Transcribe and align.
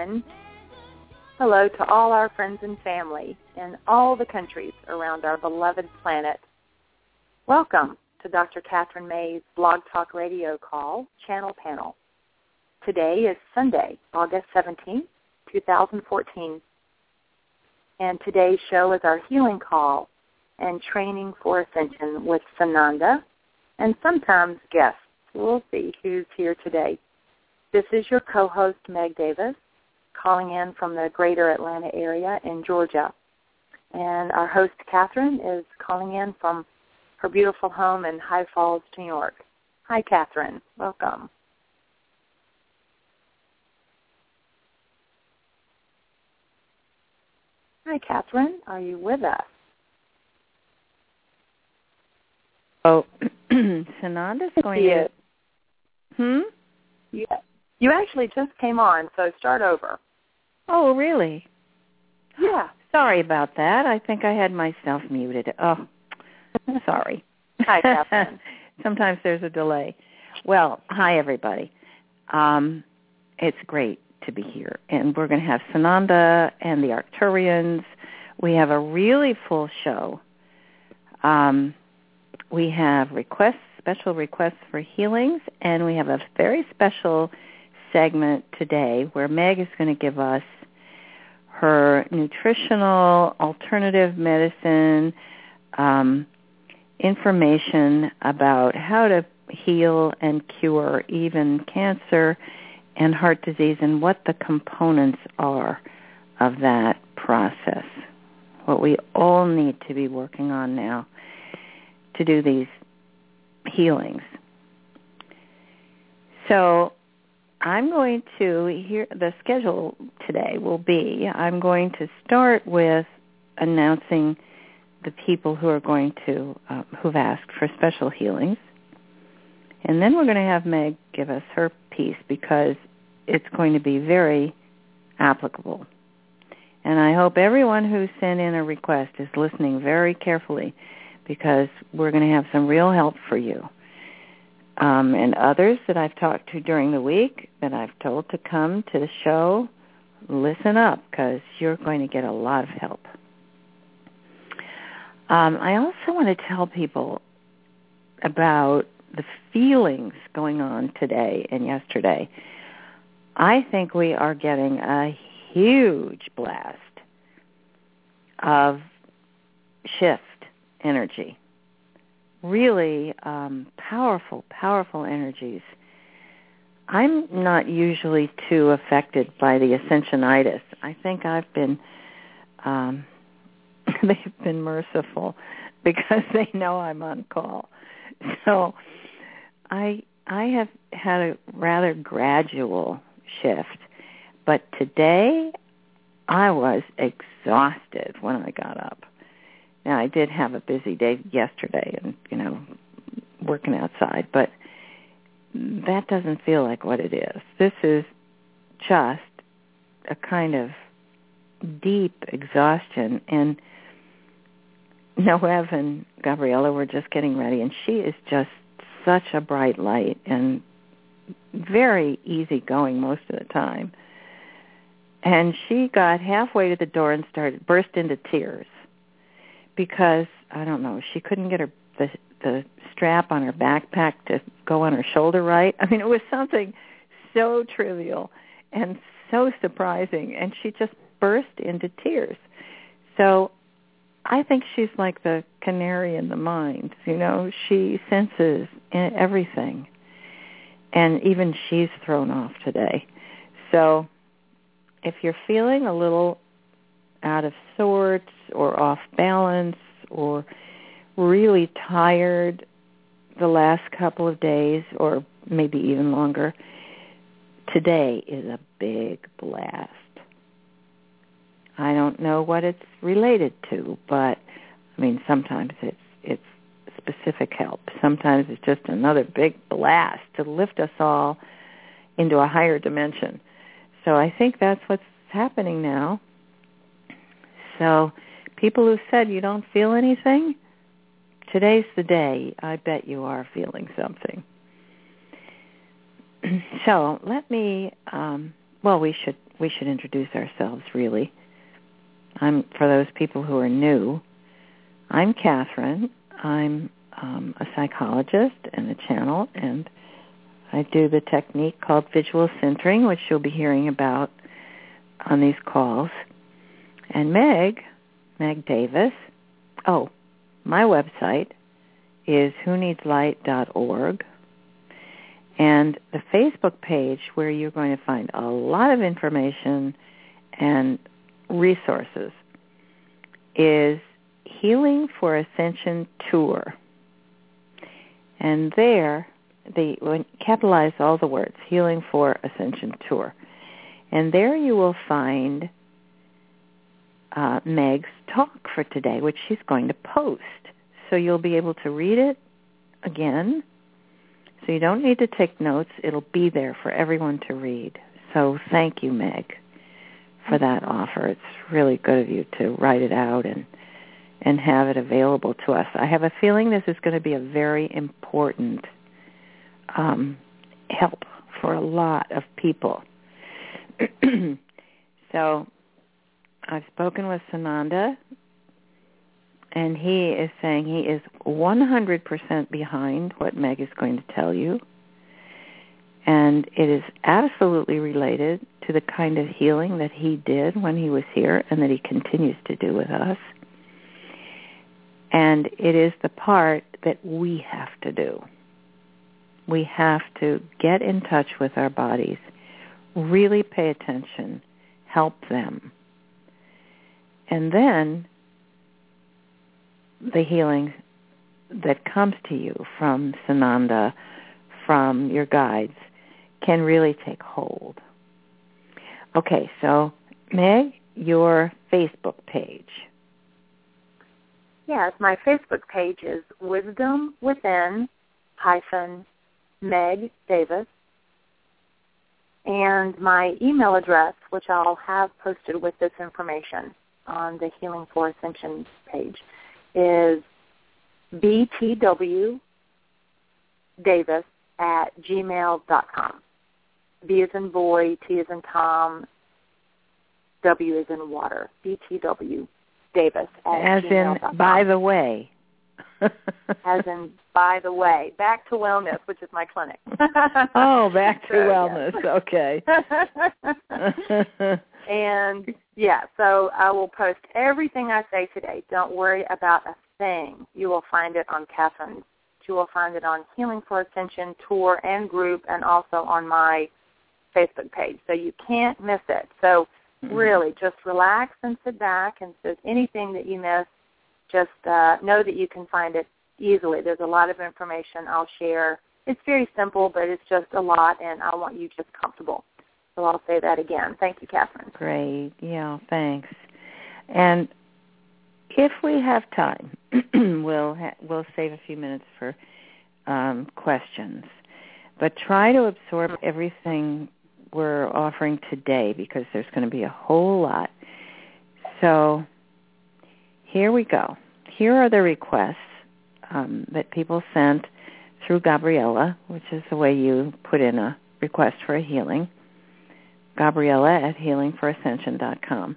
Everyone. 0.00 0.24
Hello 1.36 1.68
to 1.68 1.84
all 1.84 2.12
our 2.12 2.30
friends 2.30 2.60
and 2.62 2.78
family 2.82 3.36
in 3.56 3.76
all 3.86 4.16
the 4.16 4.24
countries 4.24 4.72
around 4.88 5.24
our 5.26 5.36
beloved 5.36 5.86
planet. 6.02 6.40
Welcome 7.46 7.98
to 8.22 8.28
Dr. 8.30 8.62
Kathryn 8.62 9.06
May's 9.06 9.42
Blog 9.56 9.80
Talk 9.92 10.14
Radio 10.14 10.56
call, 10.58 11.06
Channel 11.26 11.54
Panel. 11.62 11.96
Today 12.84 13.26
is 13.30 13.36
Sunday, 13.54 13.98
August 14.14 14.46
17, 14.54 15.02
2014. 15.52 16.60
And 17.98 18.18
today's 18.24 18.58
show 18.70 18.92
is 18.92 19.00
our 19.04 19.20
healing 19.28 19.58
call 19.58 20.08
and 20.58 20.80
training 20.80 21.34
for 21.42 21.60
ascension 21.60 22.24
with 22.24 22.42
Sananda 22.58 23.22
and 23.78 23.94
sometimes 24.02 24.58
guests. 24.72 25.00
We'll 25.34 25.62
see 25.70 25.92
who's 26.02 26.26
here 26.38 26.54
today. 26.64 26.98
This 27.72 27.84
is 27.92 28.06
your 28.10 28.20
co-host, 28.20 28.78
Meg 28.88 29.14
Davis, 29.16 29.54
calling 30.20 30.52
in 30.52 30.74
from 30.78 30.94
the 30.94 31.10
greater 31.12 31.50
Atlanta 31.50 31.94
area 31.94 32.38
in 32.44 32.62
Georgia. 32.64 33.12
And 33.92 34.30
our 34.32 34.46
host, 34.46 34.72
Kathryn, 34.92 35.58
is 35.58 35.64
calling 35.84 36.14
in 36.14 36.34
from 36.40 36.64
her 37.16 37.28
beautiful 37.28 37.68
home 37.68 38.04
in 38.04 38.18
High 38.18 38.46
Falls, 38.54 38.82
New 38.96 39.04
York. 39.04 39.34
Hi, 39.82 40.02
Kathryn. 40.02 40.60
Welcome. 40.78 41.28
Hi, 47.86 47.98
Kathryn. 47.98 48.58
Are 48.68 48.80
you 48.80 48.98
with 48.98 49.24
us? 49.24 49.42
Oh, 52.84 53.04
Sananda's 53.50 54.52
going 54.62 54.82
to. 54.82 55.10
Hmm. 56.16 56.40
You, 57.12 57.26
you 57.80 57.90
actually 57.90 58.28
just 58.34 58.56
came 58.58 58.78
on, 58.78 59.08
so 59.16 59.32
start 59.38 59.62
over. 59.62 59.98
Oh, 60.68 60.94
really? 60.94 61.46
Yeah. 62.38 62.68
Sorry 62.92 63.20
about 63.20 63.56
that. 63.56 63.86
I 63.86 63.98
think 63.98 64.24
I 64.24 64.32
had 64.32 64.52
myself 64.52 65.02
muted. 65.10 65.52
Oh, 65.58 65.86
sorry. 66.86 67.24
Hi, 67.60 67.80
Kathryn. 67.80 68.38
Sometimes 68.82 69.18
there's 69.22 69.42
a 69.42 69.50
delay. 69.50 69.96
Well, 70.44 70.80
hi 70.88 71.18
everybody. 71.18 71.72
Um, 72.32 72.84
it's 73.38 73.56
great 73.66 74.00
to 74.24 74.32
be 74.32 74.42
here, 74.42 74.78
and 74.88 75.16
we're 75.16 75.26
going 75.26 75.40
to 75.40 75.46
have 75.46 75.60
Sananda 75.72 76.50
and 76.60 76.82
the 76.82 76.88
Arcturians. 76.88 77.84
We 78.40 78.54
have 78.54 78.70
a 78.70 78.78
really 78.78 79.36
full 79.48 79.68
show. 79.84 80.20
Um, 81.22 81.74
we 82.50 82.70
have 82.70 83.10
requests, 83.12 83.56
special 83.78 84.14
requests 84.14 84.58
for 84.70 84.80
healings, 84.80 85.40
and 85.62 85.84
we 85.84 85.94
have 85.96 86.08
a 86.08 86.18
very 86.36 86.66
special 86.70 87.30
segment 87.92 88.44
today 88.58 89.08
where 89.12 89.28
Meg 89.28 89.58
is 89.58 89.68
going 89.78 89.94
to 89.94 89.98
give 89.98 90.18
us 90.18 90.42
her 91.48 92.06
nutritional 92.10 93.36
alternative 93.40 94.16
medicine 94.16 95.12
um, 95.76 96.26
information 96.98 98.10
about 98.22 98.74
how 98.74 99.08
to 99.08 99.24
heal 99.50 100.12
and 100.20 100.42
cure 100.60 101.02
even 101.08 101.64
cancer 101.72 102.36
and 102.96 103.14
heart 103.14 103.42
disease 103.42 103.76
and 103.80 104.00
what 104.00 104.20
the 104.26 104.34
components 104.34 105.18
are 105.38 105.80
of 106.40 106.60
that 106.60 107.00
process. 107.16 107.84
What 108.64 108.80
we 108.80 108.96
all 109.14 109.46
need 109.46 109.76
to 109.88 109.94
be 109.94 110.08
working 110.08 110.50
on 110.50 110.74
now 110.74 111.06
to 112.16 112.24
do 112.24 112.42
these 112.42 112.68
healings. 113.66 114.22
So 116.48 116.92
I'm 117.62 117.90
going 117.90 118.22
to 118.38 118.84
here 118.88 119.06
the 119.10 119.34
schedule 119.40 119.96
today 120.26 120.56
will 120.58 120.78
be 120.78 121.28
I'm 121.32 121.60
going 121.60 121.90
to 121.98 122.08
start 122.24 122.66
with 122.66 123.06
announcing 123.58 124.36
the 125.04 125.12
people 125.26 125.56
who 125.56 125.68
are 125.68 125.80
going 125.80 126.14
to 126.26 126.58
uh, 126.70 126.82
who've 127.02 127.16
asked 127.16 127.50
for 127.58 127.68
special 127.76 128.08
healings. 128.08 128.56
And 129.84 130.00
then 130.00 130.14
we're 130.14 130.24
going 130.24 130.36
to 130.36 130.42
have 130.42 130.64
Meg 130.64 130.96
give 131.12 131.28
us 131.28 131.42
her 131.54 131.70
piece 131.90 132.16
because 132.28 132.76
it's 133.26 133.46
going 133.54 133.74
to 133.74 133.80
be 133.80 133.98
very 133.98 134.54
applicable. 135.18 135.86
And 136.84 136.98
I 136.98 137.12
hope 137.12 137.36
everyone 137.36 137.88
who 137.90 138.08
sent 138.20 138.40
in 138.40 138.54
a 138.54 138.64
request 138.64 139.12
is 139.18 139.28
listening 139.36 139.82
very 139.82 140.14
carefully 140.14 140.74
because 141.26 141.68
we're 141.92 142.10
going 142.10 142.26
to 142.26 142.34
have 142.34 142.46
some 142.52 142.66
real 142.66 142.90
help 142.90 143.16
for 143.28 143.36
you. 143.36 143.68
Um, 144.80 145.14
and 145.14 145.34
others 145.34 145.78
that 145.86 145.98
I've 145.98 146.16
talked 146.16 146.50
to 146.52 146.60
during 146.60 146.90
the 146.90 147.02
week 147.02 147.50
that 147.60 147.74
I've 147.74 147.96
told 148.02 148.28
to 148.30 148.38
come 148.38 148.82
to 148.92 148.98
the 148.98 149.08
show, 149.22 149.68
listen 150.28 150.78
up 150.78 151.02
because 151.10 151.42
you're 151.58 151.76
going 151.76 152.00
to 152.00 152.06
get 152.06 152.24
a 152.24 152.32
lot 152.32 152.64
of 152.64 152.70
help. 152.70 153.00
Um, 155.28 155.58
I 155.58 155.76
also 155.76 155.94
want 156.08 156.26
to 156.26 156.48
tell 156.48 156.66
people 156.66 157.20
about 158.22 158.86
the 159.14 159.24
feelings 159.52 160.14
going 160.34 160.62
on 160.62 160.92
today 160.98 161.46
and 161.50 161.66
yesterday. 161.66 162.28
I 163.36 163.66
think 163.70 163.94
we 163.94 164.14
are 164.14 164.34
getting 164.34 164.78
a 164.78 165.16
huge 165.52 166.30
blast 166.36 166.78
of 168.42 168.80
shift 169.98 170.22
energy 170.82 171.36
really 172.42 173.14
um, 173.22 173.66
powerful, 173.76 174.44
powerful 174.50 175.04
energies. 175.04 175.62
I'm 176.88 177.28
not 177.30 177.68
usually 177.68 178.30
too 178.48 178.70
affected 178.70 179.32
by 179.38 179.58
the 179.58 179.78
ascensionitis. 179.78 180.62
I 180.82 180.96
think 181.02 181.24
I've 181.24 181.52
been 181.52 181.78
um, 182.64 183.04
they've 184.02 184.32
been 184.42 184.62
merciful 184.62 185.36
because 185.84 186.22
they 186.32 186.50
know 186.52 186.78
I'm 186.78 187.02
on 187.02 187.24
call. 187.30 187.68
So 188.44 188.74
I 189.70 190.02
I 190.26 190.44
have 190.44 190.68
had 190.92 191.20
a 191.20 191.38
rather 191.54 191.94
gradual 191.94 193.00
shift, 193.40 193.78
but 194.44 194.62
today 194.78 195.52
I 196.28 196.50
was 196.50 196.82
exhausted 196.98 198.16
when 198.20 198.36
I 198.36 198.50
got 198.50 198.78
up. 198.78 199.04
Now 199.84 199.98
I 199.98 200.06
did 200.06 200.28
have 200.30 200.54
a 200.54 200.60
busy 200.60 200.94
day 200.94 201.20
yesterday 201.30 201.98
and 202.02 202.14
you 202.30 202.36
know 202.36 202.60
working 203.42 203.74
outside, 203.74 204.26
but 204.32 204.50
that 205.54 206.06
doesn't 206.08 206.44
feel 206.44 206.62
like 206.62 206.84
what 206.84 207.00
it 207.00 207.12
is. 207.12 207.40
This 207.58 207.72
is 207.82 208.04
just 208.88 209.22
a 210.08 210.14
kind 210.14 210.54
of 210.54 210.70
deep 211.82 212.24
exhaustion 212.28 213.20
and 213.28 213.60
Noev 215.18 215.72
and 215.72 216.06
Gabriella 216.22 216.72
were 216.72 216.86
just 216.86 217.10
getting 217.10 217.36
ready 217.36 217.60
and 217.60 217.72
she 217.84 217.96
is 217.96 218.14
just 218.28 218.48
such 219.04 219.34
a 219.34 219.40
bright 219.40 219.78
light 219.78 220.18
and 220.26 220.62
very 221.52 222.18
easygoing 222.24 223.00
most 223.00 223.22
of 223.28 223.38
the 223.38 223.44
time. 223.46 223.92
And 225.22 225.54
she 225.68 225.88
got 225.88 226.20
halfway 226.20 226.70
to 226.70 226.76
the 226.76 226.86
door 226.86 227.12
and 227.12 227.24
started 227.30 227.66
burst 227.66 227.90
into 227.94 228.16
tears 228.16 228.66
because 229.86 230.26
I 230.50 230.66
don't 230.66 230.82
know, 230.82 231.00
she 231.14 231.20
couldn't 231.20 231.48
get 231.48 231.60
her 231.60 231.72
the 231.98 232.10
the 232.42 232.64
strap 232.92 233.32
on 233.32 233.42
her 233.42 233.52
backpack 233.52 234.12
to 234.26 234.38
go 234.66 234.82
on 234.82 234.92
her 234.92 235.04
shoulder 235.14 235.42
right. 235.42 235.74
I 235.80 235.86
mean, 235.86 236.02
it 236.02 236.08
was 236.08 236.20
something 236.30 236.74
so 237.32 237.64
trivial 237.64 238.30
and 238.72 238.98
so 239.30 239.50
surprising 239.62 240.36
and 240.36 240.54
she 240.62 240.70
just 240.72 240.92
burst 241.18 241.58
into 241.58 241.88
tears. 242.02 242.36
So 243.16 243.52
I 244.26 244.42
think 244.42 244.64
she's 244.76 244.90
like 244.98 245.22
the 245.22 245.44
canary 245.62 246.16
in 246.16 246.28
the 246.28 246.36
mine. 246.36 246.90
You 247.06 247.16
know, 247.16 247.50
she 247.68 247.98
senses 248.10 248.68
everything. 248.92 249.86
And 250.92 251.22
even 251.22 251.54
she's 251.68 251.88
thrown 252.04 252.30
off 252.30 252.52
today. 252.64 253.06
So 253.70 254.08
if 255.02 255.14
you're 255.22 255.36
feeling 255.46 255.86
a 255.86 255.96
little 255.96 256.38
out 257.22 257.44
of 257.44 257.52
sorts 257.76 258.28
or 258.54 258.78
off 258.78 258.98
balance 259.16 259.76
or 260.10 260.44
really 261.16 261.70
tired 261.88 262.66
the 263.38 263.48
last 263.48 263.90
couple 263.92 264.28
of 264.28 264.38
days 264.40 264.84
or 264.96 265.24
maybe 265.48 265.78
even 265.78 266.12
longer, 266.12 266.54
today 267.72 268.22
is 268.26 268.44
a 268.46 268.58
big 268.78 269.18
blast. 269.38 269.90
I 271.78 271.94
don't 271.94 272.20
know 272.20 272.42
what 272.42 272.64
it's 272.64 272.82
related 273.00 273.54
to, 273.70 273.96
but 274.08 274.38
I 274.96 275.00
mean 275.00 275.20
sometimes 275.26 275.72
it's 275.80 275.96
it's 276.22 276.42
specific 276.98 277.52
help. 277.58 277.80
Sometimes 278.02 278.46
it's 278.50 278.62
just 278.64 278.82
another 278.86 279.24
big 279.24 279.56
blast 279.68 280.20
to 280.36 280.42
lift 280.42 280.78
us 280.78 280.90
all 280.98 281.38
into 282.18 282.38
a 282.38 282.46
higher 282.46 282.78
dimension. 282.78 283.40
So 284.04 284.16
I 284.16 284.32
think 284.36 284.58
that's 284.60 284.80
what's 284.86 285.02
happening 285.28 285.80
now. 285.80 286.20
So 287.78 288.12
people 288.60 288.84
who 288.84 288.98
said 289.10 289.30
you 289.30 289.40
don't 289.40 289.64
feel 289.72 289.92
anything, 289.92 290.54
today's 291.52 291.86
the 291.96 292.02
day. 292.02 292.54
I 292.60 292.76
bet 292.76 293.08
you 293.08 293.24
are 293.24 293.48
feeling 293.54 293.88
something. 294.00 294.44
so 296.86 297.20
let 297.24 297.50
me 297.50 297.92
um, 298.12 298.54
well 298.82 299.00
we 299.00 299.14
should 299.24 299.36
we 299.58 299.68
should 299.68 299.88
introduce 299.88 300.28
ourselves 300.34 300.82
really. 300.94 301.32
I'm 302.36 302.64
for 302.78 302.86
those 302.86 303.06
people 303.14 303.42
who 303.42 303.58
are 303.58 303.68
new. 303.68 304.20
I'm 305.10 305.34
Kathryn. 305.34 306.10
I'm 306.42 306.90
um, 307.20 307.54
a 307.58 307.66
psychologist 307.74 308.56
and 308.72 308.90
a 308.90 308.94
channel, 309.08 309.48
and 309.54 309.90
I 310.72 310.82
do 310.92 311.08
the 311.08 311.20
technique 311.20 311.80
called 311.80 312.04
visual 312.12 312.48
centering, 312.60 313.06
which 313.06 313.18
you'll 313.28 313.40
be 313.40 313.50
hearing 313.50 313.88
about 313.88 314.30
on 315.26 315.40
these 315.40 315.56
calls. 315.66 316.10
And 317.10 317.32
Meg, 317.32 317.82
Meg 318.40 318.64
Davis, 318.64 319.12
oh, 319.86 320.08
my 320.64 320.82
website 320.82 321.48
is 322.26 322.52
whoneedslight.org. 322.64 324.24
And 325.58 326.00
the 326.12 326.22
Facebook 326.32 326.80
page 326.80 327.20
where 327.34 327.50
you're 327.50 327.70
going 327.70 327.94
to 327.94 328.02
find 328.02 328.30
a 328.32 328.40
lot 328.40 328.90
of 328.90 329.02
information 329.02 329.94
and 330.54 330.98
resources 331.50 332.32
is 333.54 334.00
Healing 334.44 335.08
for 335.20 335.36
Ascension 335.36 336.06
Tour. 336.30 336.74
And 338.38 338.72
there, 338.74 339.28
they 339.76 339.98
capitalize 340.44 340.94
all 340.98 341.18
the 341.18 341.26
words, 341.26 341.56
Healing 341.68 342.02
for 342.10 342.38
Ascension 342.42 342.94
Tour. 343.06 343.34
And 344.10 344.32
there 344.32 344.56
you 344.56 344.76
will 344.76 344.96
find 345.06 345.68
uh, 347.32 347.60
Meg's 347.64 348.08
talk 348.34 348.68
for 348.74 348.84
today, 348.84 349.20
which 349.20 349.36
she's 349.48 349.58
going 349.66 349.88
to 349.88 349.94
post. 349.94 350.42
So 351.08 351.16
you'll 351.16 351.38
be 351.38 351.56
able 351.56 351.74
to 351.74 351.90
read 351.90 352.18
it 352.18 352.38
again. 353.02 353.62
So 354.64 354.72
you 354.72 354.78
don't 354.78 355.02
need 355.02 355.18
to 355.18 355.26
take 355.26 355.60
notes. 355.60 355.90
It'll 356.02 356.24
be 356.32 356.50
there 356.50 356.76
for 356.82 356.90
everyone 356.90 357.40
to 357.48 357.54
read. 357.54 357.98
So 358.32 358.58
thank 358.70 359.02
you, 359.02 359.12
Meg 359.12 359.56
for 360.48 360.58
that 360.58 360.84
offer. 360.84 361.28
It's 361.28 361.40
really 361.70 361.98
good 361.98 362.18
of 362.18 362.28
you 362.28 362.44
to 362.58 362.70
write 362.76 363.02
it 363.02 363.12
out 363.12 363.46
and 363.46 363.64
and 364.42 364.58
have 364.58 364.88
it 364.88 364.96
available 364.96 365.52
to 365.66 365.72
us. 365.72 365.86
I 365.94 366.06
have 366.06 366.22
a 366.22 366.32
feeling 366.40 366.70
this 366.70 366.82
is 366.86 366.96
going 367.02 367.12
to 367.12 367.20
be 367.20 367.34
a 367.34 367.38
very 367.38 367.94
important 367.94 368.86
um, 369.96 370.38
help 370.88 371.24
for 371.60 371.74
a 371.74 371.80
lot 371.80 372.32
of 372.32 372.42
people. 372.56 373.02
so 375.30 375.66
I've 376.70 376.84
spoken 376.94 377.26
with 377.26 377.42
Sananda, 377.52 378.16
and 379.72 379.96
he 379.96 380.28
is 380.28 380.50
saying 380.62 380.86
he 380.86 381.00
is 381.00 381.20
100% 381.44 382.70
behind 382.70 383.34
what 383.38 383.56
Meg 383.56 383.80
is 383.80 383.88
going 383.98 384.16
to 384.16 384.34
tell 384.34 384.54
you. 384.54 384.78
And 386.26 386.70
it 386.76 386.88
is 386.88 387.02
absolutely 387.24 387.98
related 387.98 388.64
to 388.86 388.92
the 388.92 389.00
kind 389.00 389.36
of 389.36 389.48
healing 389.48 389.98
that 389.98 390.12
he 390.12 390.36
did 390.36 390.80
when 390.80 390.96
he 390.96 391.10
was 391.10 391.24
here 391.34 391.64
and 391.70 391.82
that 391.82 391.90
he 391.90 391.98
continues 391.98 392.56
to 392.66 392.76
do 392.76 392.94
with 392.94 393.10
us. 393.10 393.38
And 395.32 395.66
it 395.78 395.96
is 395.96 396.12
the 396.22 396.28
part 396.28 396.84
that 397.02 397.24
we 397.24 397.64
have 397.68 397.88
to 398.02 398.12
do. 398.12 398.44
We 399.66 399.82
have 399.84 400.22
to 400.38 400.60
get 400.78 401.02
in 401.02 401.20
touch 401.22 401.58
with 401.58 401.72
our 401.76 401.90
bodies, 401.90 402.38
really 403.16 403.62
pay 403.64 403.90
attention, 403.90 404.62
help 405.06 405.34
them. 405.48 405.92
And 407.50 407.72
then 407.72 408.26
the 410.20 410.44
healing 410.44 410.94
that 411.70 412.04
comes 412.04 412.34
to 412.48 412.54
you 412.54 412.74
from 412.98 413.34
Sananda, 413.46 414.12
from 414.86 415.30
your 415.30 415.46
guides, 415.46 415.96
can 416.64 416.80
really 416.80 417.16
take 417.26 417.42
hold. 417.42 417.98
Okay, 419.34 419.70
so 419.80 420.12
Meg, 420.52 420.92
your 421.14 421.72
Facebook 421.92 422.34
page. 422.46 422.88
Yes, 424.86 425.12
my 425.18 425.36
Facebook 425.46 425.82
page 425.92 426.18
is 426.22 426.42
Wisdom 426.60 427.34
Within 427.40 428.08
hyphen 428.56 429.24
Meg 429.80 430.30
Davis. 430.48 430.86
And 432.66 433.18
my 433.18 433.56
email 433.62 433.94
address, 433.94 434.34
which 434.50 434.64
I'll 434.68 434.96
have 434.96 435.30
posted 435.38 435.80
with 435.80 435.94
this 435.98 436.10
information 436.20 436.94
on 437.26 437.58
the 437.58 437.70
Healing 437.80 438.06
for 438.12 438.28
Ascension 438.28 438.86
page, 439.10 439.36
is 439.94 440.42
btwdavis 441.34 442.60
at 444.78 445.22
gmail.com. 445.22 446.32
B 447.26 447.34
is 447.34 447.50
in 447.54 447.68
boy, 447.70 448.16
T 448.26 448.34
is 448.34 448.46
in 448.50 448.62
Tom, 448.62 449.26
W 450.62 450.98
is 450.98 451.06
in 451.08 451.30
water. 451.30 451.70
BTW 451.84 452.66
Davis. 453.14 453.48
As 453.66 454.04
in, 454.04 454.38
by 454.54 454.84
the 454.84 454.98
way. 454.98 455.50
As 456.84 457.02
in, 457.06 457.30
by 457.54 457.80
the 457.82 457.92
way. 457.92 458.32
Back 458.38 458.68
to 458.68 458.76
Wellness, 458.76 459.18
which 459.24 459.42
is 459.42 459.48
my 459.52 459.64
clinic. 459.64 459.98
oh, 460.74 461.10
back 461.10 461.42
to 461.48 461.54
so, 461.54 461.54
wellness. 461.54 462.24
Okay. 462.24 462.82
And 465.10 465.74
yeah, 465.96 466.22
so 466.36 466.70
I 466.72 466.90
will 466.90 467.08
post 467.08 467.40
everything 467.54 468.06
I 468.12 468.24
say 468.30 468.48
today. 468.54 468.82
Don't 468.90 469.14
worry 469.14 469.44
about 469.50 469.86
a 469.86 469.94
thing. 470.18 470.66
You 470.74 470.88
will 470.88 471.04
find 471.10 471.36
it 471.36 471.46
on 471.50 471.66
Kathryn's 471.66 472.24
you 472.70 472.76
will 472.76 472.88
find 472.94 473.16
it 473.16 473.24
on 473.24 473.40
Healing 473.56 473.82
for 473.86 474.02
Ascension 474.02 474.54
tour 474.66 475.04
and 475.04 475.28
group 475.28 475.64
and 475.68 475.82
also 475.82 476.18
on 476.18 476.46
my 476.46 476.88
Facebook 477.54 477.90
page. 477.90 478.16
So 478.28 478.32
you 478.32 478.52
can't 478.64 478.98
miss 479.02 479.20
it. 479.28 479.48
So 479.60 479.88
mm-hmm. 480.24 480.32
really 480.32 480.72
just 480.80 480.94
relax 481.04 481.52
and 481.64 481.76
sit 481.84 481.98
back 481.98 482.36
and 482.40 482.54
if 482.62 482.78
anything 482.86 483.32
that 483.32 483.44
you 483.44 483.60
miss, 483.60 483.86
just 484.52 484.70
uh, 484.86 485.16
know 485.20 485.42
that 485.42 485.56
you 485.56 485.66
can 485.66 485.84
find 485.88 486.14
it 486.14 486.28
easily. 486.60 487.00
There's 487.00 487.18
a 487.20 487.26
lot 487.26 487.50
of 487.50 487.58
information 487.58 488.28
I'll 488.28 488.48
share. 488.60 489.00
It's 489.26 489.40
very 489.44 489.68
simple, 489.76 490.08
but 490.08 490.28
it's 490.28 490.42
just 490.48 490.66
a 490.72 490.80
lot, 490.80 491.20
and 491.22 491.42
I 491.42 491.54
want 491.54 491.78
you 491.78 491.88
just 491.96 492.08
comfortable. 492.12 492.64
So 493.16 493.24
I'll 493.24 493.42
say 493.46 493.60
that 493.60 493.78
again. 493.78 494.16
Thank 494.18 494.38
you, 494.40 494.48
Kathryn. 494.48 494.92
Great. 494.92 495.52
Yeah, 495.60 495.98
thanks. 496.08 496.48
And 497.28 497.68
if 498.70 498.92
we 499.02 499.20
have 499.20 499.42
time, 499.50 499.90
we'll 500.34 500.94
ha- 500.94 501.16
we'll 501.20 501.46
save 501.56 501.72
a 501.72 501.80
few 501.86 501.96
minutes 501.96 502.24
for 502.38 502.54
um, 503.26 503.66
questions. 503.76 504.44
But 505.18 505.36
try 505.36 505.72
to 505.72 505.84
absorb 505.84 506.32
everything 506.42 507.28
we're 507.72 508.08
offering 508.08 508.58
today 508.70 509.12
because 509.12 509.44
there's 509.52 509.66
going 509.74 509.84
to 509.84 509.90
be 509.90 510.02
a 510.02 510.08
whole 510.08 510.60
lot. 510.60 510.90
So 512.00 512.44
here 513.64 513.92
we 513.92 514.04
go. 514.04 514.36
Here 514.68 514.94
are 514.94 515.10
the 515.10 515.22
requests 515.22 515.76
um, 516.50 516.86
that 516.92 517.10
people 517.10 517.42
sent 517.52 517.86
through 518.46 518.60
Gabriella, 518.60 519.36
which 519.48 519.62
is 519.70 519.82
the 519.90 519.96
way 519.96 520.14
you 520.14 520.52
put 520.64 520.80
in 520.80 520.98
a 520.98 521.16
request 521.40 521.76
for 521.84 521.94
a 521.94 522.02
healing. 522.02 522.48
Gabriella 523.56 524.12
at 524.12 524.36
healingforascension.com. 524.36 525.96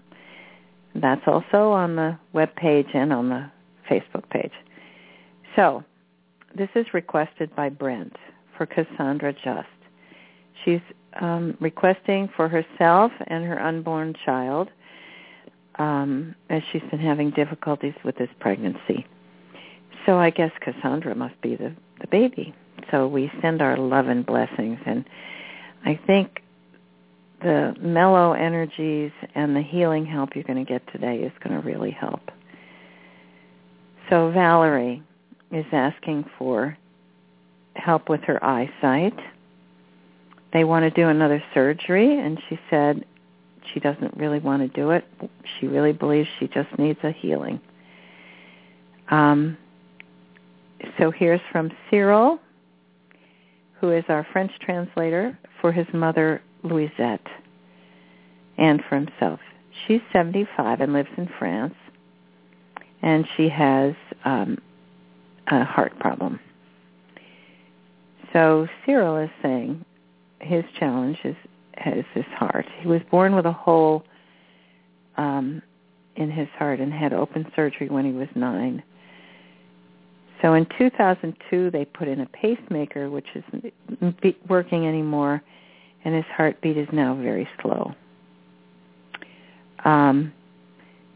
That's 0.95 1.21
also 1.25 1.71
on 1.71 1.95
the 1.95 2.17
web 2.33 2.55
page 2.55 2.87
and 2.93 3.11
on 3.11 3.29
the 3.29 3.49
Facebook 3.89 4.29
page. 4.29 4.51
So, 5.55 5.83
this 6.55 6.69
is 6.75 6.85
requested 6.93 7.55
by 7.55 7.69
Brent 7.69 8.15
for 8.57 8.65
Cassandra 8.65 9.33
Just. 9.33 9.67
She's 10.63 10.81
um, 11.19 11.57
requesting 11.59 12.29
for 12.35 12.47
herself 12.47 13.11
and 13.27 13.43
her 13.45 13.59
unborn 13.59 14.15
child 14.25 14.69
um, 15.79 16.35
as 16.49 16.61
she's 16.71 16.83
been 16.91 16.99
having 16.99 17.31
difficulties 17.31 17.95
with 18.03 18.15
this 18.17 18.29
pregnancy. 18.39 19.05
So 20.05 20.17
I 20.17 20.29
guess 20.29 20.51
Cassandra 20.61 21.15
must 21.15 21.39
be 21.41 21.55
the, 21.55 21.73
the 22.01 22.07
baby. 22.07 22.53
So 22.91 23.07
we 23.07 23.31
send 23.41 23.61
our 23.61 23.77
love 23.77 24.07
and 24.07 24.25
blessings. 24.25 24.79
And 24.85 25.05
I 25.85 25.99
think 26.05 26.42
the 27.43 27.75
mellow 27.79 28.33
energies 28.33 29.11
and 29.35 29.55
the 29.55 29.61
healing 29.61 30.05
help 30.05 30.35
you're 30.35 30.45
going 30.45 30.63
to 30.63 30.69
get 30.69 30.81
today 30.91 31.17
is 31.17 31.31
going 31.43 31.59
to 31.59 31.65
really 31.65 31.91
help. 31.91 32.31
So 34.09 34.31
Valerie 34.31 35.03
is 35.51 35.65
asking 35.71 36.25
for 36.37 36.77
help 37.75 38.09
with 38.09 38.21
her 38.21 38.43
eyesight. 38.43 39.17
They 40.53 40.63
want 40.63 40.83
to 40.83 40.89
do 40.89 41.09
another 41.09 41.43
surgery, 41.53 42.19
and 42.19 42.39
she 42.47 42.59
said 42.69 43.05
she 43.73 43.79
doesn't 43.79 44.15
really 44.15 44.39
want 44.39 44.61
to 44.61 44.67
do 44.67 44.91
it. 44.91 45.05
She 45.59 45.67
really 45.67 45.93
believes 45.93 46.29
she 46.39 46.47
just 46.47 46.69
needs 46.77 46.99
a 47.03 47.11
healing. 47.11 47.59
Um, 49.09 49.57
so 50.97 51.11
here's 51.11 51.41
from 51.51 51.71
Cyril, 51.89 52.39
who 53.79 53.91
is 53.91 54.03
our 54.09 54.25
French 54.31 54.51
translator 54.61 55.37
for 55.59 55.71
his 55.71 55.87
mother, 55.93 56.41
Louisette, 56.63 57.27
and 58.57 58.81
for 58.87 58.95
himself. 58.95 59.39
She's 59.85 60.01
75 60.11 60.81
and 60.81 60.93
lives 60.93 61.09
in 61.17 61.29
France, 61.39 61.75
and 63.01 63.27
she 63.35 63.49
has 63.49 63.93
um, 64.25 64.57
a 65.47 65.63
heart 65.63 65.97
problem. 65.99 66.39
So 68.31 68.67
Cyril 68.85 69.17
is 69.17 69.29
saying 69.41 69.83
his 70.39 70.63
challenge 70.79 71.17
is 71.23 71.35
has 71.75 72.05
his 72.13 72.25
heart. 72.37 72.65
He 72.81 72.87
was 72.87 73.01
born 73.09 73.35
with 73.35 73.45
a 73.45 73.51
hole 73.51 74.03
um, 75.17 75.61
in 76.15 76.29
his 76.29 76.47
heart 76.57 76.79
and 76.79 76.93
had 76.93 77.13
open 77.13 77.51
surgery 77.55 77.89
when 77.89 78.05
he 78.05 78.11
was 78.11 78.27
nine. 78.35 78.83
So 80.41 80.53
in 80.53 80.67
2002, 80.77 81.71
they 81.71 81.85
put 81.85 82.07
in 82.07 82.21
a 82.21 82.25
pacemaker, 82.27 83.09
which 83.09 83.27
isn't 83.33 83.73
working 84.49 84.87
anymore, 84.87 85.41
and 86.03 86.15
his 86.15 86.25
heartbeat 86.35 86.77
is 86.77 86.87
now 86.91 87.15
very 87.15 87.47
slow. 87.61 87.93
Um, 89.85 90.33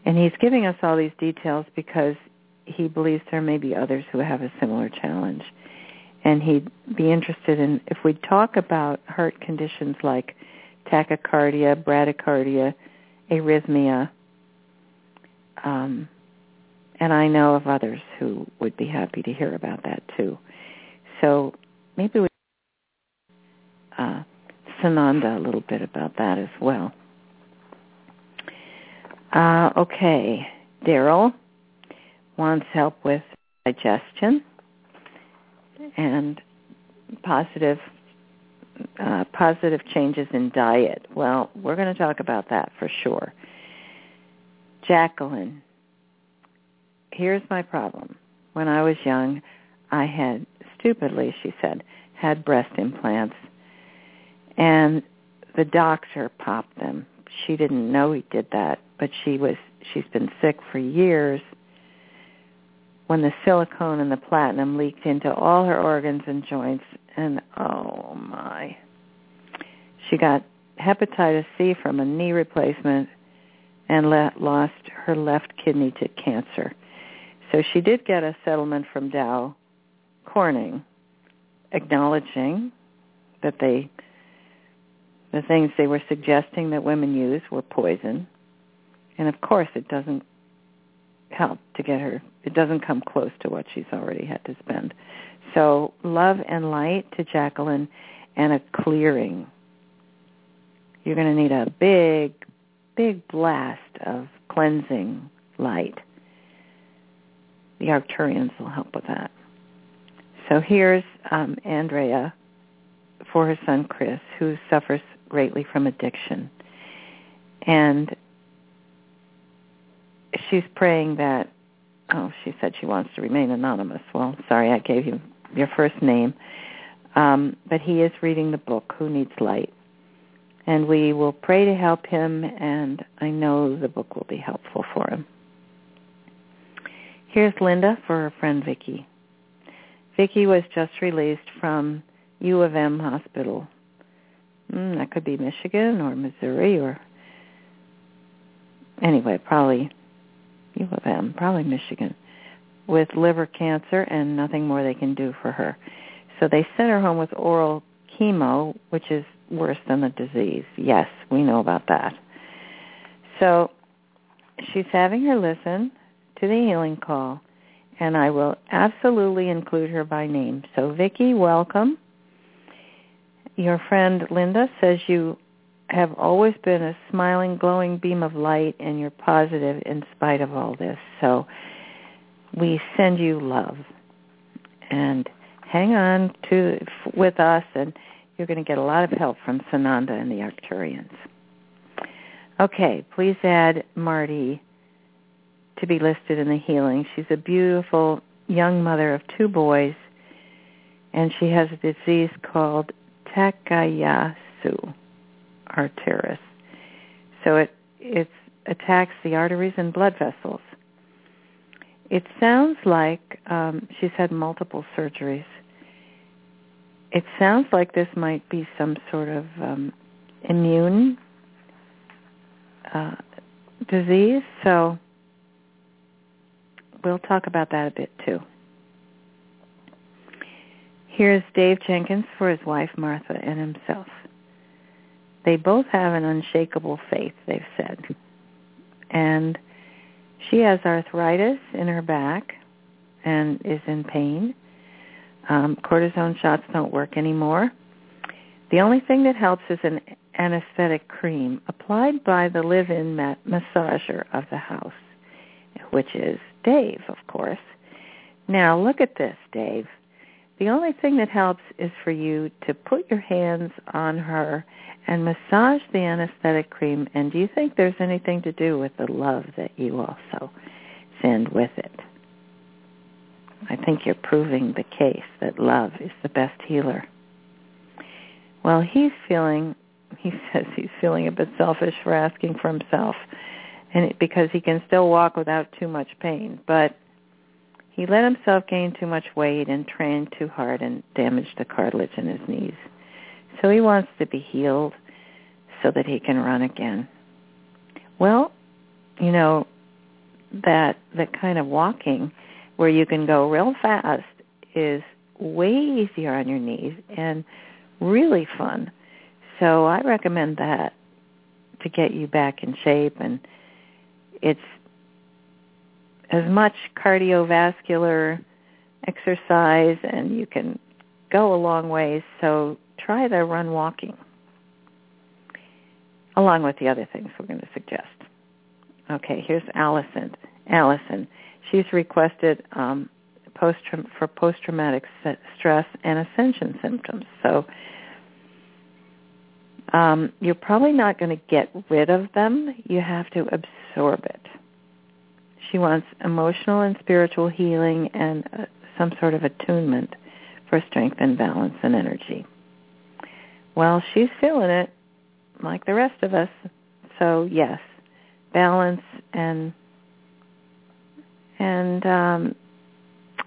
and 0.04 0.16
he's 0.16 0.32
giving 0.40 0.66
us 0.66 0.76
all 0.82 0.96
these 0.96 1.12
details 1.18 1.66
because 1.76 2.16
he 2.64 2.88
believes 2.88 3.22
there 3.30 3.42
may 3.42 3.58
be 3.58 3.74
others 3.74 4.04
who 4.12 4.18
have 4.18 4.42
a 4.42 4.52
similar 4.60 4.88
challenge. 4.88 5.42
And 6.24 6.42
he'd 6.42 6.70
be 6.96 7.10
interested 7.10 7.58
in 7.58 7.80
if 7.86 7.98
we 8.04 8.14
talk 8.14 8.56
about 8.56 9.00
heart 9.06 9.40
conditions 9.40 9.96
like 10.02 10.34
tachycardia, 10.90 11.82
bradycardia, 11.82 12.74
arrhythmia, 13.30 14.10
um, 15.64 16.08
and 17.00 17.12
I 17.12 17.28
know 17.28 17.54
of 17.54 17.66
others 17.66 18.00
who 18.18 18.46
would 18.60 18.76
be 18.76 18.86
happy 18.86 19.22
to 19.22 19.32
hear 19.32 19.54
about 19.54 19.82
that 19.84 20.02
too. 20.16 20.38
So 21.20 21.54
maybe 21.96 22.20
we 22.20 22.28
uh, 23.96 24.22
Sananda 24.82 25.36
a 25.36 25.40
little 25.40 25.62
bit 25.62 25.82
about 25.82 26.16
that 26.16 26.38
as 26.38 26.48
well. 26.60 26.92
Uh, 29.32 29.70
okay, 29.76 30.46
Daryl 30.86 31.34
wants 32.36 32.66
help 32.72 32.96
with 33.04 33.22
digestion 33.64 34.42
and 35.96 36.40
positive 37.22 37.78
uh, 39.00 39.24
positive 39.32 39.80
changes 39.92 40.28
in 40.32 40.50
diet. 40.50 41.06
Well, 41.12 41.50
we're 41.56 41.74
going 41.74 41.92
to 41.92 41.98
talk 41.98 42.20
about 42.20 42.48
that 42.50 42.70
for 42.78 42.88
sure. 43.02 43.34
Jacqueline 44.86 45.62
here's 47.18 47.42
my 47.50 47.60
problem. 47.60 48.16
When 48.52 48.68
I 48.68 48.82
was 48.82 48.96
young, 49.04 49.42
I 49.90 50.06
had, 50.06 50.46
stupidly, 50.78 51.34
she 51.42 51.52
said, 51.60 51.82
had 52.14 52.44
breast 52.44 52.70
implants. 52.78 53.34
And 54.58 55.02
the 55.56 55.64
doctor 55.64 56.28
popped 56.38 56.78
them. 56.78 57.06
She 57.46 57.56
didn't 57.56 57.90
know 57.90 58.12
he 58.12 58.24
did 58.30 58.46
that, 58.52 58.80
but 58.98 59.10
she 59.24 59.38
was 59.38 59.56
she's 59.94 60.04
been 60.12 60.30
sick 60.42 60.58
for 60.70 60.78
years 60.78 61.40
when 63.06 63.22
the 63.22 63.32
silicone 63.44 64.00
and 64.00 64.12
the 64.12 64.16
platinum 64.16 64.76
leaked 64.76 65.06
into 65.06 65.32
all 65.32 65.64
her 65.64 65.80
organs 65.80 66.22
and 66.26 66.44
joints 66.44 66.84
and 67.16 67.40
oh 67.56 68.14
my 68.14 68.76
she 70.08 70.16
got 70.16 70.44
hepatitis 70.80 71.46
C 71.56 71.74
from 71.82 72.00
a 72.00 72.04
knee 72.04 72.32
replacement 72.32 73.08
and 73.88 74.10
le- 74.10 74.32
lost 74.38 74.72
her 74.92 75.16
left 75.16 75.52
kidney 75.62 75.92
to 75.92 76.08
cancer. 76.08 76.72
So 77.52 77.62
she 77.72 77.80
did 77.80 78.04
get 78.04 78.22
a 78.22 78.36
settlement 78.44 78.86
from 78.92 79.10
Dow 79.10 79.54
Corning 80.24 80.84
acknowledging 81.72 82.72
that 83.42 83.54
they 83.60 83.90
the 85.32 85.42
things 85.42 85.70
they 85.76 85.86
were 85.86 86.02
suggesting 86.08 86.70
that 86.70 86.82
women 86.82 87.14
use 87.14 87.42
were 87.50 87.62
poison. 87.62 88.26
And 89.18 89.28
of 89.28 89.40
course 89.40 89.68
it 89.74 89.88
doesn't 89.88 90.22
help 91.30 91.58
to 91.76 91.82
get 91.82 92.00
her 92.00 92.22
it 92.44 92.54
doesn't 92.54 92.80
come 92.80 93.02
close 93.02 93.30
to 93.40 93.50
what 93.50 93.66
she's 93.74 93.84
already 93.92 94.24
had 94.24 94.42
to 94.46 94.56
spend. 94.60 94.94
So 95.54 95.92
love 96.02 96.38
and 96.48 96.70
light 96.70 97.04
to 97.16 97.24
Jacqueline 97.24 97.88
and 98.36 98.54
a 98.54 98.60
clearing. 98.72 99.46
You're 101.04 101.14
going 101.14 101.36
to 101.36 101.42
need 101.42 101.52
a 101.52 101.70
big, 101.78 102.32
big 102.96 103.26
blast 103.28 103.80
of 104.06 104.28
cleansing 104.48 105.28
light 105.58 105.98
the 107.78 107.86
Arcturians 107.86 108.58
will 108.58 108.70
help 108.70 108.94
with 108.94 109.06
that. 109.06 109.30
So 110.48 110.60
here's 110.60 111.04
um, 111.30 111.56
Andrea 111.64 112.34
for 113.32 113.46
her 113.46 113.58
son 113.66 113.84
Chris, 113.84 114.20
who 114.38 114.56
suffers 114.70 115.00
greatly 115.28 115.66
from 115.72 115.86
addiction. 115.86 116.50
And 117.62 118.14
she's 120.48 120.64
praying 120.74 121.16
that, 121.16 121.50
oh, 122.14 122.32
she 122.44 122.54
said 122.60 122.74
she 122.80 122.86
wants 122.86 123.10
to 123.16 123.22
remain 123.22 123.50
anonymous. 123.50 124.02
Well, 124.14 124.36
sorry, 124.48 124.70
I 124.70 124.78
gave 124.78 125.06
you 125.06 125.20
your 125.54 125.68
first 125.76 126.00
name. 126.02 126.34
Um, 127.14 127.56
but 127.68 127.80
he 127.80 128.02
is 128.02 128.12
reading 128.22 128.50
the 128.50 128.58
book, 128.58 128.94
Who 128.98 129.08
Needs 129.08 129.32
Light? 129.40 129.72
And 130.66 130.86
we 130.86 131.12
will 131.12 131.32
pray 131.32 131.64
to 131.64 131.74
help 131.74 132.06
him, 132.06 132.44
and 132.44 133.04
I 133.20 133.30
know 133.30 133.74
the 133.74 133.88
book 133.88 134.14
will 134.14 134.26
be 134.28 134.36
helpful 134.36 134.84
for 134.94 135.08
him. 135.08 135.26
Here's 137.28 137.54
Linda 137.60 137.98
for 138.06 138.16
her 138.16 138.32
friend 138.38 138.62
Vicki. 138.64 139.06
Vicki 140.16 140.46
was 140.46 140.62
just 140.74 140.92
released 141.00 141.48
from 141.60 142.02
U 142.40 142.62
of 142.62 142.74
M 142.74 142.98
hospital. 142.98 143.66
Mm, 144.72 144.98
that 144.98 145.10
could 145.10 145.24
be 145.24 145.36
Michigan 145.36 146.00
or 146.00 146.14
Missouri 146.14 146.78
or 146.78 147.00
anyway, 149.02 149.38
probably 149.38 149.90
U 150.74 150.88
of 150.92 151.06
M, 151.06 151.34
probably 151.36 151.64
Michigan. 151.64 152.14
with 152.88 153.08
liver 153.14 153.46
cancer 153.46 154.02
and 154.02 154.36
nothing 154.36 154.66
more 154.66 154.82
they 154.82 154.94
can 154.94 155.14
do 155.14 155.34
for 155.42 155.52
her. 155.52 155.76
So 156.40 156.48
they 156.48 156.66
sent 156.76 156.88
her 156.88 157.00
home 157.00 157.18
with 157.18 157.30
oral 157.36 157.82
chemo, 158.18 158.76
which 158.90 159.10
is 159.10 159.24
worse 159.50 159.78
than 159.86 160.00
the 160.00 160.08
disease. 160.10 160.64
Yes, 160.76 161.06
we 161.30 161.42
know 161.42 161.60
about 161.60 161.86
that. 161.88 162.14
So 163.38 163.70
she's 164.72 164.86
having 164.90 165.24
her 165.26 165.36
listen 165.36 165.92
to 166.40 166.48
the 166.48 166.54
healing 166.66 166.96
call, 166.96 167.40
and 168.00 168.16
I 168.16 168.30
will 168.30 168.56
absolutely 168.72 169.48
include 169.48 169.90
her 169.90 170.04
by 170.04 170.26
name. 170.26 170.64
So 170.74 170.92
Vicki, 170.92 171.34
welcome. 171.34 171.98
Your 173.58 173.82
friend 173.88 174.24
Linda 174.30 174.70
says 174.80 175.00
you 175.08 175.36
have 175.88 176.12
always 176.14 176.54
been 176.62 176.80
a 176.80 176.96
smiling, 177.10 177.56
glowing 177.56 177.98
beam 177.98 178.22
of 178.22 178.36
light, 178.36 178.76
and 178.78 179.00
you're 179.00 179.10
positive 179.10 179.82
in 179.84 180.04
spite 180.14 180.40
of 180.40 180.54
all 180.54 180.76
this. 180.76 180.96
So 181.20 181.44
we 182.54 182.80
send 182.96 183.18
you 183.18 183.40
love, 183.40 183.76
and 184.90 185.28
hang 185.62 185.96
on 185.96 186.36
to 186.50 186.78
with 187.14 187.40
us, 187.40 187.64
and 187.74 187.92
you're 188.36 188.46
going 188.46 188.64
to 188.64 188.64
get 188.64 188.78
a 188.78 188.82
lot 188.82 189.02
of 189.02 189.10
help 189.18 189.36
from 189.44 189.58
Sananda 189.72 190.12
and 190.12 190.30
the 190.30 190.36
Arcturians. 190.36 191.10
Okay, 192.60 193.04
please 193.12 193.36
add 193.42 193.82
Marty 193.96 194.62
to 195.80 195.86
be 195.88 195.98
listed 195.98 196.38
in 196.38 196.48
the 196.48 196.58
healing. 196.58 197.04
She's 197.16 197.26
a 197.30 197.36
beautiful 197.36 198.20
young 198.46 198.84
mother 198.84 199.14
of 199.14 199.22
two 199.36 199.48
boys, 199.48 199.96
and 201.12 201.34
she 201.40 201.48
has 201.50 201.68
a 201.72 201.92
disease 201.92 202.30
called 202.52 202.92
Takayasu 203.34 204.94
arteritis. 205.76 206.38
So 207.44 207.56
it 207.56 207.74
it 208.00 208.28
attacks 208.66 209.12
the 209.24 209.34
arteries 209.34 209.74
and 209.76 209.92
blood 209.92 210.14
vessels. 210.18 210.60
It 212.10 212.24
sounds 212.40 212.78
like 212.84 213.40
um, 213.46 213.86
she's 214.00 214.10
had 214.16 214.30
multiple 214.30 214.84
surgeries. 214.96 215.44
It 217.12 217.24
sounds 217.38 217.66
like 217.72 217.94
this 217.94 218.08
might 218.16 218.46
be 218.48 218.66
some 218.76 218.96
sort 219.10 219.28
of 219.28 219.44
um, 219.62 219.92
immune 220.48 221.18
uh, 222.94 223.16
disease. 223.88 224.42
So 224.64 224.98
we'll 227.04 227.18
talk 227.18 227.46
about 227.46 227.70
that 227.70 227.88
a 227.88 227.90
bit 227.90 228.10
too. 228.24 228.40
Here's 231.18 231.42
Dave 231.52 231.78
Jenkins 231.84 232.26
for 232.38 232.48
his 232.48 232.64
wife 232.64 232.90
Martha 232.96 233.40
and 233.42 233.58
himself. 233.58 234.06
They 235.44 235.56
both 235.56 235.86
have 235.86 236.14
an 236.14 236.22
unshakable 236.22 237.00
faith, 237.10 237.32
they've 237.44 237.60
said. 237.76 238.14
And 239.10 239.58
she 240.48 240.58
has 240.58 240.78
arthritis 240.84 241.58
in 241.74 241.88
her 241.88 242.02
back 242.02 242.54
and 243.24 243.60
is 243.64 243.80
in 243.88 244.04
pain. 244.04 244.54
Um, 245.48 245.74
cortisone 245.82 246.38
shots 246.38 246.62
don't 246.72 246.92
work 246.92 247.16
anymore. 247.16 247.72
The 248.70 248.78
only 248.78 249.00
thing 249.00 249.24
that 249.24 249.34
helps 249.34 249.64
is 249.70 249.80
an 249.82 250.00
anesthetic 250.38 251.08
cream 251.08 251.60
applied 251.66 252.22
by 252.22 252.48
the 252.48 252.62
live-in 252.62 253.16
massager 253.16 254.22
of 254.32 254.44
the 254.52 254.56
house, 254.56 254.92
which 255.90 256.14
is 256.14 256.38
Dave, 256.62 257.00
of 257.08 257.16
course. 257.26 257.58
Now 258.46 258.80
look 258.80 259.00
at 259.00 259.16
this, 259.16 259.34
Dave. 259.50 259.88
The 260.58 260.68
only 260.68 260.92
thing 260.92 261.16
that 261.18 261.28
helps 261.28 261.62
is 261.78 261.90
for 262.02 262.10
you 262.10 262.50
to 262.66 262.74
put 262.74 263.08
your 263.10 263.20
hands 263.20 263.70
on 263.94 264.18
her 264.18 264.64
and 265.06 265.24
massage 265.24 265.80
the 265.92 265.98
anesthetic 265.98 266.70
cream. 266.70 267.08
And 267.14 267.30
do 267.30 267.38
you 267.38 267.48
think 267.54 267.76
there's 267.76 267.94
anything 268.00 268.42
to 268.42 268.52
do 268.52 268.78
with 268.78 268.92
the 268.98 269.10
love 269.10 269.44
that 269.56 269.70
you 269.76 270.00
also 270.00 270.50
send 271.22 271.48
with 271.48 271.70
it? 271.76 272.00
I 273.70 273.76
think 273.76 274.00
you're 274.04 274.14
proving 274.16 274.74
the 274.76 274.84
case 274.84 275.24
that 275.40 275.58
love 275.58 275.92
is 276.00 276.10
the 276.22 276.28
best 276.28 276.60
healer. 276.66 277.04
Well, 278.64 278.80
he's 278.80 279.12
feeling, 279.28 279.74
he 280.18 280.30
says 280.52 280.64
he's 280.76 280.90
feeling 281.00 281.28
a 281.28 281.32
bit 281.32 281.48
selfish 281.56 281.94
for 282.02 282.12
asking 282.12 282.56
for 282.60 282.68
himself, 282.68 283.16
and 283.94 284.06
it, 284.06 284.18
because 284.18 284.48
he 284.52 284.60
can 284.60 284.82
still 284.86 285.08
walk 285.08 285.36
without 285.36 285.68
too 285.78 285.88
much 285.88 286.08
pain. 286.20 286.60
But 286.66 286.96
he 287.98 288.06
let 288.06 288.22
himself 288.22 288.62
gain 288.68 288.94
too 289.00 289.08
much 289.08 289.24
weight 289.34 289.66
and 289.66 289.84
trained 289.84 290.32
too 290.38 290.46
hard 290.46 290.82
and 290.82 291.02
damaged 291.16 291.58
the 291.58 291.64
cartilage 291.64 292.12
in 292.16 292.28
his 292.28 292.38
knees. 292.46 292.76
So 293.60 293.70
he 293.70 293.80
wants 293.80 294.08
to 294.20 294.26
be 294.26 294.38
healed 294.38 294.92
so 295.82 295.90
that 295.90 296.06
he 296.06 296.20
can 296.20 296.38
run 296.38 296.62
again. 296.62 297.08
Well, 298.20 298.52
you 299.20 299.32
know, 299.32 299.66
that 300.64 300.96
that 301.16 301.40
kind 301.40 301.58
of 301.58 301.66
walking 301.66 302.30
where 302.76 302.88
you 302.88 303.04
can 303.04 303.26
go 303.26 303.50
real 303.50 303.74
fast 303.82 304.22
is 304.76 305.02
way 305.40 305.74
easier 305.74 306.34
on 306.34 306.46
your 306.46 306.60
knees 306.60 306.94
and 307.16 307.44
really 307.98 308.46
fun. 308.56 308.92
So 309.58 309.86
I 309.86 310.02
recommend 310.02 310.58
that 310.58 310.92
to 311.82 311.88
get 311.88 312.14
you 312.14 312.28
back 312.28 312.62
in 312.62 312.76
shape 312.84 313.16
and 313.18 313.40
it's 314.40 314.60
as 316.30 316.48
much 316.50 316.74
cardiovascular 316.96 318.42
exercise 319.06 319.96
and 320.02 320.36
you 320.38 320.46
can 320.46 320.78
go 321.30 321.54
a 321.54 321.56
long 321.56 321.88
ways 321.88 322.22
so 322.40 322.76
try 322.98 323.28
the 323.28 323.44
run 323.44 323.70
walking 323.70 324.16
along 326.38 326.62
with 326.62 326.78
the 326.78 326.88
other 326.88 327.06
things 327.12 327.28
we're 327.38 327.46
going 327.46 327.60
to 327.60 327.68
suggest. 327.74 328.06
Okay, 329.10 329.44
here's 329.46 329.62
Allison. 329.74 330.34
Allison, 330.68 331.26
she's 331.70 331.84
requested 331.92 332.64
um, 332.72 333.10
post 333.54 333.78
for 334.18 334.28
post-traumatic 334.28 335.04
stress 335.58 335.86
and 336.04 336.20
ascension 336.20 336.78
symptoms. 336.80 337.24
So 337.42 337.66
um, 339.92 340.32
you're 340.40 340.54
probably 340.54 340.92
not 340.92 341.18
going 341.18 341.36
to 341.36 341.42
get 341.50 341.70
rid 341.90 342.08
of 342.08 342.28
them. 342.34 342.74
You 342.84 343.00
have 343.00 343.28
to 343.30 343.46
absorb 343.52 344.24
it. 344.26 344.46
She 345.70 345.78
wants 345.78 346.06
emotional 346.24 346.82
and 346.82 346.96
spiritual 347.00 347.48
healing 347.48 348.08
and 348.14 348.48
uh, 348.58 348.64
some 348.96 349.12
sort 349.20 349.34
of 349.34 349.44
attunement 349.44 350.14
for 350.68 350.82
strength 350.88 351.16
and 351.18 351.36
balance 351.36 351.74
and 351.82 351.94
energy. 351.94 352.46
Well, 353.74 354.02
she's 354.12 354.28
feeling 354.40 354.70
it 354.70 354.90
like 355.62 355.86
the 355.86 355.94
rest 355.94 356.22
of 356.22 356.34
us. 356.34 356.48
So 357.18 357.48
yes, 357.50 357.80
balance 358.52 359.02
and 359.32 359.72
and 361.58 362.06
um, 362.06 362.54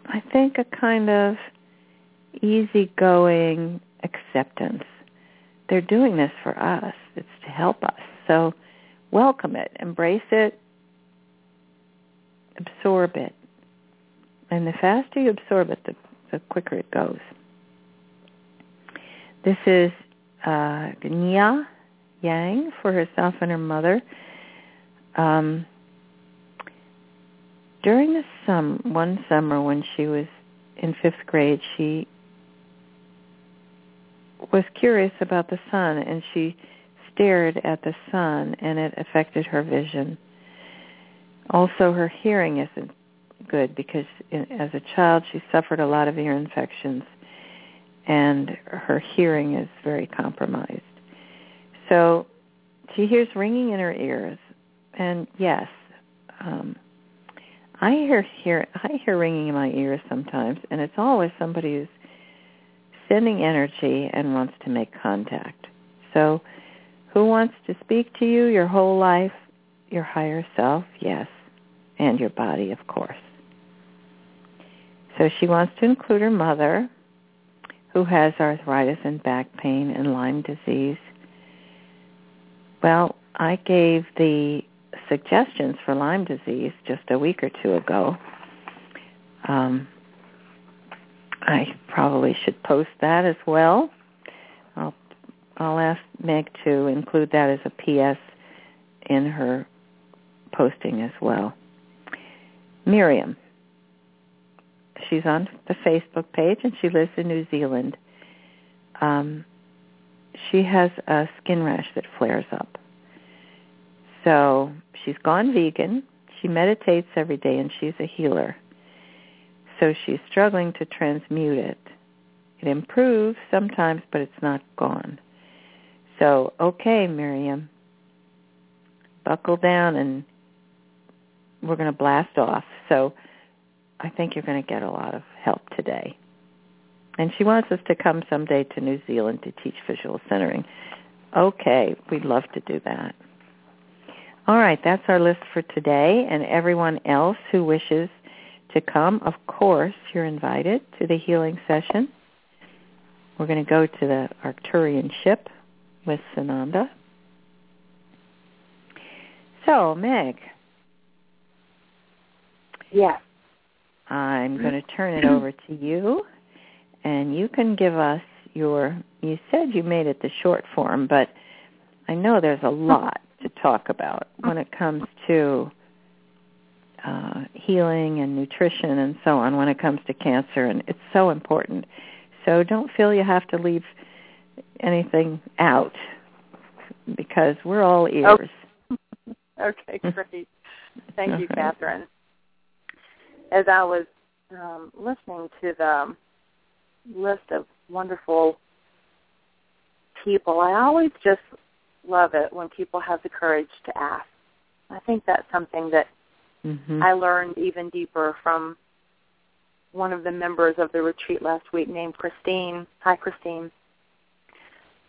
I 0.05 0.21
think 0.31 0.57
a 0.57 0.65
kind 0.65 1.09
of 1.09 1.35
easygoing 2.41 3.79
acceptance. 4.03 4.83
They're 5.69 5.81
doing 5.81 6.17
this 6.17 6.31
for 6.43 6.57
us. 6.59 6.93
It's 7.15 7.27
to 7.45 7.49
help 7.49 7.83
us. 7.83 7.99
So 8.27 8.53
welcome 9.11 9.55
it, 9.55 9.71
embrace 9.79 10.21
it, 10.31 10.59
absorb 12.57 13.15
it. 13.15 13.33
And 14.49 14.67
the 14.67 14.73
faster 14.73 15.21
you 15.21 15.29
absorb 15.29 15.69
it, 15.69 15.79
the, 15.85 15.95
the 16.31 16.39
quicker 16.49 16.75
it 16.75 16.91
goes. 16.91 17.19
This 19.43 19.57
is 19.65 19.91
uh, 20.45 20.91
Nya 21.03 21.65
Yang 22.21 22.71
for 22.81 22.91
herself 22.91 23.33
and 23.41 23.49
her 23.49 23.57
mother. 23.57 24.01
Um, 25.15 25.65
during 27.83 28.13
the 28.13 28.23
sum, 28.45 28.79
one 28.83 29.25
summer 29.27 29.61
when 29.61 29.83
she 29.95 30.05
was 30.05 30.27
in 30.77 30.95
fifth 31.01 31.25
grade, 31.25 31.59
she 31.75 32.07
was 34.51 34.63
curious 34.75 35.11
about 35.19 35.49
the 35.49 35.59
sun, 35.71 35.97
and 35.97 36.21
she 36.33 36.55
stared 37.13 37.59
at 37.63 37.81
the 37.83 37.95
sun, 38.11 38.55
and 38.59 38.77
it 38.77 38.93
affected 38.97 39.45
her 39.45 39.63
vision. 39.63 40.17
Also, 41.49 41.91
her 41.91 42.07
hearing 42.07 42.57
isn't 42.57 42.91
good 43.47 43.75
because 43.75 44.05
in, 44.31 44.49
as 44.51 44.69
a 44.73 44.81
child 44.95 45.23
she 45.31 45.41
suffered 45.51 45.79
a 45.79 45.87
lot 45.87 46.07
of 46.07 46.17
ear 46.17 46.37
infections, 46.37 47.03
and 48.07 48.49
her 48.65 49.03
hearing 49.15 49.55
is 49.55 49.67
very 49.83 50.07
compromised. 50.07 50.81
So 51.89 52.25
she 52.95 53.07
hears 53.07 53.27
ringing 53.35 53.71
in 53.71 53.79
her 53.79 53.93
ears, 53.93 54.37
and 54.93 55.27
yes, 55.37 55.67
um, 56.39 56.75
I 57.81 57.91
hear 57.91 58.25
hear 58.43 58.67
I 58.75 58.99
hear 59.03 59.17
ringing 59.17 59.47
in 59.47 59.55
my 59.55 59.71
ears 59.71 59.99
sometimes, 60.07 60.59
and 60.69 60.79
it's 60.79 60.93
always 60.97 61.31
somebody 61.39 61.79
who's 61.79 61.87
sending 63.09 63.43
energy 63.43 64.09
and 64.13 64.33
wants 64.33 64.53
to 64.63 64.69
make 64.69 64.89
contact. 65.01 65.67
So, 66.13 66.41
who 67.13 67.25
wants 67.25 67.53
to 67.67 67.75
speak 67.83 68.17
to 68.19 68.25
you 68.25 68.45
your 68.45 68.67
whole 68.67 68.97
life? 68.97 69.31
Your 69.91 70.03
higher 70.03 70.43
self, 70.55 70.83
yes, 70.99 71.27
and 71.99 72.19
your 72.19 72.31
body, 72.31 72.71
of 72.71 72.79
course. 72.87 73.15
So 75.19 75.29
she 75.39 75.45
wants 75.45 75.73
to 75.79 75.85
include 75.85 76.21
her 76.21 76.31
mother, 76.31 76.89
who 77.93 78.03
has 78.05 78.33
arthritis 78.39 78.97
and 79.03 79.21
back 79.21 79.55
pain 79.57 79.91
and 79.91 80.13
Lyme 80.13 80.41
disease, 80.41 80.97
well, 82.81 83.15
I 83.35 83.57
gave 83.57 84.05
the 84.17 84.61
suggestions 85.07 85.75
for 85.85 85.93
Lyme 85.93 86.25
disease 86.25 86.71
just 86.87 87.03
a 87.09 87.19
week 87.19 87.43
or 87.43 87.51
two 87.61 87.75
ago. 87.75 88.17
Um, 89.47 89.87
I 91.41 91.75
probably 91.87 92.35
should 92.43 92.61
post 92.63 92.89
that 93.01 93.25
as 93.25 93.35
well. 93.45 93.89
I'll 94.75 94.93
I'll 95.57 95.79
ask 95.79 96.01
Meg 96.23 96.49
to 96.63 96.87
include 96.87 97.31
that 97.31 97.49
as 97.49 97.59
a 97.65 97.69
PS 97.69 98.19
in 99.09 99.25
her 99.25 99.67
posting 100.51 101.01
as 101.01 101.11
well. 101.21 101.53
Miriam. 102.85 103.37
She's 105.09 105.25
on 105.25 105.49
the 105.67 105.75
Facebook 105.85 106.25
page 106.33 106.59
and 106.63 106.73
she 106.81 106.89
lives 106.89 107.11
in 107.17 107.27
New 107.27 107.45
Zealand. 107.51 107.97
Um, 109.01 109.45
she 110.49 110.63
has 110.63 110.91
a 111.07 111.27
skin 111.41 111.63
rash 111.63 111.87
that 111.95 112.05
flares 112.17 112.45
up. 112.51 112.77
So 114.23 114.71
she's 115.03 115.17
gone 115.23 115.53
vegan. 115.53 116.03
She 116.41 116.47
meditates 116.47 117.07
every 117.15 117.37
day 117.37 117.57
and 117.57 117.71
she's 117.79 117.93
a 117.99 118.07
healer. 118.07 118.55
So 119.79 119.93
she's 120.05 120.19
struggling 120.29 120.73
to 120.73 120.85
transmute 120.85 121.57
it. 121.57 121.79
It 122.61 122.67
improves 122.67 123.37
sometimes, 123.49 124.03
but 124.11 124.21
it's 124.21 124.41
not 124.41 124.61
gone. 124.77 125.19
So, 126.19 126.53
okay, 126.59 127.07
Miriam, 127.07 127.67
buckle 129.25 129.57
down 129.57 129.95
and 129.95 130.23
we're 131.61 131.75
going 131.75 131.91
to 131.91 131.97
blast 131.97 132.37
off. 132.37 132.63
So 132.89 133.13
I 133.99 134.09
think 134.09 134.35
you're 134.35 134.43
going 134.43 134.61
to 134.61 134.67
get 134.67 134.83
a 134.83 134.89
lot 134.89 135.13
of 135.13 135.21
help 135.41 135.61
today. 135.75 136.17
And 137.17 137.31
she 137.37 137.43
wants 137.43 137.71
us 137.71 137.79
to 137.87 137.95
come 137.95 138.23
someday 138.29 138.63
to 138.63 138.81
New 138.81 139.01
Zealand 139.05 139.43
to 139.43 139.51
teach 139.63 139.75
visual 139.87 140.19
centering. 140.29 140.65
Okay, 141.35 141.95
we'd 142.09 142.25
love 142.25 142.43
to 142.53 142.59
do 142.61 142.81
that. 142.85 143.15
All 144.47 144.57
right, 144.57 144.79
that's 144.83 145.03
our 145.07 145.19
list 145.19 145.41
for 145.53 145.61
today. 145.61 146.27
And 146.29 146.43
everyone 146.43 146.99
else 147.05 147.37
who 147.51 147.63
wishes 147.63 148.09
to 148.73 148.81
come, 148.81 149.21
of 149.23 149.33
course, 149.47 149.93
you're 150.13 150.25
invited 150.25 150.81
to 150.99 151.07
the 151.07 151.17
healing 151.17 151.59
session. 151.67 152.09
We're 153.37 153.47
going 153.47 153.63
to 153.63 153.69
go 153.69 153.85
to 153.85 154.07
the 154.07 154.29
Arcturian 154.43 155.11
ship 155.23 155.49
with 156.05 156.19
Sananda. 156.35 156.89
So, 159.65 159.95
Meg. 159.95 160.37
Yes. 162.91 163.21
I'm 164.09 164.57
going 164.57 164.73
to 164.73 164.81
turn 164.81 165.13
it 165.13 165.25
over 165.25 165.51
to 165.51 165.73
you, 165.73 166.25
and 167.03 167.35
you 167.35 167.47
can 167.47 167.75
give 167.75 167.95
us 167.95 168.21
your. 168.53 169.01
You 169.21 169.39
said 169.49 169.69
you 169.73 169.83
made 169.83 170.07
it 170.07 170.21
the 170.21 170.29
short 170.43 170.65
form, 170.75 171.07
but 171.07 171.29
I 172.09 172.15
know 172.15 172.41
there's 172.41 172.63
a 172.63 172.69
lot 172.69 173.21
to 173.41 173.49
talk 173.61 173.87
about 173.87 174.27
when 174.41 174.57
it 174.57 174.67
comes 174.77 175.03
to 175.27 175.71
uh, 177.05 177.45
healing 177.53 178.19
and 178.19 178.35
nutrition 178.35 178.99
and 178.99 179.15
so 179.23 179.37
on 179.37 179.55
when 179.55 179.69
it 179.69 179.79
comes 179.79 179.99
to 180.07 180.13
cancer, 180.13 180.65
and 180.65 180.83
it's 180.87 180.99
so 181.13 181.29
important. 181.29 181.85
So 182.45 182.63
don't 182.63 182.91
feel 182.97 183.13
you 183.13 183.23
have 183.23 183.47
to 183.47 183.57
leave 183.57 183.83
anything 184.81 185.39
out 185.59 185.93
because 187.15 187.55
we're 187.63 187.83
all 187.83 188.07
ears. 188.07 188.49
Okay, 189.59 189.99
great. 190.13 190.47
Thank 191.15 191.39
you, 191.39 191.47
Kathryn. 191.55 192.05
As 193.51 193.65
I 193.67 193.83
was 193.83 194.05
um, 194.51 194.91
listening 194.97 195.49
to 195.61 195.73
the 195.77 196.15
list 197.13 197.43
of 197.51 197.65
wonderful 197.89 198.57
people, 200.23 200.59
I 200.59 200.73
always 200.73 201.11
just 201.23 201.41
love 202.07 202.33
it 202.33 202.51
when 202.51 202.69
people 202.69 202.99
have 202.99 203.21
the 203.23 203.29
courage 203.29 203.69
to 203.85 203.97
ask. 203.97 204.25
I 204.89 204.99
think 204.99 205.23
that's 205.25 205.49
something 205.51 205.89
that 205.91 206.07
mm-hmm. 206.65 207.01
I 207.01 207.13
learned 207.13 207.57
even 207.57 207.89
deeper 207.89 208.35
from 208.43 208.77
one 209.91 210.13
of 210.13 210.23
the 210.23 210.31
members 210.31 210.75
of 210.77 210.91
the 210.91 211.01
retreat 211.01 211.41
last 211.41 211.65
week 211.73 211.89
named 211.89 212.15
Christine. 212.15 212.87
Hi, 212.99 213.15
Christine. 213.15 213.71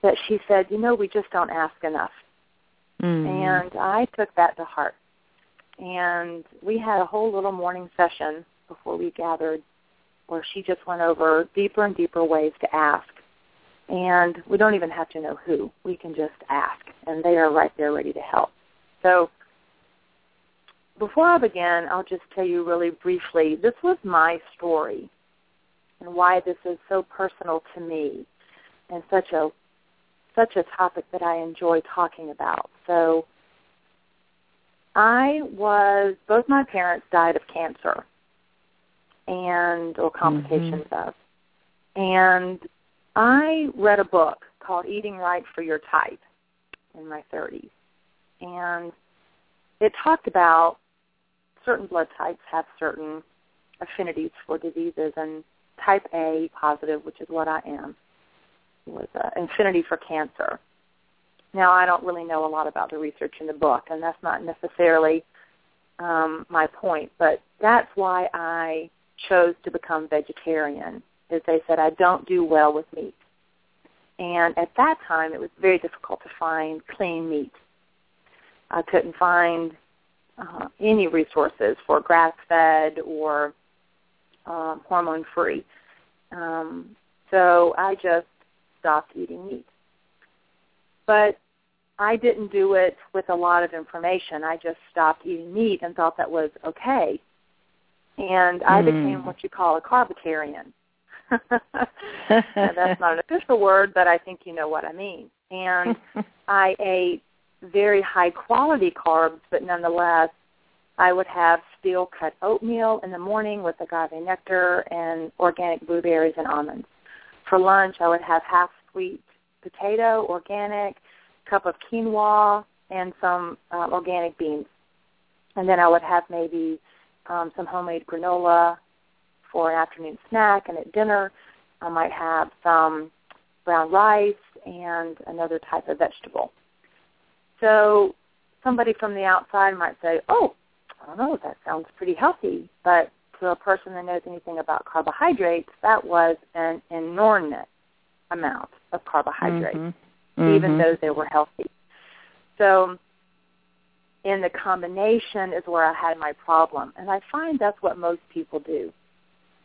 That 0.02 0.16
she 0.26 0.40
said, 0.48 0.66
you 0.70 0.78
know, 0.78 0.94
we 0.94 1.08
just 1.08 1.30
don't 1.30 1.50
ask 1.50 1.74
enough. 1.84 2.10
Mm-hmm. 3.02 3.26
And 3.26 3.80
I 3.80 4.06
took 4.16 4.34
that 4.36 4.56
to 4.56 4.64
heart. 4.64 4.94
And 5.82 6.44
we 6.62 6.78
had 6.78 7.02
a 7.02 7.04
whole 7.04 7.32
little 7.34 7.50
morning 7.50 7.90
session 7.96 8.44
before 8.68 8.96
we 8.96 9.10
gathered 9.10 9.60
where 10.28 10.44
she 10.54 10.62
just 10.62 10.86
went 10.86 11.00
over 11.00 11.48
deeper 11.56 11.84
and 11.84 11.96
deeper 11.96 12.24
ways 12.24 12.52
to 12.60 12.74
ask. 12.74 13.08
And 13.88 14.36
we 14.48 14.56
don't 14.56 14.74
even 14.74 14.90
have 14.90 15.08
to 15.10 15.20
know 15.20 15.36
who. 15.44 15.72
We 15.82 15.96
can 15.96 16.14
just 16.14 16.32
ask. 16.48 16.86
And 17.08 17.22
they 17.24 17.36
are 17.36 17.52
right 17.52 17.72
there 17.76 17.92
ready 17.92 18.12
to 18.12 18.20
help. 18.20 18.50
So 19.02 19.28
before 21.00 21.26
I 21.26 21.38
begin, 21.38 21.88
I'll 21.90 22.04
just 22.04 22.22
tell 22.32 22.46
you 22.46 22.64
really 22.64 22.90
briefly, 22.90 23.56
this 23.56 23.74
was 23.82 23.98
my 24.04 24.38
story 24.56 25.10
and 26.00 26.14
why 26.14 26.40
this 26.46 26.56
is 26.64 26.78
so 26.88 27.02
personal 27.02 27.62
to 27.74 27.80
me 27.80 28.24
and 28.88 29.02
such 29.10 29.32
a 29.32 29.48
such 30.34 30.56
a 30.56 30.64
topic 30.76 31.04
that 31.12 31.22
I 31.22 31.42
enjoy 31.42 31.82
talking 31.94 32.30
about. 32.30 32.70
So 32.86 33.26
I 34.94 35.40
was 35.52 36.14
both 36.28 36.48
my 36.48 36.64
parents 36.64 37.06
died 37.10 37.36
of 37.36 37.42
cancer 37.52 38.04
and 39.26 39.98
or 39.98 40.10
complications 40.10 40.84
mm-hmm. 40.90 41.08
of. 41.08 41.14
And 41.96 42.60
I 43.16 43.68
read 43.74 44.00
a 44.00 44.04
book 44.04 44.44
called 44.60 44.86
Eating 44.86 45.16
Right 45.16 45.44
for 45.54 45.62
Your 45.62 45.80
Type 45.90 46.20
in 46.98 47.08
my 47.08 47.22
30s. 47.32 47.68
And 48.40 48.92
it 49.80 49.92
talked 50.02 50.26
about 50.26 50.78
certain 51.64 51.86
blood 51.86 52.08
types 52.16 52.40
have 52.50 52.64
certain 52.78 53.22
affinities 53.80 54.30
for 54.46 54.58
diseases, 54.58 55.12
and 55.16 55.44
type 55.84 56.06
A 56.14 56.50
positive, 56.58 57.04
which 57.04 57.20
is 57.20 57.28
what 57.28 57.48
I 57.48 57.60
am, 57.66 57.96
was 58.86 59.08
uh, 59.14 59.30
affinity 59.36 59.84
for 59.88 59.96
cancer. 59.96 60.58
Now, 61.54 61.72
I 61.72 61.84
don't 61.84 62.04
really 62.04 62.24
know 62.24 62.46
a 62.46 62.48
lot 62.48 62.66
about 62.66 62.90
the 62.90 62.98
research 62.98 63.34
in 63.40 63.46
the 63.46 63.52
book, 63.52 63.84
and 63.90 64.02
that's 64.02 64.22
not 64.22 64.42
necessarily 64.42 65.22
um, 65.98 66.46
my 66.48 66.66
point, 66.66 67.12
but 67.18 67.42
that's 67.60 67.88
why 67.94 68.28
I 68.32 68.90
chose 69.28 69.54
to 69.64 69.70
become 69.70 70.08
vegetarian, 70.08 71.02
is 71.30 71.42
they 71.46 71.60
said 71.66 71.78
I 71.78 71.90
don't 71.90 72.26
do 72.26 72.42
well 72.42 72.72
with 72.72 72.86
meat. 72.96 73.14
And 74.18 74.56
at 74.56 74.70
that 74.76 74.98
time, 75.06 75.32
it 75.34 75.40
was 75.40 75.50
very 75.60 75.78
difficult 75.78 76.22
to 76.22 76.30
find 76.38 76.80
clean 76.86 77.28
meat. 77.28 77.52
I 78.70 78.82
couldn't 78.82 79.16
find 79.16 79.72
uh, 80.38 80.68
any 80.80 81.06
resources 81.06 81.76
for 81.86 82.00
grass-fed 82.00 82.98
or 83.04 83.52
um, 84.46 84.80
hormone-free. 84.88 85.64
Um, 86.30 86.96
so 87.30 87.74
I 87.76 87.94
just 87.96 88.26
stopped 88.80 89.12
eating 89.14 89.46
meat. 89.46 89.66
But 91.06 91.38
I 91.98 92.16
didn't 92.16 92.50
do 92.52 92.74
it 92.74 92.96
with 93.12 93.28
a 93.28 93.34
lot 93.34 93.62
of 93.62 93.72
information. 93.72 94.44
I 94.44 94.56
just 94.56 94.78
stopped 94.90 95.26
eating 95.26 95.52
meat 95.52 95.80
and 95.82 95.94
thought 95.94 96.16
that 96.16 96.30
was 96.30 96.50
okay. 96.64 97.20
And 98.18 98.62
I 98.64 98.82
Mm. 98.82 98.86
became 98.86 99.24
what 99.24 99.42
you 99.42 99.48
call 99.48 99.76
a 99.76 99.80
carbitarian. 99.80 100.72
That's 102.54 103.00
not 103.00 103.14
an 103.14 103.18
official 103.20 103.58
word, 103.58 103.94
but 103.94 104.06
I 104.06 104.18
think 104.18 104.40
you 104.44 104.52
know 104.54 104.68
what 104.68 104.84
I 104.84 104.92
mean. 104.92 105.30
And 105.50 105.96
I 106.48 106.76
ate 106.80 107.22
very 107.62 108.02
high 108.02 108.30
quality 108.30 108.90
carbs, 108.90 109.40
but 109.50 109.62
nonetheless, 109.62 110.30
I 110.98 111.12
would 111.12 111.26
have 111.26 111.60
steel 111.78 112.06
cut 112.18 112.34
oatmeal 112.42 113.00
in 113.02 113.10
the 113.10 113.18
morning 113.18 113.62
with 113.62 113.76
agave 113.80 114.22
nectar 114.22 114.80
and 114.90 115.32
organic 115.40 115.86
blueberries 115.86 116.34
and 116.36 116.46
almonds. 116.46 116.86
For 117.48 117.58
lunch, 117.58 117.96
I 118.00 118.08
would 118.08 118.20
have 118.22 118.42
half 118.42 118.70
sweet 118.90 119.20
potato, 119.62 120.26
organic, 120.28 120.96
cup 121.48 121.66
of 121.66 121.74
quinoa, 121.90 122.64
and 122.90 123.12
some 123.20 123.56
uh, 123.70 123.88
organic 123.90 124.36
beans. 124.38 124.66
And 125.56 125.68
then 125.68 125.80
I 125.80 125.88
would 125.88 126.02
have 126.02 126.24
maybe 126.30 126.78
um, 127.26 127.52
some 127.56 127.66
homemade 127.66 128.06
granola 128.06 128.76
for 129.50 129.70
an 129.70 129.78
afternoon 129.78 130.18
snack. 130.28 130.68
And 130.68 130.78
at 130.78 130.92
dinner, 130.92 131.32
I 131.80 131.88
might 131.88 132.12
have 132.12 132.50
some 132.62 133.10
brown 133.64 133.90
rice 133.90 134.34
and 134.66 135.16
another 135.26 135.60
type 135.70 135.88
of 135.88 135.98
vegetable. 135.98 136.52
So 137.60 138.14
somebody 138.64 138.94
from 138.98 139.14
the 139.14 139.24
outside 139.24 139.76
might 139.76 139.96
say, 140.02 140.20
oh, 140.28 140.54
I 141.02 141.06
don't 141.06 141.18
know, 141.18 141.38
that 141.42 141.56
sounds 141.64 141.86
pretty 141.96 142.14
healthy. 142.14 142.68
But 142.84 143.10
to 143.40 143.48
a 143.48 143.56
person 143.56 143.92
that 143.94 144.04
knows 144.04 144.22
anything 144.26 144.58
about 144.58 144.84
carbohydrates, 144.84 145.70
that 145.82 146.04
was 146.04 146.36
an 146.54 146.80
inordinate 146.90 147.68
amount 148.32 148.70
of 148.92 149.04
carbohydrates, 149.04 149.78
Mhm. 150.38 150.56
even 150.56 150.72
Mhm. 150.72 150.78
though 150.78 150.96
they 150.96 151.10
were 151.10 151.26
healthy. 151.26 151.70
So 152.58 152.98
in 154.24 154.40
the 154.40 154.50
combination 154.50 155.52
is 155.52 155.66
where 155.66 155.84
I 155.84 155.92
had 155.92 156.18
my 156.18 156.32
problem. 156.32 156.92
And 156.96 157.10
I 157.10 157.20
find 157.20 157.58
that's 157.58 157.80
what 157.82 157.98
most 157.98 158.20
people 158.28 158.60
do. 158.60 158.92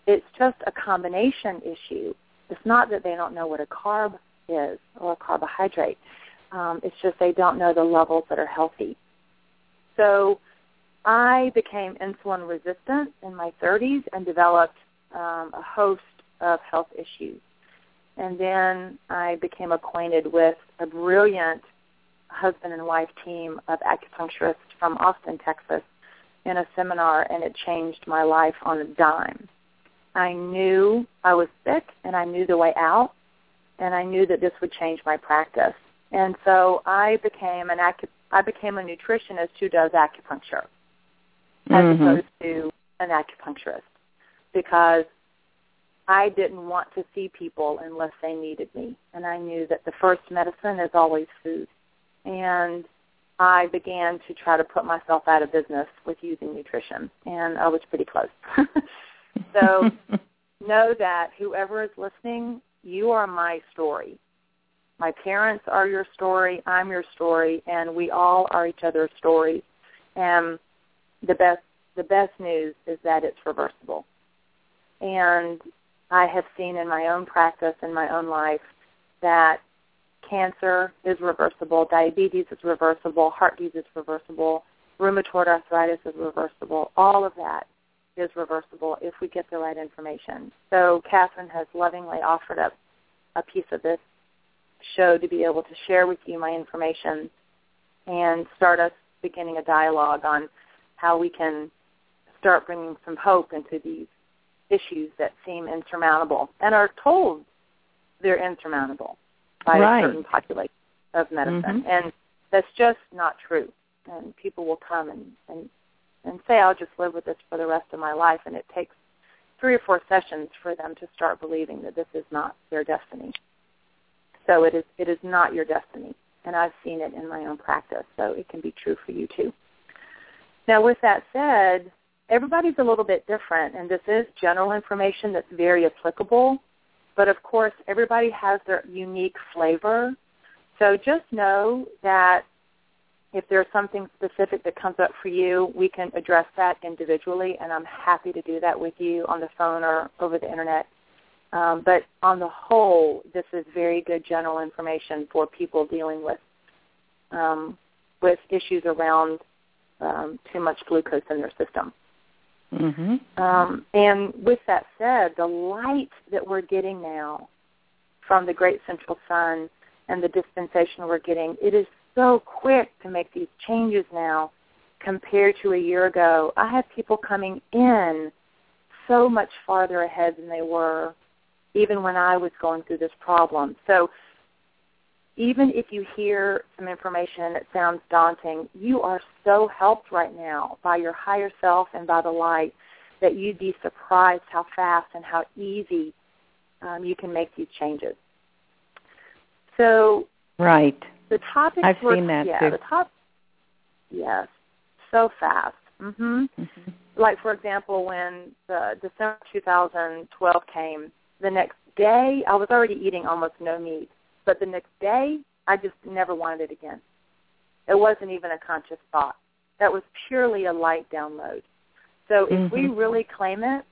It's 0.08 0.26
just 0.38 0.58
a 0.66 0.72
combination 0.72 1.62
issue. 1.62 2.14
It's 2.50 2.66
not 2.66 2.90
that 2.90 3.04
they 3.04 3.16
don't 3.16 3.34
know 3.34 3.48
what 3.48 3.60
a 3.60 3.68
carb 3.68 4.18
is 4.48 4.80
or 5.00 5.14
a 5.14 5.16
carbohydrate. 5.16 5.98
Um, 6.52 6.80
it's 6.82 6.96
just 7.02 7.20
they 7.20 7.34
don't 7.34 7.58
know 7.58 7.74
the 7.74 7.84
levels 7.84 8.24
that 8.30 8.40
are 8.40 8.48
healthy. 8.48 8.96
So 9.98 10.40
I 11.06 11.52
became 11.54 11.96
insulin 11.96 12.48
resistant 12.48 13.14
in 13.22 13.36
my 13.36 13.52
30s 13.62 14.04
and 14.14 14.26
developed 14.26 14.78
um, 15.14 15.52
a 15.54 15.62
host 15.62 16.02
of 16.42 16.60
health 16.62 16.88
issues. 16.96 17.40
And 18.18 18.40
then 18.40 18.98
I 19.10 19.36
became 19.36 19.72
acquainted 19.72 20.32
with 20.32 20.58
a 20.80 20.86
brilliant 20.86 21.62
husband 22.30 22.74
and 22.74 22.86
wife 22.86 23.10
team 23.24 23.62
of 23.68 23.80
acupuncturists 23.82 24.56
from 24.80 24.98
Austin, 24.98 25.38
Texas, 25.38 25.82
in 26.46 26.58
a 26.58 26.68
seminar, 26.76 27.28
and 27.32 27.44
it 27.44 27.56
changed 27.66 28.06
my 28.08 28.24
life 28.24 28.56
on 28.64 28.80
a 28.80 28.86
dime. 28.86 29.48
I 30.16 30.34
knew 30.34 31.06
I 31.24 31.34
was 31.36 31.48
sick, 31.64 31.84
and 32.04 32.16
I 32.16 32.26
knew 32.26 32.48
the 32.48 32.58
way 32.58 32.74
out, 32.76 33.12
and 33.80 33.94
I 33.94 34.04
knew 34.04 34.26
that 34.26 34.42
this 34.42 34.54
would 34.62 34.72
change 34.72 35.00
my 35.06 35.18
practice. 35.18 35.76
And 36.12 36.36
so 36.44 36.82
I 36.86 37.18
became 37.18 37.70
an 37.70 37.78
acu- 37.78 38.10
I 38.32 38.42
became 38.42 38.78
a 38.78 38.82
nutritionist 38.82 39.50
who 39.60 39.70
does 39.70 39.92
acupuncture, 39.92 40.66
as 41.70 41.86
Mhm. 41.86 41.96
opposed 41.96 42.28
to 42.42 42.72
an 43.00 43.10
acupuncturist, 43.10 43.84
because 44.54 45.06
I 46.08 46.30
didn't 46.30 46.68
want 46.68 46.88
to 46.96 47.04
see 47.14 47.30
people 47.38 47.80
unless 47.84 48.12
they 48.22 48.34
needed 48.34 48.70
me, 48.74 48.96
and 49.14 49.26
I 49.26 49.38
knew 49.38 49.68
that 49.68 49.84
the 49.86 49.92
first 50.00 50.22
medicine 50.32 50.80
is 50.80 50.92
always 50.94 51.28
food. 51.44 51.68
And 52.26 52.86
I 53.40 53.68
began 53.68 54.20
to 54.28 54.34
try 54.34 54.58
to 54.58 54.64
put 54.64 54.86
myself 54.86 55.24
out 55.28 55.44
of 55.44 55.52
business 55.52 55.88
with 56.06 56.18
using 56.22 56.54
nutrition, 56.54 57.12
and 57.26 57.58
I 57.58 57.68
was 57.68 57.82
pretty 57.90 58.06
close. 58.06 58.30
so 59.54 59.92
know 60.68 60.94
that 60.98 61.32
whoever 61.38 61.84
is 61.84 61.90
listening, 61.98 62.62
you 62.84 63.12
are 63.12 63.28
my 63.28 63.60
story. 63.74 64.18
My 65.00 65.12
parents 65.24 65.66
are 65.68 65.88
your 65.88 66.06
story, 66.14 66.64
I'm 66.66 66.90
your 66.90 67.04
story, 67.14 67.62
and 67.68 67.94
we 67.94 68.10
all 68.10 68.48
are 68.52 68.66
each 68.66 68.84
other's 68.84 69.12
stories. 69.18 69.62
And 70.16 70.58
the 71.26 71.36
best 71.36 71.62
the 71.96 72.04
best 72.04 72.32
news 72.40 72.76
is 72.86 73.00
that 73.04 73.24
it's 73.24 73.38
reversible. 73.46 74.06
And 75.02 75.60
I 76.10 76.26
have 76.26 76.46
seen 76.56 76.78
in 76.78 76.88
my 76.88 77.08
own 77.08 77.26
practice 77.26 77.76
in 77.84 77.94
my 77.94 78.10
own 78.10 78.28
life 78.28 78.62
that 79.22 79.60
cancer 80.30 80.94
is 81.04 81.20
reversible, 81.20 81.88
diabetes 81.90 82.46
is 82.52 82.58
reversible, 82.64 83.30
heart 83.32 83.58
disease 83.58 83.72
is 83.76 83.86
reversible, 83.96 84.64
rheumatoid 85.00 85.48
arthritis 85.48 86.00
is 86.06 86.14
reversible. 86.18 86.92
All 86.98 87.26
of 87.26 87.34
that 87.38 87.68
is 88.16 88.30
reversible 88.36 88.98
if 89.02 89.14
we 89.22 89.28
get 89.28 89.50
the 89.50 89.58
right 89.58 89.78
information. 89.78 90.52
So 90.70 91.02
Kathryn 91.12 91.50
has 91.50 91.68
lovingly 91.74 92.18
offered 92.18 92.60
up 92.60 92.74
a 93.36 93.44
piece 93.44 93.66
of 93.72 93.82
this 93.84 94.00
show 94.96 95.18
to 95.18 95.28
be 95.28 95.44
able 95.44 95.64
to 95.64 95.76
share 95.88 96.08
with 96.08 96.20
you 96.26 96.40
my 96.40 96.52
information 96.52 97.30
and 98.08 98.46
start 98.56 98.80
us 98.80 98.92
beginning 99.22 99.58
a 99.58 99.64
dialogue 99.64 100.24
on 100.24 100.50
how 100.96 101.18
we 101.18 101.30
can 101.30 101.70
start 102.40 102.66
bringing 102.66 102.96
some 103.06 103.18
hope 103.18 103.54
into 103.54 103.80
these 103.84 104.08
issues 104.70 105.12
that 105.18 105.34
seem 105.46 105.68
insurmountable 105.68 106.50
and 106.60 106.76
are 106.76 106.90
told 107.02 107.44
they're 108.22 108.44
insurmountable 108.44 109.18
by 109.66 109.80
Right. 109.80 110.04
a 110.04 110.08
certain 110.08 110.24
population 110.24 110.74
of 111.14 111.32
medicine. 111.32 111.84
Mhm. 111.84 111.88
And 111.88 112.14
that's 112.52 112.72
just 112.74 113.00
not 113.12 113.38
true. 113.40 113.72
And 114.10 114.36
people 114.38 114.66
will 114.66 114.78
come 114.78 115.10
and, 115.10 115.36
and, 115.50 115.70
and 116.24 116.40
say, 116.48 116.60
I'll 116.60 116.76
just 116.76 116.92
live 116.98 117.14
with 117.14 117.26
this 117.26 117.38
for 117.50 117.58
the 117.58 117.68
rest 117.68 117.86
of 117.92 118.00
my 118.00 118.14
life. 118.14 118.42
And 118.46 118.56
it 118.56 118.66
takes 118.74 118.96
three 119.60 119.76
or 119.76 119.80
four 119.80 120.02
sessions 120.08 120.50
for 120.62 120.76
them 120.76 120.96
to 120.96 121.08
start 121.16 121.40
believing 121.40 121.82
that 121.82 121.96
this 121.96 122.08
is 122.14 122.26
not 122.32 122.56
their 122.70 122.84
destiny. 122.84 123.32
So 124.46 124.64
it 124.64 124.74
is, 124.74 124.86
it 124.98 125.10
is 125.10 125.18
not 125.24 125.54
your 125.54 125.66
destiny. 125.66 126.16
And 126.46 126.56
I've 126.56 126.74
seen 126.84 127.02
it 127.02 127.14
in 127.14 127.28
my 127.28 127.46
own 127.46 127.58
practice, 127.58 128.06
so 128.16 128.32
it 128.32 128.48
can 128.48 128.62
be 128.62 128.72
true 128.72 128.96
for 129.06 129.12
you 129.12 129.28
too. 129.36 129.52
Now, 130.68 130.82
with 130.82 130.98
that 131.02 131.24
said, 131.34 131.92
everybody's 132.30 132.76
a 132.78 132.84
little 132.84 133.04
bit 133.04 133.26
different, 133.28 133.76
and 133.76 133.90
this 133.90 134.02
is 134.08 134.26
general 134.40 134.72
information 134.72 135.34
that's 135.34 135.48
very 135.52 135.86
applicable. 135.86 136.58
But 137.16 137.28
of 137.28 137.42
course, 137.44 137.74
everybody 137.88 138.30
has 138.32 138.60
their 138.68 138.84
unique 138.88 139.36
flavor. 139.54 140.14
So 140.80 140.98
just 140.98 141.24
know 141.32 141.88
that 142.04 142.44
if 143.34 143.44
there's 143.50 143.68
something 143.74 144.08
specific 144.16 144.64
that 144.64 144.76
comes 144.76 144.96
up 145.00 145.12
for 145.22 145.28
you, 145.28 145.72
we 145.76 145.90
can 145.90 146.12
address 146.16 146.46
that 146.56 146.78
individually, 146.84 147.58
and 147.60 147.74
I'm 147.74 147.86
happy 147.86 148.32
to 148.32 148.42
do 148.44 148.60
that 148.60 148.80
with 148.80 148.94
you 148.98 149.26
on 149.28 149.40
the 149.40 149.50
phone 149.58 149.84
or 149.84 150.10
over 150.20 150.38
the 150.40 150.50
internet. 150.50 150.88
Um, 151.54 151.82
but 151.86 152.04
on 152.22 152.40
the 152.40 152.48
whole, 152.48 153.24
this 153.34 153.46
is 153.54 153.66
very 153.74 154.02
good 154.02 154.24
general 154.28 154.60
information 154.60 155.28
for 155.32 155.48
people 155.48 155.86
dealing 155.86 156.24
with 156.24 156.40
um, 157.32 157.78
with 158.22 158.40
issues 158.50 158.84
around 158.86 159.40
um, 160.02 160.40
too 160.52 160.60
much 160.60 160.78
glucose 160.88 161.22
in 161.30 161.40
their 161.40 161.52
system. 161.58 161.94
Mhm. 162.74 163.20
Um, 163.40 163.86
and 163.94 164.34
with 164.44 164.60
that 164.68 164.86
said, 164.98 165.36
the 165.36 165.48
light 165.48 166.12
that 166.32 166.46
we're 166.46 166.62
getting 166.62 167.02
now 167.02 167.48
from 168.22 168.46
the 168.46 168.54
great 168.54 168.82
central 168.86 169.18
sun 169.28 169.70
and 170.10 170.22
the 170.22 170.28
dispensation 170.30 171.08
we're 171.08 171.20
getting, 171.20 171.56
it 171.62 171.74
is 171.74 171.88
so 172.14 172.40
quick 172.40 172.92
to 173.02 173.10
make 173.10 173.32
these 173.32 173.48
changes 173.60 174.06
now 174.12 174.52
compared 175.00 175.56
to 175.62 175.74
a 175.74 175.78
year 175.78 176.08
ago. 176.08 176.52
I 176.58 176.68
have 176.68 176.90
people 176.90 177.16
coming 177.16 177.62
in 177.72 178.32
so 179.08 179.30
much 179.30 179.50
farther 179.66 180.02
ahead 180.02 180.36
than 180.38 180.50
they 180.50 180.62
were 180.62 181.14
even 181.74 182.02
when 182.02 182.16
I 182.16 182.36
was 182.38 182.52
going 182.60 182.84
through 182.84 182.98
this 182.98 183.12
problem. 183.20 183.76
So 183.86 184.10
even 185.38 185.72
if 185.76 185.86
you 185.92 186.06
hear 186.16 186.64
some 186.78 186.88
information 186.88 187.54
that 187.54 187.64
sounds 187.72 188.02
daunting, 188.10 188.68
you 188.74 189.02
are 189.02 189.22
so 189.46 189.70
helped 189.78 190.12
right 190.12 190.36
now 190.36 190.78
by 190.84 190.98
your 190.98 191.14
higher 191.14 191.52
self 191.62 191.88
and 191.94 192.08
by 192.08 192.22
the 192.22 192.30
light 192.30 192.74
that 193.22 193.36
you'd 193.36 193.60
be 193.60 193.74
surprised 193.82 194.42
how 194.52 194.66
fast 194.76 195.08
and 195.14 195.24
how 195.24 195.44
easy 195.56 196.12
um, 196.82 197.04
you 197.06 197.16
can 197.16 197.32
make 197.32 197.56
these 197.56 197.68
changes. 197.80 198.16
So 199.78 200.28
Right. 200.60 200.98
the 201.30 201.40
topics 201.54 201.86
I've 201.86 202.02
were, 202.02 202.16
seen 202.16 202.26
that, 202.28 202.48
yeah, 202.48 202.60
too. 202.60 202.72
the 202.72 202.80
top, 202.90 203.12
yes, 204.10 204.48
so 205.12 205.30
fast. 205.40 205.76
hmm 206.00 206.46
Mhm. 206.60 206.94
like 207.16 207.40
for 207.42 207.52
example 207.52 208.06
when 208.06 208.52
the 208.68 208.98
december 209.02 209.40
2012 209.52 210.64
came 210.72 211.12
the 211.42 211.50
next 211.50 211.76
day 211.96 212.44
i 212.48 212.54
was 212.56 212.68
already 212.70 212.94
eating 212.96 213.26
almost 213.26 213.54
no 213.60 213.80
meat 213.80 214.10
but 214.48 214.60
the 214.60 214.66
next 214.66 214.90
day 215.00 215.38
i 215.68 215.78
just 215.78 215.94
never 216.10 216.34
wanted 216.34 216.62
it 216.62 216.72
again. 216.72 217.00
It 217.88 218.00
wasn't 218.00 218.32
even 218.32 218.52
a 218.52 218.58
conscious 218.58 218.98
thought. 219.12 219.36
That 219.80 219.94
was 219.94 220.02
purely 220.28 220.66
a 220.66 220.74
light 220.74 221.06
download. 221.12 221.62
So 222.28 222.48
if 222.50 222.72
we 222.72 222.82
Mhm. 222.88 222.98
really 222.98 223.24
claim 223.24 223.64
it 223.64 223.86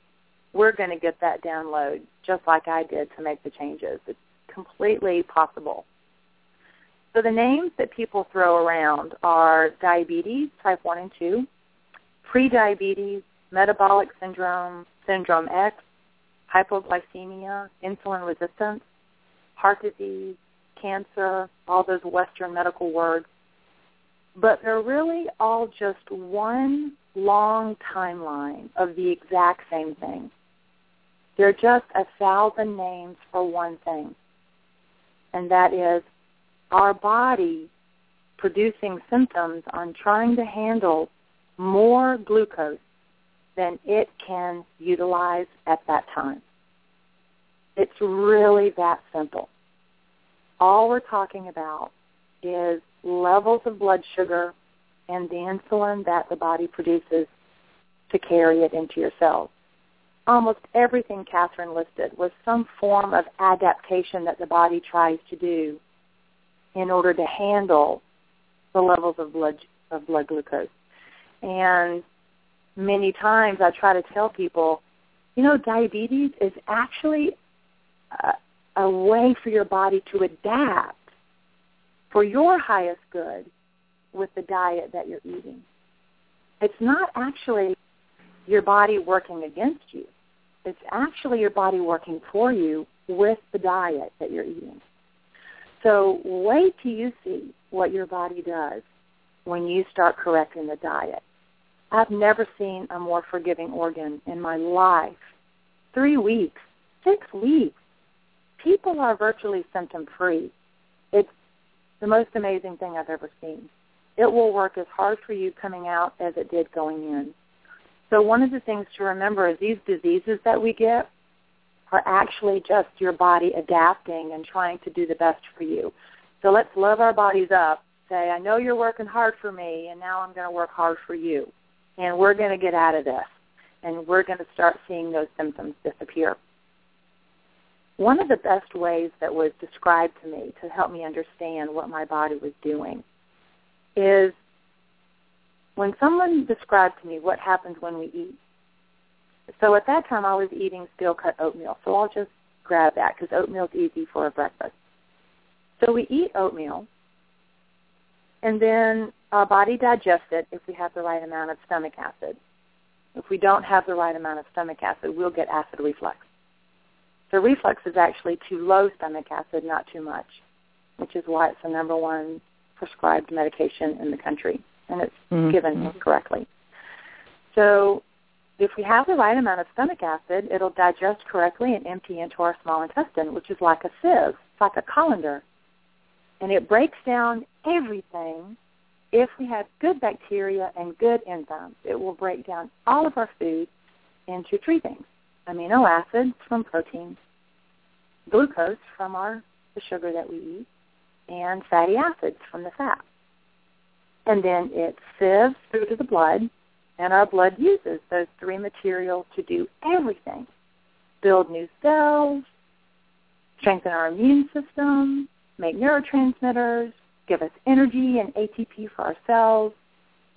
we're 0.54 0.72
going 0.72 0.90
to 0.90 0.96
get 0.96 1.20
that 1.20 1.42
download 1.44 2.02
just 2.24 2.42
like 2.48 2.66
i 2.70 2.82
did 2.84 3.14
to 3.16 3.22
make 3.22 3.44
the 3.44 3.50
changes. 3.52 4.00
It's 4.08 4.18
completely 4.48 5.22
possible. 5.24 5.86
So 7.14 7.22
the 7.22 7.32
names 7.32 7.72
that 7.78 7.92
people 7.92 8.24
throw 8.32 8.66
around 8.66 9.16
are 9.22 9.72
diabetes 9.82 10.50
type 10.64 10.80
1 10.84 10.98
and 10.98 11.12
2 11.20 11.46
prediabetes, 12.32 13.22
metabolic 13.52 14.10
syndrome, 14.20 14.86
syndrome 15.06 15.48
X, 15.50 15.76
hypoglycemia, 16.54 17.70
insulin 17.84 18.26
resistance, 18.26 18.82
heart 19.56 19.82
disease, 19.82 20.36
cancer, 20.86 21.50
all 21.68 21.84
those 21.84 22.04
Western 22.04 22.54
medical 22.54 22.92
words. 22.92 23.26
But 24.36 24.60
they're 24.62 24.82
really 24.82 25.26
all 25.40 25.68
just 25.68 26.12
one 26.12 26.92
long 27.16 27.76
timeline 27.96 28.70
of 28.76 28.96
the 28.96 29.10
exact 29.10 29.62
same 29.72 29.96
thing. 29.96 30.30
They're 31.38 31.54
just 31.54 31.86
a 31.96 32.06
thousand 32.20 32.78
names 32.78 33.18
for 33.32 33.50
one 33.50 33.78
thing. 33.84 34.14
And 35.34 35.50
that 35.50 35.74
is 35.74 36.04
our 36.72 36.94
body 36.94 37.70
producing 38.38 39.00
symptoms 39.10 39.64
on 39.74 39.94
trying 39.94 40.36
to 40.36 40.46
handle 40.46 41.10
more 41.58 42.18
glucose 42.18 42.78
than 43.56 43.80
it 43.86 44.10
can 44.26 44.64
utilize 44.80 45.48
at 45.66 45.80
that 45.88 46.06
time. 46.14 46.42
It's 47.78 48.00
really 48.02 48.72
that 48.78 49.00
simple. 49.14 49.50
All 50.66 50.90
we're 50.90 51.00
talking 51.00 51.50
about 51.50 51.92
is 52.42 52.82
levels 53.04 53.62
of 53.66 53.78
blood 53.78 54.02
sugar 54.16 54.52
and 55.08 55.30
the 55.30 55.36
insulin 55.36 56.04
that 56.06 56.28
the 56.28 56.36
body 56.36 56.66
produces 56.66 57.28
to 58.12 58.18
carry 58.18 58.64
it 58.64 58.74
into 58.74 59.00
your 59.00 59.12
cells. 59.20 59.52
Almost 60.26 60.58
everything 60.74 61.24
Kathryn 61.32 61.76
listed 61.76 62.18
was 62.18 62.32
some 62.44 62.68
form 62.80 63.14
of 63.14 63.26
adaptation 63.38 64.26
that 64.26 64.40
the 64.40 64.48
body 64.48 64.82
tries 64.90 65.20
to 65.30 65.36
do 65.36 65.80
in 66.74 66.90
order 66.90 67.14
to 67.14 67.26
handle 67.26 68.02
the 68.74 68.82
levels 68.82 69.18
of 69.20 69.34
blood 69.34 69.58
of 69.92 70.08
blood 70.08 70.26
glucose. 70.26 70.68
And 71.44 72.02
many 72.76 73.12
times 73.12 73.60
I 73.62 73.70
try 73.70 73.94
to 73.94 74.02
tell 74.16 74.30
people, 74.30 74.82
you 75.36 75.44
know, 75.44 75.58
diabetes 75.58 76.32
is 76.42 76.54
actually 76.68 77.38
uh, 78.24 78.32
a, 78.76 78.90
way 78.90 79.36
for 79.44 79.50
your 79.50 79.66
body 79.66 80.04
to 80.12 80.24
adapt 80.24 80.98
for 82.12 82.24
your 82.24 82.60
highest 82.60 83.00
good 83.12 83.46
with 84.14 84.30
the 84.36 84.42
diet 84.44 84.92
that 84.94 85.08
you're 85.08 85.20
eating. 85.26 85.62
it's 86.62 86.74
not 86.80 87.10
actually 87.16 87.76
your 88.48 88.62
body 88.62 89.00
working 89.00 89.44
against 89.44 89.84
you. 89.92 90.06
It's 90.64 90.80
actually 90.92 91.40
your 91.40 91.50
body 91.50 91.80
working 91.80 92.22
for 92.32 92.52
you 92.52 92.88
with 93.08 93.40
the 93.52 93.60
diet 93.60 94.12
that 94.20 94.32
you're 94.32 94.46
eating. 94.46 94.82
So 95.84 96.22
wait 96.24 96.76
till 96.82 96.92
you 96.92 97.12
see 97.24 97.54
what 97.70 97.92
your 97.92 98.08
body 98.08 98.42
does 98.42 98.82
when 99.44 99.68
you 99.68 99.86
start 99.92 100.18
correcting 100.18 100.68
the 100.68 100.78
diet. 100.78 101.22
I've 101.92 102.10
never 102.10 102.48
seen 102.58 102.88
a 102.90 103.00
more 103.00 103.24
forgiving 103.30 103.72
organ 103.72 104.22
in 104.26 104.42
my 104.42 104.58
life. 104.58 105.14
Three 105.94 106.18
weeks, 106.18 106.62
six 107.04 107.26
weeks. 107.34 107.76
People 108.66 109.00
are 109.00 109.16
virtually 109.16 109.64
symptom 109.72 110.08
free. 110.18 110.52
It's 111.14 111.30
the 112.02 112.08
most 112.08 112.30
amazing 112.34 112.78
thing 112.78 112.98
I've 112.98 113.12
ever 113.12 113.30
seen. 113.40 113.70
It 114.18 114.26
will 114.26 114.52
work 114.52 114.80
as 114.80 114.88
hard 114.92 115.20
for 115.24 115.34
you 115.34 115.52
coming 115.62 115.88
out 115.88 116.16
as 116.20 116.34
it 116.36 116.50
did 116.50 116.72
going 116.72 117.04
in. 117.04 117.30
So 118.10 118.24
one 118.24 118.42
of 118.42 118.50
the 118.50 118.62
things 118.62 118.88
to 118.98 119.04
remember 119.04 119.48
is 119.48 119.58
these 119.60 119.78
diseases 119.86 120.40
that 120.46 120.60
we 120.60 120.74
get 120.74 121.12
are 121.92 122.02
actually 122.08 122.64
just 122.68 122.90
your 122.98 123.12
body 123.12 123.52
adapting 123.56 124.32
and 124.34 124.44
trying 124.44 124.80
to 124.80 124.90
do 124.90 125.06
the 125.06 125.16
best 125.16 125.42
for 125.56 125.64
you. 125.64 125.94
So 126.42 126.50
let's 126.50 126.76
love 126.76 127.00
our 127.00 127.14
bodies 127.14 127.50
up. 127.56 127.84
Say, 128.10 128.32
I 128.32 128.40
know 128.40 128.58
you're 128.58 128.76
working 128.76 129.06
hard 129.06 129.36
for 129.42 129.52
me, 129.52 129.90
and 129.92 130.00
now 130.00 130.22
I'm 130.22 130.34
going 130.34 130.48
to 130.48 130.52
work 130.52 130.72
hard 130.72 130.98
for 131.06 131.14
you. 131.14 131.52
And 132.00 132.18
we're 132.18 132.34
going 132.34 132.52
to 132.52 132.58
get 132.58 132.74
out 132.74 132.96
of 132.96 133.06
this. 133.06 133.26
And 133.84 134.08
we're 134.08 134.24
going 134.24 134.40
to 134.40 134.48
start 134.56 134.80
seeing 134.88 135.12
those 135.12 135.28
symptoms 135.38 135.76
disappear. 135.84 136.38
One 137.98 138.20
of 138.20 138.28
the 138.28 138.38
best 138.38 138.76
ways 138.76 139.12
that 139.22 139.34
was 139.34 139.52
described 139.60 140.14
to 140.22 140.28
me 140.28 140.54
to 140.62 140.70
help 140.70 140.92
me 140.92 141.06
understand 141.06 141.74
what 141.74 141.90
my 141.90 142.04
body 142.06 142.36
was 142.36 142.52
doing 142.62 143.04
is 143.96 144.34
when 145.76 145.94
someone 146.00 146.46
described 146.46 146.96
to 147.02 147.08
me 147.08 147.20
what 147.20 147.40
happens 147.40 147.78
when 147.80 147.98
we 147.98 148.06
eat. 148.08 148.36
So 149.62 149.76
at 149.76 149.88
that 149.88 150.10
time 150.10 150.26
I 150.26 150.36
was 150.36 150.50
eating 150.52 150.88
steel 150.96 151.14
cut 151.14 151.36
oatmeal. 151.40 151.78
So 151.86 151.96
I'll 151.96 152.12
just 152.14 152.32
grab 152.64 152.96
that 152.96 153.16
because 153.16 153.36
oatmeal 153.38 153.66
is 153.66 153.92
easy 153.92 154.08
for 154.12 154.28
a 154.28 154.32
breakfast. 154.32 154.74
So 155.84 155.94
we 155.94 156.08
eat 156.10 156.32
oatmeal 156.36 156.88
and 158.46 158.62
then 158.62 159.12
our 159.32 159.46
body 159.46 159.78
digests 159.78 160.28
it 160.32 160.48
if 160.52 160.62
we 160.68 160.74
have 160.76 160.94
the 160.94 161.02
right 161.02 161.24
amount 161.24 161.52
of 161.52 161.58
stomach 161.66 161.94
acid. 161.98 162.38
If 163.16 163.30
we 163.30 163.38
don't 163.38 163.64
have 163.64 163.86
the 163.86 163.96
right 163.96 164.16
amount 164.16 164.40
of 164.40 164.46
stomach 164.52 164.84
acid, 164.84 165.16
we'll 165.16 165.32
get 165.32 165.48
acid 165.48 165.80
reflux. 165.80 166.18
So 167.36 167.42
reflux 167.42 167.82
is 167.86 167.98
actually 167.98 168.40
too 168.48 168.66
low 168.66 168.90
stomach 168.96 169.26
acid, 169.30 169.66
not 169.66 169.86
too 169.92 170.02
much, 170.02 170.26
which 170.96 171.18
is 171.18 171.24
why 171.26 171.50
it's 171.50 171.58
the 171.62 171.68
number 171.68 171.94
one 171.94 172.40
prescribed 172.78 173.30
medication 173.30 173.98
in 174.00 174.10
the 174.10 174.16
country, 174.16 174.64
and 174.88 175.02
it's 175.02 175.14
mm-hmm. 175.30 175.52
given 175.52 175.92
correctly. 176.00 176.48
So 177.54 178.04
if 178.58 178.72
we 178.78 178.84
have 178.84 179.06
the 179.06 179.16
right 179.16 179.38
amount 179.38 179.60
of 179.60 179.68
stomach 179.74 180.02
acid, 180.02 180.48
it'll 180.50 180.70
digest 180.70 181.26
correctly 181.30 181.76
and 181.76 181.86
empty 181.86 182.22
into 182.22 182.42
our 182.42 182.56
small 182.64 182.84
intestine, 182.84 183.34
which 183.34 183.50
is 183.50 183.58
like 183.60 183.84
a 183.84 183.90
sieve. 184.02 184.30
It's 184.30 184.62
like 184.62 184.78
a 184.78 184.82
colander. 184.84 185.44
And 186.40 186.54
it 186.54 186.70
breaks 186.70 186.98
down 187.06 187.46
everything. 187.66 188.56
If 189.12 189.30
we 189.38 189.46
have 189.48 189.66
good 189.82 190.00
bacteria 190.00 190.72
and 190.78 190.98
good 191.00 191.20
enzymes, 191.26 191.76
it 191.84 192.00
will 192.00 192.14
break 192.14 192.48
down 192.48 192.72
all 192.88 193.06
of 193.06 193.18
our 193.18 193.30
food 193.38 193.68
into 194.30 194.58
three 194.64 194.80
things. 194.80 195.04
Amino 195.50 195.86
acids 195.86 196.34
from 196.48 196.64
protein, 196.64 197.18
glucose 198.30 198.78
from 198.98 199.16
our 199.16 199.42
the 199.76 199.82
sugar 199.90 200.12
that 200.14 200.30
we 200.30 200.38
eat, 200.38 200.68
and 201.28 201.62
fatty 201.70 201.96
acids 201.98 202.38
from 202.50 202.64
the 202.64 202.72
fat. 202.78 203.02
And 204.26 204.44
then 204.44 204.72
it 204.74 204.96
sieves 205.20 205.56
through 205.70 205.88
to 205.88 205.96
the 205.96 206.04
blood, 206.04 206.50
and 206.98 207.14
our 207.14 207.26
blood 207.26 207.56
uses 207.58 208.00
those 208.10 208.28
three 208.40 208.58
materials 208.58 209.26
to 209.36 209.44
do 209.44 209.68
everything. 209.84 210.48
Build 211.22 211.50
new 211.50 211.68
cells, 211.82 212.44
strengthen 213.60 213.92
our 213.92 214.08
immune 214.08 214.50
system, 214.54 215.28
make 215.58 215.76
neurotransmitters, 215.76 216.94
give 217.28 217.42
us 217.42 217.52
energy 217.68 218.20
and 218.20 218.34
ATP 218.36 218.90
for 218.96 219.04
our 219.04 219.18
cells, 219.28 219.74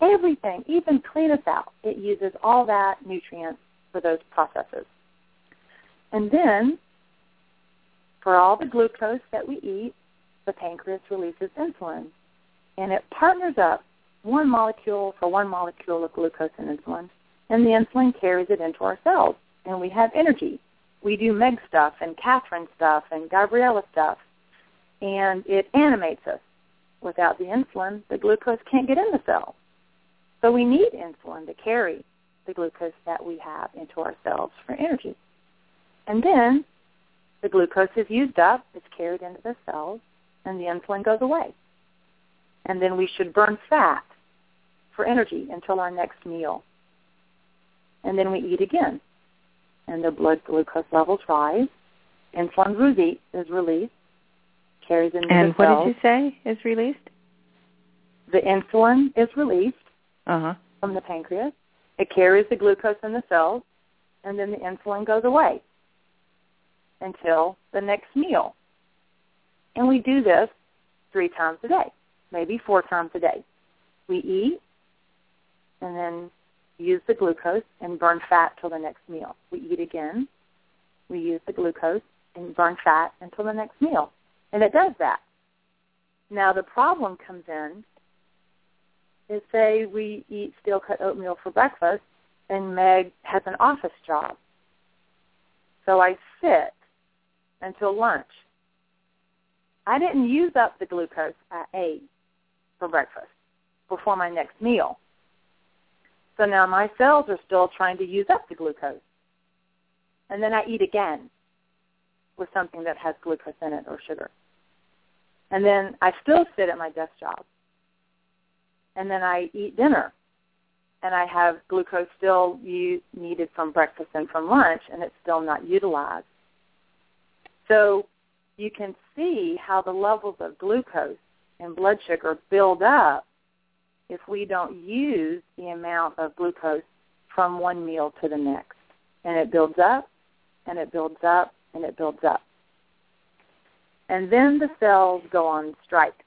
everything, 0.00 0.64
even 0.66 1.02
clean 1.12 1.30
us 1.30 1.46
out. 1.46 1.72
It 1.82 1.98
uses 1.98 2.32
all 2.42 2.66
that 2.66 3.06
nutrients 3.06 3.60
for 3.92 4.00
those 4.00 4.18
processes. 4.30 4.86
And 6.12 6.30
then, 6.30 6.78
for 8.22 8.36
all 8.36 8.56
the 8.56 8.66
glucose 8.66 9.20
that 9.32 9.46
we 9.46 9.56
eat, 9.56 9.94
the 10.46 10.52
pancreas 10.52 11.00
releases 11.10 11.50
insulin. 11.58 12.06
And 12.76 12.92
it 12.92 13.04
partners 13.10 13.54
up 13.58 13.84
one 14.22 14.48
molecule 14.48 15.14
for 15.18 15.28
one 15.28 15.48
molecule 15.48 16.04
of 16.04 16.12
glucose 16.12 16.50
and 16.58 16.78
insulin, 16.78 17.08
and 17.50 17.64
the 17.64 17.70
insulin 17.70 18.18
carries 18.20 18.48
it 18.50 18.60
into 18.60 18.84
our 18.84 18.98
cells, 19.04 19.36
and 19.64 19.80
we 19.80 19.88
have 19.88 20.10
energy. 20.14 20.60
We 21.02 21.16
do 21.16 21.32
Meg 21.32 21.60
stuff 21.68 21.94
and 22.00 22.16
Kathryn 22.16 22.66
stuff 22.76 23.04
and 23.10 23.30
Gabriella 23.30 23.82
stuff, 23.92 24.18
and 25.00 25.44
it 25.46 25.68
animates 25.74 26.26
us. 26.26 26.40
Without 27.00 27.38
the 27.38 27.44
insulin, 27.44 28.02
the 28.10 28.18
glucose 28.18 28.58
can't 28.68 28.88
get 28.88 28.98
in 28.98 29.12
the 29.12 29.22
cell. 29.24 29.54
So 30.40 30.50
we 30.50 30.64
need 30.64 30.88
insulin 30.92 31.46
to 31.46 31.54
carry 31.54 32.04
the 32.46 32.54
glucose 32.54 32.92
that 33.06 33.24
we 33.24 33.38
have 33.38 33.70
into 33.74 34.00
our 34.00 34.16
cells 34.24 34.50
for 34.66 34.72
energy. 34.74 35.14
And 36.08 36.22
then 36.22 36.64
the 37.42 37.48
glucose 37.48 37.88
is 37.96 38.06
used 38.08 38.38
up, 38.38 38.64
it's 38.74 38.86
carried 38.96 39.22
into 39.22 39.40
the 39.42 39.54
cells, 39.66 40.00
and 40.44 40.58
the 40.58 40.64
insulin 40.64 41.04
goes 41.04 41.18
away. 41.20 41.54
And 42.66 42.82
then 42.82 42.96
we 42.96 43.08
should 43.16 43.32
burn 43.32 43.58
fat 43.70 44.04
for 44.94 45.06
energy 45.06 45.48
until 45.52 45.80
our 45.80 45.90
next 45.90 46.24
meal. 46.26 46.64
And 48.04 48.18
then 48.18 48.32
we 48.32 48.40
eat 48.40 48.60
again. 48.60 49.00
And 49.86 50.04
the 50.04 50.10
blood 50.10 50.40
glucose 50.44 50.84
levels 50.92 51.20
rise. 51.28 51.68
Insulin 52.36 53.18
is 53.32 53.48
released, 53.48 53.92
carries 54.86 55.14
into 55.14 55.28
and 55.28 55.54
the 55.54 55.56
cells. 55.56 55.58
And 55.58 55.76
what 55.76 55.84
did 55.84 55.88
you 55.88 55.94
say 56.02 56.38
is 56.44 56.58
released? 56.64 56.98
The 58.32 58.40
insulin 58.40 59.12
is 59.16 59.28
released 59.36 59.76
uh-huh. 60.26 60.54
from 60.80 60.94
the 60.94 61.00
pancreas. 61.00 61.52
It 61.98 62.10
carries 62.14 62.46
the 62.50 62.56
glucose 62.56 62.96
in 63.02 63.12
the 63.12 63.22
cells, 63.28 63.62
and 64.24 64.38
then 64.38 64.50
the 64.50 64.58
insulin 64.58 65.06
goes 65.06 65.24
away 65.24 65.62
until 67.00 67.56
the 67.72 67.80
next 67.80 68.14
meal. 68.14 68.54
And 69.76 69.88
we 69.88 70.00
do 70.00 70.22
this 70.22 70.48
three 71.12 71.28
times 71.28 71.58
a 71.62 71.68
day, 71.68 71.92
maybe 72.32 72.60
four 72.66 72.82
times 72.82 73.10
a 73.14 73.20
day. 73.20 73.44
We 74.08 74.18
eat 74.18 74.60
and 75.80 75.96
then 75.96 76.30
use 76.78 77.00
the 77.06 77.14
glucose 77.14 77.62
and 77.80 77.98
burn 77.98 78.20
fat 78.28 78.52
till 78.60 78.70
the 78.70 78.78
next 78.78 79.08
meal. 79.08 79.36
We 79.50 79.60
eat 79.60 79.80
again. 79.80 80.28
We 81.08 81.20
use 81.20 81.40
the 81.46 81.52
glucose 81.52 82.02
and 82.34 82.54
burn 82.54 82.76
fat 82.84 83.12
until 83.20 83.44
the 83.44 83.52
next 83.52 83.80
meal. 83.80 84.12
And 84.52 84.62
it 84.62 84.72
does 84.72 84.92
that. 84.98 85.20
Now 86.30 86.52
the 86.52 86.62
problem 86.62 87.16
comes 87.24 87.44
in 87.48 87.84
is 89.28 89.42
say 89.52 89.86
we 89.86 90.24
eat 90.28 90.54
steel 90.62 90.80
cut 90.80 91.00
oatmeal 91.00 91.36
for 91.42 91.50
breakfast 91.50 92.02
and 92.48 92.74
Meg 92.74 93.12
has 93.22 93.42
an 93.46 93.56
office 93.60 93.92
job. 94.06 94.36
So 95.84 96.00
I 96.00 96.16
sit 96.40 96.74
until 97.62 97.96
lunch 97.96 98.26
I 99.88 99.98
didn't 99.98 100.28
use 100.28 100.52
up 100.54 100.78
the 100.78 100.84
glucose 100.84 101.32
I 101.50 101.64
ate 101.74 102.02
for 102.78 102.88
breakfast 102.88 103.28
before 103.88 104.16
my 104.16 104.28
next 104.28 104.60
meal. 104.60 104.98
So 106.36 106.44
now 106.44 106.66
my 106.66 106.90
cells 106.98 107.24
are 107.28 107.38
still 107.46 107.70
trying 107.74 107.96
to 107.96 108.04
use 108.04 108.26
up 108.28 108.46
the 108.50 108.54
glucose. 108.54 109.00
And 110.28 110.42
then 110.42 110.52
I 110.52 110.62
eat 110.66 110.82
again 110.82 111.30
with 112.36 112.50
something 112.52 112.84
that 112.84 112.98
has 112.98 113.14
glucose 113.22 113.54
in 113.62 113.72
it 113.72 113.86
or 113.88 113.98
sugar. 114.06 114.28
And 115.50 115.64
then 115.64 115.96
I 116.02 116.12
still 116.22 116.44
sit 116.54 116.68
at 116.68 116.76
my 116.76 116.90
desk 116.90 117.12
job. 117.18 117.42
And 118.94 119.10
then 119.10 119.22
I 119.22 119.48
eat 119.54 119.74
dinner. 119.78 120.12
And 121.02 121.14
I 121.14 121.24
have 121.24 121.56
glucose 121.68 122.08
still 122.18 122.58
u- 122.62 123.00
needed 123.18 123.48
from 123.54 123.72
breakfast 123.72 124.10
and 124.12 124.28
from 124.28 124.50
lunch, 124.50 124.82
and 124.92 125.02
it's 125.02 125.14
still 125.22 125.40
not 125.40 125.66
utilized. 125.66 126.26
So 127.68 128.06
you 128.56 128.70
can 128.70 128.94
see 129.14 129.56
how 129.60 129.82
the 129.82 129.92
levels 129.92 130.36
of 130.40 130.58
glucose 130.58 131.16
and 131.60 131.76
blood 131.76 131.98
sugar 132.06 132.38
build 132.50 132.82
up 132.82 133.26
if 134.08 134.20
we 134.26 134.44
don't 134.44 134.76
use 134.76 135.42
the 135.56 135.68
amount 135.68 136.18
of 136.18 136.34
glucose 136.36 136.82
from 137.34 137.60
one 137.60 137.84
meal 137.84 138.12
to 138.22 138.28
the 138.28 138.36
next. 138.36 138.76
And 139.24 139.36
it 139.36 139.52
builds 139.52 139.78
up, 139.78 140.08
and 140.66 140.78
it 140.78 140.90
builds 140.90 141.22
up, 141.22 141.52
and 141.74 141.84
it 141.84 141.96
builds 141.96 142.24
up. 142.24 142.42
And 144.08 144.32
then 144.32 144.58
the 144.58 144.70
cells 144.80 145.22
go 145.30 145.46
on 145.46 145.76
strike. 145.84 146.24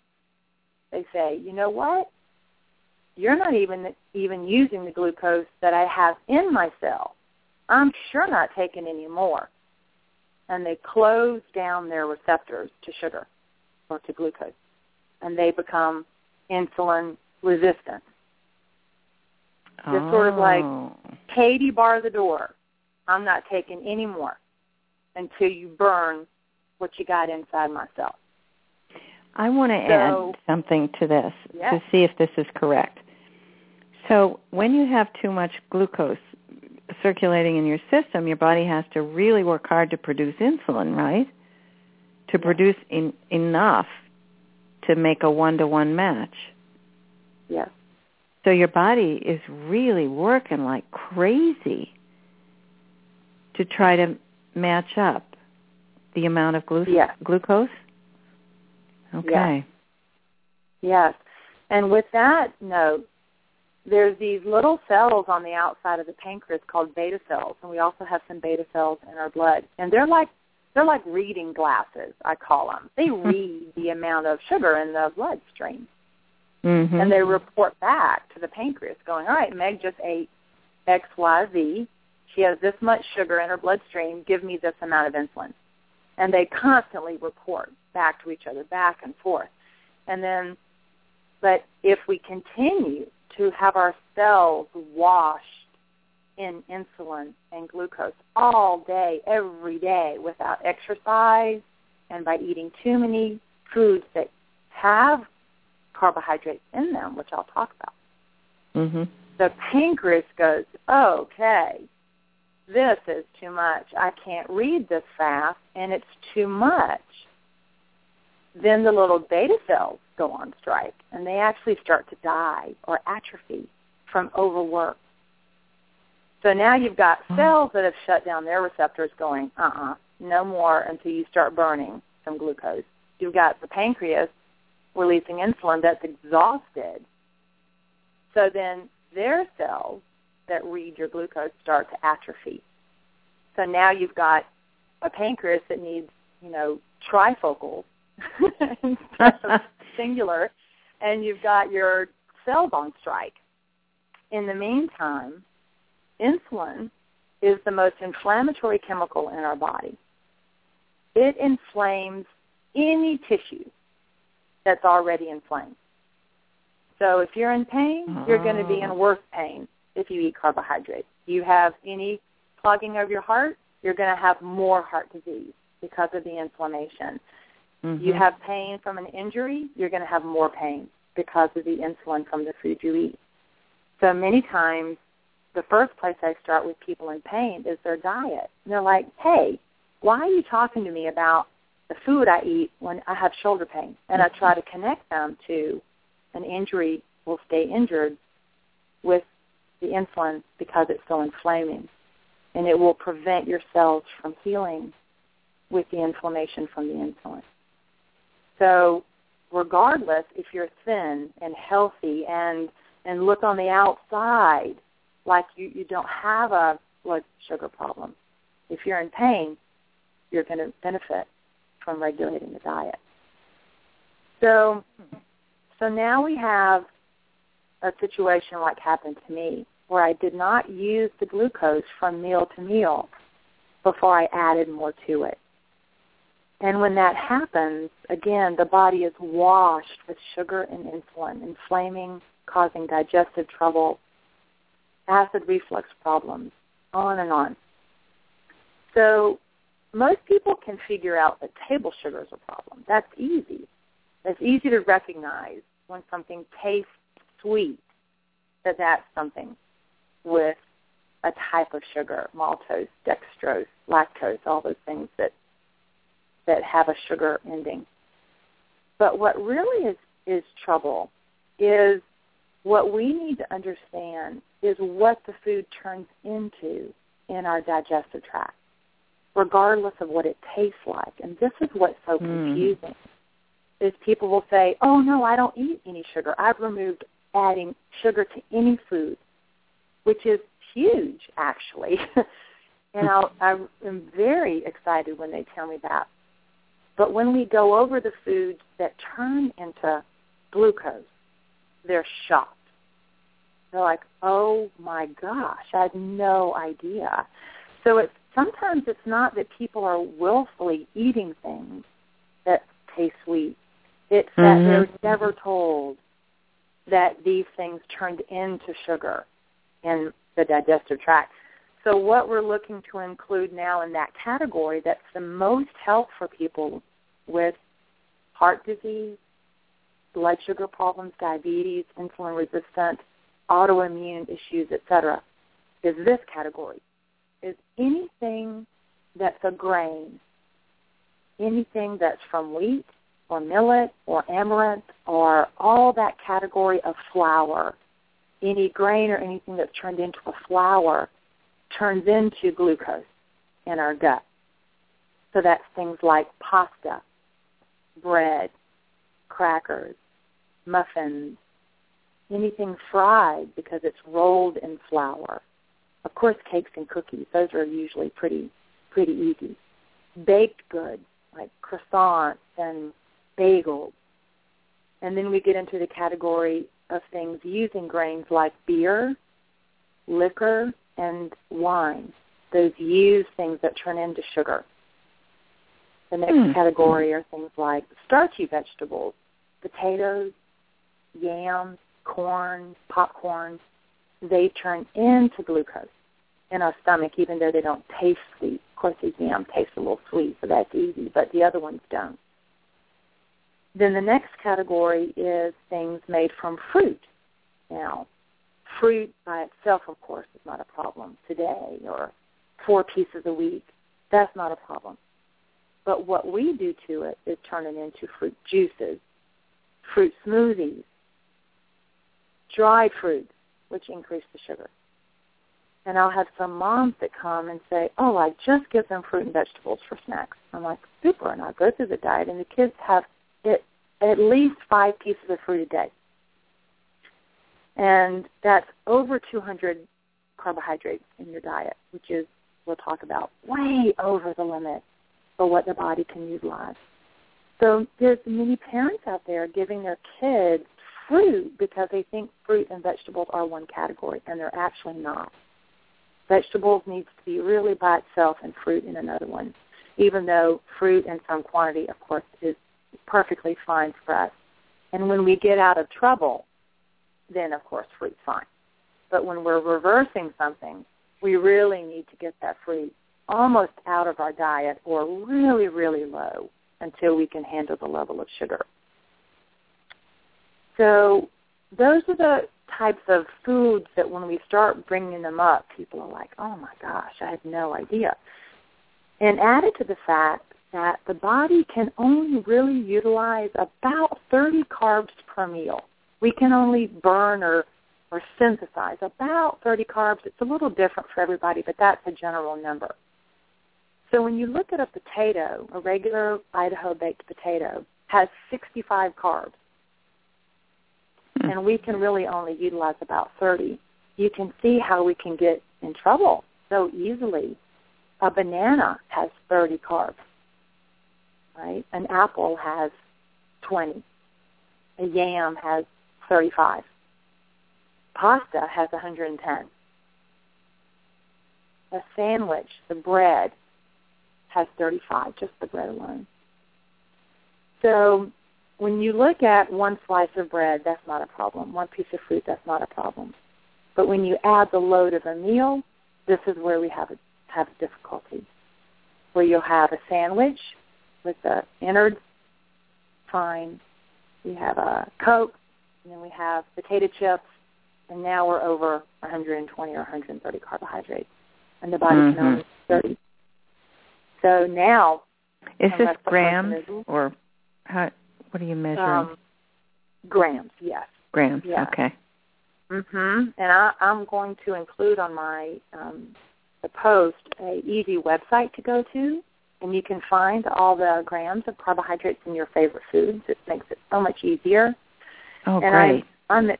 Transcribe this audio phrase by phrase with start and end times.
[0.91, 2.11] They say, you know what?
[3.15, 7.15] You're not even even using the glucose that I have in my cell.
[7.67, 9.49] I'm sure not taking any more
[10.51, 13.25] and they close down their receptors to sugar
[13.89, 14.51] or to glucose,
[15.21, 16.05] and they become
[16.51, 18.03] insulin resistant.
[19.85, 20.95] Just sort of like, Oh.
[21.33, 22.53] Katie, bar the door.
[23.07, 24.37] I'm not taking any more
[25.15, 26.27] until you burn
[26.77, 28.15] what you got inside myself.
[29.37, 31.73] I want to So- add something to this Yes.
[31.81, 32.99] to see if this is correct.
[34.09, 36.17] So when you have too much glucose
[37.03, 41.27] circulating in your system, your body has to really work hard to produce insulin, right?
[42.31, 43.87] To produce in, enough
[44.87, 46.33] to make a one-to-one match.
[47.49, 47.69] Yes.
[48.43, 51.93] So your body is really working like crazy
[53.55, 54.15] to try to
[54.55, 55.35] match up
[56.15, 57.11] the amount of glu- Yes.
[57.23, 57.69] glucose.
[59.13, 59.65] Okay.
[60.81, 61.13] Yes.
[61.69, 63.07] And with that note,
[63.85, 67.79] there's these little cells on the outside of the pancreas called beta cells, and we
[67.79, 69.63] also have some beta cells in our blood.
[69.77, 70.29] And they're like
[70.73, 72.89] they're like reading glasses, I call them.
[72.95, 75.87] They read the amount of sugar in the bloodstream,
[76.63, 76.99] Mm-hmm.
[76.99, 80.29] and they report back to the pancreas, going, "All right, Meg just ate
[80.85, 81.87] X, Y, Z.
[82.35, 84.23] She has this much sugar in her bloodstream.
[84.27, 85.53] Give me this amount of insulin."
[86.19, 89.49] And they constantly report back to each other, back and forth.
[90.05, 90.55] And then,
[91.41, 93.07] but if we continue
[93.37, 95.45] to have our cells washed
[96.37, 101.61] in insulin and glucose all day, every day, without exercise
[102.09, 103.39] and by eating too many
[103.73, 104.29] foods that
[104.69, 105.23] have
[105.93, 107.93] carbohydrates in them, which I'll talk about,
[108.73, 109.03] Mm-hmm.
[109.37, 111.81] the pancreas goes, okay,
[112.67, 113.85] this is too much.
[113.97, 117.01] I can't read this fast, and it's too much.
[118.53, 122.99] Then the little beta cells go on strike, and they actually start to die or
[123.07, 123.67] atrophy
[124.11, 124.97] from overwork.
[126.43, 130.81] So now you've got cells that have shut down their receptors going, uh-uh, no more
[130.81, 132.83] until you start burning some glucose.
[133.19, 134.29] You've got the pancreas
[134.95, 137.05] releasing insulin that's exhausted.
[138.33, 140.01] So then their cells
[140.47, 142.61] that read your glucose start to atrophy.
[143.55, 144.45] So now you've got
[145.01, 146.09] a pancreas that needs,
[146.41, 146.79] you know,
[147.13, 147.85] of
[149.97, 150.51] singular,
[151.01, 152.07] and you've got your
[152.45, 153.33] cells on strike.
[154.31, 155.43] In the meantime,
[156.19, 156.89] insulin
[157.41, 159.97] is the most inflammatory chemical in our body.
[161.15, 162.25] It inflames
[162.75, 163.65] any tissue
[164.63, 165.75] that's already inflamed.
[166.99, 168.93] So if you're in pain, you're going to be in ah.
[168.93, 171.07] worse pain if you eat carbohydrates.
[171.25, 172.21] You have any
[172.61, 177.19] clogging of your heart, you're going to have more heart disease because of the inflammation.
[177.83, 178.05] Mm-hmm.
[178.05, 181.77] You have pain from an injury, you're going to have more pain because of the
[181.77, 183.19] insulin from the food you eat.
[183.99, 184.97] So many times,
[185.53, 188.49] the first place I start with people in pain is their diet.
[188.63, 189.59] And they're like, hey,
[190.01, 191.47] why are you talking to me about
[191.89, 193.95] the food I eat when I have shoulder pain?
[194.09, 195.81] And I try to connect them to
[196.33, 198.17] an injury will stay injured
[199.03, 199.23] with
[199.81, 201.87] the insulin because it's so inflaming.
[202.55, 204.93] And it will prevent your cells from healing
[205.69, 207.41] with the inflammation from the insulin.
[208.61, 209.03] So
[209.51, 212.69] regardless if you're thin and healthy and
[213.05, 214.75] and look on the outside
[215.25, 218.13] like you, you don't have a blood sugar problem,
[218.69, 219.57] if you're in pain,
[220.29, 221.27] you're going to benefit
[221.83, 222.95] from regulating the diet.
[224.39, 224.83] So
[225.79, 226.83] so now we have
[227.81, 232.47] a situation like happened to me where I did not use the glucose from meal
[232.55, 233.09] to meal
[233.83, 235.39] before I added more to it.
[236.63, 242.85] And when that happens, again, the body is washed with sugar and insulin, inflaming, causing
[242.85, 243.99] digestive trouble,
[245.07, 246.51] acid reflux problems,
[246.93, 247.55] on and on.
[248.93, 249.39] So
[249.93, 252.85] most people can figure out that table sugar is a problem.
[252.87, 253.67] That's easy.
[254.23, 256.87] It's easy to recognize when something tastes
[257.41, 257.79] sweet
[258.63, 259.55] that that's something
[260.23, 260.57] with
[261.23, 265.31] a type of sugar, maltose, dextrose, lactose, all those things that
[266.47, 267.85] that have a sugar ending.
[268.97, 271.09] But what really is, is trouble
[271.59, 272.01] is
[272.63, 276.93] what we need to understand is what the food turns into
[277.29, 278.55] in our digestive tract,
[279.35, 281.13] regardless of what it tastes like.
[281.23, 282.25] And this is what's so hmm.
[282.25, 282.95] confusing.
[283.79, 286.35] Is people will say, "Oh no, I don't eat any sugar.
[286.37, 287.73] I've removed adding
[288.03, 289.17] sugar to any food,"
[290.03, 290.39] which is
[290.73, 291.97] huge, actually.
[292.93, 296.07] and I'll, I am very excited when they tell me that.
[296.97, 300.03] But when we go over the foods that turn into
[300.51, 301.03] glucose,
[301.85, 302.57] they're shocked.
[303.71, 307.25] They're like, "Oh my gosh, I had no idea."
[307.83, 311.85] So it's sometimes it's not that people are willfully eating things
[312.45, 312.63] that
[312.95, 313.57] taste sweet.
[314.09, 314.65] It's that Mhm.
[314.65, 315.97] they're never told
[316.87, 319.25] that these things turned into sugar
[319.83, 321.33] in the digestive tract.
[321.83, 326.27] So what we're looking to include now in that category that's the most help for
[326.27, 326.83] people
[327.27, 327.55] with
[328.33, 329.17] heart disease,
[330.13, 332.99] blood sugar problems, diabetes, insulin resistant,
[333.49, 335.21] autoimmune issues, etc.,
[335.83, 336.79] is this category.
[337.41, 338.67] Is anything
[339.17, 340.19] that's a grain,
[341.39, 342.85] anything that's from wheat
[343.29, 347.73] or millet or amaranth or all that category of flour,
[348.43, 351.09] any grain or anything that's turned into a flour
[351.77, 353.03] turns into glucose
[353.65, 354.23] in our gut.
[355.33, 357.01] So that's things like pasta,
[358.01, 358.49] bread,
[359.29, 359.95] crackers,
[360.65, 361.37] muffins,
[362.31, 365.41] anything fried because it's rolled in flour.
[366.03, 368.49] Of course, cakes and cookies; those are usually pretty
[368.89, 369.55] pretty easy.
[370.25, 371.03] Baked goods
[371.35, 372.91] like croissants and
[373.37, 373.93] bagels,
[375.01, 379.15] and then we get into the category of things using grains like beer,
[380.07, 382.11] liquor, and wine.
[382.51, 384.65] Those used things that turn into sugar.
[386.09, 386.51] The next Hmm.
[386.51, 389.13] category are things like starchy vegetables,
[389.61, 390.33] potatoes,
[391.13, 393.59] yams, corn, popcorn.
[394.21, 395.87] They turn into glucose
[396.51, 398.61] in our stomach, even though they don't taste sweet.
[398.71, 401.81] Of course, these yams taste a little sweet, so that's easy, but the other ones
[401.89, 402.19] don't.
[403.73, 406.99] Then the next category is things made from fruit.
[407.69, 408.05] Now,
[408.79, 412.11] fruit by itself, of course, is not a problem today, or
[412.65, 413.65] four pieces a week.
[414.11, 414.97] That's not a problem.
[415.85, 418.99] But what we do to it is turn it into fruit juices,
[419.93, 420.83] fruit smoothies,
[422.55, 423.31] dried fruits,
[423.69, 424.69] which increase the sugar.
[425.85, 429.25] And I'll have some moms that come and say, oh, I just give them fruit
[429.25, 430.37] and vegetables for snacks.
[430.53, 431.31] I'm like, super.
[431.31, 433.03] And I go through the diet, and the kids have
[433.43, 433.63] it,
[434.01, 435.91] at least five pieces of fruit a day.
[437.77, 439.87] And that's over 200
[440.37, 442.25] carbohydrates in your diet, which is,
[442.65, 444.83] we'll talk about, way over the limit
[445.37, 446.75] for what the body can utilize.
[447.59, 450.63] So there's many parents out there giving their kids
[451.07, 455.31] fruit because they think fruit and vegetables are one category, and they're actually not.
[456.27, 459.53] Vegetables needs to be really by itself and fruit in another one,
[459.97, 462.55] even though fruit in some quantity, of course, is
[463.05, 464.31] perfectly fine for us.
[464.93, 466.45] And when we get out of trouble,
[467.33, 468.45] then of course fruit's fine.
[469.09, 470.85] But when we're reversing something,
[471.21, 472.93] we really need to get that fruit
[473.27, 476.49] almost out of our diet or really, really low
[476.81, 478.61] until we can handle the level of sugar.
[480.77, 481.29] So
[481.77, 482.39] those are the
[482.77, 486.71] types of foods that when we start bringing them up, people are like, oh my
[486.81, 488.15] gosh, I had no idea.
[489.19, 495.09] And added to the fact that the body can only really utilize about 30 carbs
[495.27, 495.81] per meal.
[496.21, 497.65] We can only burn or,
[498.11, 500.19] or synthesize about 30 carbs.
[500.25, 502.95] It's a little different for everybody, but that's a general number.
[504.11, 509.53] So when you look at a potato, a regular Idaho baked potato has 65 carbs.
[511.39, 511.49] Hmm.
[511.49, 513.79] And we can really only utilize about 30.
[514.17, 517.55] You can see how we can get in trouble so easily.
[518.21, 520.13] A banana has 30 carbs,
[521.57, 521.83] right?
[521.93, 522.91] An apple has
[523.63, 524.03] 20.
[524.99, 525.85] A yam has
[526.31, 526.83] 35.
[528.15, 529.65] Pasta has 110.
[531.91, 533.51] A sandwich, the bread,
[534.47, 536.25] has 35, just the bread alone.
[537.81, 538.31] So
[538.77, 541.73] when you look at one slice of bread, that's not a problem.
[541.73, 543.33] One piece of fruit, that's not a problem.
[543.97, 545.81] But when you add the load of a meal,
[546.29, 547.17] this is where we have a,
[547.47, 548.45] have a difficulty.
[549.33, 550.59] Where you'll have a sandwich
[551.25, 552.17] with the innards,
[553.29, 553.81] fine.
[554.45, 555.53] You have a Coke,
[556.03, 557.43] and then we have potato chips,
[558.09, 561.29] and now we're over 120 or 130 carbohydrates,
[561.81, 562.35] and the body Mhm.
[562.35, 563.17] can only 30.
[564.41, 565.23] So now,
[565.79, 567.33] Is this grams or
[567.85, 568.09] how?
[568.49, 569.07] What are you measuring?
[569.07, 569.37] um,
[570.27, 571.07] grams, yes.
[571.31, 571.63] grams.
[571.63, 571.83] yeah.
[571.83, 572.13] Okay.
[572.89, 573.53] Mhm.
[573.57, 576.35] And I, I'm going to include on my um,
[576.81, 579.43] the post a easy website to go to,
[579.81, 583.43] and you can find all the grams of carbohydrates in your favorite foods.
[583.47, 584.95] It makes it so much easier.
[585.67, 586.23] Oh, and great.
[586.49, 586.71] I, I'm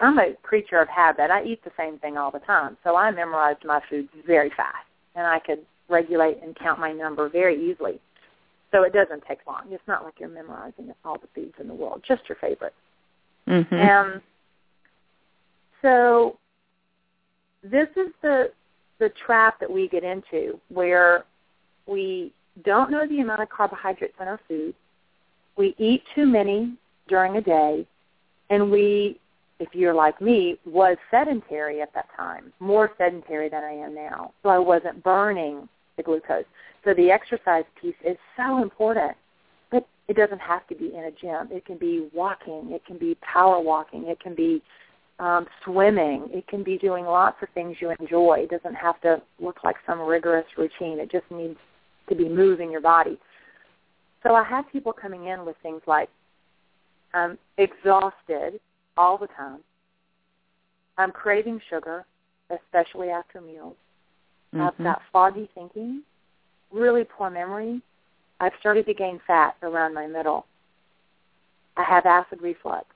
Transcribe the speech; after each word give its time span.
I'm 0.00 0.18
a 0.18 0.34
creature 0.42 0.80
of 0.80 0.88
habit. 0.88 1.30
I 1.30 1.44
eat 1.44 1.62
the 1.64 1.72
same 1.76 1.98
thing 1.98 2.16
all 2.16 2.30
the 2.30 2.38
time, 2.40 2.76
so 2.82 2.96
I 2.96 3.10
memorized 3.10 3.64
my 3.64 3.80
foods 3.90 4.08
very 4.26 4.50
fast, 4.56 4.86
and 5.14 5.26
I 5.26 5.38
could 5.40 5.60
regulate 5.88 6.38
and 6.42 6.56
count 6.56 6.78
my 6.78 6.92
number 6.92 7.28
very 7.28 7.70
easily. 7.70 8.00
So 8.70 8.84
it 8.84 8.92
doesn't 8.92 9.24
take 9.26 9.40
long. 9.46 9.64
It's 9.70 9.82
not 9.88 10.04
like 10.04 10.14
you're 10.20 10.28
memorizing 10.28 10.92
all 11.04 11.18
the 11.18 11.26
foods 11.34 11.54
in 11.60 11.66
the 11.66 11.74
world, 11.74 12.02
just 12.06 12.22
your 12.28 12.36
favorite. 12.40 12.74
hmm 13.46 13.74
Um, 13.74 14.22
so 15.82 16.38
this 17.62 17.88
is 17.96 18.12
the 18.22 18.52
the 18.98 19.10
trap 19.26 19.58
that 19.60 19.70
we 19.70 19.88
get 19.88 20.04
into 20.04 20.60
where 20.68 21.24
we 21.86 22.32
don't 22.64 22.90
know 22.90 23.06
the 23.06 23.20
amount 23.20 23.42
of 23.42 23.48
carbohydrates 23.48 24.14
in 24.20 24.28
our 24.28 24.40
food. 24.46 24.74
We 25.56 25.74
eat 25.78 26.02
too 26.14 26.26
many 26.26 26.74
during 27.08 27.36
a 27.36 27.40
day, 27.40 27.86
and 28.50 28.70
we 28.70 29.18
if 29.60 29.68
you're 29.74 29.94
like 29.94 30.20
me, 30.20 30.58
was 30.64 30.96
sedentary 31.10 31.82
at 31.82 31.92
that 31.94 32.06
time, 32.16 32.52
more 32.60 32.90
sedentary 32.96 33.48
than 33.50 33.62
I 33.62 33.72
am 33.72 33.94
now. 33.94 34.32
So 34.42 34.48
I 34.48 34.58
wasn't 34.58 35.04
burning 35.04 35.68
the 35.98 36.02
glucose. 36.02 36.44
So 36.82 36.94
the 36.94 37.10
exercise 37.10 37.64
piece 37.80 37.94
is 38.04 38.16
so 38.36 38.62
important. 38.62 39.12
But 39.70 39.86
it 40.08 40.16
doesn't 40.16 40.40
have 40.40 40.66
to 40.68 40.74
be 40.74 40.94
in 40.94 41.04
a 41.04 41.10
gym. 41.10 41.54
It 41.54 41.66
can 41.66 41.76
be 41.76 42.08
walking. 42.14 42.70
It 42.70 42.84
can 42.86 42.98
be 42.98 43.16
power 43.20 43.60
walking. 43.60 44.06
It 44.06 44.18
can 44.18 44.34
be 44.34 44.62
um, 45.18 45.46
swimming. 45.62 46.28
It 46.30 46.48
can 46.48 46.64
be 46.64 46.78
doing 46.78 47.04
lots 47.04 47.36
of 47.42 47.50
things 47.50 47.76
you 47.80 47.92
enjoy. 48.00 48.40
It 48.40 48.50
doesn't 48.50 48.74
have 48.74 48.98
to 49.02 49.20
look 49.38 49.62
like 49.62 49.76
some 49.86 50.00
rigorous 50.00 50.46
routine. 50.56 50.98
It 50.98 51.12
just 51.12 51.30
needs 51.30 51.58
to 52.08 52.14
be 52.14 52.30
moving 52.30 52.70
your 52.70 52.80
body. 52.80 53.18
So 54.22 54.34
I 54.34 54.42
have 54.42 54.64
people 54.72 54.94
coming 54.94 55.26
in 55.26 55.44
with 55.44 55.56
things 55.62 55.82
like 55.86 56.08
I'm 57.14 57.38
exhausted 57.58 58.60
all 58.96 59.18
the 59.18 59.28
time. 59.28 59.60
I'm 60.98 61.12
craving 61.12 61.60
sugar, 61.68 62.04
especially 62.50 63.08
after 63.08 63.40
meals. 63.40 63.76
Mm-hmm. 64.54 64.62
I've 64.62 64.84
got 64.84 65.02
foggy 65.12 65.48
thinking, 65.54 66.02
really 66.72 67.04
poor 67.04 67.30
memory. 67.30 67.80
I've 68.40 68.52
started 68.60 68.86
to 68.86 68.94
gain 68.94 69.20
fat 69.26 69.56
around 69.62 69.94
my 69.94 70.06
middle. 70.06 70.46
I 71.76 71.84
have 71.84 72.06
acid 72.06 72.40
reflux. 72.42 72.86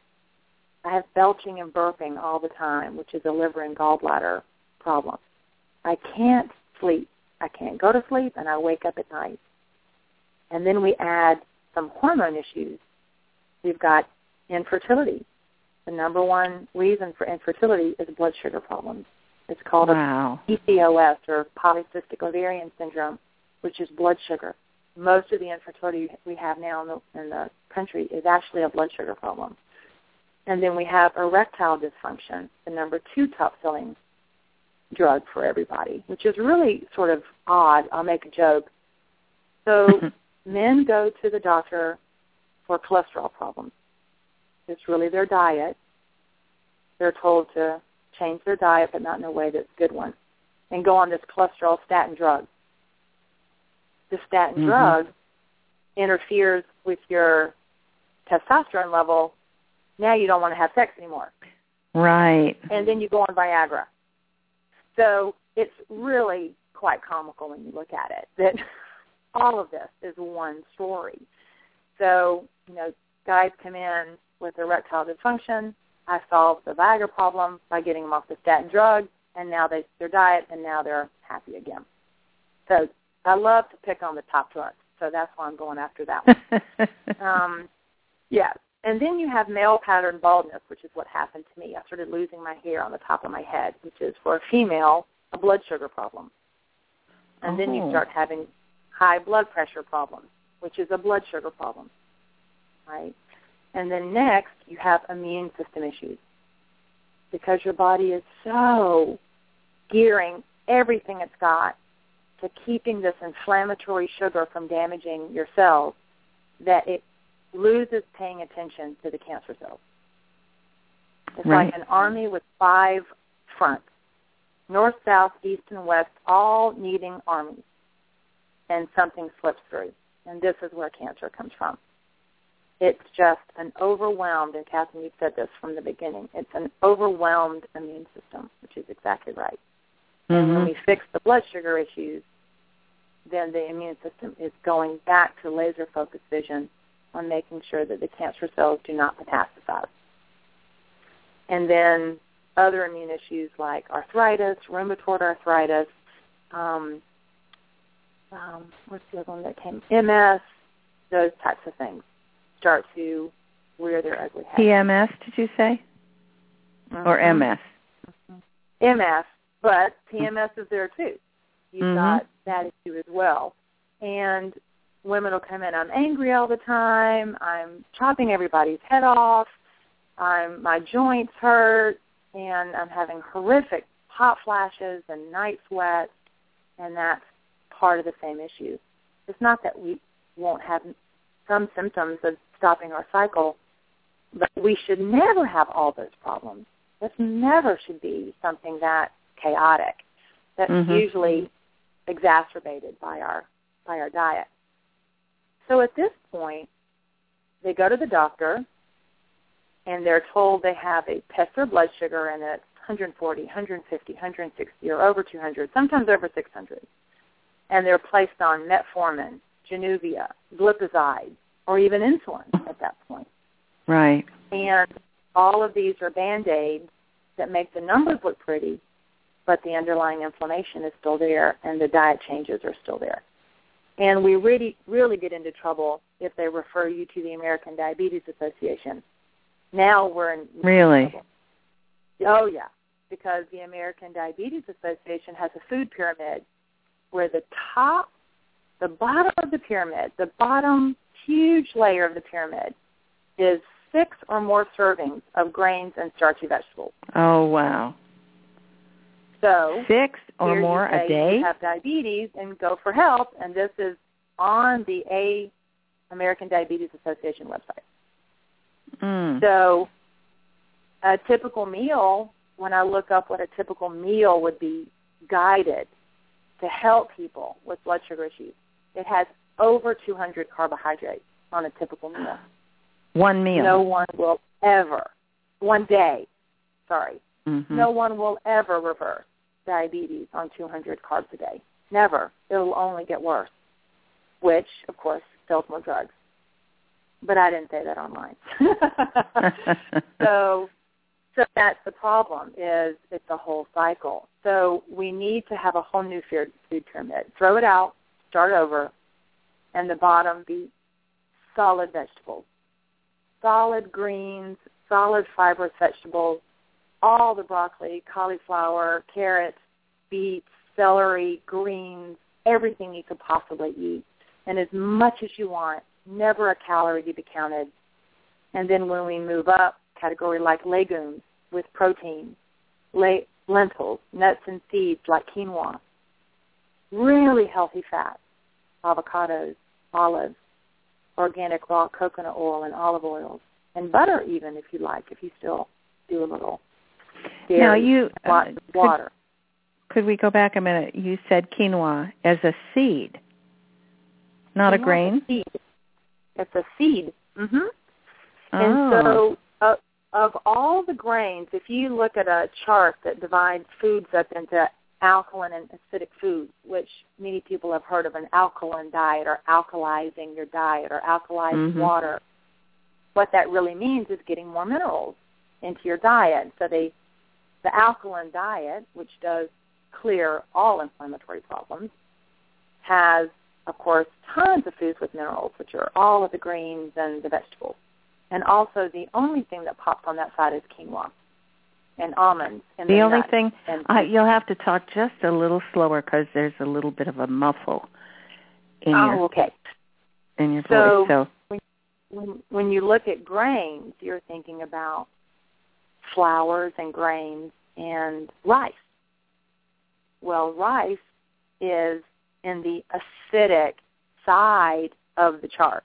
I 0.84 0.92
have 0.92 1.04
belching 1.14 1.60
and 1.60 1.72
burping 1.72 2.18
all 2.22 2.38
the 2.38 2.48
time, 2.48 2.96
which 2.96 3.14
is 3.14 3.22
a 3.24 3.30
liver 3.30 3.62
and 3.62 3.76
gallbladder 3.76 4.42
problem. 4.80 5.16
I 5.84 5.96
can't 6.16 6.50
sleep. 6.80 7.08
I 7.40 7.48
can't 7.48 7.80
go 7.80 7.92
to 7.92 8.04
sleep, 8.08 8.34
and 8.36 8.48
I 8.48 8.58
wake 8.58 8.84
up 8.84 8.98
at 8.98 9.10
night. 9.10 9.38
And 10.50 10.66
then 10.66 10.82
we 10.82 10.94
add 10.98 11.38
some 11.74 11.90
hormone 11.94 12.36
issues. 12.36 12.78
We've 13.64 13.78
got 13.78 14.08
infertility. 14.50 15.24
The 15.86 15.92
number 15.92 16.22
one 16.22 16.68
reason 16.74 17.14
for 17.16 17.26
infertility 17.26 17.94
is 17.98 18.14
blood 18.16 18.34
sugar 18.42 18.60
problems. 18.60 19.06
It's 19.48 19.60
called 19.64 19.88
wow. 19.88 20.40
a 20.48 20.52
PCOS 20.52 21.16
or 21.28 21.46
polycystic 21.58 22.22
ovarian 22.22 22.70
syndrome, 22.78 23.18
which 23.62 23.80
is 23.80 23.88
blood 23.96 24.16
sugar. 24.28 24.54
Most 24.96 25.32
of 25.32 25.40
the 25.40 25.52
infertility 25.52 26.08
we 26.24 26.36
have 26.36 26.58
now 26.58 26.82
in 26.82 26.88
the, 26.88 27.20
in 27.20 27.30
the 27.30 27.50
country 27.74 28.04
is 28.04 28.24
actually 28.26 28.62
a 28.62 28.68
blood 28.68 28.90
sugar 28.96 29.14
problem. 29.14 29.56
And 30.46 30.62
then 30.62 30.76
we 30.76 30.84
have 30.84 31.12
erectile 31.16 31.78
dysfunction, 31.78 32.48
the 32.64 32.70
number 32.70 33.00
two 33.14 33.28
top 33.28 33.54
selling 33.62 33.96
drug 34.94 35.22
for 35.32 35.44
everybody, 35.44 36.04
which 36.06 36.26
is 36.26 36.36
really 36.38 36.84
sort 36.94 37.10
of 37.10 37.22
odd. 37.46 37.84
I'll 37.92 38.04
make 38.04 38.26
a 38.26 38.30
joke. 38.30 38.66
So 39.64 39.88
men 40.46 40.84
go 40.84 41.10
to 41.22 41.30
the 41.30 41.40
doctor 41.40 41.98
for 42.66 42.78
cholesterol 42.78 43.32
problems. 43.32 43.72
It's 44.68 44.88
really 44.88 45.08
their 45.08 45.26
diet. 45.26 45.76
They're 46.98 47.14
told 47.20 47.48
to 47.54 47.80
change 48.18 48.40
their 48.44 48.56
diet, 48.56 48.90
but 48.92 49.02
not 49.02 49.18
in 49.18 49.24
a 49.24 49.30
way 49.30 49.50
that's 49.50 49.68
a 49.76 49.78
good 49.78 49.92
one, 49.92 50.14
and 50.70 50.84
go 50.84 50.96
on 50.96 51.10
this 51.10 51.20
cholesterol 51.36 51.78
statin 51.84 52.14
drug. 52.14 52.46
The 54.10 54.18
statin 54.26 54.56
mm-hmm. 54.56 54.66
drug 54.66 55.06
interferes 55.96 56.64
with 56.84 56.98
your 57.08 57.54
testosterone 58.30 58.92
level. 58.92 59.34
Now 59.98 60.14
you 60.14 60.26
don't 60.26 60.40
want 60.40 60.52
to 60.52 60.58
have 60.58 60.70
sex 60.74 60.92
anymore. 60.98 61.32
Right. 61.94 62.56
And 62.70 62.86
then 62.86 63.00
you 63.00 63.08
go 63.08 63.20
on 63.20 63.34
Viagra. 63.34 63.84
So 64.96 65.34
it's 65.56 65.72
really 65.88 66.52
quite 66.72 67.00
comical 67.02 67.50
when 67.50 67.64
you 67.64 67.72
look 67.72 67.92
at 67.92 68.10
it 68.10 68.28
that 68.36 68.54
all 69.34 69.60
of 69.60 69.70
this 69.70 69.88
is 70.02 70.14
one 70.16 70.62
story. 70.74 71.20
So, 71.99 72.45
you 72.68 72.74
know, 72.74 72.92
guys 73.26 73.51
come 73.62 73.74
in 73.74 74.16
with 74.40 74.59
erectile 74.59 75.05
dysfunction. 75.05 75.74
I 76.07 76.20
solved 76.28 76.64
the 76.66 76.72
Viagra 76.72 77.11
problem 77.12 77.61
by 77.70 77.80
getting 77.80 78.03
them 78.03 78.12
off 78.12 78.28
the 78.28 78.36
statin 78.42 78.68
drug, 78.70 79.07
and 79.36 79.51
now 79.51 79.66
they 79.66 79.84
their 79.99 80.09
diet, 80.09 80.47
and 80.51 80.62
now 80.62 80.82
they're 80.82 81.09
happy 81.26 81.57
again. 81.57 81.84
So 82.68 82.88
I 83.24 83.34
love 83.34 83.70
to 83.70 83.76
pick 83.78 84.03
on 84.03 84.14
the 84.14 84.22
top 84.30 84.53
drugs, 84.53 84.76
so 85.01 85.09
that's 85.11 85.30
why 85.36 85.47
I'm 85.47 85.57
going 85.57 85.78
after 85.78 86.05
that 86.05 86.26
one. 86.26 86.88
um, 87.20 87.68
yeah, 88.28 88.53
and 88.84 89.01
then 89.01 89.18
you 89.18 89.28
have 89.30 89.49
male 89.49 89.80
pattern 89.84 90.18
baldness, 90.20 90.61
which 90.68 90.84
is 90.84 90.90
what 90.92 91.07
happened 91.07 91.45
to 91.55 91.61
me. 91.61 91.74
I 91.74 91.86
started 91.86 92.11
losing 92.11 92.42
my 92.42 92.55
hair 92.62 92.84
on 92.84 92.92
the 92.92 93.01
top 93.07 93.24
of 93.24 93.30
my 93.30 93.42
head, 93.42 93.74
which 93.82 93.95
is 94.01 94.14
for 94.22 94.36
a 94.36 94.40
female 94.51 95.07
a 95.32 95.38
blood 95.38 95.61
sugar 95.68 95.88
problem. 95.88 96.30
And 97.42 97.55
oh. 97.55 97.57
then 97.57 97.74
you 97.74 97.82
oh. 97.82 97.90
start 97.90 98.09
having 98.14 98.47
high 98.90 99.18
blood 99.18 99.51
pressure 99.51 99.82
problems, 99.82 100.26
which 100.64 100.78
is 100.78 100.88
a 100.90 100.96
blood 100.96 101.22
sugar 101.30 101.50
problem, 101.50 101.90
right? 102.88 103.14
And 103.74 103.90
then 103.90 104.14
next, 104.14 104.54
you 104.66 104.78
have 104.78 105.02
immune 105.10 105.50
system 105.58 105.82
issues 105.82 106.16
because 107.30 107.60
your 107.64 107.74
body 107.74 108.12
is 108.12 108.22
so 108.44 109.18
gearing 109.90 110.42
everything 110.66 111.20
it's 111.20 111.34
got 111.38 111.76
to 112.40 112.48
keeping 112.64 113.02
this 113.02 113.14
inflammatory 113.22 114.08
sugar 114.18 114.48
from 114.50 114.66
damaging 114.68 115.28
your 115.34 115.46
cells 115.54 115.92
that 116.64 116.88
it 116.88 117.02
loses 117.52 118.02
paying 118.16 118.40
attention 118.40 118.96
to 119.02 119.10
the 119.10 119.18
cancer 119.18 119.54
cells. 119.60 119.80
It's 121.36 121.46
right. 121.46 121.66
like 121.66 121.74
an 121.74 121.84
army 121.90 122.26
with 122.26 122.42
five 122.58 123.02
fronts, 123.58 123.84
north, 124.70 124.94
south, 125.04 125.32
east, 125.42 125.64
and 125.68 125.84
west, 125.84 126.10
all 126.26 126.72
needing 126.72 127.20
armies. 127.26 127.64
And 128.70 128.88
something 128.96 129.28
slips 129.42 129.60
through. 129.68 129.92
And 130.26 130.40
this 130.40 130.54
is 130.62 130.70
where 130.72 130.90
cancer 130.90 131.28
comes 131.28 131.52
from. 131.56 131.76
It's 132.80 133.02
just 133.16 133.40
an 133.56 133.72
overwhelmed, 133.80 134.56
and 134.56 134.66
Kathryn, 134.66 135.04
you 135.04 135.10
said 135.20 135.36
this 135.36 135.48
from 135.60 135.74
the 135.74 135.82
beginning, 135.82 136.28
it's 136.34 136.50
an 136.54 136.70
overwhelmed 136.82 137.64
immune 137.76 138.06
system, 138.14 138.50
which 138.62 138.76
is 138.76 138.84
exactly 138.88 139.32
right. 139.32 139.58
Mm-hmm. 140.28 140.54
When 140.54 140.64
we 140.64 140.76
fix 140.84 141.04
the 141.12 141.20
blood 141.20 141.42
sugar 141.52 141.78
issues, 141.78 142.22
then 143.30 143.52
the 143.52 143.68
immune 143.70 143.96
system 144.02 144.34
is 144.40 144.52
going 144.64 144.98
back 145.06 145.40
to 145.42 145.50
laser 145.50 145.86
focused 145.94 146.24
vision 146.30 146.68
on 147.14 147.28
making 147.28 147.62
sure 147.70 147.84
that 147.84 148.00
the 148.00 148.08
cancer 148.08 148.48
cells 148.56 148.80
do 148.84 148.92
not 148.92 149.16
metastasize. 149.18 149.86
And 151.48 151.70
then 151.70 152.18
other 152.56 152.84
immune 152.84 153.10
issues 153.10 153.50
like 153.58 153.88
arthritis, 153.90 154.56
rheumatoid 154.68 155.20
arthritis, 155.20 155.86
um, 156.52 157.02
um, 158.35 158.64
what's 158.89 159.05
the 159.12 159.20
other 159.20 159.32
one 159.32 159.43
that 159.43 159.57
came? 159.62 159.82
MS, 159.91 160.41
those 161.11 161.30
types 161.43 161.61
of 161.66 161.74
things 161.74 162.03
start 162.59 162.85
to 162.95 163.30
rear 163.78 164.03
their 164.03 164.20
ugly 164.22 164.45
head. 164.45 164.59
PMS, 164.59 165.09
did 165.24 165.35
you 165.37 165.49
say? 165.57 165.80
Mm-hmm. 166.93 167.09
Or 167.09 167.35
MS? 167.35 167.59
Mm-hmm. 168.30 168.99
MS, 168.99 169.24
but 169.62 169.97
PMS 170.12 170.51
is 170.57 170.66
there 170.70 170.91
too. 170.97 171.14
You've 171.72 171.85
mm-hmm. 171.85 171.97
got 171.97 172.26
that 172.47 172.66
issue 172.66 172.97
as 172.99 173.05
well. 173.09 173.55
And 174.01 174.53
women 175.03 175.32
will 175.32 175.41
come 175.41 175.62
in, 175.62 175.74
I'm 175.74 175.91
angry 175.91 176.32
all 176.32 176.47
the 176.47 176.59
time, 176.59 177.37
I'm 177.41 177.85
chopping 177.99 178.30
everybody's 178.30 178.78
head 178.89 179.05
off, 179.05 179.47
I'm 180.18 180.62
my 180.62 180.80
joints 180.80 181.32
hurt, 181.41 181.99
and 182.35 182.74
I'm 182.74 182.89
having 182.89 183.20
horrific 183.32 183.85
hot 184.09 184.39
flashes 184.45 185.03
and 185.09 185.30
night 185.32 185.59
sweats, 185.68 186.12
and 186.78 186.97
that's 186.97 187.22
part 187.78 187.98
of 187.98 188.04
the 188.04 188.12
same 188.22 188.40
issue. 188.40 188.78
It's 189.28 189.40
not 189.40 189.62
that 189.62 189.78
we 189.78 190.00
won't 190.36 190.62
have 190.62 190.82
some 191.48 191.68
symptoms 191.74 192.18
of 192.24 192.34
stopping 192.58 192.92
our 192.92 193.06
cycle, 193.12 193.56
but 194.32 194.50
we 194.60 194.76
should 194.86 195.00
never 195.00 195.46
have 195.46 195.68
all 195.70 195.92
those 195.92 196.14
problems. 196.22 196.66
This 197.00 197.10
never 197.18 197.78
should 197.86 198.00
be 198.00 198.34
something 198.42 198.78
that 198.80 199.12
chaotic. 199.40 199.96
That's 200.56 200.70
mm-hmm. 200.70 200.92
usually 200.92 201.50
exacerbated 202.06 202.98
by 203.00 203.20
our 203.20 203.44
by 203.86 203.98
our 203.98 204.10
diet. 204.10 204.46
So 205.68 205.80
at 205.80 205.94
this 205.96 206.10
point, 206.30 206.68
they 207.62 207.74
go 207.74 207.88
to 207.88 207.96
the 207.96 208.06
doctor 208.06 208.64
and 209.86 210.04
they're 210.04 210.24
told 210.32 210.62
they 210.62 210.74
have 210.74 211.04
a 211.08 211.22
test 211.34 211.50
their 211.56 211.66
blood 211.66 211.88
sugar 211.98 212.28
and 212.28 212.42
it's 212.42 212.62
140, 212.86 213.42
150, 213.42 214.12
160, 214.12 214.90
or 214.90 215.02
over 215.02 215.22
200, 215.22 215.70
sometimes 215.74 216.08
over 216.08 216.30
600. 216.34 216.80
And 217.70 217.86
they're 217.86 217.98
placed 217.98 218.40
on 218.40 218.68
metformin, 218.68 219.40
Januvia, 219.70 220.28
glipizide, 220.56 221.32
or 221.66 221.78
even 221.78 222.02
insulin 222.02 222.44
at 222.68 222.78
that 222.80 222.96
point. 223.08 223.26
Right. 223.86 224.24
And 224.52 224.92
all 225.34 225.62
of 225.62 225.74
these 225.74 225.94
are 226.00 226.10
band-aids 226.10 226.88
that 227.36 227.50
make 227.50 227.72
the 227.74 227.80
numbers 227.80 228.18
look 228.22 228.38
pretty, 228.38 228.78
but 229.46 229.62
the 229.64 229.74
underlying 229.74 230.22
inflammation 230.22 230.84
is 230.84 230.92
still 231.00 231.18
there 231.18 231.56
and 231.64 231.80
the 231.80 231.88
diet 231.88 232.20
changes 232.28 232.60
are 232.64 232.74
still 232.82 232.98
there. 232.98 233.22
And 233.98 234.22
we 234.24 234.36
really, 234.36 234.76
really 234.86 235.16
get 235.16 235.32
into 235.32 235.52
trouble 235.52 236.00
if 236.20 236.34
they 236.36 236.48
refer 236.48 236.88
you 236.88 237.06
to 237.14 237.22
the 237.22 237.34
American 237.34 237.76
Diabetes 237.76 238.22
Association. 238.28 239.02
Now 239.72 240.06
we're 240.06 240.32
in 240.32 240.46
really. 240.62 241.10
Trouble. 241.10 241.26
Oh 242.26 242.46
yeah, 242.46 242.68
because 243.10 243.44
the 243.52 243.60
American 243.60 244.12
Diabetes 244.12 244.62
Association 244.68 245.34
has 245.34 245.50
a 245.56 245.60
food 245.68 245.90
pyramid 245.90 246.42
where 247.14 247.28
the 247.28 247.42
top, 247.72 248.10
the 248.80 248.88
bottom 248.88 249.32
of 249.42 249.52
the 249.52 249.58
pyramid, 249.58 250.10
the 250.18 250.28
bottom 250.38 250.96
huge 251.24 251.68
layer 251.76 252.04
of 252.04 252.14
the 252.14 252.20
pyramid 252.20 252.74
is 253.38 253.60
six 253.92 254.16
or 254.28 254.40
more 254.40 254.66
servings 254.76 255.22
of 255.36 255.52
grains 255.52 255.92
and 255.96 256.10
starchy 256.16 256.48
vegetables. 256.48 256.92
Oh 257.14 257.44
wow. 257.46 257.94
So 259.40 259.84
Six 259.86 260.18
or 260.40 260.58
more 260.60 260.86
a 260.86 261.06
day? 261.06 261.36
You 261.36 261.44
have 261.44 261.60
diabetes 261.60 262.30
and 262.38 262.58
go 262.58 262.78
for 262.82 262.92
help, 262.92 263.28
and 263.40 263.54
this 263.54 263.70
is 263.78 263.96
on 264.38 264.84
the 264.88 265.04
A 265.10 265.52
American 266.10 266.48
Diabetes 266.48 266.88
Association 267.00 267.46
website. 267.46 267.84
Mm. 269.00 269.40
So 269.40 269.88
a 271.04 271.16
typical 271.28 271.64
meal, 271.64 272.32
when 272.56 272.72
I 272.72 272.82
look 272.82 273.12
up 273.12 273.30
what 273.30 273.40
a 273.40 273.46
typical 273.56 273.88
meal 273.88 274.40
would 274.40 274.58
be 274.58 274.88
guided 275.28 275.86
to 276.61 276.66
help 276.68 277.09
people 277.16 277.57
with 277.64 277.82
blood 277.84 278.00
sugar 278.09 278.24
issues, 278.24 278.55
it 278.94 279.07
has 279.07 279.26
over 279.59 279.94
200 279.94 280.48
carbohydrates 280.50 281.24
on 281.52 281.66
a 281.66 281.70
typical 281.78 282.09
meal. 282.11 282.38
One 283.14 283.44
meal. 283.44 283.62
No 283.62 283.80
one 283.80 284.07
will 284.16 284.40
ever, 284.62 285.11
one 285.61 285.84
day, 285.84 286.26
sorry, 286.88 287.20
Mhm. 287.46 287.70
no 287.70 287.90
one 287.90 288.16
will 288.16 288.38
ever 288.44 288.80
reverse 288.80 289.24
diabetes 289.66 290.26
on 290.34 290.50
200 290.50 291.00
carbs 291.02 291.32
a 291.32 291.36
day. 291.36 291.61
Never. 291.90 292.32
It'll 292.50 292.74
only 292.74 293.05
get 293.05 293.20
worse, 293.20 293.50
which, 294.40 294.66
of 294.88 294.96
course, 294.96 295.22
sells 295.46 295.68
more 295.68 295.80
drugs. 295.80 296.12
But 297.22 297.38
I 297.38 297.50
didn't 297.50 297.70
say 297.70 297.84
that 297.84 297.98
online. 297.98 298.36
so, 300.22 300.68
so 301.34 301.44
that's 301.55 301.78
the 301.84 301.92
problem. 301.92 302.52
Is 302.57 302.96
it's 303.11 303.28
a 303.30 303.36
whole 303.36 303.66
cycle. 303.74 304.28
So 304.45 304.84
we 304.90 305.11
need 305.11 305.45
to 305.49 305.57
have 305.57 305.74
a 305.74 305.82
whole 305.82 306.03
new 306.03 306.22
food 306.30 306.53
pyramid. 306.92 307.32
Throw 307.36 307.57
it 307.57 307.64
out, 307.64 307.95
start 308.28 308.53
over, 308.53 308.92
and 309.74 309.90
the 309.90 309.97
bottom 309.97 310.45
be 310.47 310.68
solid 311.57 311.92
vegetables, 311.92 312.45
solid 313.42 313.90
greens, 313.90 314.57
solid 314.88 315.24
fibrous 315.34 315.72
vegetables, 315.78 316.40
all 317.03 317.34
the 317.34 317.42
broccoli, 317.42 318.03
cauliflower, 318.12 319.05
carrots, 319.12 319.59
beets, 320.11 320.47
celery, 320.76 321.42
greens, 321.47 322.16
everything 322.47 322.95
you 322.95 323.03
could 323.03 323.18
possibly 323.18 323.70
eat, 323.70 324.05
and 324.47 324.59
as 324.59 324.68
much 324.72 325.14
as 325.22 325.30
you 325.36 325.49
want. 325.49 325.82
Never 326.07 326.51
a 326.51 326.57
calorie 326.66 327.03
to 327.05 327.14
be 327.14 327.24
counted. 327.32 327.68
And 328.53 328.68
then 328.68 328.88
when 328.88 329.07
we 329.07 329.18
move 329.18 329.49
up, 329.49 329.80
category 329.99 330.38
like 330.38 330.66
legumes 330.66 331.22
with 331.51 331.64
protein, 331.72 332.36
lentils, 333.49 334.01
nuts 334.12 334.40
and 334.47 334.61
seeds 334.70 335.01
like 335.09 335.24
quinoa, 335.34 335.78
really 336.92 337.47
healthy 337.47 337.82
fats, 337.90 338.18
avocados, 338.84 339.55
olives, 339.92 340.34
organic 341.18 341.68
raw 341.68 341.88
coconut 341.88 342.34
oil 342.36 342.64
and 342.64 342.74
olive 342.74 343.05
oils, 343.05 343.40
and 343.74 343.90
butter 343.92 344.22
even 344.22 344.57
if 344.57 344.64
you 344.72 344.78
like, 344.78 345.05
if 345.11 345.18
you 345.22 345.30
still 345.38 345.68
do 346.09 346.24
a 346.24 346.26
little 346.26 346.61
dairy, 347.49 347.61
Now 347.61 347.74
you 347.74 348.11
uh, 348.24 348.28
lots 348.28 348.51
of 348.51 348.57
could- 348.57 348.74
water. 348.74 349.11
Could 349.90 350.07
we 350.07 350.16
go 350.16 350.28
back 350.28 350.57
a 350.57 350.61
minute? 350.61 350.95
You 350.97 351.18
said 351.28 351.51
quinoa 351.53 352.12
as 352.24 352.38
a 352.42 352.53
seed, 352.74 353.16
not 354.57 354.74
a 354.74 354.78
grain. 354.78 355.22
a 355.22 355.26
seed. 355.26 355.45
It's 356.36 356.55
a 356.55 356.62
seed. 356.78 357.12
hmm 357.36 357.59
Oh. 358.53 358.59
And 358.61 358.92
so, 358.92 359.36
uh, 359.61 359.74
of 360.14 360.36
all 360.46 360.84
the 360.84 360.94
grains, 360.94 361.48
if 361.52 361.68
you 361.68 361.94
look 361.94 362.16
at 362.16 362.28
a 362.28 362.48
chart 362.64 362.94
that 363.04 363.20
divides 363.20 363.64
foods 363.80 364.06
up 364.16 364.30
into 364.32 364.68
alkaline 365.02 365.52
and 365.52 365.68
acidic 365.68 366.08
foods, 366.20 366.52
which 366.64 366.88
many 367.18 367.40
people 367.40 367.72
have 367.72 367.82
heard 367.82 368.06
of 368.06 368.14
an 368.14 368.28
alkaline 368.32 368.90
diet 368.90 369.26
or 369.26 369.40
alkalizing 369.48 370.34
your 370.34 370.46
diet 370.46 370.92
or 370.92 371.00
alkalizing 371.00 371.74
Mhm. 371.74 371.80
water, 371.80 372.22
what 373.14 373.30
that 373.32 373.50
really 373.50 373.74
means 373.74 374.08
is 374.08 374.20
getting 374.22 374.46
more 374.46 374.64
minerals 374.64 375.16
into 375.62 375.82
your 375.82 375.96
diet. 375.96 376.52
So 376.58 376.68
they, 376.68 376.92
the 377.62 377.74
alkaline 377.74 378.30
diet, 378.30 378.86
which 378.94 379.10
does 379.20 379.48
clear 379.90 380.44
all 380.54 380.80
inflammatory 380.80 381.40
problems, 381.40 381.90
has, 382.82 383.28
of 383.66 383.76
course, 383.78 384.06
tons 384.26 384.66
of 384.66 384.74
foods 384.74 385.00
with 385.00 385.12
minerals, 385.12 385.52
which 385.58 385.74
are 385.74 385.90
all 385.96 386.22
of 386.22 386.30
the 386.30 386.38
greens 386.38 386.92
and 386.96 387.22
the 387.22 387.28
vegetables. 387.28 387.76
And 388.35 388.43
also 388.43 388.91
the 388.93 389.07
only 389.14 389.43
thing 389.43 389.62
that 389.64 389.78
pops 389.78 390.03
on 390.09 390.16
that 390.16 390.32
side 390.37 390.55
is 390.55 390.62
quinoa 390.76 391.09
and 391.99 392.12
almonds. 392.16 392.64
And 392.78 392.91
the 392.91 392.99
only 392.99 393.18
nuts. 393.18 393.30
thing 393.30 393.53
And 393.68 393.87
uh, 393.89 394.01
you'll 394.01 394.26
have 394.26 394.45
to 394.47 394.57
talk 394.57 394.82
just 394.93 395.14
a 395.22 395.30
little 395.30 395.62
slower 395.72 396.03
because 396.03 396.26
there's 396.35 396.53
a 396.59 396.64
little 396.64 396.91
bit 396.91 397.07
of 397.07 397.20
a 397.20 397.28
muffle 397.28 397.89
in 398.82 398.93
oh, 398.93 399.14
your 399.14 399.22
okay. 399.26 399.53
in 400.39 400.53
your 400.53 400.64
So- 400.68 401.07
voice. 401.07 401.28
So 401.51 401.59
When, 402.11 402.43
when 402.49 402.72
you 402.72 402.85
look 402.85 403.07
at 403.07 403.24
grains, 403.24 403.95
you're 404.01 404.22
thinking 404.26 404.62
about 404.62 405.07
flours 406.12 406.72
and 406.76 406.93
grains 406.93 407.53
and 407.76 408.30
rice. 408.45 408.72
Well, 410.22 410.53
rice 410.55 410.99
is 411.61 412.03
in 412.43 412.62
the 412.62 412.82
acidic 413.32 413.74
side 414.26 414.91
of 415.16 415.41
the 415.41 415.47
chart. 415.47 415.85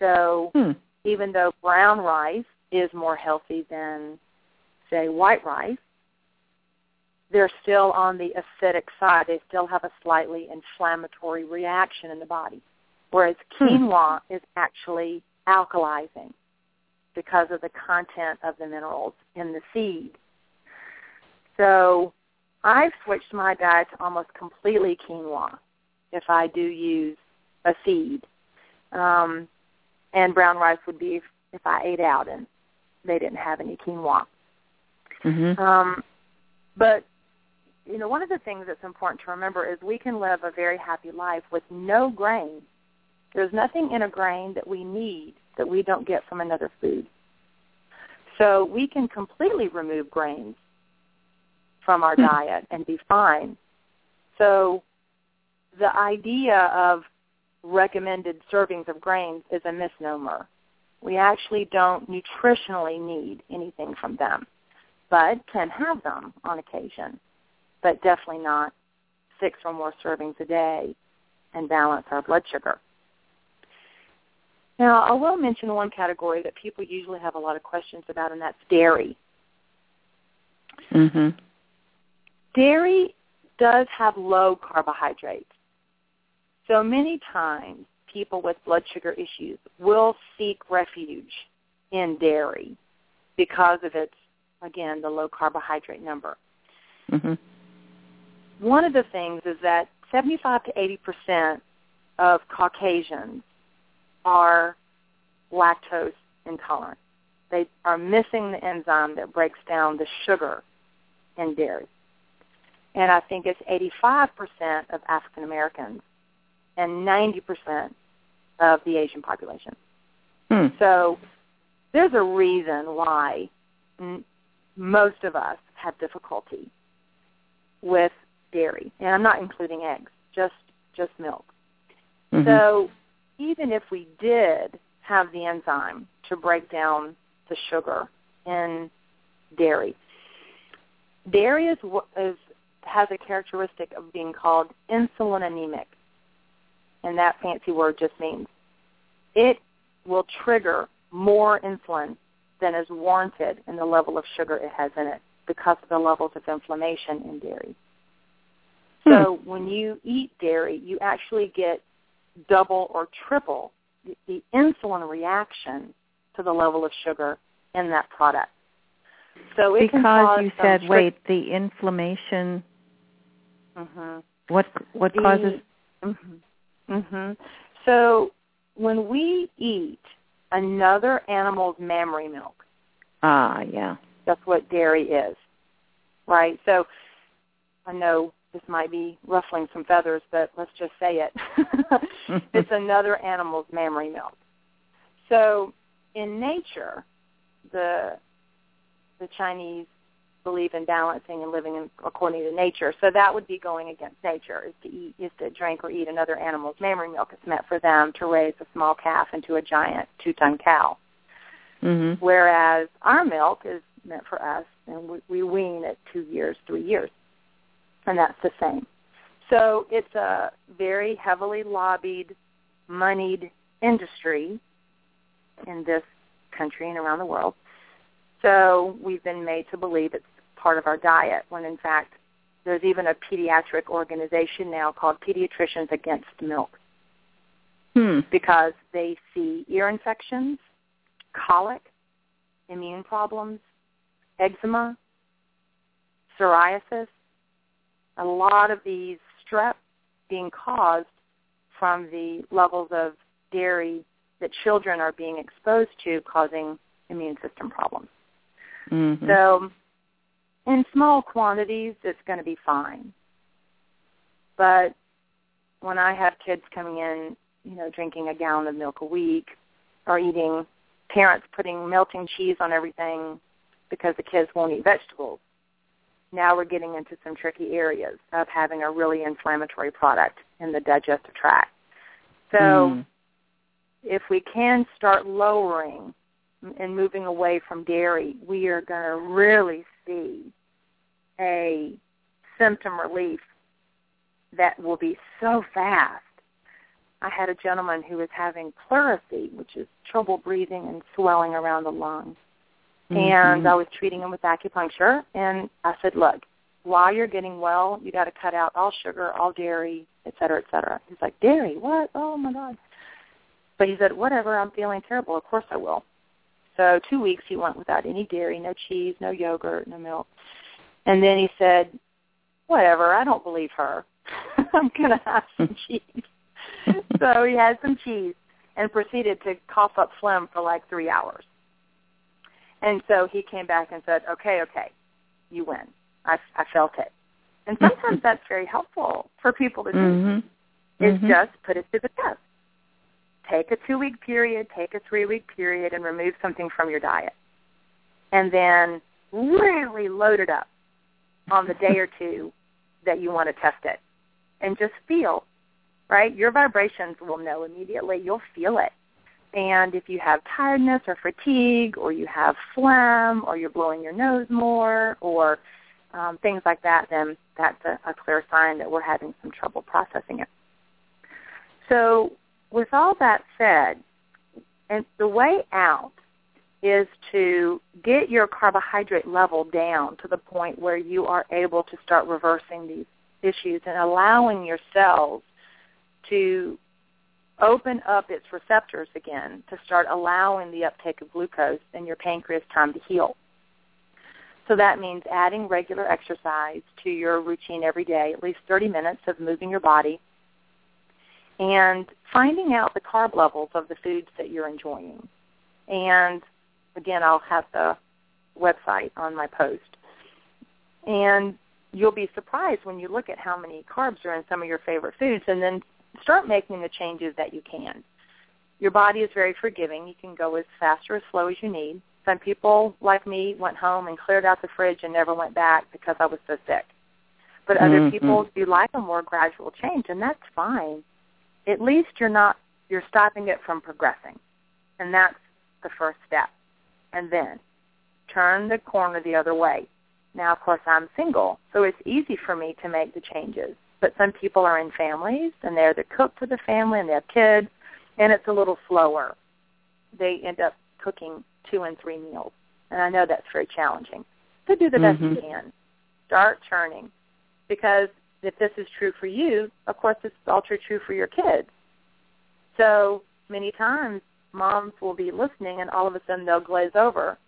So 0.00 0.50
hmm. 0.56 0.72
Even 1.04 1.32
though 1.32 1.52
brown 1.62 2.00
rice 2.00 2.44
is 2.70 2.90
more 2.92 3.16
healthy 3.16 3.66
than, 3.70 4.18
say, 4.90 5.08
white 5.08 5.44
rice, 5.44 5.76
they're 7.30 7.50
still 7.62 7.92
on 7.92 8.18
the 8.18 8.32
acidic 8.62 8.84
side. 9.00 9.24
They 9.26 9.40
still 9.48 9.66
have 9.66 9.84
a 9.84 9.90
slightly 10.02 10.48
inflammatory 10.52 11.44
reaction 11.44 12.10
in 12.10 12.18
the 12.18 12.26
body. 12.26 12.60
Whereas 13.10 13.36
Hmm. 13.58 13.64
quinoa 13.64 14.20
is 14.30 14.42
actually 14.56 15.22
alkalizing 15.46 16.32
because 17.14 17.50
of 17.50 17.60
the 17.60 17.70
content 17.70 18.38
of 18.42 18.56
the 18.58 18.66
minerals 18.66 19.14
in 19.34 19.52
the 19.52 19.60
seed. 19.72 20.16
So 21.56 22.12
I've 22.64 22.92
switched 23.04 23.32
my 23.32 23.54
diet 23.54 23.88
to 23.90 24.02
almost 24.02 24.32
completely 24.34 24.96
quinoa 24.96 25.58
if 26.12 26.28
I 26.28 26.46
do 26.46 26.60
use 26.60 27.18
a 27.64 27.74
seed. 27.84 28.26
Um, 28.92 29.48
and 30.12 30.34
brown 30.34 30.56
rice 30.56 30.78
would 30.86 30.98
be 30.98 31.16
if, 31.16 31.22
if 31.52 31.66
I 31.66 31.82
ate 31.84 32.00
out 32.00 32.28
and 32.28 32.46
they 33.04 33.18
didn't 33.18 33.38
have 33.38 33.60
any 33.60 33.76
quinoa. 33.76 34.26
hmm 35.22 35.52
Um, 35.60 36.02
but 36.76 37.04
you 37.84 37.98
know, 37.98 38.08
one 38.08 38.22
of 38.22 38.28
the 38.28 38.38
things 38.38 38.64
that's 38.66 38.84
important 38.84 39.20
to 39.24 39.30
remember 39.30 39.66
is 39.66 39.76
we 39.82 39.98
can 39.98 40.20
live 40.20 40.44
a 40.44 40.50
very 40.52 40.78
happy 40.78 41.10
life 41.10 41.42
with 41.50 41.64
no 41.70 42.10
grain. 42.10 42.62
There's 43.34 43.52
nothing 43.52 43.90
in 43.90 44.02
a 44.02 44.08
grain 44.08 44.54
that 44.54 44.66
we 44.66 44.84
need 44.84 45.34
that 45.58 45.68
we 45.68 45.82
don't 45.82 46.06
get 46.06 46.22
from 46.28 46.40
another 46.40 46.70
food. 46.80 47.06
So 48.38 48.64
we 48.64 48.86
can 48.86 49.08
completely 49.08 49.68
remove 49.68 50.10
grains 50.10 50.54
from 51.84 52.02
our 52.04 52.14
Hmm. 52.14 52.22
diet 52.22 52.66
and 52.70 52.86
be 52.86 52.98
fine. 53.08 53.56
So 54.38 54.82
the 55.78 55.94
idea 55.96 56.70
of 56.72 57.04
recommended 57.62 58.40
servings 58.52 58.88
of 58.88 59.00
grains 59.00 59.42
is 59.50 59.62
a 59.64 59.72
misnomer. 59.72 60.48
We 61.00 61.16
actually 61.16 61.68
don't 61.72 62.08
nutritionally 62.08 63.00
need 63.00 63.42
anything 63.50 63.94
from 64.00 64.16
them, 64.16 64.46
but 65.10 65.40
can 65.52 65.68
have 65.70 66.02
them 66.02 66.32
on 66.44 66.58
occasion, 66.58 67.18
but 67.82 68.02
definitely 68.02 68.42
not 68.42 68.72
six 69.40 69.58
or 69.64 69.72
more 69.72 69.92
servings 70.04 70.38
a 70.40 70.44
day 70.44 70.94
and 71.54 71.68
balance 71.68 72.06
our 72.10 72.22
blood 72.22 72.44
sugar. 72.50 72.78
Now, 74.78 75.02
I 75.02 75.12
will 75.12 75.36
mention 75.36 75.72
one 75.74 75.90
category 75.90 76.42
that 76.42 76.54
people 76.54 76.82
usually 76.82 77.20
have 77.20 77.34
a 77.34 77.38
lot 77.38 77.56
of 77.56 77.62
questions 77.62 78.04
about, 78.08 78.32
and 78.32 78.40
that's 78.40 78.56
dairy. 78.70 79.16
hmm 80.90 81.28
Dairy 82.54 83.14
does 83.58 83.86
have 83.96 84.16
low 84.16 84.56
carbohydrates. 84.56 85.46
So 86.68 86.82
many 86.82 87.18
times 87.32 87.84
people 88.12 88.40
with 88.42 88.56
blood 88.64 88.84
sugar 88.92 89.12
issues 89.12 89.58
will 89.78 90.16
seek 90.38 90.58
refuge 90.70 91.32
in 91.90 92.16
dairy 92.18 92.76
because 93.36 93.78
of 93.82 93.94
its, 93.94 94.14
again, 94.62 95.00
the 95.00 95.08
low 95.08 95.28
carbohydrate 95.28 96.02
number. 96.02 96.36
hmm 97.10 97.34
One 98.60 98.84
of 98.84 98.92
the 98.92 99.04
things 99.12 99.42
is 99.44 99.56
that 99.62 99.88
75 100.10 100.64
to 100.64 100.78
80 100.78 100.98
percent 100.98 101.62
of 102.18 102.40
Caucasians 102.54 103.42
are 104.24 104.76
lactose 105.52 106.12
intolerant. 106.46 106.98
They 107.50 107.66
are 107.84 107.98
missing 107.98 108.52
the 108.52 108.64
enzyme 108.64 109.16
that 109.16 109.32
breaks 109.32 109.58
down 109.68 109.96
the 109.96 110.06
sugar 110.24 110.62
in 111.36 111.54
dairy. 111.54 111.86
And 112.94 113.10
I 113.10 113.20
think 113.20 113.46
it's 113.46 113.60
85% 114.04 114.84
of 114.90 115.00
African 115.08 115.44
Americans 115.44 116.02
and 116.76 117.06
90% 117.06 117.92
of 118.60 118.80
the 118.84 118.96
Asian 118.96 119.22
population. 119.22 119.74
Hmm. 120.50 120.68
So 120.78 121.18
there's 121.92 122.14
a 122.14 122.22
reason 122.22 122.94
why 122.94 123.48
m- 124.00 124.24
most 124.76 125.24
of 125.24 125.36
us 125.36 125.58
have 125.74 125.98
difficulty 125.98 126.70
with 127.82 128.12
dairy, 128.52 128.92
and 129.00 129.08
I'm 129.08 129.22
not 129.22 129.40
including 129.40 129.82
eggs, 129.82 130.10
just 130.34 130.54
just 130.94 131.10
milk. 131.18 131.44
Mhm. 132.32 132.44
So 132.44 132.90
even 133.38 133.72
if 133.72 133.82
we 133.90 134.06
did 134.20 134.78
have 135.00 135.32
the 135.32 135.44
enzyme 135.44 136.06
to 136.28 136.36
break 136.36 136.70
down 136.70 137.16
the 137.48 137.56
sugar 137.68 138.08
in 138.46 138.90
dairy. 139.56 139.94
Dairy 141.30 141.66
is, 141.66 141.78
is 142.16 142.36
has 142.82 143.08
a 143.10 143.18
characteristic 143.18 143.92
of 143.96 144.12
being 144.12 144.32
called 144.32 144.68
insulinemic, 144.90 145.84
and 147.04 147.16
that 147.18 147.36
fancy 147.42 147.72
word 147.72 147.96
just 147.98 148.18
means 148.20 148.46
it 149.34 149.58
will 150.06 150.26
trigger 150.44 150.88
more 151.10 151.60
insulin 151.60 152.16
than 152.60 152.74
is 152.74 152.86
warranted 152.90 153.58
in 153.66 153.76
the 153.76 153.84
level 153.84 154.18
of 154.18 154.24
sugar 154.36 154.56
it 154.56 154.70
has 154.76 154.90
in 154.96 155.06
it 155.06 155.20
because 155.46 155.76
of 155.82 155.88
the 155.88 155.98
levels 155.98 156.30
of 156.36 156.42
inflammation 156.48 157.22
in 157.28 157.38
dairy. 157.40 157.74
So 159.04 159.36
Hmm. 159.36 159.48
when 159.48 159.68
you 159.68 160.00
eat 160.04 160.30
dairy, 160.38 160.76
you 160.76 160.98
actually 161.00 161.48
get 161.48 161.82
double 162.48 162.88
or 162.90 163.08
triple 163.26 163.72
the, 164.04 164.16
the 164.26 164.42
insulin 164.54 165.08
reaction 165.08 165.92
to 166.36 166.42
the 166.42 166.52
level 166.52 166.84
of 166.84 166.92
sugar 167.04 167.38
in 167.74 167.90
that 167.90 168.08
product. 168.10 168.50
So 169.56 169.74
it 169.74 169.90
can 169.90 170.02
because 170.02 170.40
you 170.42 170.52
said, 170.60 170.80
trick- 170.80 170.90
wait, 170.90 171.24
the 171.24 171.52
inflammation. 171.52 172.62
Mhm. 173.76 174.22
What 174.48 174.66
what 174.92 175.16
causes? 175.16 175.60
Mhm. 176.02 176.40
Mhm. 176.88 177.36
So 177.84 178.32
when 178.74 179.08
we 179.08 179.50
eat 179.58 180.00
another 180.52 181.22
animal's 181.30 181.76
mammary 181.78 182.28
milk, 182.28 182.64
Ah, 183.22 183.60
yeah. 183.62 183.96
that's 184.24 184.44
what 184.46 184.68
dairy 184.68 185.10
is, 185.10 185.36
right? 186.26 186.58
So 186.64 186.86
I 187.86 187.92
know 187.92 188.32
this 188.52 188.62
might 188.68 188.90
be 188.90 189.18
ruffling 189.26 189.68
some 189.72 189.84
feathers, 189.84 190.22
but 190.30 190.50
let's 190.56 190.70
just 190.78 190.92
say 191.00 191.20
it. 191.20 191.32
it's 192.52 192.68
another 192.72 193.16
animal's 193.24 193.66
mammary 193.72 194.10
milk. 194.10 194.36
So 195.28 195.72
in 196.14 196.38
nature, 196.38 197.04
the 197.72 198.18
the 199.18 199.28
Chinese 199.38 199.86
believe 200.44 200.74
in 200.74 200.84
balancing 200.84 201.42
and 201.42 201.52
living 201.52 201.76
in, 201.76 201.90
according 202.04 202.42
to 202.42 202.54
nature. 202.54 202.94
So 203.00 203.10
that 203.12 203.32
would 203.32 203.46
be 203.46 203.58
going 203.58 203.88
against 203.88 204.16
nature 204.24 204.64
is 204.66 204.74
to 204.82 204.88
eat 204.88 205.14
is 205.18 205.30
to 205.38 205.50
drink 205.50 205.84
or 205.84 205.90
eat 205.90 206.08
another 206.08 206.36
animal's 206.38 206.76
mammary 206.80 207.08
milk. 207.08 207.30
It's 207.32 207.46
meant 207.46 207.66
for 207.68 207.78
them 207.78 208.12
to 208.18 208.26
raise 208.26 208.54
a 208.60 208.66
small 208.72 208.94
calf 208.94 209.28
into 209.32 209.56
a 209.56 209.62
giant 209.62 210.08
two 210.22 210.32
ton 210.34 210.58
cow. 210.58 210.96
Mhm. 211.82 212.18
Whereas 212.20 212.88
our 213.02 213.24
milk 213.24 213.62
is 213.64 213.82
meant 214.04 214.26
for 214.26 214.42
us 214.42 214.64
and 214.86 215.08
we, 215.08 215.18
we 215.28 215.42
wean 215.42 215.84
at 215.84 215.96
two 216.12 216.22
years, 216.22 216.56
three 216.66 216.82
years. 216.82 217.10
And 218.06 218.18
that's 218.18 218.40
the 218.42 218.50
same. 218.60 218.86
So 219.50 219.86
it's 219.90 220.14
a 220.14 220.50
very 220.76 221.14
heavily 221.16 221.62
lobbied, 221.62 222.34
moneyed 222.88 223.50
industry 223.80 224.58
in 225.66 225.84
this 225.84 226.02
country 226.56 226.88
and 226.88 226.98
around 226.98 227.18
the 227.18 227.26
world. 227.26 227.54
So 228.42 228.98
we've 229.02 229.22
been 229.22 229.44
made 229.44 229.66
to 229.70 229.76
believe 229.76 230.14
it's 230.14 230.24
part 230.56 230.76
of 230.78 230.86
our 230.86 230.96
diet 230.96 231.44
when 231.48 231.64
in 231.64 231.76
fact 231.76 232.14
there's 232.64 232.82
even 232.84 233.08
a 233.08 233.14
pediatric 233.14 233.88
organization 233.88 234.70
now 234.70 234.92
called 234.92 235.16
Pediatricians 235.26 235.90
Against 235.90 236.26
Milk 236.40 236.78
Hmm. 237.94 238.20
because 238.30 238.72
they 238.92 239.16
see 239.34 239.66
ear 239.68 239.90
infections, 239.90 240.58
colic, 241.34 241.82
immune 242.68 243.04
problems, 243.04 243.60
eczema, 244.38 244.96
psoriasis, 246.38 247.08
a 248.16 248.24
lot 248.24 248.70
of 248.70 248.80
these 248.84 249.18
strep 249.44 249.74
being 250.30 250.50
caused 250.50 251.06
from 251.78 252.04
the 252.10 252.42
levels 252.50 252.88
of 252.92 253.12
dairy 253.50 254.04
that 254.40 254.50
children 254.64 255.00
are 255.00 255.12
being 255.12 255.36
exposed 255.36 255.90
to 256.04 256.22
causing 256.22 256.78
immune 257.10 257.36
system 257.42 257.70
problems. 257.70 258.08
Mhm. 258.92 259.26
So 259.26 259.70
in 260.66 260.84
small 260.92 261.22
quantities, 261.22 261.94
it's 262.02 262.20
going 262.26 262.38
to 262.38 262.44
be 262.44 262.56
fine. 262.64 263.12
But 264.56 264.94
when 265.80 265.98
I 265.98 266.12
have 266.12 266.34
kids 266.44 266.62
coming 266.74 266.98
in, 266.98 267.36
you 267.64 267.74
know, 267.74 267.90
drinking 267.90 268.28
a 268.28 268.34
gallon 268.34 268.66
of 268.66 268.74
milk 268.74 269.00
a 269.00 269.04
week 269.04 269.48
or 270.06 270.18
eating 270.18 270.66
parents 271.08 271.46
putting 271.52 271.88
melting 271.88 272.26
cheese 272.36 272.56
on 272.60 272.72
everything 272.72 273.40
because 273.88 274.14
the 274.16 274.22
kids 274.22 274.48
won't 274.54 274.72
eat 274.72 274.84
vegetables, 274.84 275.40
now 276.32 276.56
we're 276.56 276.64
getting 276.64 276.94
into 276.94 277.16
some 277.24 277.34
tricky 277.34 277.72
areas 277.74 278.18
of 278.32 278.46
having 278.48 278.82
a 278.82 278.90
really 278.90 279.24
inflammatory 279.24 279.90
product 279.90 280.38
in 280.60 280.72
the 280.72 280.80
digestive 280.80 281.34
tract. 281.34 281.72
So 282.50 282.90
Mm. 282.90 283.06
if 284.02 284.28
we 284.28 284.40
can 284.40 284.86
start 284.96 285.26
lowering 285.26 286.14
and 286.78 286.94
moving 286.94 287.26
away 287.26 287.60
from 287.66 287.84
dairy, 287.84 288.36
we 288.46 288.68
are 288.68 288.80
going 288.82 289.02
to 289.02 289.16
really 289.32 289.84
see 290.06 290.52
a 291.40 291.92
symptom 292.58 293.00
relief 293.00 293.40
that 294.56 294.78
will 294.80 294.96
be 294.96 295.16
so 295.40 295.64
fast. 295.74 296.22
I 297.22 297.28
had 297.30 297.48
a 297.48 297.54
gentleman 297.54 298.02
who 298.02 298.16
was 298.16 298.28
having 298.32 298.72
pleurisy, 298.88 299.50
which 299.54 299.76
is 299.76 299.86
trouble 300.10 300.38
breathing 300.38 300.88
and 300.88 301.02
swelling 301.14 301.54
around 301.54 301.84
the 301.84 301.92
lungs. 301.92 302.36
And 303.10 303.64
Mhm. 303.64 303.66
I 303.66 303.74
was 303.74 303.86
treating 303.88 304.20
him 304.20 304.30
with 304.30 304.42
acupuncture, 304.42 305.24
and 305.34 305.68
I 305.84 305.94
said, 306.00 306.14
look, 306.14 306.44
while 306.84 307.12
you're 307.12 307.26
getting 307.26 307.60
well, 307.60 308.00
you 308.02 308.10
got 308.10 308.24
to 308.24 308.32
cut 308.32 308.54
out 308.54 308.72
all 308.74 308.90
sugar, 308.90 309.32
all 309.32 309.52
dairy, 309.52 310.06
et 310.26 310.34
cetera, 310.38 310.58
et 310.58 310.64
cetera. 310.70 311.00
He's 311.08 311.20
like, 311.20 311.38
dairy? 311.40 311.76
What? 311.76 312.10
Oh, 312.14 312.36
my 312.36 312.52
God. 312.52 312.76
But 313.78 313.88
he 313.88 313.96
said, 313.98 314.12
whatever, 314.12 314.58
I'm 314.58 314.70
feeling 314.72 315.02
terrible. 315.02 315.36
Of 315.36 315.44
course 315.44 315.64
I 315.70 315.76
will. 315.76 316.04
So 316.76 317.00
two 317.10 317.20
weeks 317.20 317.44
he 317.48 317.56
went 317.56 317.76
without 317.76 318.06
any 318.06 318.24
dairy, 318.24 318.58
no 318.58 318.72
cheese, 318.88 319.14
no 319.20 319.30
yogurt, 319.30 319.86
no 319.86 319.98
milk. 319.98 320.26
And 321.06 321.22
then 321.22 321.38
he 321.38 321.48
said, 321.58 321.90
whatever, 322.66 323.12
I 323.14 323.24
don't 323.24 323.44
believe 323.44 323.70
her. 323.76 324.04
I'm 324.72 324.90
going 324.96 325.10
to 325.10 325.20
have 325.24 325.44
some 325.56 325.76
cheese. 325.88 326.00
so 327.18 327.44
he 327.44 327.54
had 327.54 327.78
some 327.82 327.96
cheese 328.04 328.34
and 328.76 328.90
proceeded 328.90 329.42
to 329.42 329.54
cough 329.66 329.92
up 329.98 330.10
phlegm 330.20 330.48
for 330.52 330.62
like 330.62 330.88
three 330.88 331.10
hours. 331.10 331.44
And 332.80 333.02
so 333.06 333.28
he 333.30 333.42
came 333.42 333.66
back 333.66 333.88
and 333.92 334.02
said, 334.06 334.22
okay, 334.30 334.60
okay, 334.62 334.90
you 335.50 335.64
win. 335.64 335.86
I, 336.24 336.38
I 336.56 336.64
felt 336.72 336.92
it. 336.98 337.12
And 337.66 337.76
sometimes 337.80 338.20
that's 338.22 338.42
very 338.48 338.66
helpful 338.66 339.30
for 339.40 339.52
people 339.52 339.84
to 339.84 339.92
do 339.92 339.98
Mhm. 339.98 340.42
is 341.00 341.20
Mhm. 341.20 341.28
just 341.28 341.62
put 341.62 341.76
it 341.76 341.86
to 341.92 342.00
the 342.00 342.08
test. 342.10 342.38
Take 343.52 343.70
a 343.70 343.76
two 343.86 343.98
week 343.98 344.18
period, 344.22 344.66
take 344.74 344.94
a 344.94 345.00
three 345.06 345.26
week 345.26 345.44
period, 345.54 345.92
and 345.92 346.02
remove 346.02 346.32
something 346.40 346.70
from 346.74 346.88
your 346.88 347.00
diet. 347.00 347.34
And 348.32 348.50
then 348.50 349.02
really 349.30 350.08
load 350.08 350.40
it 350.40 350.48
up 350.48 350.68
on 351.50 351.66
the 351.66 351.74
day 351.74 351.98
or 351.98 352.08
two 352.18 352.50
that 353.04 353.20
you 353.20 353.30
want 353.30 353.54
to 353.54 353.60
test 353.60 353.84
it. 353.84 354.00
And 354.62 354.78
just 354.78 354.94
feel, 355.06 355.44
right? 356.08 356.34
Your 356.34 356.50
vibrations 356.50 357.16
will 357.20 357.36
know 357.36 357.64
immediately. 357.64 358.22
You'll 358.24 358.40
feel 358.54 358.78
it. 358.78 358.92
And 359.52 359.94
if 359.94 360.08
you 360.08 360.18
have 360.18 360.40
tiredness 360.56 361.02
or 361.06 361.18
fatigue, 361.20 361.98
or 361.98 362.10
you 362.10 362.26
have 362.26 362.56
phlegm, 362.74 363.44
or 363.46 363.58
you're 363.58 363.68
blowing 363.68 364.02
your 364.02 364.14
nose 364.14 364.46
more, 364.48 365.18
or 365.20 365.58
um, 366.14 366.38
things 366.38 366.62
like 366.64 366.80
that, 366.82 367.08
then 367.10 367.36
that's 367.58 367.84
a, 367.84 367.98
a 368.08 368.14
clear 368.14 368.44
sign 368.50 368.78
that 368.78 368.90
we're 368.90 369.02
having 369.02 369.34
some 369.42 369.50
trouble 369.50 369.82
processing 369.82 370.38
it. 370.38 370.48
So 371.90 372.32
with 372.72 372.88
all 372.92 373.14
that 373.20 373.42
said, 373.58 374.02
and 374.90 375.04
the 375.18 375.28
way 375.28 375.64
out 375.72 376.12
is 376.82 377.06
to 377.30 377.80
get 378.02 378.28
your 378.28 378.46
carbohydrate 378.46 379.26
level 379.26 379.64
down 379.64 380.16
to 380.16 380.28
the 380.28 380.36
point 380.36 380.78
where 380.78 380.96
you 380.96 381.26
are 381.26 381.46
able 381.52 381.82
to 381.84 381.96
start 382.04 382.26
reversing 382.26 382.88
these 382.88 383.06
issues 383.42 383.80
and 383.86 383.96
allowing 383.98 384.64
your 384.64 384.78
cells 384.92 385.42
to 386.28 386.76
open 387.60 388.02
up 388.08 388.30
its 388.30 388.44
receptors 388.52 389.08
again 389.14 389.62
to 389.70 389.78
start 389.84 390.06
allowing 390.10 390.72
the 390.72 390.84
uptake 390.84 391.20
of 391.20 391.32
glucose 391.32 391.78
in 391.94 392.04
your 392.04 392.16
pancreas 392.16 392.62
time 392.74 392.92
to 392.92 393.00
heal. 393.06 393.36
So 394.66 394.76
that 394.76 394.98
means 394.98 395.22
adding 395.30 395.68
regular 395.68 396.10
exercise 396.10 396.82
to 397.04 397.10
your 397.10 397.40
routine 397.40 397.84
every 397.84 398.04
day, 398.04 398.32
at 398.32 398.42
least 398.42 398.58
30 398.66 398.88
minutes 398.88 399.20
of 399.26 399.38
moving 399.38 399.70
your 399.70 399.80
body, 399.80 400.20
and 401.58 402.06
finding 402.32 402.74
out 402.74 402.94
the 402.94 403.00
carb 403.00 403.34
levels 403.34 403.70
of 403.74 403.88
the 403.88 403.96
foods 403.96 404.28
that 404.38 404.50
you're 404.50 404.68
enjoying. 404.68 405.26
And 405.88 406.42
again, 406.96 407.22
I'll 407.22 407.40
have 407.40 407.64
the 407.72 407.96
website 408.58 409.10
on 409.16 409.34
my 409.34 409.46
post. 409.46 409.80
And 411.06 411.56
you'll 411.92 412.12
be 412.12 412.30
surprised 412.34 412.84
when 412.84 412.98
you 412.98 413.08
look 413.08 413.28
at 413.28 413.38
how 413.38 413.58
many 413.58 413.84
carbs 413.84 414.24
are 414.24 414.34
in 414.34 414.44
some 414.48 414.62
of 414.62 414.68
your 414.68 414.80
favorite 414.84 415.14
foods 415.18 415.44
and 415.46 415.62
then 415.62 415.82
start 416.22 416.48
making 416.48 416.80
the 416.80 416.88
changes 416.88 417.34
that 417.36 417.52
you 417.52 417.62
can. 417.70 418.02
Your 418.78 418.90
body 418.90 419.20
is 419.20 419.30
very 419.34 419.54
forgiving. 419.60 420.08
You 420.08 420.14
can 420.20 420.34
go 420.34 420.56
as 420.56 420.64
fast 420.80 421.08
or 421.10 421.16
as 421.16 421.22
slow 421.30 421.48
as 421.48 421.56
you 421.60 421.70
need. 421.70 422.00
Some 422.24 422.38
people, 422.38 422.94
like 423.00 423.26
me, 423.26 423.54
went 423.58 423.76
home 423.76 424.06
and 424.08 424.18
cleared 424.18 424.44
out 424.44 424.62
the 424.62 424.68
fridge 424.76 425.00
and 425.02 425.12
never 425.12 425.34
went 425.34 425.54
back 425.54 425.86
because 425.92 426.16
I 426.20 426.26
was 426.26 426.38
so 426.46 426.56
sick. 426.66 426.86
But 427.66 427.76
other 427.76 428.00
Mhm. 428.00 428.10
people 428.10 428.44
do 428.54 428.64
like 428.64 428.90
a 428.94 429.00
more 429.00 429.22
gradual 429.22 429.70
change, 429.70 430.08
and 430.08 430.20
that's 430.20 430.44
fine. 430.54 431.04
At 431.66 431.80
least 431.80 432.08
you're 432.18 432.28
not 432.28 432.56
you're 432.88 433.04
stopping 433.08 433.48
it 433.48 433.60
from 433.64 433.80
progressing. 433.80 434.38
And 434.98 435.12
that's 435.14 435.34
the 435.82 435.88
first 435.98 436.18
step. 436.26 436.50
And 437.12 437.30
then 437.30 437.58
turn 438.28 438.68
the 438.68 438.78
corner 438.78 439.20
the 439.22 439.34
other 439.34 439.54
way. 439.54 439.86
Now, 440.34 440.52
of 440.52 440.60
course, 440.60 440.80
I'm 440.86 441.08
single, 441.16 441.58
so 441.72 441.82
it's 441.82 441.98
easy 442.06 442.36
for 442.36 442.56
me 442.56 442.74
to 442.82 442.88
make 442.88 443.14
the 443.14 443.20
changes. 443.20 443.74
But 444.00 444.14
some 444.16 444.32
people 444.32 444.64
are 444.64 444.78
in 444.78 444.90
families, 444.92 445.52
and 445.62 445.76
they're 445.76 445.94
the 445.94 446.04
cook 446.04 446.32
for 446.38 446.46
the 446.46 446.58
family, 446.66 447.00
and 447.00 447.08
they 447.08 447.12
have 447.14 447.28
kids, 447.28 447.68
and 448.18 448.32
it's 448.32 448.48
a 448.48 448.52
little 448.52 448.78
slower. 448.88 449.36
They 450.18 450.40
end 450.44 450.60
up 450.60 450.74
cooking 450.98 451.44
two 451.70 451.82
and 451.82 451.98
three 451.98 452.18
meals, 452.18 452.52
and 452.90 453.00
I 453.00 453.10
know 453.10 453.26
that's 453.26 453.46
very 453.52 453.66
challenging. 453.66 454.24
So 454.66 454.74
do 454.74 454.88
the 454.90 454.98
best 454.98 455.20
Mhm. 455.20 455.36
you 455.36 455.40
can. 455.42 455.72
Start 456.26 456.60
churning, 456.62 457.10
because 457.68 458.08
if 458.42 458.58
this 458.58 458.70
is 458.76 458.86
true 458.98 459.12
for 459.18 459.26
you, 459.26 459.70
of 459.86 459.96
course, 459.96 460.16
this 460.22 460.32
is 460.32 460.48
also 460.48 460.76
true 460.86 461.00
for 461.06 461.12
your 461.12 461.28
kids. 461.28 461.68
So 462.76 463.22
many 463.48 463.72
times, 463.72 464.20
moms 464.52 464.92
will 465.00 465.14
be 465.14 465.30
listening, 465.30 465.80
and 465.80 465.90
all 465.90 466.06
of 466.06 466.14
a 466.14 466.20
sudden 466.26 466.44
they'll 466.44 466.60
glaze 466.60 466.92
over 466.94 467.38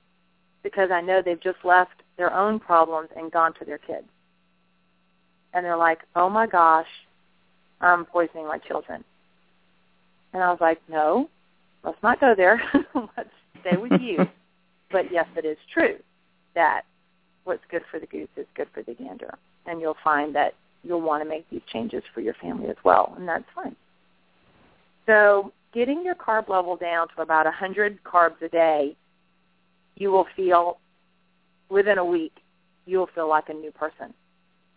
because 0.63 0.91
I 0.91 1.01
know 1.01 1.21
they've 1.23 1.41
just 1.41 1.59
left 1.65 2.03
their 2.17 2.33
own 2.33 2.59
problems 2.59 3.11
and 3.17 3.31
gone 3.31 3.55
to 3.59 3.65
their 3.65 3.79
kids. 3.79 4.07
And 5.53 5.65
they're 5.65 5.77
like, 5.77 6.01
oh 6.17 6.29
my 6.29 6.47
gosh, 6.47 6.87
I'm 7.81 8.05
poisoning 8.05 8.47
my 8.47 8.59
children. 8.59 9.05
And 10.33 10.43
I 10.43 10.51
was 10.51 10.61
like, 10.61 10.81
no, 10.89 11.29
let's 11.85 12.03
not 12.03 12.21
go 12.21 12.35
there. 12.37 12.61
let's 13.17 13.31
stay 13.61 13.77
with 13.77 14.01
you. 14.01 14.19
but 14.91 15.13
yes, 15.13 15.27
it 15.37 15.45
is 15.45 15.59
true 15.73 15.97
that 16.55 16.83
what's 17.45 17.63
good 17.71 17.83
for 17.91 18.01
the 18.01 18.07
goose 18.07 18.29
is 18.37 18.47
good 18.57 18.69
for 18.73 18.83
the 18.83 18.95
gander. 18.95 19.37
And 19.67 19.81
you'll 19.81 19.97
find 20.03 20.35
that 20.35 20.55
you'll 20.85 21.01
want 21.01 21.23
to 21.23 21.29
make 21.29 21.49
these 21.51 21.63
changes 21.73 22.03
for 22.13 22.21
your 22.21 22.35
family 22.35 22.69
as 22.69 22.77
well, 22.85 23.15
and 23.17 23.29
that's 23.29 23.45
fine. 23.55 23.75
So 25.07 25.53
getting 25.73 26.05
your 26.05 26.15
carb 26.15 26.49
level 26.49 26.77
down 26.77 27.09
to 27.17 27.23
about 27.23 27.47
100 27.47 28.03
carbs 28.05 28.41
a 28.43 28.49
day, 28.49 28.97
you 29.97 30.11
will 30.11 30.27
feel 30.37 30.79
within 31.69 31.99
a 31.99 32.05
week, 32.05 32.35
you'll 32.87 33.09
feel 33.15 33.29
like 33.29 33.49
a 33.49 33.55
new 33.55 33.71
person, 33.73 34.13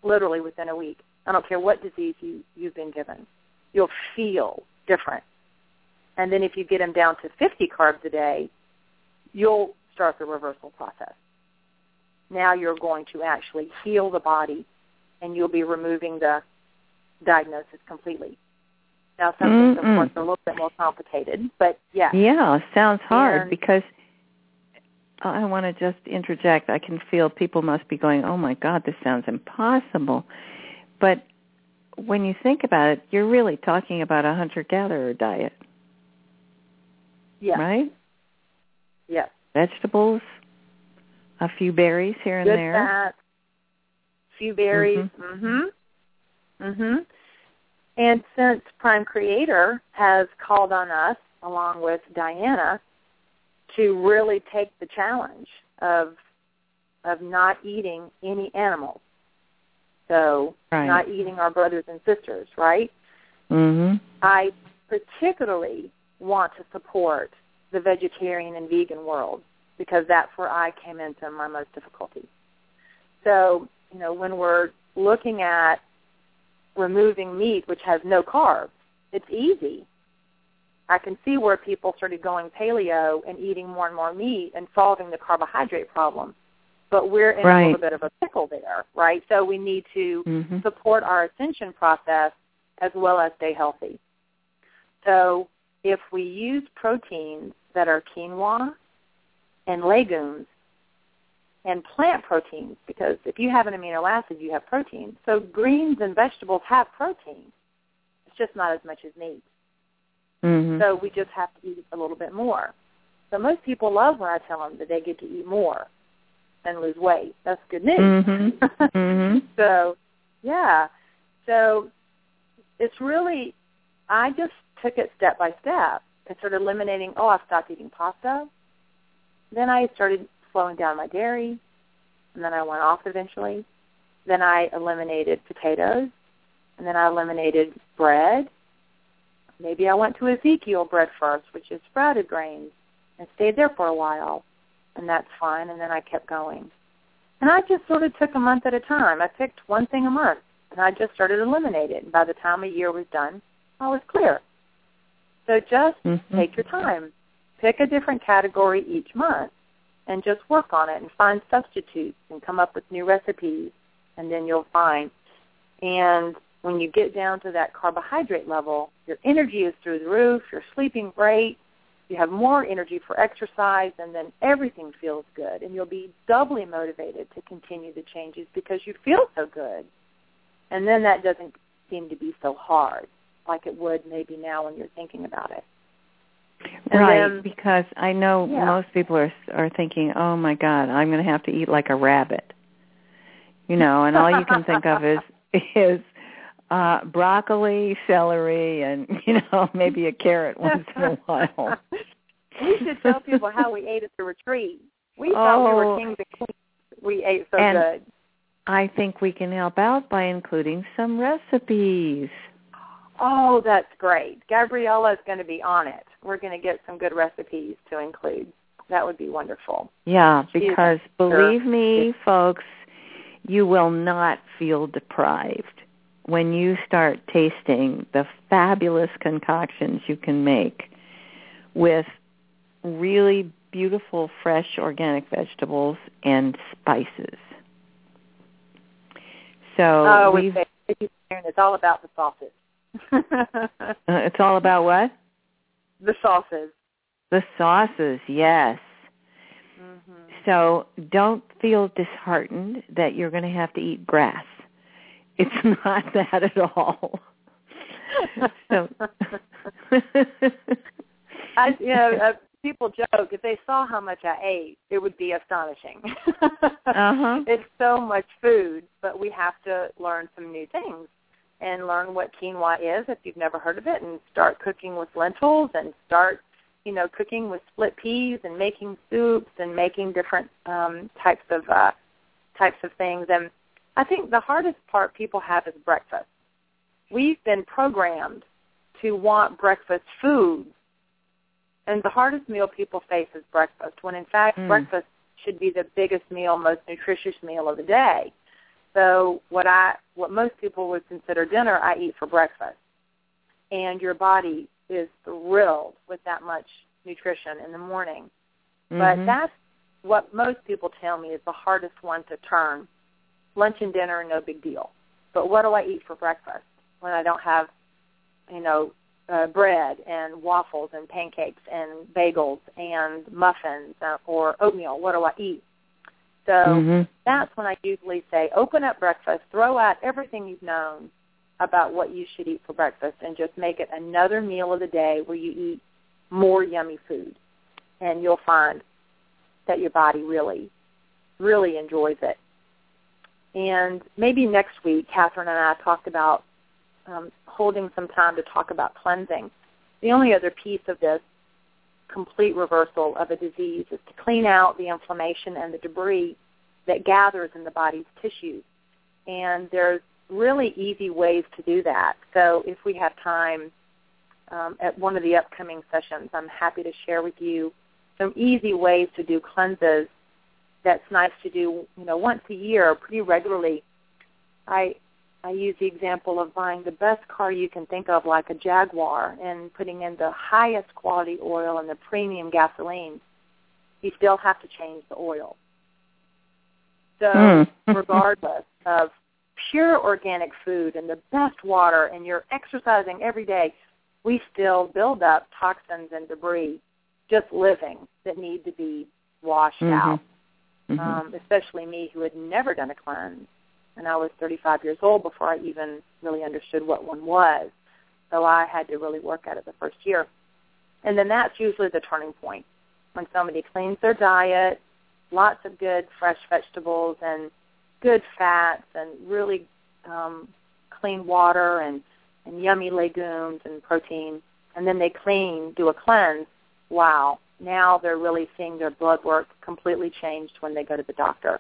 literally 0.04 0.42
within 0.42 0.70
a 0.70 0.76
week. 0.76 1.00
I 1.26 1.32
don't 1.32 1.48
care 1.48 1.60
what 1.60 1.84
disease 1.84 2.16
you, 2.22 2.42
you've 2.56 2.76
been 2.76 2.92
given. 2.92 3.28
You'll 3.74 3.90
feel 4.16 4.64
different. 4.88 5.24
And 6.18 6.32
then 6.32 6.42
if 6.42 6.56
you 6.56 6.64
get 6.64 6.80
them 6.80 6.94
down 6.94 7.16
to 7.22 7.30
50 7.38 7.68
carbs 7.68 8.04
a 8.06 8.10
day, 8.10 8.50
you'll 9.34 9.76
start 9.94 10.18
the 10.18 10.26
reversal 10.26 10.72
process. 10.78 11.14
Now 12.30 12.54
you're 12.54 12.78
going 12.78 13.06
to 13.14 13.24
actually 13.24 13.70
heal 13.84 14.10
the 14.10 14.20
body 14.20 14.66
and 15.22 15.36
you'll 15.36 15.48
be 15.48 15.64
removing 15.64 16.20
the 16.20 16.42
diagnosis 17.26 17.80
completely. 17.88 18.38
Now 19.20 19.34
some 19.40 19.50
things, 19.50 19.78
of 19.80 19.84
course, 19.84 20.10
are 20.16 20.22
a 20.22 20.26
little 20.26 20.40
bit 20.46 20.58
more 20.58 20.70
complicated, 20.78 21.50
but 21.58 21.80
yeah. 21.94 22.12
Yeah, 22.14 22.60
sounds 22.74 23.02
hard 23.02 23.42
And- 23.42 23.50
because 23.50 23.82
I 25.24 25.44
want 25.46 25.64
to 25.66 25.74
just 25.74 25.98
interject. 26.06 26.70
I 26.70 26.78
can 26.78 27.00
feel 27.10 27.28
people 27.28 27.64
must 27.64 27.88
be 27.88 27.98
going, 27.98 28.24
"Oh 28.24 28.38
my 28.38 28.54
God, 28.54 28.84
this 28.84 28.94
sounds 29.04 29.28
impossible." 29.28 30.24
But 31.00 31.24
when 31.96 32.24
you 32.24 32.36
think 32.44 32.64
about 32.64 32.90
it, 32.90 33.02
you're 33.10 33.26
really 33.26 33.58
talking 33.58 34.04
about 34.04 34.26
a 34.26 34.36
hunter-gatherer 34.36 35.14
diet, 35.16 35.54
Yeah. 37.40 37.60
right? 37.60 37.92
Yes. 39.08 39.30
Vegetables, 39.56 40.22
a 41.40 41.50
few 41.50 41.72
berries 41.74 42.16
here 42.24 42.38
and 42.38 42.48
Good 42.48 42.60
there. 42.60 42.74
fat, 42.74 43.16
few 44.38 44.54
berries. 44.54 45.10
Mhm. 45.18 45.72
Mhm. 46.60 47.06
And 47.98 48.24
since 48.36 48.62
Prime 48.78 49.04
Creator 49.04 49.82
has 49.92 50.28
called 50.38 50.72
on 50.72 50.92
us, 50.92 51.18
along 51.44 51.82
with 51.82 52.02
Diana, 52.14 52.80
to 53.76 54.08
really 54.08 54.40
take 54.52 54.78
the 54.80 54.88
challenge 54.88 55.48
of 55.80 56.18
of 57.04 57.22
not 57.22 57.58
eating 57.64 58.12
any 58.22 58.54
animals, 58.54 59.00
so 60.10 60.56
Right. 60.72 60.88
not 60.88 61.08
eating 61.08 61.40
our 61.40 61.50
brothers 61.50 61.86
and 61.88 62.02
sisters, 62.04 62.50
right? 62.58 62.92
Mhm. 63.50 64.02
I 64.22 64.52
particularly 64.90 65.90
want 66.20 66.54
to 66.56 66.66
support 66.72 67.32
the 67.72 67.80
vegetarian 67.80 68.56
and 68.56 68.70
vegan 68.70 69.06
world 69.06 69.42
because 69.78 70.06
that's 70.08 70.36
where 70.38 70.50
I 70.50 70.72
came 70.72 71.00
into 71.00 71.30
my 71.32 71.48
most 71.48 71.72
difficulty. 71.74 72.28
So, 73.24 73.68
you 73.94 74.00
know, 74.00 74.14
when 74.14 74.38
we're 74.38 74.72
looking 74.96 75.42
at 75.42 75.76
removing 76.76 77.38
meat, 77.38 77.68
which 77.68 77.82
has 77.86 78.02
no 78.04 78.22
carbs, 78.22 78.70
it's 79.12 79.30
easy. 79.30 79.86
I 80.90 80.98
can 80.98 81.18
see 81.26 81.38
where 81.38 81.58
people 81.58 81.94
started 81.98 82.22
going 82.22 82.50
paleo 82.50 83.22
and 83.28 83.38
eating 83.40 83.68
more 83.68 83.88
and 83.88 83.96
more 83.96 84.14
meat 84.14 84.54
and 84.56 84.68
solving 84.74 85.10
the 85.10 85.18
carbohydrate 85.18 85.90
problem. 85.90 86.34
But 86.90 87.10
we're 87.10 87.32
in 87.32 87.46
a 87.46 87.66
little 87.66 87.82
bit 87.82 87.92
of 87.92 88.04
a 88.04 88.10
pickle 88.22 88.48
there, 88.48 88.86
right? 88.96 89.22
So 89.28 89.44
we 89.44 89.58
need 89.58 89.86
to 89.94 90.24
Mhm. 90.26 90.62
support 90.62 91.04
our 91.04 91.24
ascension 91.26 91.74
process 91.74 92.32
as 92.80 92.94
well 92.96 93.20
as 93.20 93.34
stay 93.36 93.52
healthy. 93.52 94.00
So 95.04 95.50
if 95.84 96.00
we 96.12 96.24
use 96.24 96.64
proteins 96.76 97.54
that 97.74 97.90
are 97.90 98.02
quinoa 98.02 98.74
and 99.68 99.84
legumes 99.84 100.48
and 101.66 101.84
plant 101.84 102.24
proteins, 102.24 102.78
because 102.86 103.18
if 103.26 103.38
you 103.38 103.50
have 103.50 103.68
an 103.68 103.74
amino 103.74 104.10
acid, 104.10 104.38
you 104.40 104.52
have 104.52 104.66
protein. 104.66 105.18
So 105.26 105.40
greens 105.40 105.98
and 106.02 106.16
vegetables 106.16 106.62
have 106.66 106.88
protein. 106.96 107.52
It's 108.26 108.38
just 108.38 108.56
not 108.56 108.72
as 108.74 108.80
much 108.86 109.00
as 109.06 109.12
meat. 109.18 109.44
Mhm. 110.44 110.80
So 110.80 110.96
we 110.96 111.10
just 111.10 111.30
have 111.32 111.50
to 111.62 111.68
eat 111.68 111.86
a 111.92 111.98
little 111.98 112.16
bit 112.16 112.34
more. 112.34 112.74
So 113.32 113.38
most 113.38 113.62
people 113.64 113.92
love 113.92 114.20
when 114.20 114.30
I 114.30 114.38
tell 114.40 114.60
them 114.60 114.78
that 114.78 114.88
they 114.88 115.02
get 115.02 115.20
to 115.20 115.26
eat 115.26 115.46
more 115.46 115.88
and 116.64 116.80
lose 116.80 116.96
weight. 116.98 117.36
That's 117.44 117.62
good 117.70 117.84
news. 117.84 118.00
Mhm. 118.00 118.52
Mhm. 118.94 119.42
so, 119.58 119.98
yeah. 120.44 120.88
So 121.46 121.90
it's 122.80 123.02
really, 123.02 123.54
I 124.10 124.32
just 124.32 124.54
took 124.82 124.98
it 124.98 125.12
step 125.18 125.38
by 125.38 125.54
step 125.62 126.04
and 126.28 126.38
started 126.38 126.62
eliminating, 126.62 127.14
oh, 127.18 127.28
I 127.28 127.40
stopped 127.46 127.72
eating 127.72 127.90
pasta. 127.90 128.48
Then 129.52 129.70
I 129.70 129.88
started 129.96 130.28
slowing 130.58 130.76
down 130.76 130.98
my 130.98 131.06
dairy, 131.06 131.60
and 132.34 132.44
then 132.44 132.52
I 132.52 132.64
went 132.64 132.82
off 132.82 133.02
eventually. 133.06 133.64
Then 134.26 134.42
I 134.42 134.70
eliminated 134.74 135.40
potatoes, 135.48 136.10
and 136.78 136.88
then 136.88 136.96
I 136.96 137.08
eliminated 137.08 137.80
bread. 137.96 138.50
Maybe 139.60 139.88
I 139.88 139.94
went 139.94 140.18
to 140.18 140.30
Ezekiel 140.30 140.86
bread 140.86 141.10
first, 141.20 141.46
which 141.52 141.70
is 141.70 141.80
sprouted 141.92 142.28
grains, 142.28 142.72
and 143.20 143.28
stayed 143.36 143.56
there 143.56 143.70
for 143.70 143.86
a 143.86 143.94
while, 143.94 144.44
and 144.96 145.08
that's 145.08 145.28
fine. 145.40 145.70
And 145.70 145.80
then 145.80 145.92
I 145.92 146.02
kept 146.02 146.28
going. 146.28 146.72
And 147.42 147.52
I 147.52 147.62
just 147.62 147.86
sort 147.88 148.02
of 148.02 148.18
took 148.18 148.34
a 148.34 148.40
month 148.40 148.66
at 148.66 148.74
a 148.74 148.80
time. 148.80 149.22
I 149.22 149.28
picked 149.28 149.60
one 149.68 149.86
thing 149.86 150.08
a 150.08 150.12
month, 150.12 150.40
and 150.72 150.82
I 150.82 150.90
just 150.90 151.14
started 151.14 151.40
eliminating 151.40 151.98
it. 151.98 152.04
And 152.04 152.12
by 152.12 152.26
the 152.26 152.34
time 152.34 152.64
a 152.64 152.68
year 152.68 152.92
was 152.92 153.06
done, 153.12 153.44
I 153.80 153.90
was 153.90 154.02
clear. 154.08 154.42
So 155.46 155.60
just 155.60 156.04
Mhm. 156.04 156.20
take 156.36 156.58
your 156.58 156.64
time. 156.64 157.14
Pick 157.60 157.80
a 157.80 157.86
different 157.86 158.24
category 158.24 158.82
each 158.88 159.14
month 159.14 159.52
and 160.08 160.24
just 160.24 160.42
work 160.50 160.74
on 160.74 160.90
it 160.90 161.02
and 161.02 161.12
find 161.18 161.42
substitutes 161.52 162.18
and 162.30 162.42
come 162.42 162.60
up 162.60 162.74
with 162.76 162.84
new 162.92 163.06
recipes, 163.06 163.72
and 164.18 164.32
then 164.32 164.48
you'll 164.48 164.68
find. 164.72 165.12
And 165.82 166.36
when 166.62 166.80
you 166.80 166.90
get 166.90 167.14
down 167.14 167.40
to 167.42 167.52
that 167.52 167.74
carbohydrate 167.74 168.48
level, 168.48 168.90
your 169.06 169.18
energy 169.24 169.60
is 169.60 169.74
through 169.84 170.00
the 170.00 170.10
roof, 170.10 170.42
you're 170.52 170.64
sleeping 170.74 171.12
great, 171.16 171.58
you 172.10 172.16
have 172.16 172.30
more 172.30 172.66
energy 172.66 173.00
for 173.06 173.20
exercise, 173.20 173.92
and 174.00 174.16
then 174.16 174.32
everything 174.42 174.92
feels 175.00 175.26
good. 175.36 175.62
And 175.62 175.74
you'll 175.74 175.86
be 175.86 176.10
doubly 176.28 176.66
motivated 176.66 177.28
to 177.36 177.42
continue 177.42 177.94
the 177.94 178.04
changes 178.14 178.48
because 178.54 178.80
you 178.86 178.94
feel 179.04 179.30
so 179.36 179.46
good. 179.46 179.86
And 180.72 180.88
then 180.88 181.04
that 181.04 181.24
doesn't 181.24 181.56
seem 181.90 182.10
to 182.10 182.16
be 182.16 182.34
so 182.42 182.54
hard 182.54 183.08
like 183.48 183.66
it 183.66 183.78
would 183.78 184.06
maybe 184.10 184.38
now 184.38 184.66
when 184.66 184.78
you're 184.78 184.88
thinking 184.96 185.26
about 185.26 185.52
it. 185.52 185.64
And 186.92 187.00
right, 187.02 187.20
then- 187.20 187.42
because 187.42 187.86
I 187.98 188.14
know 188.14 188.48
Yeah. 188.50 188.66
most 188.66 188.92
people 188.94 189.16
are 189.18 189.34
are 189.54 189.70
thinking, 189.70 190.14
"Oh 190.16 190.36
my 190.38 190.56
God, 190.56 190.90
I'm 190.90 191.10
going 191.12 191.24
to 191.24 191.30
have 191.30 191.44
to 191.44 191.52
eat 191.52 191.70
like 191.70 191.90
a 191.90 191.96
rabbit," 191.96 192.54
you 193.68 193.76
know, 193.76 194.06
and 194.06 194.16
all 194.18 194.30
you 194.32 194.46
can 194.46 194.64
think 194.64 194.86
of 194.86 195.04
is 195.04 195.20
is 195.76 196.00
uh 196.72 197.04
broccoli, 197.06 197.98
celery, 198.08 198.82
and 198.84 199.08
you 199.26 199.42
know 199.52 199.70
maybe 199.74 200.08
a 200.08 200.12
carrot 200.12 200.60
once 200.60 200.86
in 200.96 201.04
a 201.04 201.16
while. 201.26 201.78
we 202.62 202.78
should 202.80 203.02
tell 203.04 203.20
people 203.20 203.50
how 203.54 203.72
we 203.72 203.88
ate 203.88 204.04
at 204.04 204.12
the 204.18 204.24
retreat. 204.24 204.82
We 205.18 205.32
thought 205.32 205.64
we 205.64 205.72
Oh. 205.72 205.76
were 205.76 205.98
kings 205.98 206.16
and 206.18 206.28
queens. 206.38 207.02
We 207.02 207.24
ate 207.26 207.48
so 207.52 207.58
And- 207.58 207.78
good. 207.78 208.12
I 208.70 208.88
think 208.88 209.22
we 209.22 209.32
can 209.32 209.52
help 209.52 209.78
out 209.80 210.10
by 210.10 210.24
including 210.24 210.86
some 210.98 211.20
recipes. 211.20 212.30
Oh, 213.20 213.62
that's 213.62 213.88
great. 213.98 214.46
Gabriella 214.48 215.14
is 215.14 215.20
going 215.26 215.38
to 215.38 215.46
be 215.46 215.64
on 215.64 215.88
it. 215.88 216.06
We're 216.24 216.38
going 216.38 216.54
to 216.54 216.64
get 216.64 216.80
some 216.86 216.98
good 216.98 217.14
recipes 217.14 217.76
to 217.90 218.00
include. 218.00 218.52
That 218.90 219.06
would 219.06 219.18
be 219.18 219.30
wonderful. 219.30 219.92
Yeah, 220.06 220.44
because 220.54 221.00
sure. 221.18 221.30
believe 221.30 221.66
me, 221.66 222.14
folks, 222.24 222.64
you 223.48 223.66
will 223.66 223.92
not 223.92 224.40
feel 224.58 224.88
deprived 224.88 225.82
when 226.24 226.54
you 226.54 226.78
start 226.86 227.20
tasting 227.32 228.06
the 228.14 228.26
fabulous 228.50 229.10
concoctions 229.20 230.02
you 230.08 230.18
can 230.18 230.44
make 230.44 230.90
with 231.74 232.06
really 232.84 233.52
beautiful 233.72 234.30
fresh 234.44 234.78
organic 234.78 235.30
vegetables 235.30 235.98
and 236.24 236.58
spices. 236.72 237.38
So 239.78 239.84
oh, 239.84 240.32
we've, 240.34 240.56
it's 240.88 241.58
all 241.58 241.76
about 241.76 242.02
the 242.02 242.10
sauces. 242.16 242.52
uh, 243.12 243.92
it's 244.08 244.40
all 244.40 244.58
about 244.58 244.84
what? 244.84 245.12
The 246.02 246.16
sauces. 246.22 246.72
The 247.32 247.44
sauces, 247.58 248.20
yes. 248.28 248.80
Mm-hmm. 249.82 250.14
So 250.46 250.88
don't 251.12 251.44
feel 251.62 251.92
disheartened 251.96 252.84
that 252.96 253.16
you're 253.16 253.30
going 253.32 253.44
to 253.44 253.50
have 253.50 253.74
to 253.74 253.82
eat 253.82 254.06
grass. 254.08 254.46
It's 255.38 255.52
not 255.86 256.06
that 256.14 256.44
at 256.44 256.58
all. 256.58 257.20
so, 258.70 258.90
I, 261.58 261.76
you 261.80 261.88
know, 261.88 262.18
uh, 262.22 262.34
people 262.62 262.90
joke 262.90 263.30
if 263.32 263.42
they 263.42 263.58
saw 263.66 263.86
how 263.86 264.00
much 264.00 264.20
I 264.24 264.38
ate, 264.44 264.78
it 264.90 265.00
would 265.00 265.18
be 265.18 265.34
astonishing. 265.34 266.02
uh-huh. 266.42 267.44
It's 267.48 267.64
so 267.78 268.00
much 268.00 268.26
food, 268.42 268.84
but 269.02 269.20
we 269.20 269.30
have 269.32 269.54
to 269.66 269.90
learn 270.00 270.30
some 270.36 270.52
new 270.52 270.68
things 270.68 271.08
and 271.60 271.88
learn 271.88 272.14
what 272.14 272.32
quinoa 272.40 272.78
is 272.80 273.06
if 273.08 273.18
you've 273.24 273.38
never 273.38 273.58
heard 273.60 273.78
of 273.78 273.88
it, 273.88 274.02
and 274.02 274.20
start 274.32 274.60
cooking 274.60 274.96
with 274.96 275.10
lentils 275.16 275.72
and 275.74 275.94
start 276.06 276.42
you 276.88 276.94
know, 276.94 277.10
cooking 277.10 277.50
with 277.50 277.62
split 277.74 277.98
peas 277.98 278.40
and 278.46 278.58
making 278.58 278.98
soups 279.10 279.52
and 279.60 279.76
making 279.76 280.14
different 280.14 280.50
um, 280.68 281.10
types 281.22 281.44
of 281.50 281.68
uh, 281.70 281.92
types 282.58 282.78
of 282.82 282.92
things. 282.98 283.28
And 283.30 283.50
I 283.98 284.06
think 284.06 284.32
the 284.32 284.40
hardest 284.40 284.78
part 284.90 285.14
people 285.14 285.42
have 285.42 285.68
is 285.68 285.74
breakfast. 285.84 286.28
We've 287.12 287.44
been 287.44 287.66
programmed 287.66 288.44
to 289.02 289.18
want 289.18 289.58
breakfast 289.58 290.06
food, 290.22 290.66
and 291.88 292.02
the 292.04 292.10
hardest 292.10 292.48
meal 292.48 292.70
people 292.70 293.04
face 293.10 293.28
is 293.36 293.44
breakfast. 293.52 294.02
When 294.02 294.16
in 294.16 294.26
fact, 294.26 294.58
Mm. 294.58 294.70
breakfast 294.70 295.08
should 295.44 295.60
be 295.60 295.70
the 295.70 295.84
biggest 295.96 296.24
meal, 296.32 296.58
most 296.58 296.80
nutritious 296.88 297.36
meal 297.44 297.68
of 297.68 297.76
the 297.76 297.84
day. 297.84 298.32
So 298.98 299.44
what 299.50 299.68
I 299.68 299.94
what 300.16 300.32
most 300.32 300.54
people 300.60 300.90
would 300.90 301.08
consider 301.08 301.46
dinner, 301.46 301.78
I 301.78 301.96
eat 301.98 302.16
for 302.18 302.26
breakfast. 302.26 302.78
And 303.72 304.02
your 304.02 304.16
body 304.16 304.68
is 304.90 305.08
thrilled 305.24 305.94
with 306.10 306.20
that 306.26 306.42
much 306.42 306.66
nutrition 307.06 307.60
in 307.64 307.72
the 307.72 307.78
morning. 307.78 308.32
But 308.90 309.20
Mhm. 309.20 309.26
that's 309.28 309.54
what 310.02 310.34
most 310.34 310.64
people 310.66 310.90
tell 311.00 311.18
me 311.18 311.30
is 311.30 311.42
the 311.46 311.52
hardest 311.52 312.02
one 312.02 312.24
to 312.24 312.38
turn. 312.38 312.88
Lunch 313.56 313.80
and 313.82 313.94
dinner, 313.94 314.18
are 314.18 314.24
no 314.24 314.42
big 314.42 314.62
deal. 314.62 314.92
But 315.32 315.48
what 315.48 315.62
do 315.62 315.74
I 315.74 315.84
eat 315.84 316.02
for 316.04 316.16
breakfast 316.16 316.66
when 317.02 317.14
I 317.14 317.22
don't 317.22 317.42
have, 317.42 317.70
you 318.50 318.62
know, 318.62 318.94
uh, 319.30 319.46
bread 319.46 320.00
and 320.08 320.42
waffles 320.42 320.90
and 320.94 321.08
pancakes 321.08 321.62
and 321.72 322.08
bagels 322.16 322.62
and 322.78 323.32
muffins 323.32 323.94
uh, 324.02 324.18
or 324.26 324.56
oatmeal? 324.60 325.00
What 325.00 325.12
do 325.12 325.24
I 325.24 325.34
eat? 325.38 325.64
So 326.48 326.54
Mhm. 326.54 327.08
that's 327.26 327.56
when 327.56 327.68
I 327.68 327.78
usually 327.84 328.24
say, 328.32 328.50
open 328.56 328.84
up 328.84 329.00
breakfast, 329.00 329.44
throw 329.52 329.78
out 329.78 329.98
everything 330.02 330.48
you've 330.48 330.64
known 330.64 331.12
about 331.60 331.94
what 331.94 332.10
you 332.12 332.26
should 332.26 332.48
eat 332.48 332.62
for 332.66 332.74
breakfast, 332.74 333.18
and 333.22 333.36
just 333.38 333.56
make 333.58 333.80
it 333.80 333.90
another 333.92 334.42
meal 334.42 334.74
of 334.74 334.80
the 334.80 334.88
day 334.88 335.22
where 335.26 335.38
you 335.38 335.52
eat 335.52 335.82
more 336.30 336.64
yummy 336.64 336.98
food. 337.08 337.36
And 338.00 338.24
you'll 338.24 338.40
find 338.46 338.82
that 339.66 339.80
your 339.80 339.90
body 339.90 340.24
really, 340.24 340.70
really 341.40 341.78
enjoys 341.78 342.18
it. 342.22 342.38
And 343.56 344.02
maybe 344.18 344.46
next 344.46 344.84
week, 344.84 345.08
Kathryn 345.10 345.48
and 345.48 345.50
I 345.50 345.76
talked 345.84 346.08
about 346.08 346.44
um, 347.08 347.32
holding 347.46 347.90
some 347.96 348.08
time 348.10 348.36
to 348.36 348.44
talk 348.44 348.72
about 348.72 348.96
cleansing. 348.96 349.50
The 350.02 350.12
only 350.12 350.34
other 350.34 350.52
piece 350.52 350.82
of 350.88 351.00
this 351.00 351.22
complete 352.08 352.56
reversal 352.56 353.16
of 353.18 353.32
a 353.32 353.36
disease 353.36 353.86
is 353.92 354.00
to 354.08 354.24
clean 354.24 354.46
out 354.46 354.78
the 354.78 354.88
inflammation 354.90 355.58
and 355.58 355.74
the 355.74 355.78
debris 355.80 356.36
that 356.88 357.04
gathers 357.04 357.52
in 357.56 357.64
the 357.64 357.72
body's 357.72 358.06
tissues. 358.22 358.64
And 359.28 359.70
there's 359.72 360.02
really 360.30 360.74
easy 360.76 361.10
ways 361.10 361.44
to 361.56 361.62
do 361.64 361.84
that. 361.84 362.16
So 362.34 362.64
if 362.66 362.78
we 362.86 362.94
have 362.96 363.14
time 363.24 363.72
um, 364.52 364.78
at 364.80 364.98
one 364.98 365.18
of 365.18 365.24
the 365.24 365.36
upcoming 365.36 365.82
sessions, 365.92 366.30
I'm 366.34 366.48
happy 366.48 366.84
to 366.84 366.92
share 367.06 367.22
with 367.22 367.36
you 367.40 367.74
some 368.18 368.34
easy 368.36 368.74
ways 368.74 369.10
to 369.16 369.24
do 369.24 369.40
cleanses 369.40 370.08
that's 370.84 371.04
nice 371.12 371.32
to 371.44 371.50
do, 371.50 371.86
you 371.98 372.06
know, 372.06 372.18
once 372.18 372.42
a 372.50 372.54
year 372.54 372.96
pretty 372.96 373.22
regularly. 373.22 373.84
I 374.68 374.96
I 375.44 375.52
use 375.52 375.76
the 375.80 375.86
example 375.86 376.40
of 376.40 376.54
buying 376.54 376.84
the 376.84 376.92
best 376.92 377.26
car 377.28 377.52
you 377.52 377.70
can 377.70 377.86
think 377.86 378.10
of, 378.10 378.26
like 378.26 378.50
a 378.50 378.54
Jaguar, 378.54 379.38
and 379.42 379.74
putting 379.74 380.02
in 380.02 380.16
the 380.18 380.32
highest 380.32 380.94
quality 380.96 381.38
oil 381.42 381.78
and 381.80 381.88
the 381.88 381.96
premium 381.96 382.50
gasoline. 382.50 383.22
You 384.02 384.12
still 384.18 384.38
have 384.38 384.60
to 384.62 384.68
change 384.68 385.04
the 385.10 385.16
oil. 385.18 385.56
So 387.20 387.28
Mm. 387.28 387.68
regardless 387.88 388.64
of 388.86 389.12
pure 389.72 390.00
organic 390.00 390.52
food 390.64 390.96
and 390.96 391.10
the 391.10 391.18
best 391.32 391.64
water 391.64 392.06
and 392.06 392.26
you're 392.26 392.46
exercising 392.52 393.24
every 393.24 393.46
day, 393.46 393.74
we 394.24 394.42
still 394.54 394.88
build 394.88 395.24
up 395.24 395.48
toxins 395.60 396.10
and 396.14 396.28
debris 396.28 396.80
just 397.30 397.52
living 397.52 397.98
that 398.24 398.38
need 398.38 398.64
to 398.66 398.72
be 398.72 399.08
washed 399.42 399.82
Mhm. 399.82 399.94
out. 399.94 400.20
Mhm. 400.90 401.00
Um, 401.00 401.34
especially 401.34 401.86
me 401.86 402.10
who 402.14 402.22
had 402.22 402.36
never 402.36 402.74
done 402.74 402.92
a 402.92 402.96
cleanse. 402.96 403.48
And 403.98 404.08
I 404.08 404.16
was 404.16 404.30
35 404.40 404.84
years 404.84 404.98
old 405.02 405.24
before 405.24 405.50
I 405.50 405.58
even 405.60 406.02
really 406.22 406.44
understood 406.44 406.86
what 406.86 407.04
one 407.04 407.26
was. 407.26 407.70
So 408.32 408.44
I 408.44 408.66
had 408.66 408.88
to 408.90 408.98
really 408.98 409.20
work 409.20 409.48
at 409.48 409.58
it 409.58 409.66
the 409.66 409.74
first 409.80 409.98
year. 410.04 410.28
And 411.04 411.18
then 411.18 411.28
that's 411.28 411.60
usually 411.60 411.90
the 411.90 412.02
turning 412.02 412.34
point 412.34 412.66
when 413.14 413.28
somebody 413.34 413.64
cleans 413.74 413.98
their 414.02 414.14
diet, 414.14 414.80
lots 415.32 415.60
of 415.66 415.78
good 415.80 416.08
fresh 416.20 416.38
vegetables 416.50 417.18
and 417.22 417.50
good 418.02 418.22
fats 418.38 418.84
and 418.94 419.10
really 419.26 419.66
um, 420.06 420.48
clean 420.90 421.26
water 421.26 421.80
and, 421.80 422.02
and 422.46 422.62
yummy 422.62 422.90
legumes 422.90 423.62
and 423.66 423.82
protein. 423.82 424.42
And 424.76 424.86
then 424.86 425.00
they 425.00 425.10
clean, 425.10 425.74
do 425.76 425.90
a 425.90 425.94
cleanse. 425.94 426.46
Wow, 426.90 427.40
now 427.60 427.98
they're 427.98 428.18
really 428.18 428.48
seeing 428.56 428.78
their 428.78 428.92
blood 428.92 429.24
work 429.24 429.48
completely 429.62 430.12
changed 430.22 430.54
when 430.60 430.74
they 430.74 430.84
go 430.84 430.96
to 430.96 431.04
the 431.04 431.14
doctor. 431.14 431.60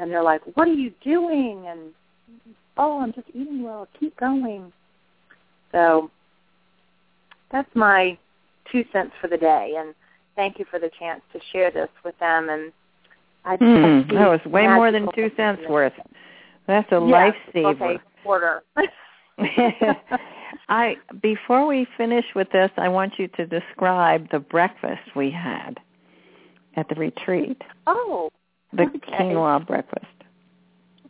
And 0.00 0.10
they're 0.10 0.22
like, 0.22 0.42
what 0.54 0.66
are 0.66 0.72
you 0.72 0.92
doing? 1.04 1.66
And, 1.68 1.92
oh, 2.76 3.00
I'm 3.00 3.12
just 3.12 3.28
eating 3.30 3.62
well. 3.62 3.86
Keep 3.98 4.16
going. 4.18 4.72
So 5.72 6.10
that's 7.52 7.68
my 7.74 8.18
two 8.72 8.84
cents 8.92 9.12
for 9.20 9.28
the 9.28 9.36
day. 9.36 9.74
And 9.78 9.94
thank 10.36 10.58
you 10.58 10.64
for 10.70 10.78
the 10.78 10.90
chance 10.98 11.20
to 11.32 11.40
share 11.52 11.70
this 11.70 11.88
with 12.04 12.18
them. 12.18 12.48
And 12.48 12.72
I, 13.44 13.56
hmm, 13.56 14.10
I 14.10 14.14
that 14.14 14.30
was 14.30 14.40
way 14.46 14.66
more 14.66 14.90
than 14.90 15.08
two 15.14 15.30
cents 15.36 15.62
worth. 15.68 15.92
That's 16.66 16.90
a 16.92 17.04
Yes, 17.06 17.34
lifesaver. 17.54 17.82
Okay, 17.82 17.98
quarter. 18.22 18.62
I 20.68 20.96
before 21.22 21.66
we 21.66 21.86
finish 21.96 22.24
with 22.34 22.50
this, 22.52 22.70
I 22.76 22.88
want 22.88 23.14
you 23.18 23.28
to 23.28 23.46
describe 23.46 24.30
the 24.30 24.38
breakfast 24.38 25.02
we 25.16 25.30
had 25.30 25.80
at 26.76 26.88
the 26.88 26.94
retreat. 26.94 27.60
oh, 27.86 28.30
The 28.72 28.84
Okay. 28.84 29.12
quinoa 29.12 29.66
breakfast. 29.66 30.06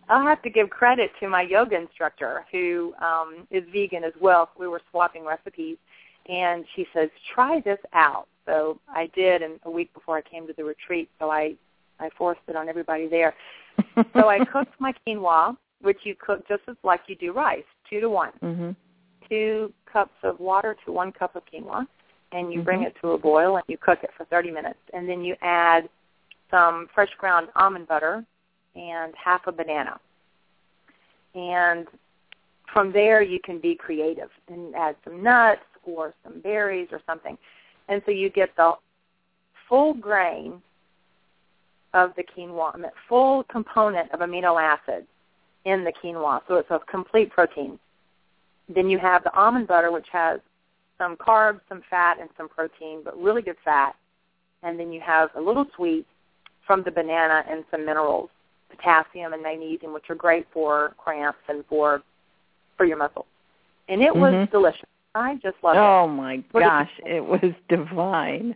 I'll 0.09 0.27
have 0.27 0.43
to 0.43 0.51
give 0.51 0.71
credit 0.71 1.13
to 1.21 1.29
my 1.29 1.43
yoga 1.43 1.77
instructor 1.77 2.45
who 2.51 2.95
um, 3.01 3.47
is 3.51 3.63
vegan 3.71 4.03
as 4.03 4.13
well. 4.21 4.51
We 4.59 4.67
were 4.67 4.81
swapping 4.91 5.25
recipes, 5.25 5.77
and 6.29 6.65
she 6.75 6.87
says, 6.93 7.11
"Try 7.33 7.61
this 7.61 7.79
out." 7.93 8.27
So 8.47 8.81
I 8.89 9.07
did, 9.15 9.43
and 9.43 9.61
a 9.65 9.71
week 9.71 9.93
before 9.95 10.17
I 10.17 10.23
came 10.23 10.47
to 10.47 10.53
the 10.53 10.65
retreat, 10.65 11.09
so 11.19 11.31
I 11.31 11.55
I 12.01 12.09
forced 12.17 12.41
it 12.49 12.57
on 12.57 12.69
everybody 12.69 13.07
there. 13.07 13.35
So 14.15 14.29
I 14.29 14.45
cooked 14.45 14.75
my 14.81 14.93
quinoa, 15.07 15.57
which 15.83 15.99
you 16.05 16.15
cook 16.17 16.47
just 16.49 16.63
as 16.69 16.77
like 16.83 17.03
you 17.07 17.15
do 17.15 17.33
rice, 17.33 17.65
two 17.89 18.01
to 18.01 18.11
one. 18.11 18.33
mhm. 18.43 18.75
Two 19.29 19.73
cups 19.91 20.17
of 20.25 20.41
water 20.41 20.77
to 20.85 20.93
one 20.93 21.13
cup 21.13 21.37
of 21.37 21.45
quinoa, 21.47 21.87
and 22.33 22.53
you 22.53 22.63
bring 22.63 22.81
Mhm. 22.81 22.87
it 22.89 22.97
to 23.03 23.13
a 23.13 23.19
boil 23.19 23.57
and 23.57 23.65
you 23.69 23.79
cook 23.79 24.03
it 24.03 24.13
for 24.15 24.25
30 24.25 24.51
minutes, 24.51 24.81
and 24.93 25.09
then 25.09 25.23
you 25.23 25.37
add 25.43 25.89
some 26.51 26.89
fresh 26.95 27.11
ground 27.19 27.49
almond 27.57 27.89
butter 27.89 28.25
and 28.75 29.13
half 29.23 29.47
a 29.47 29.53
banana. 29.53 29.99
And 31.35 31.87
from 32.73 32.93
there 32.93 33.23
you 33.23 33.39
can 33.41 33.59
be 33.59 33.75
creative 33.75 34.31
and 34.49 34.75
add 34.75 34.97
some 35.05 35.23
nuts 35.23 35.61
or 35.85 36.15
some 36.25 36.41
berries 36.41 36.89
or 36.93 37.01
something. 37.07 37.37
And 37.89 38.03
so 38.05 38.13
you 38.13 38.31
get 38.31 38.55
the 38.57 38.73
full 39.69 39.95
grain 39.95 40.61
of 41.95 42.13
the 42.17 42.23
quinoa, 42.23 42.77
the 42.77 42.91
full 43.09 43.45
component 43.45 44.13
of 44.13 44.21
amino 44.21 44.61
acids 44.61 45.07
in 45.65 45.85
the 45.85 45.93
quinoa. 45.93 46.41
So 46.49 46.57
it's 46.57 46.71
a 46.71 46.79
complete 46.91 47.31
protein. 47.31 47.79
Then 48.73 48.89
you 48.89 48.99
have 48.99 49.25
the 49.25 49.33
almond 49.35 49.67
butter, 49.67 49.91
which 49.91 50.07
has 50.13 50.41
some 50.99 51.17
carbs, 51.17 51.61
some 51.69 51.83
fat, 51.91 52.19
and 52.21 52.29
some 52.37 52.49
protein, 52.49 53.01
but 53.05 53.21
really 53.21 53.43
good 53.43 53.57
fat. 53.65 53.97
And 54.63 54.79
then 54.79 54.93
you 54.93 55.01
have 55.01 55.31
a 55.35 55.41
little 55.41 55.67
sweet 55.75 56.07
from 56.71 56.85
the 56.85 56.91
banana 56.93 57.43
and 57.51 57.65
some 57.73 57.85
minerals, 57.85 58.31
potassium 58.71 59.33
and 59.33 59.43
magnesium, 59.43 59.93
which 59.93 60.09
are 60.09 60.15
great 60.15 60.47
for 60.53 60.95
cramps 60.99 61.41
and 61.49 61.65
for 61.69 62.01
for 62.77 62.85
your 62.87 62.97
muscles. 62.97 63.27
And 63.89 64.01
it 64.01 64.15
was 64.15 64.33
Mhm. 64.35 64.51
delicious. 64.53 64.87
I 65.17 65.35
just 65.43 65.61
loved 65.65 65.79
it. 65.79 65.81
Oh 65.81 66.07
my 66.07 66.37
What 66.53 66.61
gosh, 66.61 66.93
it 67.05 67.25
was 67.25 67.53
divine. 67.69 68.55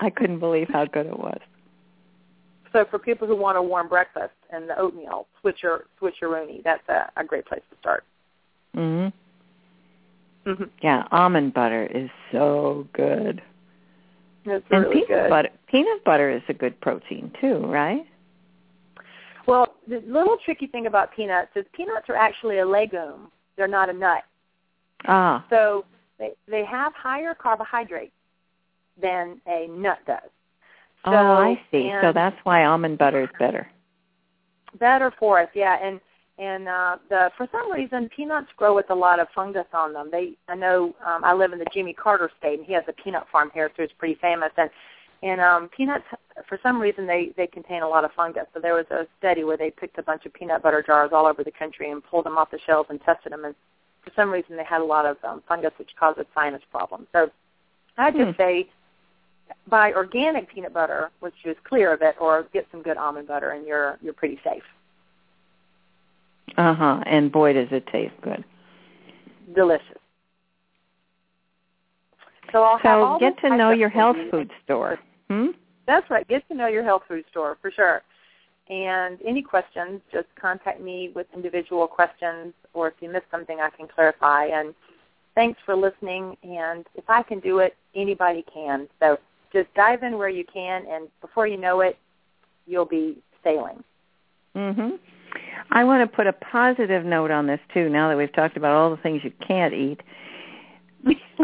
I 0.00 0.10
couldn't 0.10 0.40
believe 0.40 0.68
how 0.68 0.86
good 0.86 1.06
it 1.06 1.16
was. 1.16 1.38
So 2.72 2.84
for 2.84 2.98
people 2.98 3.28
who 3.28 3.36
want 3.36 3.56
a 3.56 3.62
warm 3.62 3.86
breakfast 3.86 4.34
and 4.50 4.68
the 4.68 4.76
oatmeal, 4.76 5.28
switcher 5.40 5.86
switcheroni, 6.00 6.64
that's 6.64 6.88
a, 6.88 7.12
a 7.16 7.22
great 7.22 7.44
place 7.44 7.62
to 7.70 7.76
start. 7.78 8.02
Mhm. 8.76 9.12
Mm-hmm. 10.46 10.64
Yeah, 10.82 11.06
almond 11.12 11.54
butter 11.54 11.86
is 11.86 12.10
so 12.32 12.88
good. 12.92 13.40
It's 14.50 14.66
and 14.70 14.82
really 14.82 15.02
peanut 15.02 15.08
good. 15.08 15.30
butter 15.30 15.48
peanut 15.68 16.04
butter 16.04 16.30
is 16.30 16.42
a 16.48 16.54
good 16.54 16.80
protein 16.80 17.32
too, 17.40 17.58
right? 17.66 18.04
Well, 19.46 19.74
the 19.88 20.02
little 20.06 20.36
tricky 20.44 20.66
thing 20.66 20.86
about 20.86 21.14
peanuts 21.14 21.50
is 21.56 21.64
peanuts 21.72 22.08
are 22.08 22.16
actually 22.16 22.58
a 22.58 22.66
legume. 22.66 23.30
They're 23.56 23.68
not 23.68 23.88
a 23.88 23.92
nut. 23.92 24.22
Ah. 25.06 25.44
So 25.50 25.84
they 26.18 26.32
they 26.48 26.64
have 26.64 26.92
higher 26.94 27.34
carbohydrates 27.34 28.12
than 29.00 29.40
a 29.46 29.66
nut 29.68 29.98
does. 30.06 30.18
So, 31.04 31.12
oh, 31.12 31.14
I 31.14 31.60
see. 31.70 31.90
So 32.02 32.12
that's 32.12 32.36
why 32.44 32.64
almond 32.64 32.98
butter 32.98 33.22
is 33.22 33.30
better. 33.38 33.66
better 34.78 35.12
for 35.18 35.40
us, 35.40 35.48
yeah. 35.54 35.78
And 35.82 36.00
and 36.40 36.66
uh, 36.68 36.96
the 37.10 37.30
for 37.36 37.46
some 37.52 37.70
reason 37.70 38.08
peanuts 38.16 38.48
grow 38.56 38.74
with 38.74 38.88
a 38.90 38.94
lot 38.94 39.20
of 39.20 39.28
fungus 39.34 39.66
on 39.74 39.92
them. 39.92 40.08
They 40.10 40.32
I 40.48 40.54
know 40.54 40.94
um, 41.06 41.22
I 41.22 41.34
live 41.34 41.52
in 41.52 41.58
the 41.58 41.66
Jimmy 41.72 41.92
Carter 41.92 42.30
state, 42.38 42.58
and 42.58 42.66
he 42.66 42.72
has 42.72 42.84
a 42.88 42.92
peanut 42.92 43.24
farm 43.30 43.50
here, 43.52 43.70
so 43.76 43.82
it's 43.82 43.92
pretty 43.98 44.18
famous. 44.20 44.50
And 44.56 44.70
and 45.22 45.40
um, 45.40 45.68
peanuts 45.68 46.04
for 46.48 46.58
some 46.62 46.80
reason 46.80 47.06
they 47.06 47.32
they 47.36 47.46
contain 47.46 47.82
a 47.82 47.88
lot 47.88 48.04
of 48.04 48.12
fungus. 48.12 48.46
So 48.54 48.60
there 48.60 48.74
was 48.74 48.86
a 48.90 49.06
study 49.18 49.44
where 49.44 49.58
they 49.58 49.70
picked 49.70 49.98
a 49.98 50.02
bunch 50.02 50.24
of 50.24 50.32
peanut 50.32 50.62
butter 50.62 50.82
jars 50.82 51.10
all 51.12 51.26
over 51.26 51.44
the 51.44 51.52
country 51.52 51.90
and 51.90 52.02
pulled 52.02 52.24
them 52.24 52.38
off 52.38 52.50
the 52.50 52.58
shelves 52.66 52.88
and 52.88 53.00
tested 53.02 53.32
them, 53.32 53.44
and 53.44 53.54
for 54.02 54.10
some 54.16 54.30
reason 54.30 54.56
they 54.56 54.64
had 54.64 54.80
a 54.80 54.84
lot 54.84 55.04
of 55.04 55.18
um, 55.22 55.42
fungus 55.46 55.72
which 55.78 55.90
causes 55.98 56.24
sinus 56.34 56.62
problems. 56.70 57.06
So 57.12 57.30
I 57.98 58.10
just 58.10 58.30
Hmm. 58.30 58.36
say 58.38 58.68
buy 59.66 59.92
organic 59.92 60.48
peanut 60.48 60.72
butter, 60.72 61.10
which 61.20 61.34
is 61.44 61.56
clear 61.64 61.92
of 61.92 62.00
it, 62.00 62.16
or 62.18 62.44
get 62.52 62.66
some 62.70 62.82
good 62.82 62.96
almond 62.96 63.28
butter, 63.28 63.50
and 63.50 63.66
you're 63.66 63.98
you're 64.00 64.14
pretty 64.14 64.40
safe. 64.42 64.62
Uh 66.56 66.74
huh. 66.74 67.02
And 67.06 67.30
boy, 67.30 67.52
does 67.52 67.68
it 67.70 67.86
taste 67.88 68.14
good. 68.22 68.44
Delicious. 69.54 69.86
So 72.52 72.62
I'll 72.62 72.78
have 72.78 73.00
So 73.00 73.18
get 73.18 73.38
to 73.40 73.56
know 73.56 73.70
your 73.70 73.88
health 73.88 74.16
food 74.30 74.50
store. 74.64 74.98
Hmm. 75.28 75.48
That's 75.86 76.08
right. 76.10 76.26
Get 76.28 76.46
to 76.48 76.54
know 76.54 76.66
your 76.66 76.84
health 76.84 77.02
food 77.08 77.24
store 77.30 77.58
for 77.60 77.70
sure. 77.70 78.02
And 78.68 79.18
any 79.26 79.42
questions, 79.42 80.00
just 80.12 80.28
contact 80.40 80.80
me 80.80 81.10
with 81.14 81.26
individual 81.34 81.88
questions, 81.88 82.54
or 82.72 82.88
if 82.88 82.94
you 83.00 83.10
missed 83.10 83.26
something, 83.30 83.58
I 83.60 83.70
can 83.70 83.88
clarify. 83.88 84.46
And 84.46 84.74
thanks 85.34 85.58
for 85.66 85.74
listening. 85.74 86.36
And 86.44 86.86
if 86.94 87.08
I 87.08 87.22
can 87.22 87.40
do 87.40 87.58
it, 87.58 87.76
anybody 87.96 88.44
can. 88.52 88.88
So 89.00 89.18
just 89.52 89.72
dive 89.74 90.04
in 90.04 90.18
where 90.18 90.28
you 90.28 90.44
can, 90.44 90.86
and 90.88 91.08
before 91.20 91.48
you 91.48 91.56
know 91.56 91.80
it, 91.80 91.98
you'll 92.66 92.84
be 92.84 93.18
sailing. 93.42 93.82
Mhm. 94.54 94.98
I 95.70 95.84
want 95.84 96.08
to 96.08 96.16
put 96.16 96.26
a 96.26 96.32
positive 96.32 97.04
note 97.04 97.30
on 97.30 97.46
this 97.46 97.60
too. 97.72 97.88
Now 97.88 98.08
that 98.08 98.16
we've 98.16 98.32
talked 98.32 98.56
about 98.56 98.74
all 98.74 98.90
the 98.90 98.96
things 98.96 99.22
you 99.22 99.32
can't 99.46 99.72
eat, 99.72 100.00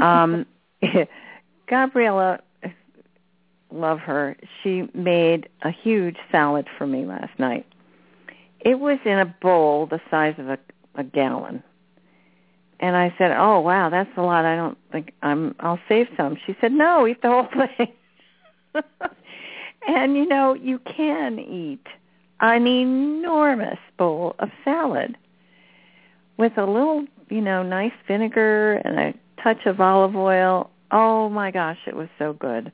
um, 0.00 0.46
Gabriella, 1.68 2.40
love 3.70 3.98
her. 4.00 4.36
She 4.62 4.88
made 4.94 5.48
a 5.62 5.70
huge 5.70 6.16
salad 6.30 6.66
for 6.76 6.86
me 6.86 7.04
last 7.04 7.38
night. 7.38 7.66
It 8.60 8.80
was 8.80 8.98
in 9.04 9.18
a 9.18 9.26
bowl 9.26 9.86
the 9.86 10.00
size 10.10 10.34
of 10.38 10.48
a, 10.48 10.58
a 10.96 11.04
gallon. 11.04 11.62
And 12.80 12.96
I 12.96 13.14
said, 13.16 13.30
"Oh 13.30 13.60
wow, 13.60 13.88
that's 13.88 14.10
a 14.16 14.22
lot. 14.22 14.44
I 14.44 14.56
don't 14.56 14.76
think 14.92 15.12
I'm. 15.22 15.54
I'll 15.60 15.80
save 15.88 16.08
some." 16.16 16.36
She 16.46 16.54
said, 16.60 16.72
"No, 16.72 17.06
eat 17.06 17.22
the 17.22 17.28
whole 17.28 17.48
thing." 17.76 17.92
and 19.88 20.16
you 20.16 20.26
know, 20.26 20.54
you 20.54 20.78
can 20.80 21.38
eat 21.38 21.86
an 22.40 22.66
enormous 22.66 23.78
bowl 23.96 24.34
of 24.38 24.50
salad 24.64 25.16
with 26.36 26.56
a 26.58 26.66
little, 26.66 27.06
you 27.28 27.40
know, 27.40 27.62
nice 27.62 27.92
vinegar 28.06 28.74
and 28.84 28.98
a 28.98 29.14
touch 29.42 29.66
of 29.66 29.80
olive 29.80 30.16
oil. 30.16 30.70
Oh 30.90 31.28
my 31.28 31.50
gosh, 31.50 31.78
it 31.86 31.96
was 31.96 32.08
so 32.18 32.32
good. 32.34 32.72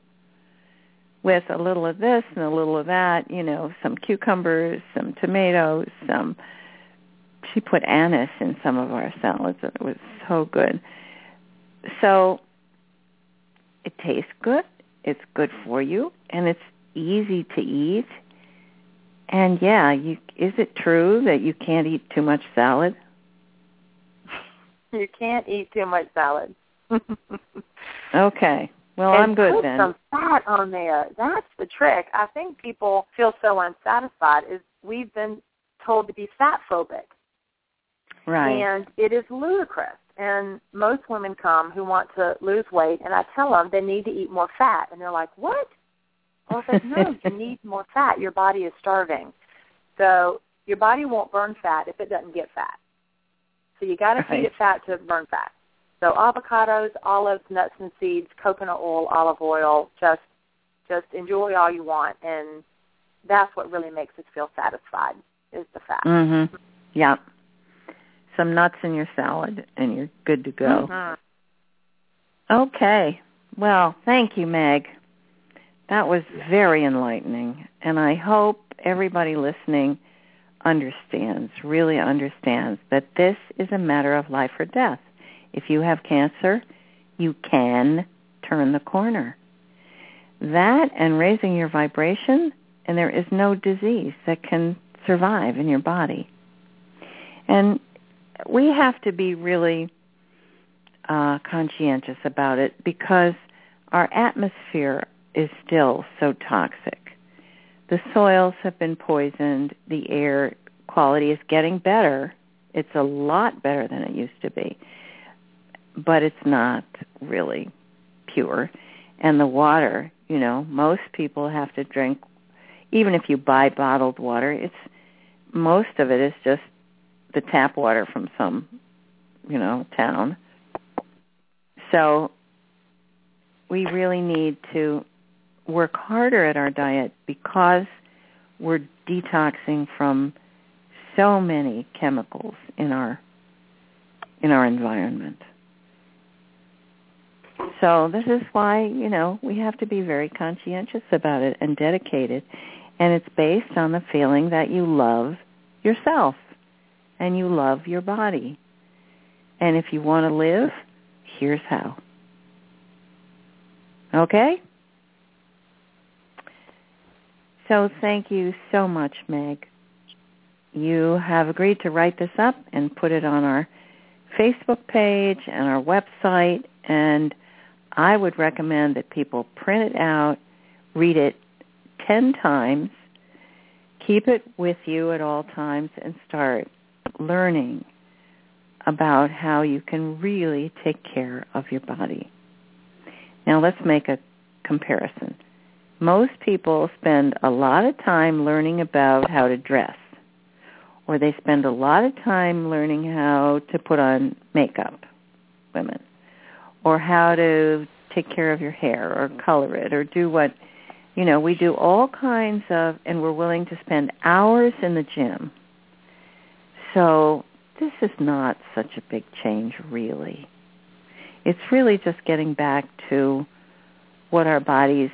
With 1.23 1.43
a 1.49 1.57
little 1.57 1.85
of 1.85 1.99
this 1.99 2.23
and 2.35 2.43
a 2.43 2.49
little 2.49 2.77
of 2.77 2.87
that, 2.87 3.31
you 3.31 3.43
know, 3.43 3.73
some 3.81 3.95
cucumbers, 3.95 4.81
some 4.93 5.13
tomatoes, 5.21 5.87
some 6.07 6.35
she 7.53 7.59
put 7.59 7.83
anise 7.83 8.29
in 8.39 8.57
some 8.63 8.77
of 8.77 8.91
our 8.91 9.13
salads. 9.21 9.59
It 9.63 9.81
was 9.81 9.95
so 10.27 10.45
good. 10.45 10.81
So 12.01 12.39
it 13.85 13.93
tastes 14.03 14.31
good. 14.41 14.63
It's 15.03 15.19
good 15.33 15.51
for 15.65 15.81
you 15.81 16.11
and 16.29 16.47
it's 16.47 16.59
easy 16.95 17.43
to 17.55 17.61
eat. 17.61 18.07
And 19.33 19.61
yeah, 19.61 19.91
you 19.91 20.17
is 20.37 20.53
it 20.57 20.75
true 20.75 21.23
that 21.25 21.41
you 21.41 21.53
can't 21.53 21.87
eat 21.87 22.09
too 22.15 22.21
much 22.21 22.41
salad? 22.55 22.95
You 24.91 25.07
can't 25.17 25.47
eat 25.49 25.69
too 25.73 25.85
much 25.85 26.07
salad. 26.13 26.55
Okay. 28.13 28.69
Well, 28.95 29.13
and 29.13 29.23
I'm 29.23 29.35
good 29.35 29.53
put 29.53 29.61
then. 29.63 29.79
some 29.79 29.95
fat 30.11 30.43
on 30.47 30.69
there. 30.69 31.07
That's 31.17 31.47
the 31.57 31.65
trick. 31.65 32.07
I 32.13 32.27
think 32.27 32.59
people 32.59 33.07
feel 33.17 33.33
so 33.41 33.59
unsatisfied 33.59 34.43
is 34.51 34.61
we've 34.83 35.13
been 35.13 35.41
told 35.83 36.07
to 36.07 36.13
be 36.13 36.27
fat 36.37 36.59
phobic. 36.69 37.07
Right. 38.27 38.51
And 38.51 38.85
it 38.97 39.11
is 39.11 39.23
ludicrous. 39.29 39.97
And 40.17 40.61
most 40.73 41.01
women 41.09 41.33
come 41.33 41.71
who 41.71 41.83
want 41.83 42.09
to 42.15 42.35
lose 42.39 42.65
weight, 42.71 42.99
and 43.03 43.15
I 43.15 43.25
tell 43.35 43.49
them 43.51 43.69
they 43.71 43.81
need 43.81 44.05
to 44.05 44.11
eat 44.11 44.29
more 44.29 44.47
fat. 44.59 44.89
And 44.91 45.01
they're 45.01 45.11
like, 45.11 45.35
what? 45.37 45.67
Well, 46.49 46.63
I 46.67 46.71
said, 46.71 46.83
no, 46.85 47.15
you 47.23 47.31
need 47.37 47.59
more 47.63 47.85
fat. 47.93 48.19
Your 48.19 48.31
body 48.31 48.59
is 48.61 48.73
starving. 48.79 49.31
So 49.97 50.41
your 50.65 50.77
body 50.77 51.05
won't 51.05 51.31
burn 51.31 51.55
fat 51.61 51.87
if 51.87 51.99
it 51.99 52.09
doesn't 52.09 52.33
get 52.33 52.49
fat. 52.53 52.77
So 53.79 53.85
you 53.85 53.95
got 53.97 54.13
to 54.15 54.21
Right. 54.21 54.29
feed 54.29 54.45
it 54.45 54.53
fat 54.57 54.81
to 54.85 54.97
burn 54.97 55.25
fat. 55.29 55.51
So 55.99 56.11
avocados, 56.13 56.89
olives, 57.03 57.43
nuts 57.49 57.73
and 57.79 57.91
seeds, 57.99 58.27
coconut 58.41 58.79
oil, 58.81 59.07
olive 59.07 59.41
oil, 59.41 59.89
just 59.99 60.21
just 60.89 61.05
enjoy 61.13 61.55
all 61.55 61.71
you 61.71 61.81
want 61.81 62.17
and 62.23 62.61
that's 63.25 63.55
what 63.55 63.71
really 63.71 63.89
makes 63.89 64.13
us 64.19 64.25
feel 64.33 64.49
satisfied 64.53 65.15
is 65.53 65.65
the 65.73 65.79
fat. 65.87 66.03
mhm. 66.03 66.49
Yeah. 66.93 67.15
Some 68.35 68.53
nuts 68.53 68.75
in 68.83 68.93
your 68.93 69.07
salad 69.15 69.65
and 69.77 69.95
you're 69.95 70.09
good 70.25 70.43
to 70.43 70.51
go. 70.51 70.87
Mhm. 70.91 71.17
Okay. 72.51 73.21
Well, 73.57 73.95
thank 74.03 74.37
you, 74.37 74.45
Meg. 74.45 74.89
That 75.89 76.07
was 76.07 76.23
very 76.49 76.85
enlightening, 76.85 77.67
and 77.81 77.99
I 77.99 78.15
hope 78.15 78.61
everybody 78.83 79.35
listening 79.35 79.97
understands, 80.65 81.51
really 81.63 81.99
understands 81.99 82.79
that 82.89 83.07
this 83.17 83.37
is 83.57 83.67
a 83.71 83.77
matter 83.77 84.15
of 84.15 84.29
life 84.29 84.51
or 84.59 84.65
death. 84.65 84.99
If 85.51 85.69
you 85.69 85.81
have 85.81 86.01
cancer, 86.03 86.63
you 87.17 87.35
can 87.49 88.05
turn 88.47 88.71
the 88.71 88.79
corner. 88.79 89.37
That 90.41 90.89
and 90.95 91.17
raising 91.17 91.55
your 91.55 91.69
vibration, 91.69 92.51
and 92.85 92.97
there 92.97 93.09
is 93.09 93.25
no 93.31 93.55
disease 93.55 94.13
that 94.25 94.43
can 94.43 94.75
survive 95.05 95.57
in 95.57 95.67
your 95.67 95.79
body. 95.79 96.29
And 97.47 97.79
we 98.47 98.67
have 98.67 98.99
to 99.01 99.11
be 99.11 99.35
really 99.35 99.89
uh, 101.07 101.39
conscientious 101.39 102.17
about 102.23 102.57
it 102.57 102.81
because 102.83 103.33
our 103.91 104.11
atmosphere 104.13 105.03
is 105.35 105.49
still 105.65 106.05
so 106.19 106.33
toxic. 106.33 106.99
The 107.89 107.99
soils 108.13 108.53
have 108.63 108.77
been 108.79 108.95
poisoned. 108.95 109.75
The 109.87 110.09
air 110.09 110.55
quality 110.87 111.31
is 111.31 111.39
getting 111.47 111.77
better. 111.79 112.33
It's 112.73 112.95
a 112.95 113.03
lot 113.03 113.61
better 113.61 113.87
than 113.87 114.01
it 114.03 114.15
used 114.15 114.41
to 114.41 114.49
be, 114.49 114.77
but 115.95 116.23
it's 116.23 116.45
not 116.45 116.83
really 117.21 117.69
pure. 118.27 118.71
And 119.19 119.39
the 119.39 119.47
water, 119.47 120.11
you 120.27 120.39
know, 120.39 120.65
most 120.69 121.01
people 121.13 121.49
have 121.49 121.73
to 121.75 121.83
drink, 121.83 122.19
even 122.91 123.13
if 123.13 123.29
you 123.29 123.37
buy 123.37 123.69
bottled 123.69 124.19
water, 124.19 124.51
it's 124.51 124.73
most 125.51 125.99
of 125.99 126.09
it 126.09 126.19
is 126.19 126.33
just 126.43 126.61
the 127.33 127.41
tap 127.41 127.77
water 127.77 128.07
from 128.11 128.29
some, 128.37 128.67
you 129.47 129.59
know, 129.59 129.85
town. 129.95 130.35
So 131.91 132.31
we 133.69 133.85
really 133.85 134.21
need 134.21 134.57
to 134.73 135.05
work 135.67 135.95
harder 135.95 136.45
at 136.45 136.57
our 136.57 136.69
diet 136.69 137.13
because 137.25 137.85
we're 138.59 138.81
detoxing 139.07 139.87
from 139.97 140.33
so 141.15 141.39
many 141.39 141.87
chemicals 141.99 142.55
in 142.77 142.91
our 142.91 143.19
in 144.41 144.51
our 144.51 144.65
environment. 144.65 145.37
So 147.79 148.09
this 148.11 148.23
is 148.27 148.41
why, 148.51 148.85
you 148.85 149.09
know, 149.09 149.39
we 149.41 149.57
have 149.59 149.77
to 149.79 149.85
be 149.85 150.01
very 150.01 150.29
conscientious 150.29 151.01
about 151.11 151.41
it 151.41 151.57
and 151.61 151.75
dedicated. 151.75 152.43
And 152.99 153.13
it's 153.13 153.27
based 153.35 153.77
on 153.77 153.91
the 153.91 154.03
feeling 154.11 154.49
that 154.49 154.69
you 154.69 154.85
love 154.85 155.35
yourself 155.81 156.35
and 157.19 157.37
you 157.37 157.47
love 157.47 157.87
your 157.87 158.01
body. 158.01 158.59
And 159.59 159.77
if 159.77 159.85
you 159.91 160.01
want 160.01 160.29
to 160.29 160.33
live, 160.33 160.69
here's 161.39 161.61
how. 161.69 161.97
Okay? 164.13 164.61
So 167.67 167.89
thank 168.01 168.29
you 168.29 168.53
so 168.71 168.87
much, 168.87 169.15
Meg. 169.27 169.67
You 170.73 171.21
have 171.25 171.49
agreed 171.49 171.79
to 171.81 171.91
write 171.91 172.17
this 172.19 172.31
up 172.37 172.55
and 172.73 172.93
put 172.95 173.11
it 173.11 173.23
on 173.23 173.43
our 173.43 173.67
Facebook 174.37 174.85
page 174.87 175.39
and 175.47 175.67
our 175.67 175.81
website, 175.81 176.63
and 176.85 177.33
I 177.93 178.17
would 178.17 178.37
recommend 178.39 178.95
that 178.95 179.09
people 179.11 179.45
print 179.55 179.93
it 179.93 179.99
out, 179.99 180.37
read 180.95 181.15
it 181.15 181.35
10 182.07 182.33
times, 182.33 182.89
keep 184.05 184.27
it 184.27 184.43
with 184.57 184.77
you 184.85 185.11
at 185.11 185.21
all 185.21 185.43
times, 185.43 185.91
and 186.01 186.15
start 186.27 186.67
learning 187.19 187.85
about 188.85 189.29
how 189.29 189.61
you 189.61 189.79
can 189.81 190.19
really 190.19 190.71
take 190.83 191.01
care 191.03 191.45
of 191.53 191.65
your 191.71 191.81
body. 191.81 192.29
Now 193.45 193.59
let's 193.59 193.77
make 193.85 194.09
a 194.09 194.17
comparison. 194.63 195.35
Most 196.03 196.37
people 196.41 196.89
spend 196.99 197.33
a 197.43 197.49
lot 197.49 197.85
of 197.85 197.97
time 198.03 198.43
learning 198.43 198.81
about 198.81 199.29
how 199.29 199.47
to 199.47 199.55
dress, 199.55 199.95
or 201.07 201.17
they 201.17 201.33
spend 201.37 201.63
a 201.63 201.71
lot 201.71 202.03
of 202.03 202.13
time 202.25 202.69
learning 202.69 203.09
how 203.09 203.61
to 203.71 203.79
put 203.79 203.99
on 203.99 204.35
makeup, 204.53 204.99
women, 205.73 206.03
or 206.83 206.99
how 206.99 207.35
to 207.35 207.87
take 208.13 208.29
care 208.29 208.51
of 208.51 208.59
your 208.59 208.69
hair 208.69 209.17
or 209.17 209.29
color 209.45 209.77
it 209.77 209.93
or 209.93 210.03
do 210.03 210.29
what, 210.29 210.53
you 211.15 211.23
know, 211.23 211.39
we 211.39 211.55
do 211.55 211.73
all 211.73 212.09
kinds 212.09 212.65
of, 212.69 212.97
and 213.05 213.21
we're 213.21 213.31
willing 213.31 213.65
to 213.67 213.79
spend 213.85 214.11
hours 214.25 214.73
in 214.81 214.95
the 214.95 215.03
gym. 215.15 215.53
So 216.93 217.45
this 217.79 217.93
is 218.01 218.11
not 218.19 218.57
such 218.75 218.97
a 218.97 219.01
big 219.09 219.23
change 219.41 219.73
really. 219.89 220.49
It's 221.45 221.71
really 221.71 221.97
just 221.97 222.21
getting 222.25 222.53
back 222.53 222.89
to 223.07 223.45
what 224.31 224.47
our 224.47 224.59
bodies 224.59 225.11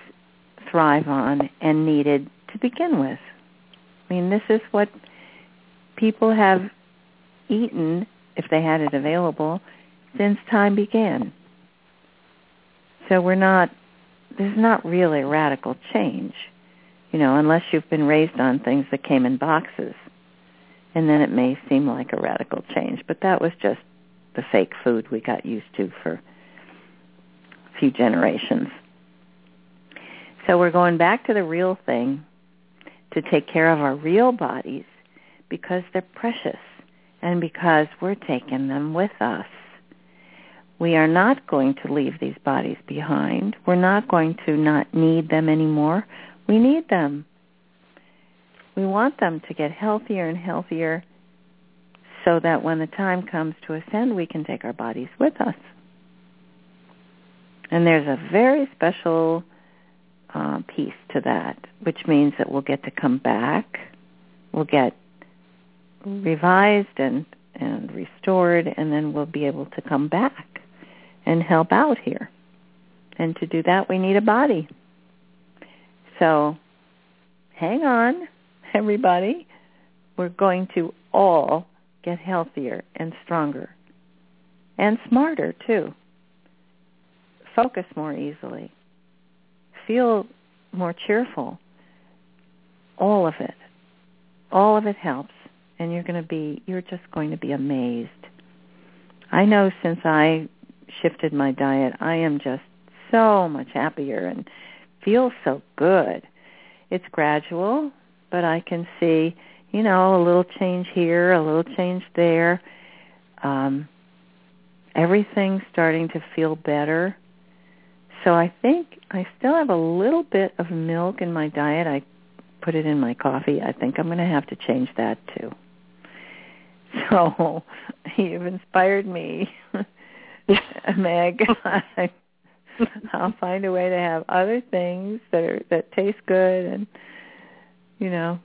thrive 0.69 1.07
on 1.07 1.49
and 1.61 1.85
needed 1.85 2.29
to 2.51 2.57
begin 2.59 2.99
with. 2.99 3.19
I 4.09 4.13
mean, 4.13 4.29
this 4.29 4.41
is 4.49 4.61
what 4.71 4.89
people 5.95 6.33
have 6.33 6.69
eaten, 7.49 8.07
if 8.35 8.45
they 8.49 8.61
had 8.61 8.81
it 8.81 8.93
available, 8.93 9.61
since 10.17 10.37
time 10.49 10.75
began. 10.75 11.31
So 13.07 13.21
we're 13.21 13.35
not, 13.35 13.69
there's 14.37 14.57
not 14.57 14.85
really 14.85 15.21
a 15.21 15.27
radical 15.27 15.75
change, 15.93 16.33
you 17.11 17.19
know, 17.19 17.35
unless 17.35 17.63
you've 17.71 17.89
been 17.89 18.03
raised 18.03 18.39
on 18.39 18.59
things 18.59 18.85
that 18.91 19.03
came 19.03 19.25
in 19.25 19.37
boxes. 19.37 19.93
And 20.95 21.07
then 21.09 21.21
it 21.21 21.31
may 21.31 21.57
seem 21.67 21.87
like 21.87 22.13
a 22.13 22.21
radical 22.21 22.63
change, 22.73 23.03
but 23.07 23.21
that 23.21 23.41
was 23.41 23.51
just 23.61 23.79
the 24.35 24.43
fake 24.51 24.73
food 24.83 25.09
we 25.11 25.21
got 25.21 25.45
used 25.45 25.71
to 25.77 25.91
for 26.01 26.13
a 26.13 27.79
few 27.79 27.91
generations. 27.91 28.69
So 30.47 30.57
we're 30.57 30.71
going 30.71 30.97
back 30.97 31.25
to 31.27 31.33
the 31.33 31.43
real 31.43 31.77
thing 31.85 32.25
to 33.13 33.21
take 33.21 33.47
care 33.47 33.71
of 33.71 33.79
our 33.79 33.95
real 33.95 34.31
bodies 34.31 34.85
because 35.49 35.83
they're 35.93 36.01
precious 36.01 36.59
and 37.21 37.41
because 37.41 37.87
we're 38.01 38.15
taking 38.15 38.67
them 38.67 38.93
with 38.93 39.11
us. 39.19 39.45
We 40.79 40.95
are 40.95 41.07
not 41.07 41.45
going 41.47 41.75
to 41.85 41.93
leave 41.93 42.13
these 42.21 42.37
bodies 42.45 42.77
behind. 42.87 43.55
We're 43.65 43.75
not 43.75 44.07
going 44.07 44.37
to 44.45 44.55
not 44.55 44.93
need 44.93 45.29
them 45.29 45.49
anymore. 45.49 46.05
We 46.47 46.57
need 46.57 46.87
them. 46.89 47.25
We 48.75 48.85
want 48.85 49.19
them 49.19 49.41
to 49.47 49.53
get 49.53 49.71
healthier 49.71 50.29
and 50.29 50.37
healthier 50.37 51.03
so 52.23 52.39
that 52.41 52.63
when 52.63 52.79
the 52.79 52.87
time 52.87 53.23
comes 53.23 53.55
to 53.67 53.73
ascend, 53.73 54.15
we 54.15 54.25
can 54.25 54.45
take 54.45 54.63
our 54.63 54.73
bodies 54.73 55.09
with 55.19 55.39
us. 55.41 55.55
And 57.71 57.85
there's 57.85 58.07
a 58.07 58.17
very 58.31 58.69
special 58.75 59.43
uh, 60.33 60.59
piece 60.67 60.93
to 61.13 61.21
that, 61.21 61.57
which 61.81 62.07
means 62.07 62.33
that 62.37 62.51
we'll 62.51 62.61
get 62.61 62.83
to 62.83 62.91
come 62.91 63.17
back, 63.17 63.79
we'll 64.51 64.65
get 64.65 64.95
revised 66.05 66.87
and, 66.97 67.25
and 67.55 67.91
restored, 67.91 68.71
and 68.77 68.91
then 68.91 69.13
we'll 69.13 69.25
be 69.25 69.45
able 69.45 69.65
to 69.67 69.81
come 69.81 70.07
back 70.07 70.61
and 71.25 71.41
help 71.41 71.71
out 71.71 71.97
here. 71.97 72.29
And 73.17 73.35
to 73.37 73.45
do 73.45 73.63
that, 73.63 73.89
we 73.89 73.97
need 73.97 74.15
a 74.15 74.21
body. 74.21 74.67
So 76.19 76.57
hang 77.53 77.83
on, 77.83 78.27
everybody. 78.73 79.47
We're 80.17 80.29
going 80.29 80.67
to 80.75 80.93
all 81.13 81.65
get 82.03 82.19
healthier 82.19 82.83
and 82.95 83.13
stronger 83.23 83.69
and 84.77 84.97
smarter, 85.09 85.53
too. 85.67 85.93
Focus 87.55 87.85
more 87.95 88.13
easily 88.13 88.71
feel 89.89 90.27
more 90.71 90.93
cheerful. 91.07 91.57
All 92.99 93.25
of 93.25 93.33
it. 93.39 93.55
All 94.51 94.77
of 94.77 94.85
it 94.85 94.95
helps. 94.95 95.33
And 95.79 95.91
you're 95.91 96.03
going 96.03 96.21
to 96.21 96.27
be, 96.27 96.61
you're 96.67 96.81
just 96.81 97.09
going 97.11 97.31
to 97.31 97.37
be 97.37 97.53
amazed. 97.53 98.09
I 99.31 99.45
know 99.45 99.71
since 99.81 99.99
I 100.03 100.47
shifted 101.01 101.33
my 101.33 101.53
diet, 101.53 101.93
I 101.99 102.15
am 102.15 102.39
just 102.39 102.61
so 103.09 103.49
much 103.49 103.67
happier 103.73 104.27
and 104.27 104.47
feel 105.03 105.31
so 105.43 105.63
good. 105.75 106.21
It's 106.91 107.05
gradual, 107.11 107.91
but 108.29 108.43
I 108.43 108.59
can 108.59 108.87
see, 108.99 109.35
you 109.71 109.81
know, 109.81 110.21
a 110.21 110.23
little 110.23 110.43
change 110.43 110.87
here, 110.93 111.33
a 111.33 111.43
little 111.43 111.63
change 111.75 112.03
there. 112.15 112.61
Um, 113.41 113.87
everything's 114.93 115.61
starting 115.71 116.09
to 116.09 116.23
feel 116.35 116.55
better. 116.55 117.15
So 118.23 118.33
I 118.33 118.53
think 118.61 118.99
I 119.11 119.25
still 119.37 119.55
have 119.55 119.69
a 119.69 119.75
little 119.75 120.23
bit 120.23 120.53
of 120.57 120.71
milk 120.71 121.21
in 121.21 121.31
my 121.31 121.47
diet. 121.47 121.87
I 121.87 122.03
put 122.61 122.75
it 122.75 122.85
in 122.85 122.99
my 122.99 123.13
coffee. 123.13 123.61
I 123.61 123.71
think 123.71 123.97
I'm 123.97 124.07
going 124.07 124.17
to 124.17 124.25
have 124.25 124.47
to 124.47 124.55
change 124.55 124.89
that 124.97 125.17
too. 125.37 125.51
So 127.11 127.63
you've 128.17 128.47
inspired 128.47 129.05
me, 129.05 129.47
Meg. 130.97 131.45
I'll 133.13 133.33
find 133.39 133.63
a 133.63 133.71
way 133.71 133.89
to 133.89 133.95
have 133.95 134.25
other 134.27 134.61
things 134.71 135.19
that 135.31 135.43
are 135.43 135.61
that 135.69 135.91
taste 135.91 136.17
good 136.25 136.65
and 136.65 136.87
you 137.99 138.09
know 138.09 138.39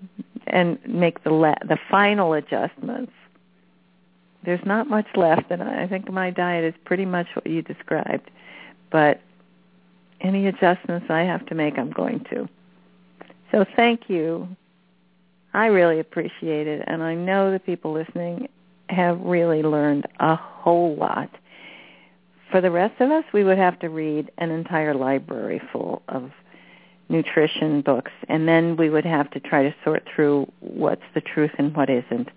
and 0.47 0.79
make 0.87 1.25
the 1.25 1.31
la- 1.31 1.55
the 1.67 1.79
final 1.91 2.35
adjustments. 2.35 3.13
There's 4.45 4.65
not 4.67 4.89
much 4.89 5.07
left, 5.17 5.51
and 5.51 5.63
I 5.63 5.87
think 5.87 6.11
my 6.11 6.31
diet 6.31 6.65
is 6.65 6.75
pretty 6.85 7.07
much 7.07 7.29
what 7.35 7.47
you 7.47 7.63
described. 7.63 8.31
But 8.91 9.23
any 10.25 10.47
adjustments 10.47 11.07
I 11.11 11.21
have 11.21 11.47
to 11.47 11.55
make, 11.55 11.79
I'm 11.79 11.91
going 11.91 12.25
to. 12.31 12.49
So 13.53 13.65
thank 13.77 14.09
you. 14.09 14.49
I 15.53 15.67
really 15.67 16.01
appreciate 16.01 16.67
it, 16.67 16.83
and 16.89 17.03
I 17.03 17.15
know 17.15 17.53
the 17.53 17.61
people 17.61 17.93
listening 17.93 18.49
have 18.89 19.21
really 19.21 19.63
learned 19.63 20.07
a 20.19 20.35
whole 20.35 20.97
lot. 20.97 21.31
For 22.51 22.61
the 22.61 22.71
rest 22.71 23.01
of 23.01 23.11
us, 23.11 23.25
we 23.33 23.45
would 23.45 23.59
have 23.59 23.79
to 23.81 23.89
read 23.89 24.31
an 24.39 24.51
entire 24.51 24.95
library 24.95 25.61
full 25.73 26.03
of 26.09 26.33
nutrition 27.09 27.83
books, 27.83 28.13
and 28.29 28.49
then 28.49 28.77
we 28.77 28.91
would 28.91 29.05
have 29.05 29.31
to 29.33 29.41
try 29.41 29.63
to 29.63 29.75
sort 29.85 30.05
through 30.13 30.51
what's 30.61 31.03
the 31.15 31.21
truth 31.21 31.53
and 31.59 31.77
what 31.77 31.91
isn't. 31.91 32.29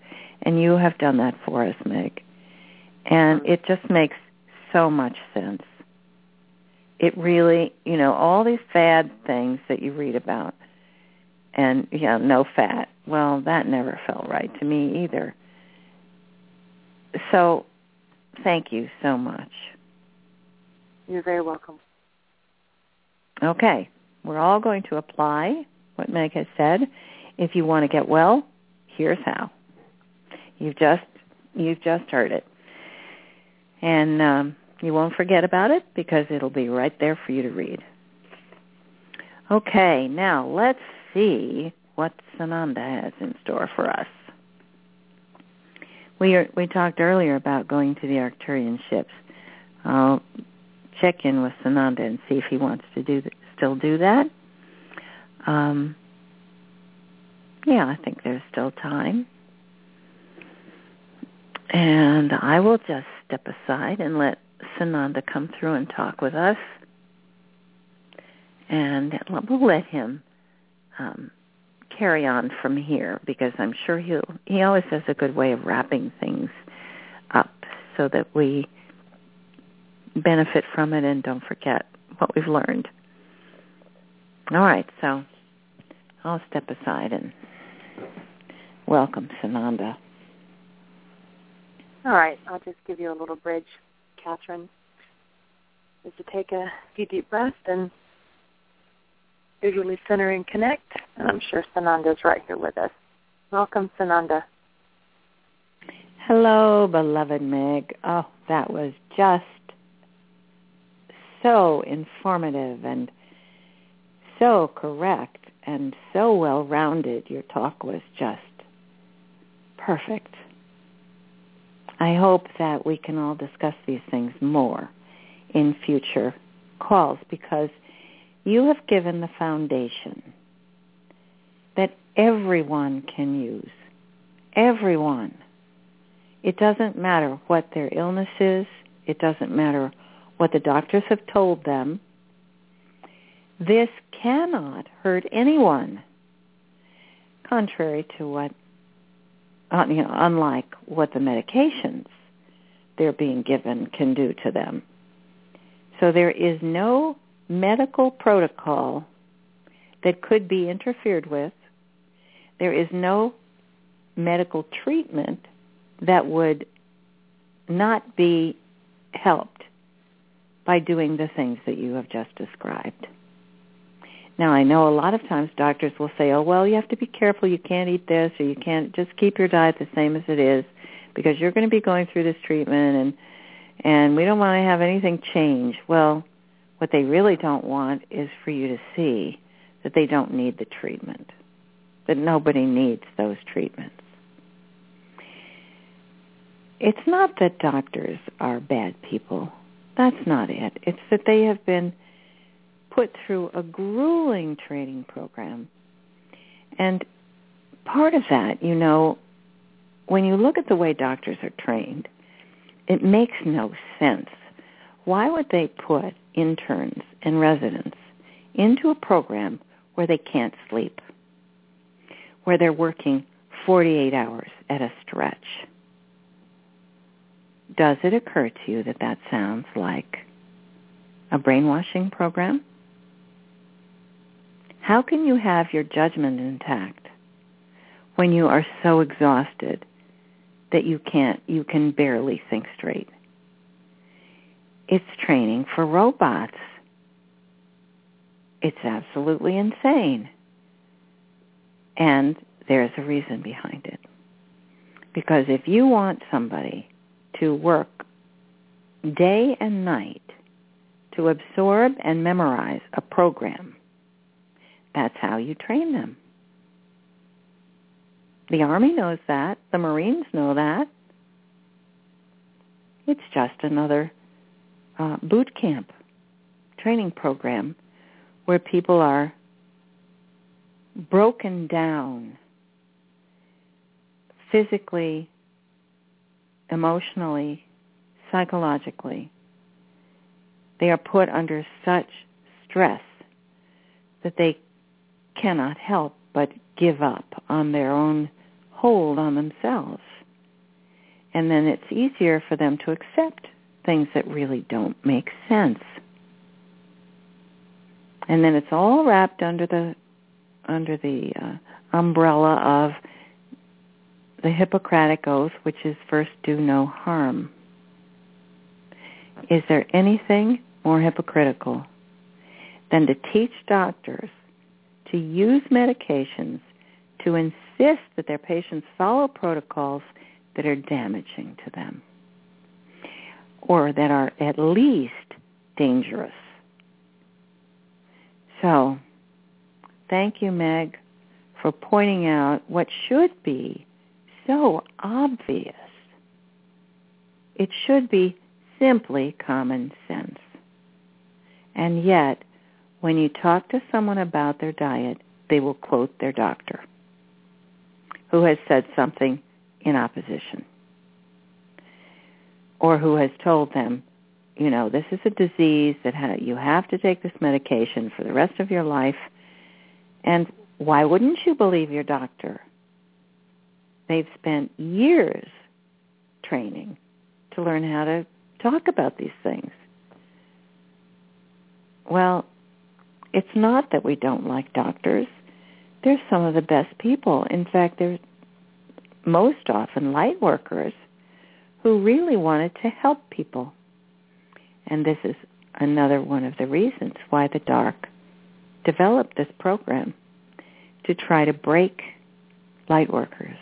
And 0.43 0.61
you 0.61 0.71
have 0.71 0.97
done 0.97 1.17
that 1.17 1.35
for 1.45 1.63
us, 1.63 1.75
Meg. 1.85 2.21
And 3.05 3.43
it 3.45 3.65
just 3.65 3.89
makes 3.89 4.17
so 4.71 4.89
much 4.91 5.17
sense 5.33 5.63
it 6.99 7.17
really, 7.17 7.73
you 7.85 7.97
know, 7.97 8.13
all 8.13 8.43
these 8.43 8.59
fad 8.73 9.11
things 9.25 9.59
that 9.69 9.81
you 9.81 9.91
read 9.91 10.15
about 10.15 10.53
and 11.57 11.87
yeah, 11.91 12.17
no 12.17 12.45
fat. 12.55 12.87
Well, 13.07 13.41
that 13.41 13.67
never 13.67 13.99
felt 14.05 14.29
right 14.29 14.51
to 14.59 14.65
me 14.65 15.03
either. 15.03 15.35
So, 17.31 17.65
thank 18.43 18.71
you 18.71 18.89
so 19.01 19.17
much. 19.17 19.49
You're 21.07 21.23
very 21.23 21.41
welcome. 21.41 21.79
Okay, 23.41 23.89
we're 24.23 24.37
all 24.37 24.59
going 24.59 24.83
to 24.83 24.97
apply 24.97 25.65
what 25.95 26.09
Meg 26.09 26.33
has 26.33 26.45
said. 26.55 26.81
If 27.37 27.55
you 27.55 27.65
want 27.65 27.83
to 27.83 27.87
get 27.87 28.07
well, 28.07 28.45
here's 28.85 29.19
how. 29.25 29.49
You've 30.59 30.77
just 30.77 31.03
you've 31.55 31.81
just 31.81 32.09
heard 32.09 32.31
it, 32.31 32.45
and 33.81 34.21
um, 34.21 34.55
you 34.81 34.93
won't 34.93 35.13
forget 35.13 35.43
about 35.43 35.71
it 35.71 35.83
because 35.95 36.25
it'll 36.29 36.49
be 36.49 36.69
right 36.69 36.97
there 36.99 37.19
for 37.25 37.31
you 37.31 37.41
to 37.43 37.49
read. 37.49 37.83
Okay, 39.49 40.07
now 40.07 40.47
let's 40.47 40.79
see 41.13 41.73
what 41.95 42.13
Sananda 42.37 43.03
has 43.03 43.13
in 43.19 43.33
store 43.43 43.69
for 43.75 43.89
us. 43.89 44.07
We 46.19 46.35
are, 46.35 46.49
we 46.55 46.67
talked 46.67 46.99
earlier 46.99 47.35
about 47.35 47.67
going 47.67 47.95
to 47.95 48.01
the 48.01 48.15
Arcturian 48.15 48.79
ships. 48.89 49.11
I'll 49.85 50.21
check 50.99 51.25
in 51.25 51.41
with 51.43 51.53
Sananda 51.63 52.01
and 52.01 52.19
see 52.27 52.35
if 52.35 52.45
he 52.49 52.57
wants 52.57 52.83
to 52.95 53.03
do 53.03 53.21
still 53.55 53.75
do 53.75 53.97
that. 53.97 54.29
Um, 55.45 55.95
yeah, 57.65 57.85
I 57.85 57.95
think 58.03 58.23
there's 58.23 58.41
still 58.51 58.71
time. 58.71 59.25
And 61.69 62.31
I 62.33 62.59
will 62.59 62.77
just 62.77 63.07
step 63.25 63.45
aside 63.47 63.99
and 63.99 64.17
let 64.17 64.39
Sananda 64.79 65.21
come 65.25 65.49
through 65.59 65.73
and 65.73 65.89
talk 65.95 66.21
with 66.21 66.33
us. 66.33 66.57
And 68.69 69.13
we'll 69.49 69.65
let 69.65 69.85
him 69.85 70.21
um, 70.99 71.31
carry 71.97 72.25
on 72.25 72.51
from 72.61 72.75
here 72.75 73.19
because 73.25 73.53
I'm 73.57 73.73
sure 73.85 73.99
he'll 73.99 74.21
he 74.45 74.61
always 74.61 74.83
has 74.91 75.03
a 75.07 75.13
good 75.13 75.35
way 75.35 75.51
of 75.53 75.63
wrapping 75.63 76.11
things 76.19 76.49
up 77.31 77.51
so 77.95 78.09
that 78.09 78.27
we 78.35 78.67
benefit 80.15 80.63
from 80.73 80.93
it 80.93 81.03
and 81.03 81.23
don't 81.23 81.43
forget 81.43 81.85
what 82.17 82.35
we've 82.35 82.47
learned. 82.47 82.87
All 84.51 84.59
right, 84.59 84.85
so 85.01 85.23
I'll 86.23 86.41
step 86.49 86.69
aside 86.69 87.11
and 87.11 87.31
welcome 88.87 89.29
Sananda. 89.43 89.95
All 92.05 92.13
right, 92.13 92.39
I'll 92.47 92.59
just 92.59 92.77
give 92.87 92.99
you 92.99 93.11
a 93.11 93.17
little 93.17 93.35
bridge, 93.35 93.65
Kathryn. 94.23 94.67
Is 96.05 96.13
to 96.17 96.23
take 96.31 96.51
a 96.51 96.71
few 96.95 97.05
deep 97.05 97.29
breaths 97.29 97.57
and 97.65 97.91
visually 99.61 99.99
center 100.07 100.31
and 100.31 100.45
connect. 100.47 100.91
And 101.17 101.27
I'm 101.27 101.41
sure 101.49 101.63
Sananda's 101.75 102.23
right 102.23 102.41
here 102.47 102.57
with 102.57 102.77
us. 102.77 102.91
Welcome, 103.51 103.89
Sananda. 103.99 104.43
Hello, 106.27 106.87
beloved 106.87 107.41
Meg. 107.41 107.95
Oh, 108.03 108.25
that 108.49 108.71
was 108.71 108.93
just 109.15 109.43
so 111.41 111.81
informative 111.81 112.83
and 112.85 113.11
so 114.39 114.71
correct 114.75 115.45
and 115.63 115.95
so 116.13 116.33
well 116.33 116.63
rounded. 116.63 117.29
Your 117.29 117.43
talk 117.43 117.83
was 117.83 118.01
just 118.17 118.41
perfect. 119.77 120.35
I 121.99 122.15
hope 122.15 122.47
that 122.59 122.85
we 122.85 122.97
can 122.97 123.17
all 123.17 123.35
discuss 123.35 123.73
these 123.85 124.01
things 124.11 124.33
more 124.39 124.89
in 125.53 125.75
future 125.85 126.35
calls 126.79 127.17
because 127.29 127.69
you 128.43 128.65
have 128.67 128.85
given 128.87 129.21
the 129.21 129.29
foundation 129.39 130.21
that 131.75 131.95
everyone 132.15 133.03
can 133.03 133.39
use. 133.39 133.69
Everyone. 134.53 135.35
It 136.43 136.57
doesn't 136.57 136.97
matter 136.97 137.39
what 137.47 137.69
their 137.73 137.89
illness 137.91 138.29
is. 138.39 138.65
It 139.05 139.19
doesn't 139.19 139.51
matter 139.51 139.91
what 140.37 140.51
the 140.51 140.59
doctors 140.59 141.03
have 141.09 141.25
told 141.31 141.63
them. 141.63 141.99
This 143.59 143.89
cannot 144.21 144.87
hurt 145.01 145.25
anyone, 145.31 146.03
contrary 147.47 148.05
to 148.17 148.27
what, 148.27 148.51
Uh, 149.69 149.85
you 149.89 149.95
know, 149.95 150.09
unlike 150.11 150.73
what 150.85 151.11
the 151.13 151.19
medications 151.19 152.05
they're 152.97 153.13
being 153.13 153.41
given 153.41 153.87
can 153.87 154.13
do 154.13 154.33
to 154.43 154.51
them. 154.51 154.81
So 155.99 156.11
there 156.11 156.31
is 156.31 156.59
no 156.61 157.17
medical 157.49 158.11
protocol 158.11 159.05
that 160.03 160.21
could 160.21 160.47
be 160.47 160.69
interfered 160.69 161.25
with. 161.25 161.53
There 162.59 162.73
is 162.73 162.87
no 162.91 163.33
medical 164.15 164.65
treatment 164.83 165.45
that 166.01 166.25
would 166.25 166.65
not 167.67 168.15
be 168.15 168.57
helped 169.11 169.63
by 170.65 170.79
doing 170.79 171.17
the 171.17 171.29
things 171.35 171.59
that 171.65 171.77
you 171.77 171.93
have 171.93 172.09
just 172.09 172.33
described. 172.35 173.07
Now, 174.37 174.51
I 174.51 174.63
know 174.63 174.87
a 174.87 174.93
lot 174.93 175.13
of 175.13 175.27
times 175.27 175.49
doctors 175.57 175.91
will 175.99 176.11
say, 176.17 176.31
oh, 176.31 176.43
well, 176.43 176.67
you 176.67 176.75
have 176.75 176.87
to 176.89 176.97
be 176.97 177.07
careful. 177.07 177.47
You 177.47 177.57
can't 177.57 177.89
eat 177.89 178.07
this 178.07 178.31
or 178.39 178.45
you 178.45 178.55
can't 178.55 178.93
just 178.95 179.15
keep 179.17 179.39
your 179.39 179.47
diet 179.47 179.77
the 179.79 179.87
same 179.95 180.15
as 180.15 180.23
it 180.27 180.39
is 180.39 180.63
because 181.15 181.39
you're 181.39 181.51
going 181.51 181.65
to 181.65 181.71
be 181.71 181.81
going 181.81 182.07
through 182.07 182.23
this 182.23 182.35
treatment 182.45 182.97
and 182.97 183.13
and 183.81 184.15
we 184.15 184.25
don't 184.25 184.39
want 184.39 184.59
to 184.59 184.63
have 184.63 184.81
anything 184.81 185.21
change. 185.33 185.75
Well, 185.87 186.23
what 186.79 186.91
they 186.91 187.03
really 187.03 187.35
don't 187.35 187.63
want 187.63 188.03
is 188.09 188.27
for 188.43 188.49
you 188.49 188.69
to 188.69 188.79
see 188.95 189.39
that 189.83 189.93
they 189.93 190.07
don't 190.07 190.33
need 190.33 190.57
the 190.57 190.65
treatment, 190.65 191.31
that 192.07 192.17
nobody 192.17 192.65
needs 192.65 193.03
those 193.17 193.37
treatments. 193.51 194.01
It's 196.79 197.07
not 197.07 197.39
that 197.39 197.59
doctors 197.59 198.19
are 198.39 198.59
bad 198.59 198.99
people. 199.03 199.51
That's 199.95 200.27
not 200.27 200.49
it. 200.49 200.77
It's 200.83 200.99
that 201.09 201.21
they 201.25 201.43
have 201.43 201.63
been 201.65 201.93
put 202.97 203.15
through 203.25 203.51
a 203.53 203.61
grueling 203.61 204.57
training 204.67 205.05
program. 205.07 205.69
And 206.79 207.05
part 207.85 208.15
of 208.15 208.23
that, 208.31 208.63
you 208.63 208.73
know, 208.73 209.19
when 210.07 210.25
you 210.25 210.35
look 210.35 210.57
at 210.57 210.67
the 210.67 210.75
way 210.75 210.93
doctors 210.93 211.37
are 211.43 211.51
trained, 211.59 212.07
it 212.87 213.03
makes 213.03 213.35
no 213.45 213.71
sense. 213.99 214.29
Why 215.05 215.29
would 215.29 215.45
they 215.51 215.67
put 215.67 216.15
interns 216.33 217.03
and 217.21 217.39
residents 217.39 217.97
into 218.55 218.89
a 218.89 218.95
program 218.95 219.59
where 219.93 220.07
they 220.07 220.17
can't 220.17 220.55
sleep, 220.67 220.99
where 222.45 222.57
they're 222.57 222.73
working 222.73 223.23
48 223.67 224.13
hours 224.15 224.49
at 224.71 224.81
a 224.81 224.91
stretch? 225.05 225.35
Does 227.77 227.97
it 228.01 228.15
occur 228.15 228.49
to 228.49 228.71
you 228.71 228.83
that 228.85 228.97
that 229.01 229.19
sounds 229.29 229.67
like 229.75 230.17
a 231.31 231.37
brainwashing 231.37 232.09
program? 232.09 232.63
How 234.87 235.01
can 235.01 235.25
you 235.25 235.35
have 235.35 235.73
your 235.73 235.83
judgment 235.83 236.39
intact 236.39 237.09
when 238.15 238.31
you 238.31 238.47
are 238.47 238.65
so 238.81 239.01
exhausted 239.01 239.85
that 240.71 240.85
you 240.85 240.97
can't 240.99 241.41
you 241.45 241.65
can 241.65 241.91
barely 241.91 242.41
think 242.49 242.67
straight? 242.77 243.09
It's 244.87 245.03
training 245.25 245.65
for 245.75 245.85
robots. 245.85 246.55
It's 248.61 248.77
absolutely 248.81 249.57
insane. 249.57 250.29
And 251.97 252.37
there's 252.69 252.91
a 252.95 253.01
reason 253.01 253.41
behind 253.41 253.85
it. 253.87 253.99
Because 255.13 255.43
if 255.49 255.67
you 255.67 255.85
want 255.85 256.23
somebody 256.31 256.87
to 257.41 257.53
work 257.53 258.05
day 259.17 259.57
and 259.59 259.83
night 259.83 260.21
to 261.17 261.27
absorb 261.27 261.91
and 262.05 262.23
memorize 262.23 262.79
a 262.93 263.01
program, 263.01 263.76
that's 264.97 265.15
how 265.21 265.37
you 265.37 265.53
train 265.53 265.93
them. 265.93 266.17
The 268.49 268.63
Army 268.63 268.93
knows 268.93 269.19
that. 269.27 269.59
The 269.71 269.77
Marines 269.77 270.25
know 270.33 270.55
that. 270.55 270.87
It's 273.05 273.21
just 273.31 273.53
another 273.61 274.11
uh, 274.97 275.17
boot 275.21 275.53
camp 275.55 275.91
training 276.79 277.11
program 277.11 277.75
where 278.45 278.57
people 278.57 278.99
are 278.99 279.31
broken 281.11 281.67
down 281.67 282.35
physically, 284.51 285.29
emotionally, 286.71 287.63
psychologically. 288.31 289.31
They 290.79 290.89
are 290.89 290.97
put 290.97 291.29
under 291.29 291.65
such 291.85 292.09
stress 292.67 293.01
that 294.23 294.33
they 294.37 294.57
cannot 295.41 295.77
help 295.77 296.15
but 296.33 296.49
give 296.77 297.01
up 297.01 297.25
on 297.49 297.71
their 297.71 297.91
own 297.91 298.29
hold 298.71 299.17
on 299.17 299.35
themselves. 299.35 300.01
And 301.33 301.49
then 301.49 301.65
it's 301.67 301.91
easier 301.91 302.43
for 302.47 302.55
them 302.55 302.77
to 302.85 302.91
accept 302.91 303.47
things 303.85 304.07
that 304.13 304.27
really 304.27 304.65
don't 304.69 304.95
make 305.05 305.29
sense. 305.49 305.79
And 308.27 308.43
then 308.43 308.55
it's 308.55 308.67
all 308.71 309.05
wrapped 309.05 309.41
under 309.41 309.65
the 309.65 309.95
under 310.65 310.97
the 310.97 311.31
uh, 311.41 311.97
umbrella 311.97 312.55
of 312.55 312.91
the 314.43 314.49
Hippocratic 314.49 315.27
Oath, 315.27 315.53
which 315.63 315.77
is 315.85 315.95
first 316.09 316.31
do 316.43 316.59
no 316.59 316.85
harm. 316.85 317.49
Is 319.49 319.63
there 319.69 319.85
anything 319.93 320.61
more 320.83 320.99
hypocritical 320.99 321.85
than 322.91 323.07
to 323.07 323.15
teach 323.33 323.51
doctors 323.67 324.29
to 325.11 325.17
use 325.17 325.63
medications 325.71 326.59
to 327.23 327.35
insist 327.35 328.01
that 328.15 328.27
their 328.27 328.37
patients 328.37 328.87
follow 328.97 329.27
protocols 329.27 330.01
that 330.55 330.65
are 330.65 330.75
damaging 330.75 331.57
to 331.63 331.71
them? 331.71 332.01
or 333.67 333.91
that 333.93 334.11
are 334.11 334.31
at 334.39 334.57
least 334.57 335.13
dangerous. 335.75 336.31
So, 338.61 338.97
thank 340.09 340.41
you, 340.41 340.51
Meg, 340.51 340.97
for 341.61 341.71
pointing 341.71 342.27
out 342.27 342.61
what 342.67 342.87
should 343.07 343.31
be 343.43 343.85
so 344.47 344.83
obvious. 344.99 345.75
It 347.55 347.69
should 347.85 348.09
be 348.09 348.37
simply 348.79 349.35
common 349.45 349.91
sense. 350.07 350.39
And 351.75 352.03
yet, 352.03 352.43
when 353.07 353.17
you 353.17 353.29
talk 353.29 353.69
to 353.69 353.81
someone 353.89 354.17
about 354.17 354.59
their 354.59 354.73
diet, 354.73 355.17
they 355.49 355.61
will 355.61 355.75
quote 355.75 356.13
their 356.19 356.33
doctor 356.33 356.83
who 358.29 358.43
has 358.43 358.57
said 358.67 358.85
something 358.97 359.41
in 359.79 359.95
opposition 359.95 360.65
or 362.81 362.97
who 362.97 363.15
has 363.15 363.29
told 363.41 363.73
them, 363.73 364.03
you 364.57 364.69
know, 364.69 364.89
this 364.89 365.05
is 365.09 365.21
a 365.23 365.29
disease 365.29 365.95
that 366.03 366.13
ha- 366.13 366.35
you 366.37 366.57
have 366.57 366.85
to 366.89 366.97
take 366.97 367.23
this 367.23 367.31
medication 367.39 368.11
for 368.13 368.25
the 368.25 368.33
rest 368.33 368.59
of 368.59 368.69
your 368.69 368.83
life. 368.83 369.15
And 370.25 370.51
why 370.77 371.05
wouldn't 371.05 371.39
you 371.45 371.55
believe 371.55 371.89
your 371.89 372.03
doctor? 372.03 372.59
They've 374.09 374.27
spent 374.37 374.69
years 374.77 375.47
training 376.43 376.97
to 377.51 377.63
learn 377.63 377.89
how 377.89 378.03
to 378.03 378.25
talk 378.61 378.89
about 378.89 379.17
these 379.17 379.37
things. 379.43 379.71
Well, 382.09 382.45
it's 383.37 383.55
not 383.55 383.91
that 383.91 384.03
we 384.03 384.15
don't 384.15 384.47
like 384.47 384.73
doctors. 384.73 385.27
They're 386.03 386.19
some 386.27 386.41
of 386.41 386.55
the 386.55 386.61
best 386.63 386.97
people. 386.97 387.45
In 387.51 387.65
fact, 387.65 387.99
they're 387.99 388.17
most 389.27 389.69
often 389.69 390.11
light 390.11 390.41
workers 390.41 390.93
who 391.83 392.01
really 392.01 392.35
wanted 392.35 392.71
to 392.81 392.89
help 392.89 393.29
people. 393.29 393.73
And 394.87 395.05
this 395.05 395.19
is 395.23 395.35
another 395.75 396.19
one 396.19 396.45
of 396.45 396.57
the 396.57 396.65
reasons 396.65 397.13
why 397.29 397.47
the 397.47 397.59
dark 397.59 398.07
developed 398.85 399.37
this 399.37 399.51
program 399.59 400.15
to 401.03 401.13
try 401.13 401.45
to 401.45 401.53
break 401.53 402.01
light 402.89 403.13
workers, 403.13 403.59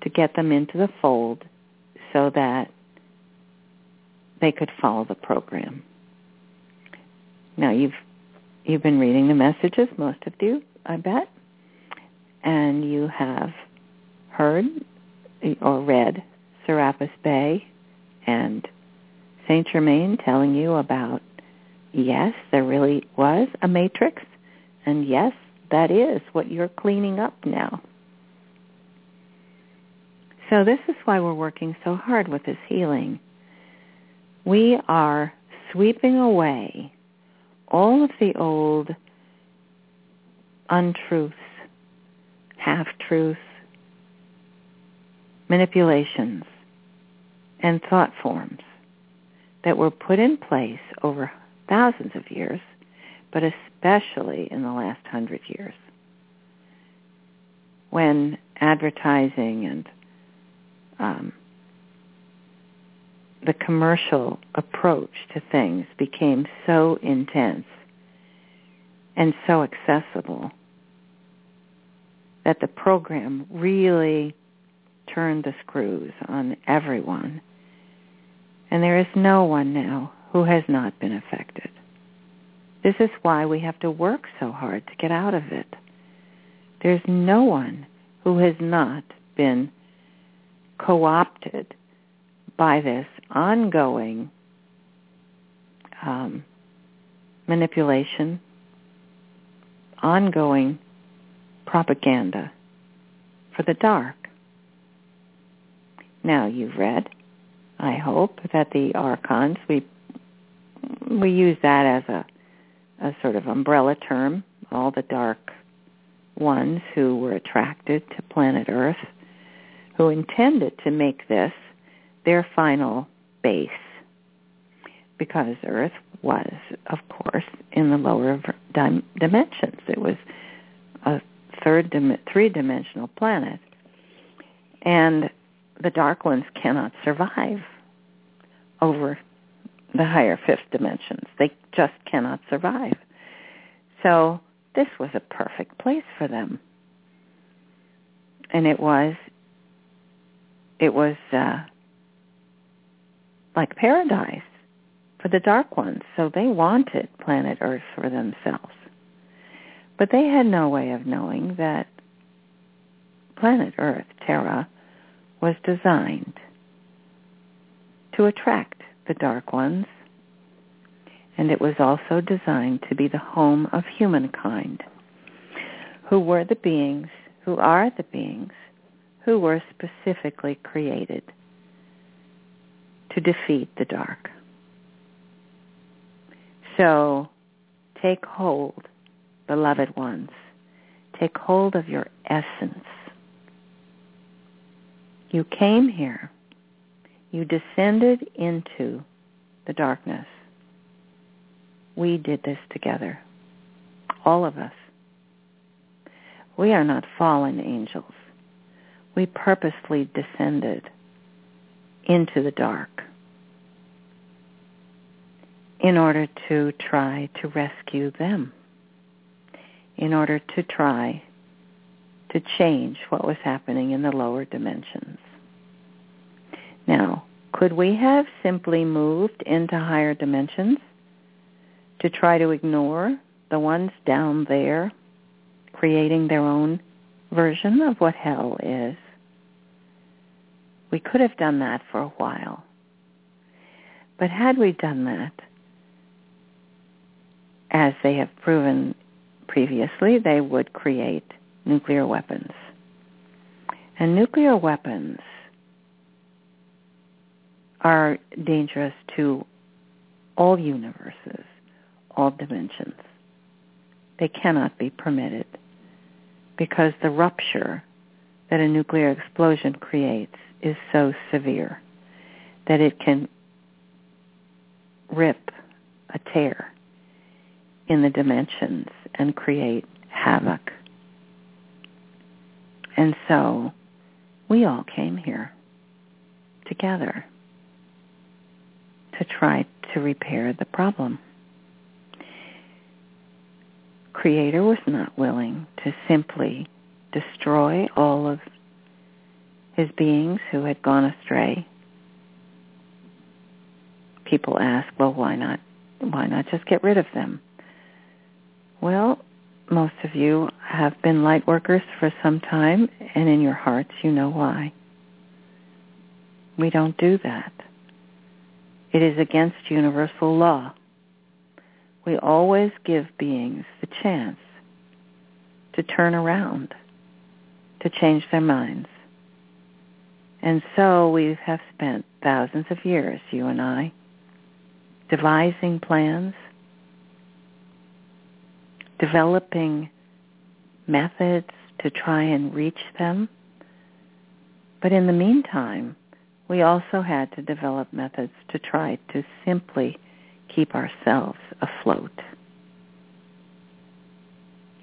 to 0.00 0.08
get 0.08 0.34
them 0.36 0.52
into 0.52 0.78
the 0.78 0.88
fold 1.02 1.44
so 2.14 2.30
that 2.34 2.70
they 4.40 4.52
could 4.52 4.70
follow 4.80 5.04
the 5.04 5.14
program. 5.14 5.82
Now 7.58 7.72
you've 7.72 7.92
you've 8.64 8.82
been 8.82 8.98
reading 8.98 9.28
the 9.28 9.34
messages, 9.34 9.88
most 9.96 10.18
of 10.26 10.32
you, 10.40 10.62
I 10.86 10.96
bet, 10.96 11.28
and 12.42 12.90
you 12.90 13.08
have 13.08 13.50
heard 14.30 14.64
or 15.60 15.80
read 15.82 16.22
Serapis 16.66 17.10
Bey 17.22 17.66
and 18.26 18.66
Saint 19.48 19.66
Germain 19.72 20.16
telling 20.24 20.54
you 20.54 20.74
about 20.74 21.22
yes, 21.92 22.32
there 22.50 22.64
really 22.64 23.04
was 23.16 23.48
a 23.62 23.68
matrix, 23.68 24.22
and 24.86 25.06
yes, 25.06 25.32
that 25.70 25.90
is 25.90 26.20
what 26.32 26.50
you're 26.50 26.68
cleaning 26.68 27.18
up 27.18 27.34
now. 27.44 27.82
So 30.50 30.64
this 30.64 30.78
is 30.88 30.94
why 31.04 31.18
we're 31.20 31.34
working 31.34 31.74
so 31.84 31.96
hard 31.96 32.28
with 32.28 32.44
this 32.44 32.58
healing. 32.68 33.18
We 34.44 34.78
are 34.88 35.32
sweeping 35.72 36.16
away 36.18 36.92
all 37.72 38.04
of 38.04 38.10
the 38.20 38.34
old 38.36 38.94
untruths, 40.68 41.34
half-truths, 42.58 43.40
manipulations, 45.48 46.44
and 47.60 47.80
thought 47.88 48.12
forms 48.22 48.60
that 49.64 49.76
were 49.76 49.90
put 49.90 50.18
in 50.18 50.36
place 50.36 50.80
over 51.02 51.30
thousands 51.68 52.12
of 52.14 52.30
years, 52.30 52.60
but 53.32 53.42
especially 53.42 54.48
in 54.50 54.62
the 54.62 54.72
last 54.72 55.04
hundred 55.06 55.40
years, 55.46 55.74
when 57.90 58.36
advertising 58.60 59.66
and 59.66 59.88
um, 60.98 61.32
the 63.44 63.54
commercial 63.54 64.38
approach 64.54 65.10
to 65.34 65.42
things 65.50 65.86
became 65.98 66.46
so 66.66 66.98
intense 67.02 67.64
and 69.16 69.34
so 69.46 69.62
accessible 69.62 70.50
that 72.44 72.60
the 72.60 72.68
program 72.68 73.46
really 73.50 74.34
turned 75.12 75.44
the 75.44 75.54
screws 75.66 76.12
on 76.28 76.56
everyone. 76.66 77.40
And 78.70 78.82
there 78.82 78.98
is 78.98 79.06
no 79.14 79.44
one 79.44 79.74
now 79.74 80.12
who 80.32 80.44
has 80.44 80.64
not 80.68 80.98
been 80.98 81.12
affected. 81.12 81.70
This 82.82 82.94
is 82.98 83.10
why 83.22 83.46
we 83.46 83.60
have 83.60 83.78
to 83.80 83.90
work 83.90 84.26
so 84.40 84.50
hard 84.50 84.86
to 84.86 84.96
get 84.96 85.12
out 85.12 85.34
of 85.34 85.44
it. 85.52 85.66
There's 86.82 87.02
no 87.06 87.44
one 87.44 87.86
who 88.24 88.38
has 88.38 88.54
not 88.60 89.04
been 89.36 89.70
co-opted 90.78 91.74
by 92.62 92.80
this 92.80 93.08
ongoing 93.32 94.30
um, 96.00 96.44
manipulation, 97.48 98.40
ongoing 100.00 100.78
propaganda 101.66 102.52
for 103.56 103.64
the 103.64 103.74
dark. 103.74 104.14
Now 106.22 106.46
you've 106.46 106.76
read, 106.76 107.08
I 107.80 107.96
hope, 107.96 108.38
that 108.52 108.70
the 108.70 108.94
archons 108.94 109.56
we 109.68 109.84
we 111.10 111.30
use 111.32 111.58
that 111.62 111.84
as 111.84 112.04
a 112.08 112.24
a 113.04 113.16
sort 113.22 113.34
of 113.34 113.48
umbrella 113.48 113.96
term, 113.96 114.44
all 114.70 114.92
the 114.92 115.02
dark 115.02 115.50
ones 116.36 116.80
who 116.94 117.16
were 117.16 117.32
attracted 117.32 118.08
to 118.10 118.22
planet 118.30 118.68
Earth, 118.68 119.04
who 119.96 120.10
intended 120.10 120.78
to 120.84 120.92
make 120.92 121.26
this 121.26 121.52
their 122.24 122.46
final 122.54 123.06
base, 123.42 123.68
because 125.18 125.56
Earth 125.66 125.92
was, 126.22 126.52
of 126.86 126.98
course, 127.08 127.44
in 127.72 127.90
the 127.90 127.98
lower 127.98 128.40
dim- 128.74 129.04
dimensions. 129.18 129.80
It 129.88 129.98
was 129.98 130.16
a 131.04 131.20
third, 131.64 131.90
dim- 131.90 132.18
three-dimensional 132.32 133.08
planet, 133.08 133.60
and 134.82 135.30
the 135.82 135.90
dark 135.90 136.24
ones 136.24 136.44
cannot 136.60 136.92
survive 137.04 137.60
over 138.80 139.18
the 139.94 140.04
higher 140.04 140.38
fifth 140.46 140.70
dimensions. 140.70 141.26
They 141.38 141.50
just 141.72 141.92
cannot 142.10 142.40
survive. 142.48 142.96
So 144.02 144.40
this 144.74 144.88
was 144.98 145.10
a 145.14 145.20
perfect 145.20 145.78
place 145.78 146.04
for 146.18 146.28
them. 146.28 146.58
And 148.50 148.66
it 148.66 148.80
was 148.80 149.14
it 150.78 150.92
was 150.92 151.16
uh, 151.32 151.60
like 153.54 153.76
paradise 153.76 154.42
for 155.20 155.28
the 155.28 155.40
dark 155.40 155.76
ones. 155.76 156.02
So 156.16 156.30
they 156.34 156.46
wanted 156.46 157.08
planet 157.18 157.58
Earth 157.60 157.82
for 157.94 158.08
themselves. 158.08 158.72
But 159.98 160.10
they 160.10 160.24
had 160.24 160.46
no 160.46 160.68
way 160.68 160.90
of 160.92 161.06
knowing 161.06 161.54
that 161.58 161.86
planet 163.36 163.74
Earth, 163.78 164.06
Terra, 164.26 164.68
was 165.40 165.54
designed 165.64 166.34
to 168.16 168.26
attract 168.26 168.82
the 169.08 169.14
dark 169.14 169.52
ones, 169.52 169.86
and 171.36 171.50
it 171.50 171.60
was 171.60 171.74
also 171.78 172.20
designed 172.20 172.84
to 172.88 172.94
be 172.94 173.08
the 173.08 173.18
home 173.18 173.66
of 173.72 173.84
humankind, 173.96 174.82
who 176.08 176.20
were 176.20 176.44
the 176.44 176.56
beings, 176.56 177.08
who 177.44 177.56
are 177.56 177.90
the 177.96 178.04
beings, 178.04 178.52
who 179.24 179.38
were 179.38 179.62
specifically 179.70 180.58
created 180.62 181.22
to 183.14 183.20
defeat 183.20 183.68
the 183.76 183.84
dark. 183.84 184.30
So 186.76 187.28
take 188.00 188.24
hold, 188.24 188.88
beloved 189.46 189.94
ones. 189.96 190.30
Take 191.18 191.36
hold 191.36 191.74
of 191.76 191.88
your 191.88 192.06
essence 192.26 192.84
you 195.32 195.44
came 195.44 195.88
here. 195.88 196.30
You 197.30 197.46
descended 197.46 198.28
into 198.34 199.02
the 199.66 199.72
darkness. 199.72 200.26
We 201.96 202.18
did 202.18 202.42
this 202.42 202.58
together. 202.70 203.18
All 204.26 204.44
of 204.44 204.58
us. 204.58 204.72
We 206.58 206.72
are 206.72 206.84
not 206.84 207.04
fallen 207.16 207.60
angels. 207.60 208.12
We 209.14 209.24
purposely 209.24 210.08
descended 210.14 210.88
into 212.04 212.42
the 212.42 212.50
dark 212.52 213.02
in 215.80 215.98
order 215.98 216.28
to 216.48 216.72
try 216.78 217.28
to 217.40 217.48
rescue 217.48 218.10
them, 218.12 218.52
in 219.96 220.14
order 220.14 220.38
to 220.38 220.62
try 220.62 221.22
to 222.30 222.40
change 222.58 222.96
what 223.10 223.26
was 223.26 223.36
happening 223.42 223.90
in 223.90 224.02
the 224.02 224.10
lower 224.10 224.44
dimensions. 224.44 225.18
Now, 226.86 227.24
could 227.52 227.72
we 227.72 227.94
have 227.96 228.26
simply 228.42 228.84
moved 228.84 229.42
into 229.44 229.78
higher 229.78 230.14
dimensions 230.14 230.78
to 232.00 232.08
try 232.08 232.38
to 232.38 232.50
ignore 232.50 233.18
the 233.50 233.58
ones 233.58 233.90
down 234.06 234.46
there 234.48 234.90
creating 235.72 236.28
their 236.28 236.40
own 236.40 236.80
version 237.32 237.80
of 237.82 237.96
what 237.98 238.14
hell 238.14 238.56
is? 238.62 238.96
We 240.92 241.00
could 241.00 241.22
have 241.22 241.36
done 241.38 241.58
that 241.60 241.80
for 241.90 242.00
a 242.00 242.08
while. 242.08 242.62
But 244.18 244.30
had 244.30 244.58
we 244.58 244.72
done 244.72 245.04
that, 245.06 245.32
as 247.70 247.94
they 248.02 248.14
have 248.16 248.28
proven 248.42 248.94
previously, 249.48 250.18
they 250.18 250.42
would 250.42 250.74
create 250.74 251.24
nuclear 251.64 252.06
weapons. 252.06 252.52
And 253.98 254.14
nuclear 254.14 254.54
weapons 254.56 255.18
are 257.80 258.18
dangerous 258.44 258.94
to 259.16 259.44
all 260.36 260.58
universes, 260.58 261.44
all 262.16 262.30
dimensions. 262.30 262.94
They 264.18 264.28
cannot 264.28 264.76
be 264.78 264.90
permitted 264.90 265.46
because 266.58 266.92
the 267.02 267.10
rupture 267.10 267.82
that 268.50 268.60
a 268.60 268.68
nuclear 268.68 269.10
explosion 269.10 269.74
creates 269.74 270.36
is 270.62 270.76
so 270.92 271.12
severe 271.30 271.80
that 272.66 272.80
it 272.80 272.98
can 273.00 273.28
rip 275.10 275.50
a 276.10 276.18
tear 276.32 276.72
in 277.88 278.02
the 278.02 278.10
dimensions 278.10 278.88
and 279.14 279.34
create 279.34 279.84
havoc. 280.08 280.72
And 282.96 283.14
so 283.28 283.72
we 284.48 284.64
all 284.64 284.84
came 284.84 285.16
here 285.16 285.52
together 286.66 287.24
to 289.18 289.24
try 289.24 289.66
to 289.92 290.00
repair 290.00 290.52
the 290.52 290.64
problem. 290.64 291.18
Creator 294.12 294.62
was 294.62 294.78
not 294.86 295.16
willing 295.18 295.66
to 295.84 295.94
simply 296.06 296.68
destroy 297.12 297.86
all 297.96 298.28
of 298.28 298.38
his 299.74 299.88
beings 299.96 300.40
who 300.50 300.64
had 300.64 300.82
gone 300.82 301.04
astray. 301.04 301.66
People 304.24 304.58
ask, 304.58 304.88
well, 304.98 305.12
why 305.12 305.36
not? 305.36 305.60
Why 306.00 306.26
not 306.26 306.46
just 306.50 306.66
get 306.66 306.82
rid 306.82 306.98
of 306.98 307.06
them? 307.14 307.40
Well, 308.80 309.18
most 309.70 309.94
of 310.04 310.14
you 310.14 310.48
have 310.66 311.00
been 311.02 311.22
light 311.22 311.46
workers 311.46 311.82
for 311.98 312.12
some 312.22 312.40
time, 312.40 312.88
and 313.14 313.28
in 313.28 313.40
your 313.40 313.54
hearts 313.54 313.92
you 314.02 314.10
know 314.10 314.28
why. 314.28 314.72
We 316.58 316.70
don't 316.70 316.96
do 316.98 317.18
that. 317.22 317.52
It 318.92 319.02
is 319.02 319.18
against 319.18 319.70
universal 319.70 320.36
law. 320.36 320.74
We 322.04 322.18
always 322.18 322.72
give 322.84 323.06
beings 323.18 323.64
the 323.80 323.88
chance 324.02 324.38
to 325.74 325.82
turn 325.82 326.14
around, 326.14 326.74
to 327.80 327.88
change 327.88 328.24
their 328.30 328.40
minds. 328.40 328.88
And 330.42 330.62
so 330.74 331.08
we 331.10 331.38
have 331.44 331.60
spent 331.72 332.04
thousands 332.22 332.66
of 332.70 332.84
years, 332.84 333.20
you 333.30 333.46
and 333.46 333.62
I, 333.62 333.92
devising 335.08 335.78
plans, 335.78 336.34
developing 338.98 339.88
methods 340.86 341.50
to 341.80 341.90
try 341.90 342.22
and 342.22 342.52
reach 342.52 342.78
them. 342.98 343.28
But 344.80 344.92
in 344.92 345.06
the 345.06 345.12
meantime, 345.12 345.96
we 346.48 346.62
also 346.62 347.02
had 347.02 347.30
to 347.32 347.42
develop 347.42 347.92
methods 347.92 348.32
to 348.50 348.58
try 348.58 348.98
to 349.12 349.24
simply 349.44 349.96
keep 350.48 350.74
ourselves 350.74 351.38
afloat. 351.60 352.12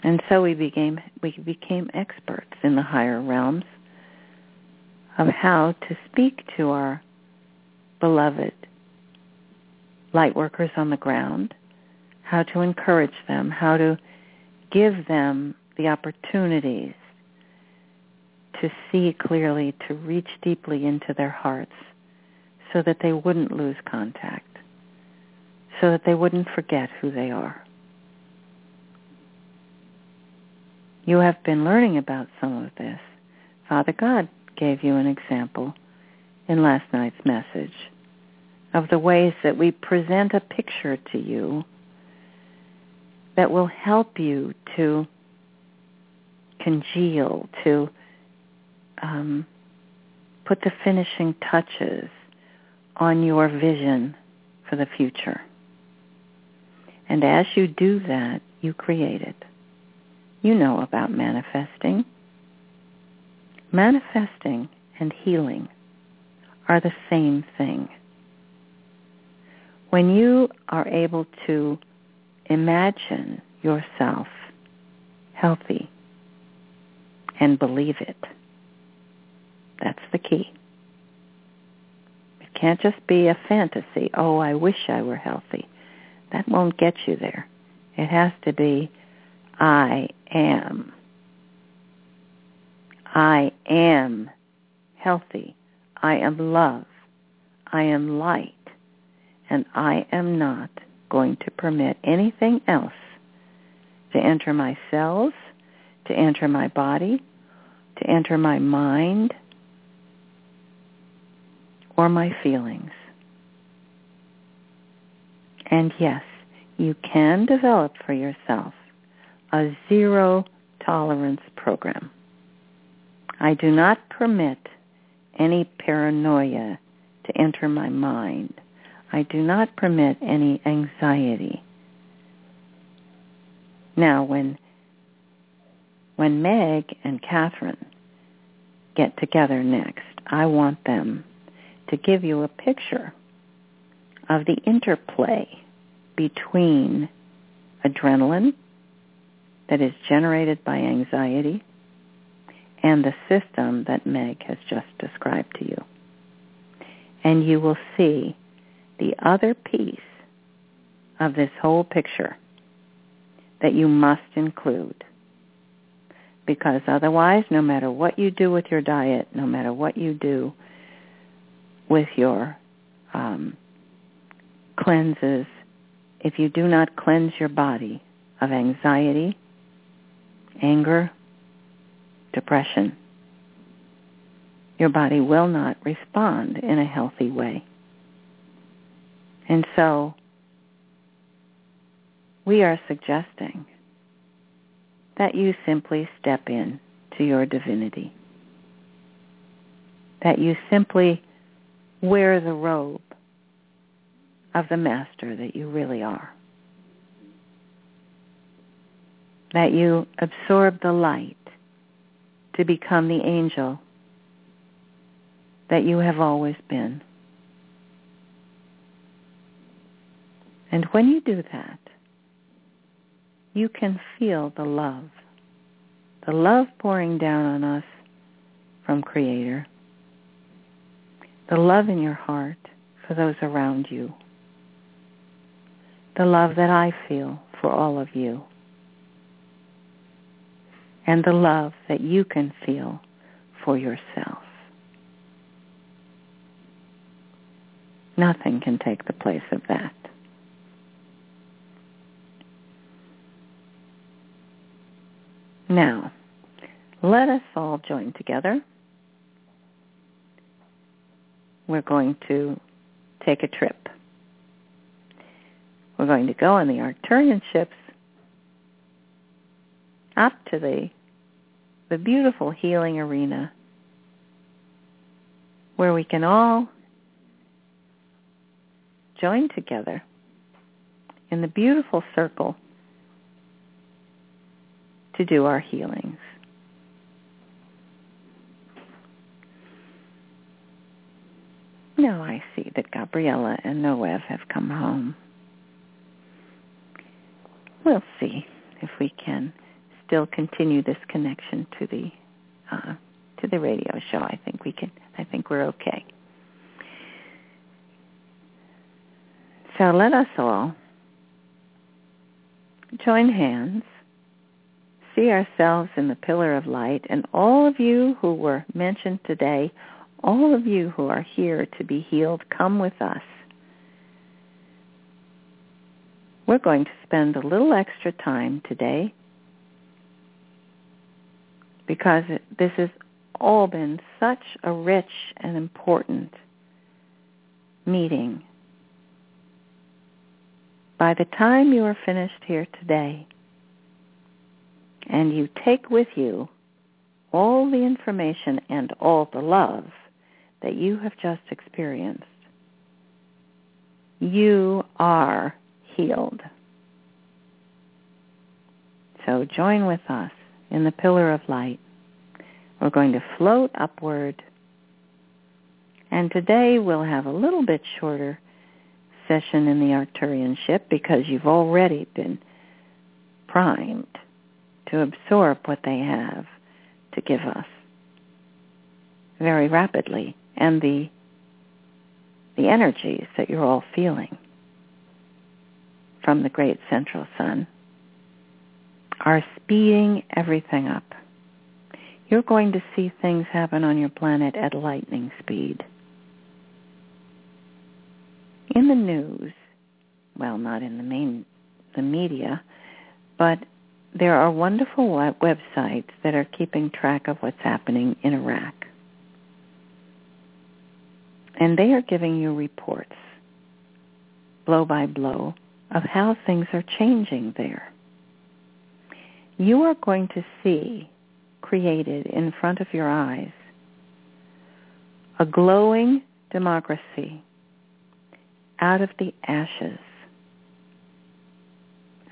And 0.03 0.23
so 0.29 0.41
we 0.41 0.53
became 0.53 1.01
we 1.21 1.31
became 1.31 1.89
experts 1.93 2.53
in 2.63 2.75
the 2.75 2.81
higher 2.81 3.21
realms 3.21 3.65
of 5.19 5.27
how 5.27 5.75
to 5.87 5.97
speak 6.09 6.43
to 6.55 6.69
our 6.69 7.01
beloved 7.99 8.53
light 10.13 10.35
workers 10.35 10.71
on 10.77 10.89
the 10.89 10.97
ground, 10.97 11.53
how 12.23 12.41
to 12.41 12.61
encourage 12.61 13.13
them, 13.27 13.51
how 13.51 13.75
to 13.77 13.97
give 14.71 15.05
them 15.07 15.53
the 15.77 15.87
opportunities 15.89 16.93
to 18.61 18.71
see 18.91 19.15
clearly, 19.19 19.75
to 19.87 19.93
reach 19.93 20.29
deeply 20.41 20.85
into 20.85 21.13
their 21.13 21.29
hearts 21.29 21.71
so 22.71 22.81
that 22.81 22.97
they 23.01 23.13
wouldn't 23.13 23.51
lose 23.51 23.75
contact, 23.85 24.57
so 25.81 25.91
that 25.91 26.05
they 26.05 26.15
wouldn't 26.15 26.47
forget 26.55 26.89
who 27.01 27.11
they 27.11 27.29
are. 27.29 27.61
You 31.05 31.17
have 31.17 31.41
been 31.43 31.65
learning 31.65 31.97
about 31.97 32.27
some 32.39 32.63
of 32.63 32.71
this. 32.77 32.99
Father 33.67 33.93
God 33.93 34.29
gave 34.59 34.83
you 34.83 34.95
an 34.95 35.07
example 35.07 35.73
in 36.47 36.61
last 36.61 36.85
night's 36.91 37.23
message 37.25 37.73
of 38.73 38.87
the 38.89 38.99
ways 38.99 39.33
that 39.43 39.57
we 39.57 39.71
present 39.71 40.33
a 40.33 40.39
picture 40.39 40.97
to 41.11 41.17
you 41.17 41.63
that 43.35 43.49
will 43.49 43.67
help 43.67 44.19
you 44.19 44.53
to 44.75 45.07
congeal, 46.59 47.47
to 47.63 47.89
um, 49.01 49.45
put 50.45 50.61
the 50.61 50.71
finishing 50.83 51.33
touches 51.49 52.09
on 52.97 53.23
your 53.23 53.47
vision 53.47 54.15
for 54.69 54.75
the 54.75 54.87
future. 54.97 55.41
And 57.07 57.23
as 57.23 57.45
you 57.55 57.67
do 57.67 57.99
that, 58.01 58.41
you 58.61 58.73
create 58.73 59.21
it. 59.21 59.35
You 60.41 60.53
know 60.53 60.81
about 60.81 61.11
manifesting. 61.11 62.05
Manifesting 63.71 64.69
and 64.99 65.13
healing 65.23 65.67
are 66.67 66.79
the 66.79 66.93
same 67.09 67.43
thing. 67.57 67.89
When 69.89 70.15
you 70.15 70.49
are 70.69 70.87
able 70.87 71.25
to 71.47 71.77
imagine 72.49 73.41
yourself 73.61 74.27
healthy 75.33 75.89
and 77.39 77.57
believe 77.57 77.95
it. 78.01 78.17
That's 79.81 80.01
the 80.11 80.17
key. 80.17 80.51
It 82.41 82.53
can't 82.53 82.81
just 82.81 83.05
be 83.07 83.27
a 83.27 83.37
fantasy. 83.47 84.09
Oh, 84.13 84.37
I 84.37 84.53
wish 84.53 84.89
I 84.89 85.01
were 85.01 85.15
healthy. 85.15 85.67
That 86.31 86.47
won't 86.49 86.77
get 86.77 86.95
you 87.07 87.15
there. 87.15 87.47
It 87.95 88.07
has 88.07 88.31
to 88.43 88.53
be, 88.53 88.91
I 89.59 90.09
am. 90.31 90.91
I 93.13 93.51
am 93.67 94.29
healthy. 94.95 95.55
I 95.97 96.17
am 96.17 96.53
love. 96.53 96.85
I 97.71 97.83
am 97.83 98.19
light. 98.19 98.53
And 99.49 99.65
I 99.73 100.05
am 100.11 100.37
not 100.37 100.69
going 101.09 101.37
to 101.37 101.51
permit 101.51 101.97
anything 102.03 102.61
else 102.67 102.93
to 104.13 104.19
enter 104.19 104.53
my 104.53 104.77
cells, 104.91 105.33
to 106.05 106.13
enter 106.13 106.47
my 106.47 106.67
body, 106.67 107.21
to 107.97 108.09
enter 108.09 108.37
my 108.37 108.59
mind, 108.59 109.33
or 111.97 112.09
my 112.09 112.35
feelings. 112.41 112.91
And 115.65 115.93
yes, 115.99 116.23
you 116.77 116.95
can 117.03 117.45
develop 117.45 117.93
for 118.05 118.13
yourself 118.13 118.73
a 119.51 119.75
zero 119.89 120.45
tolerance 120.85 121.41
program. 121.55 122.09
I 123.39 123.53
do 123.53 123.71
not 123.71 124.09
permit 124.09 124.57
any 125.37 125.65
paranoia 125.79 126.79
to 127.25 127.37
enter 127.37 127.69
my 127.69 127.89
mind 127.89 128.59
I 129.11 129.23
do 129.23 129.41
not 129.41 129.75
permit 129.75 130.17
any 130.21 130.61
anxiety. 130.65 131.63
Now, 133.95 134.23
when 134.23 134.57
when 136.15 136.41
Meg 136.41 136.95
and 137.03 137.21
Kathryn 137.21 137.77
get 138.95 139.17
together 139.17 139.63
next, 139.63 140.03
I 140.27 140.45
want 140.45 140.83
them 140.83 141.23
to 141.89 141.97
give 141.97 142.23
you 142.23 142.43
a 142.43 142.47
picture 142.49 143.13
of 144.27 144.45
the 144.45 144.57
interplay 144.65 145.47
between 146.17 147.07
adrenaline 147.85 148.53
that 149.69 149.81
is 149.81 149.93
generated 150.09 150.63
by 150.65 150.75
anxiety 150.75 151.63
and 152.83 153.03
the 153.03 153.13
system 153.27 153.85
that 153.87 154.05
Meg 154.05 154.43
has 154.43 154.57
just 154.69 154.87
described 154.99 155.57
to 155.59 155.65
you. 155.65 155.83
And 157.23 157.45
you 157.45 157.59
will 157.59 157.77
see 157.97 158.35
the 158.99 159.13
other 159.21 159.53
piece 159.53 159.99
of 161.19 161.35
this 161.35 161.49
whole 161.61 161.83
picture 161.83 162.37
that 163.61 163.73
you 163.73 163.87
must 163.87 164.21
include. 164.35 165.03
Because 166.45 166.81
otherwise, 166.87 167.43
no 167.51 167.61
matter 167.61 167.91
what 167.91 168.17
you 168.17 168.31
do 168.31 168.51
with 168.51 168.65
your 168.71 168.81
diet, 168.81 169.27
no 169.35 169.45
matter 169.45 169.73
what 169.73 169.97
you 169.97 170.13
do 170.13 170.53
with 171.89 172.07
your 172.15 172.57
um, 173.13 173.55
cleanses, 174.77 175.45
if 176.21 176.39
you 176.39 176.49
do 176.49 176.67
not 176.67 176.95
cleanse 176.95 177.33
your 177.39 177.49
body 177.49 178.01
of 178.41 178.51
anxiety, 178.51 179.37
anger, 180.61 181.11
depression, 182.33 182.95
your 184.77 184.89
body 184.89 185.19
will 185.19 185.47
not 185.47 185.77
respond 185.83 186.57
in 186.57 186.79
a 186.79 186.85
healthy 186.85 187.29
way. 187.29 187.63
And 189.47 189.65
so 189.75 190.13
we 192.45 192.63
are 192.63 192.79
suggesting 192.87 193.65
that 195.17 195.35
you 195.35 195.53
simply 195.65 196.07
step 196.19 196.47
in 196.47 196.79
to 197.17 197.25
your 197.25 197.45
divinity. 197.45 198.13
That 200.23 200.39
you 200.39 200.55
simply 200.69 201.21
wear 202.01 202.39
the 202.39 202.53
robe 202.53 203.01
of 204.55 204.65
the 204.69 204.77
master 204.77 205.35
that 205.35 205.55
you 205.55 205.69
really 205.69 206.01
are. 206.01 206.33
That 209.53 209.73
you 209.73 210.07
absorb 210.19 210.81
the 210.81 210.93
light 210.93 211.37
to 212.55 212.65
become 212.65 213.07
the 213.07 213.21
angel 213.23 213.79
that 215.69 215.83
you 215.83 215.97
have 215.99 216.19
always 216.19 216.55
been. 216.69 217.01
And 220.71 220.85
when 220.91 221.07
you 221.07 221.21
do 221.21 221.43
that, 221.51 221.79
you 223.53 223.69
can 223.69 223.99
feel 224.17 224.53
the 224.55 224.63
love, 224.63 225.09
the 226.25 226.31
love 226.31 226.67
pouring 226.77 227.17
down 227.17 227.45
on 227.45 227.63
us 227.63 227.83
from 228.85 229.01
Creator, 229.01 229.65
the 231.49 231.57
love 231.57 231.89
in 231.89 232.01
your 232.01 232.13
heart 232.13 232.57
for 233.07 233.15
those 233.15 233.35
around 233.41 233.87
you, 233.89 234.13
the 236.17 236.25
love 236.25 236.55
that 236.55 236.69
I 236.69 236.93
feel 237.07 237.39
for 237.59 237.71
all 237.71 237.99
of 237.99 238.15
you, 238.15 238.43
and 241.09 241.23
the 241.23 241.33
love 241.33 241.73
that 241.87 242.01
you 242.01 242.23
can 242.23 242.53
feel 242.63 242.99
for 243.65 243.75
yourself. 243.75 244.43
Nothing 248.15 248.61
can 248.61 248.77
take 248.77 249.05
the 249.05 249.13
place 249.13 249.41
of 249.51 249.63
that. 249.69 249.95
Now, 255.67 256.11
let 257.01 257.27
us 257.27 257.41
all 257.55 257.79
join 257.87 258.13
together. 258.13 258.63
We're 261.65 261.81
going 261.81 262.17
to 262.27 262.59
take 263.25 263.41
a 263.41 263.47
trip. 263.47 263.89
We're 265.97 266.05
going 266.05 266.27
to 266.27 266.35
go 266.35 266.53
on 266.53 266.67
the 266.67 266.75
Arcturian 266.75 267.41
ships 267.51 267.73
up 270.15 270.33
to 270.51 270.59
the 270.59 270.91
the 271.89 271.97
beautiful 271.97 272.51
healing 272.51 272.99
arena 272.99 273.51
where 275.75 275.93
we 275.93 276.03
can 276.03 276.23
all 276.23 276.67
join 279.19 279.49
together 279.49 280.03
in 281.31 281.41
the 281.41 281.47
beautiful 281.47 282.03
circle 282.15 282.55
to 285.17 285.25
do 285.25 285.45
our 285.45 285.59
healings. 285.59 286.17
Now 291.97 292.23
I 292.23 292.41
see 292.55 292.71
that 292.75 292.91
Gabriella 292.91 293.57
and 293.63 293.83
Noev 293.83 294.21
have 294.21 294.39
come 294.47 294.69
home. 294.69 295.15
We'll 297.83 298.03
see 298.19 298.45
if 298.81 298.89
we 298.99 299.11
can 299.23 299.51
still 300.09 300.25
continue 300.25 300.81
this 300.81 300.97
connection 301.07 301.67
to 301.77 301.87
the 301.87 302.11
uh, 302.71 302.93
to 303.41 303.47
the 303.47 303.59
radio 303.59 303.99
show. 304.11 304.17
I 304.17 304.39
think 304.43 304.65
we 304.65 304.71
can. 304.71 304.91
I 305.17 305.23
think 305.23 305.49
we're 305.49 305.65
okay. 305.65 306.03
So 309.77 309.91
let 309.91 310.13
us 310.13 310.27
all 310.37 310.75
join 313.05 313.31
hands, 313.31 313.83
see 315.15 315.29
ourselves 315.29 315.89
in 315.95 316.07
the 316.07 316.15
pillar 316.15 316.57
of 316.57 316.65
light, 316.65 317.05
and 317.09 317.25
all 317.33 317.67
of 317.67 317.79
you 317.79 318.17
who 318.19 318.33
were 318.33 318.65
mentioned 318.73 319.19
today, 319.25 319.71
all 320.23 320.55
of 320.55 320.65
you 320.65 320.89
who 320.89 321.07
are 321.07 321.21
here 321.21 321.67
to 321.77 321.83
be 321.83 322.05
healed, 322.09 322.41
come 322.49 322.79
with 322.79 322.99
us. 322.99 323.21
We're 326.47 326.57
going 326.57 326.83
to 326.85 326.91
spend 327.05 327.35
a 327.35 327.47
little 327.47 327.71
extra 327.73 328.11
time 328.11 328.63
today 328.67 329.13
because 331.89 332.23
this 332.59 332.71
has 332.77 332.89
all 333.41 333.65
been 333.65 333.99
such 334.19 334.43
a 334.63 334.71
rich 334.71 335.09
and 335.37 335.57
important 335.57 336.31
meeting 337.87 338.43
by 340.99 341.15
the 341.15 341.25
time 341.35 341.73
you 341.73 341.83
are 341.83 341.97
finished 342.05 342.43
here 342.45 342.67
today 342.79 343.25
and 345.09 345.35
you 345.35 345.49
take 345.65 345.89
with 345.89 346.07
you 346.15 346.47
all 347.33 347.71
the 347.71 347.77
information 347.77 348.61
and 348.69 348.93
all 348.99 349.27
the 349.33 349.41
love 349.41 349.85
that 350.61 350.75
you 350.75 350.95
have 350.99 351.13
just 351.19 351.41
experienced, 351.49 352.23
you 354.19 354.83
are 354.97 355.55
healed. 355.95 356.41
So 359.25 359.45
join 359.45 359.87
with 359.87 360.01
us 360.07 360.31
in 360.71 360.83
the 360.83 360.91
pillar 360.91 361.31
of 361.31 361.41
light. 361.47 361.79
We're 362.79 362.89
going 362.89 363.13
to 363.13 363.23
float 363.37 363.71
upward. 363.75 364.41
And 366.11 366.31
today 366.31 366.79
we'll 366.79 367.03
have 367.03 367.25
a 367.25 367.31
little 367.31 367.65
bit 367.65 367.81
shorter 367.99 368.39
session 369.27 369.67
in 369.67 369.79
the 369.79 369.93
Arcturian 369.93 370.57
ship 370.65 370.87
because 370.89 371.27
you've 371.27 371.45
already 371.45 372.07
been 372.15 372.39
primed 373.47 374.07
to 374.87 375.01
absorb 375.01 375.59
what 375.65 375.79
they 375.83 375.99
have 375.99 376.45
to 377.13 377.21
give 377.21 377.41
us 377.41 377.65
very 379.39 379.67
rapidly 379.67 380.35
and 380.57 380.81
the 380.81 381.09
the 382.57 382.67
energies 382.67 383.25
that 383.37 383.49
you're 383.49 383.63
all 383.63 383.83
feeling 383.95 384.37
from 386.23 386.43
the 386.43 386.49
great 386.49 386.77
central 386.89 387.25
sun 387.37 387.65
are 389.21 389.43
speeding 389.55 390.23
everything 390.35 390.87
up. 390.87 391.03
You're 392.29 392.41
going 392.43 392.71
to 392.73 392.83
see 392.95 393.11
things 393.21 393.45
happen 393.51 393.83
on 393.83 393.97
your 393.97 394.09
planet 394.09 394.55
at 394.55 394.73
lightning 394.73 395.31
speed 395.39 395.83
in 398.75 398.87
the 398.87 398.95
news, 398.95 399.53
well, 400.37 400.57
not 400.57 400.81
in 400.81 400.97
the 400.97 401.03
main 401.03 401.45
the 401.95 402.01
media, 402.01 402.61
but 403.37 403.59
there 404.13 404.35
are 404.35 404.51
wonderful 404.51 405.09
websites 405.41 406.09
that 406.23 406.35
are 406.35 406.45
keeping 406.45 406.91
track 406.91 407.27
of 407.27 407.37
what's 407.39 407.59
happening 407.61 408.15
in 408.21 408.33
Iraq. 408.33 408.73
And 411.59 411.77
they 411.77 411.93
are 411.93 412.01
giving 412.01 412.37
you 412.37 412.53
reports, 412.53 413.15
blow 414.65 414.85
by 414.85 415.07
blow, 415.07 415.55
of 415.91 416.03
how 416.03 416.37
things 416.45 416.67
are 416.73 416.83
changing 416.99 417.55
there. 417.57 417.91
You 419.59 419.81
are 419.81 419.95
going 419.95 420.29
to 420.29 420.45
see 420.63 421.09
created 421.61 422.27
in 422.27 422.53
front 422.61 422.79
of 422.79 422.87
your 422.93 423.09
eyes 423.09 423.51
a 425.37 425.45
glowing 425.45 426.21
democracy 426.49 427.43
out 428.79 429.01
of 429.01 429.09
the 429.19 429.33
ashes, 429.45 429.99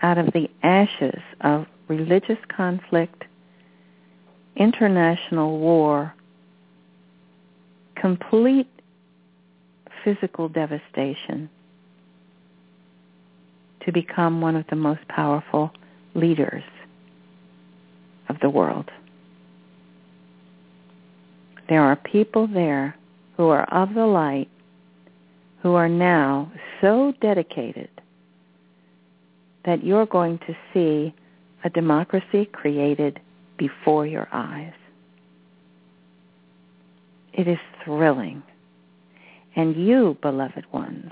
out 0.02 0.18
of 0.18 0.28
the 0.28 0.50
ashes 0.64 1.20
of 1.42 1.66
religious 1.90 2.38
conflict, 2.48 3.26
international 4.56 5.60
war, 5.60 6.16
complete 7.98 8.70
physical 10.06 10.48
devastation, 10.48 11.50
to 13.86 13.92
become 13.92 14.40
one 14.40 14.56
of 14.56 14.66
the 14.70 14.78
most 14.78 15.06
powerful 15.10 15.72
leaders 16.16 16.64
of 18.30 18.40
the 18.42 18.50
world. 18.50 18.90
There 21.70 21.82
are 21.82 21.96
people 21.96 22.48
there 22.48 22.96
who 23.36 23.50
are 23.50 23.66
of 23.74 23.94
the 23.94 24.06
light 24.06 24.50
who 25.62 25.74
are 25.74 25.90
now 25.90 26.52
so 26.82 27.14
dedicated 27.22 27.90
that 29.66 29.84
you're 29.84 30.06
going 30.06 30.40
to 30.40 30.56
see 30.74 31.14
a 31.64 31.70
democracy 31.70 32.46
created 32.46 33.20
before 33.58 34.08
your 34.08 34.28
eyes. 34.32 34.74
It 37.34 37.48
is 37.48 37.60
thrilling. 37.84 38.44
And 39.56 39.76
you, 39.76 40.18
beloved 40.22 40.66
ones, 40.72 41.12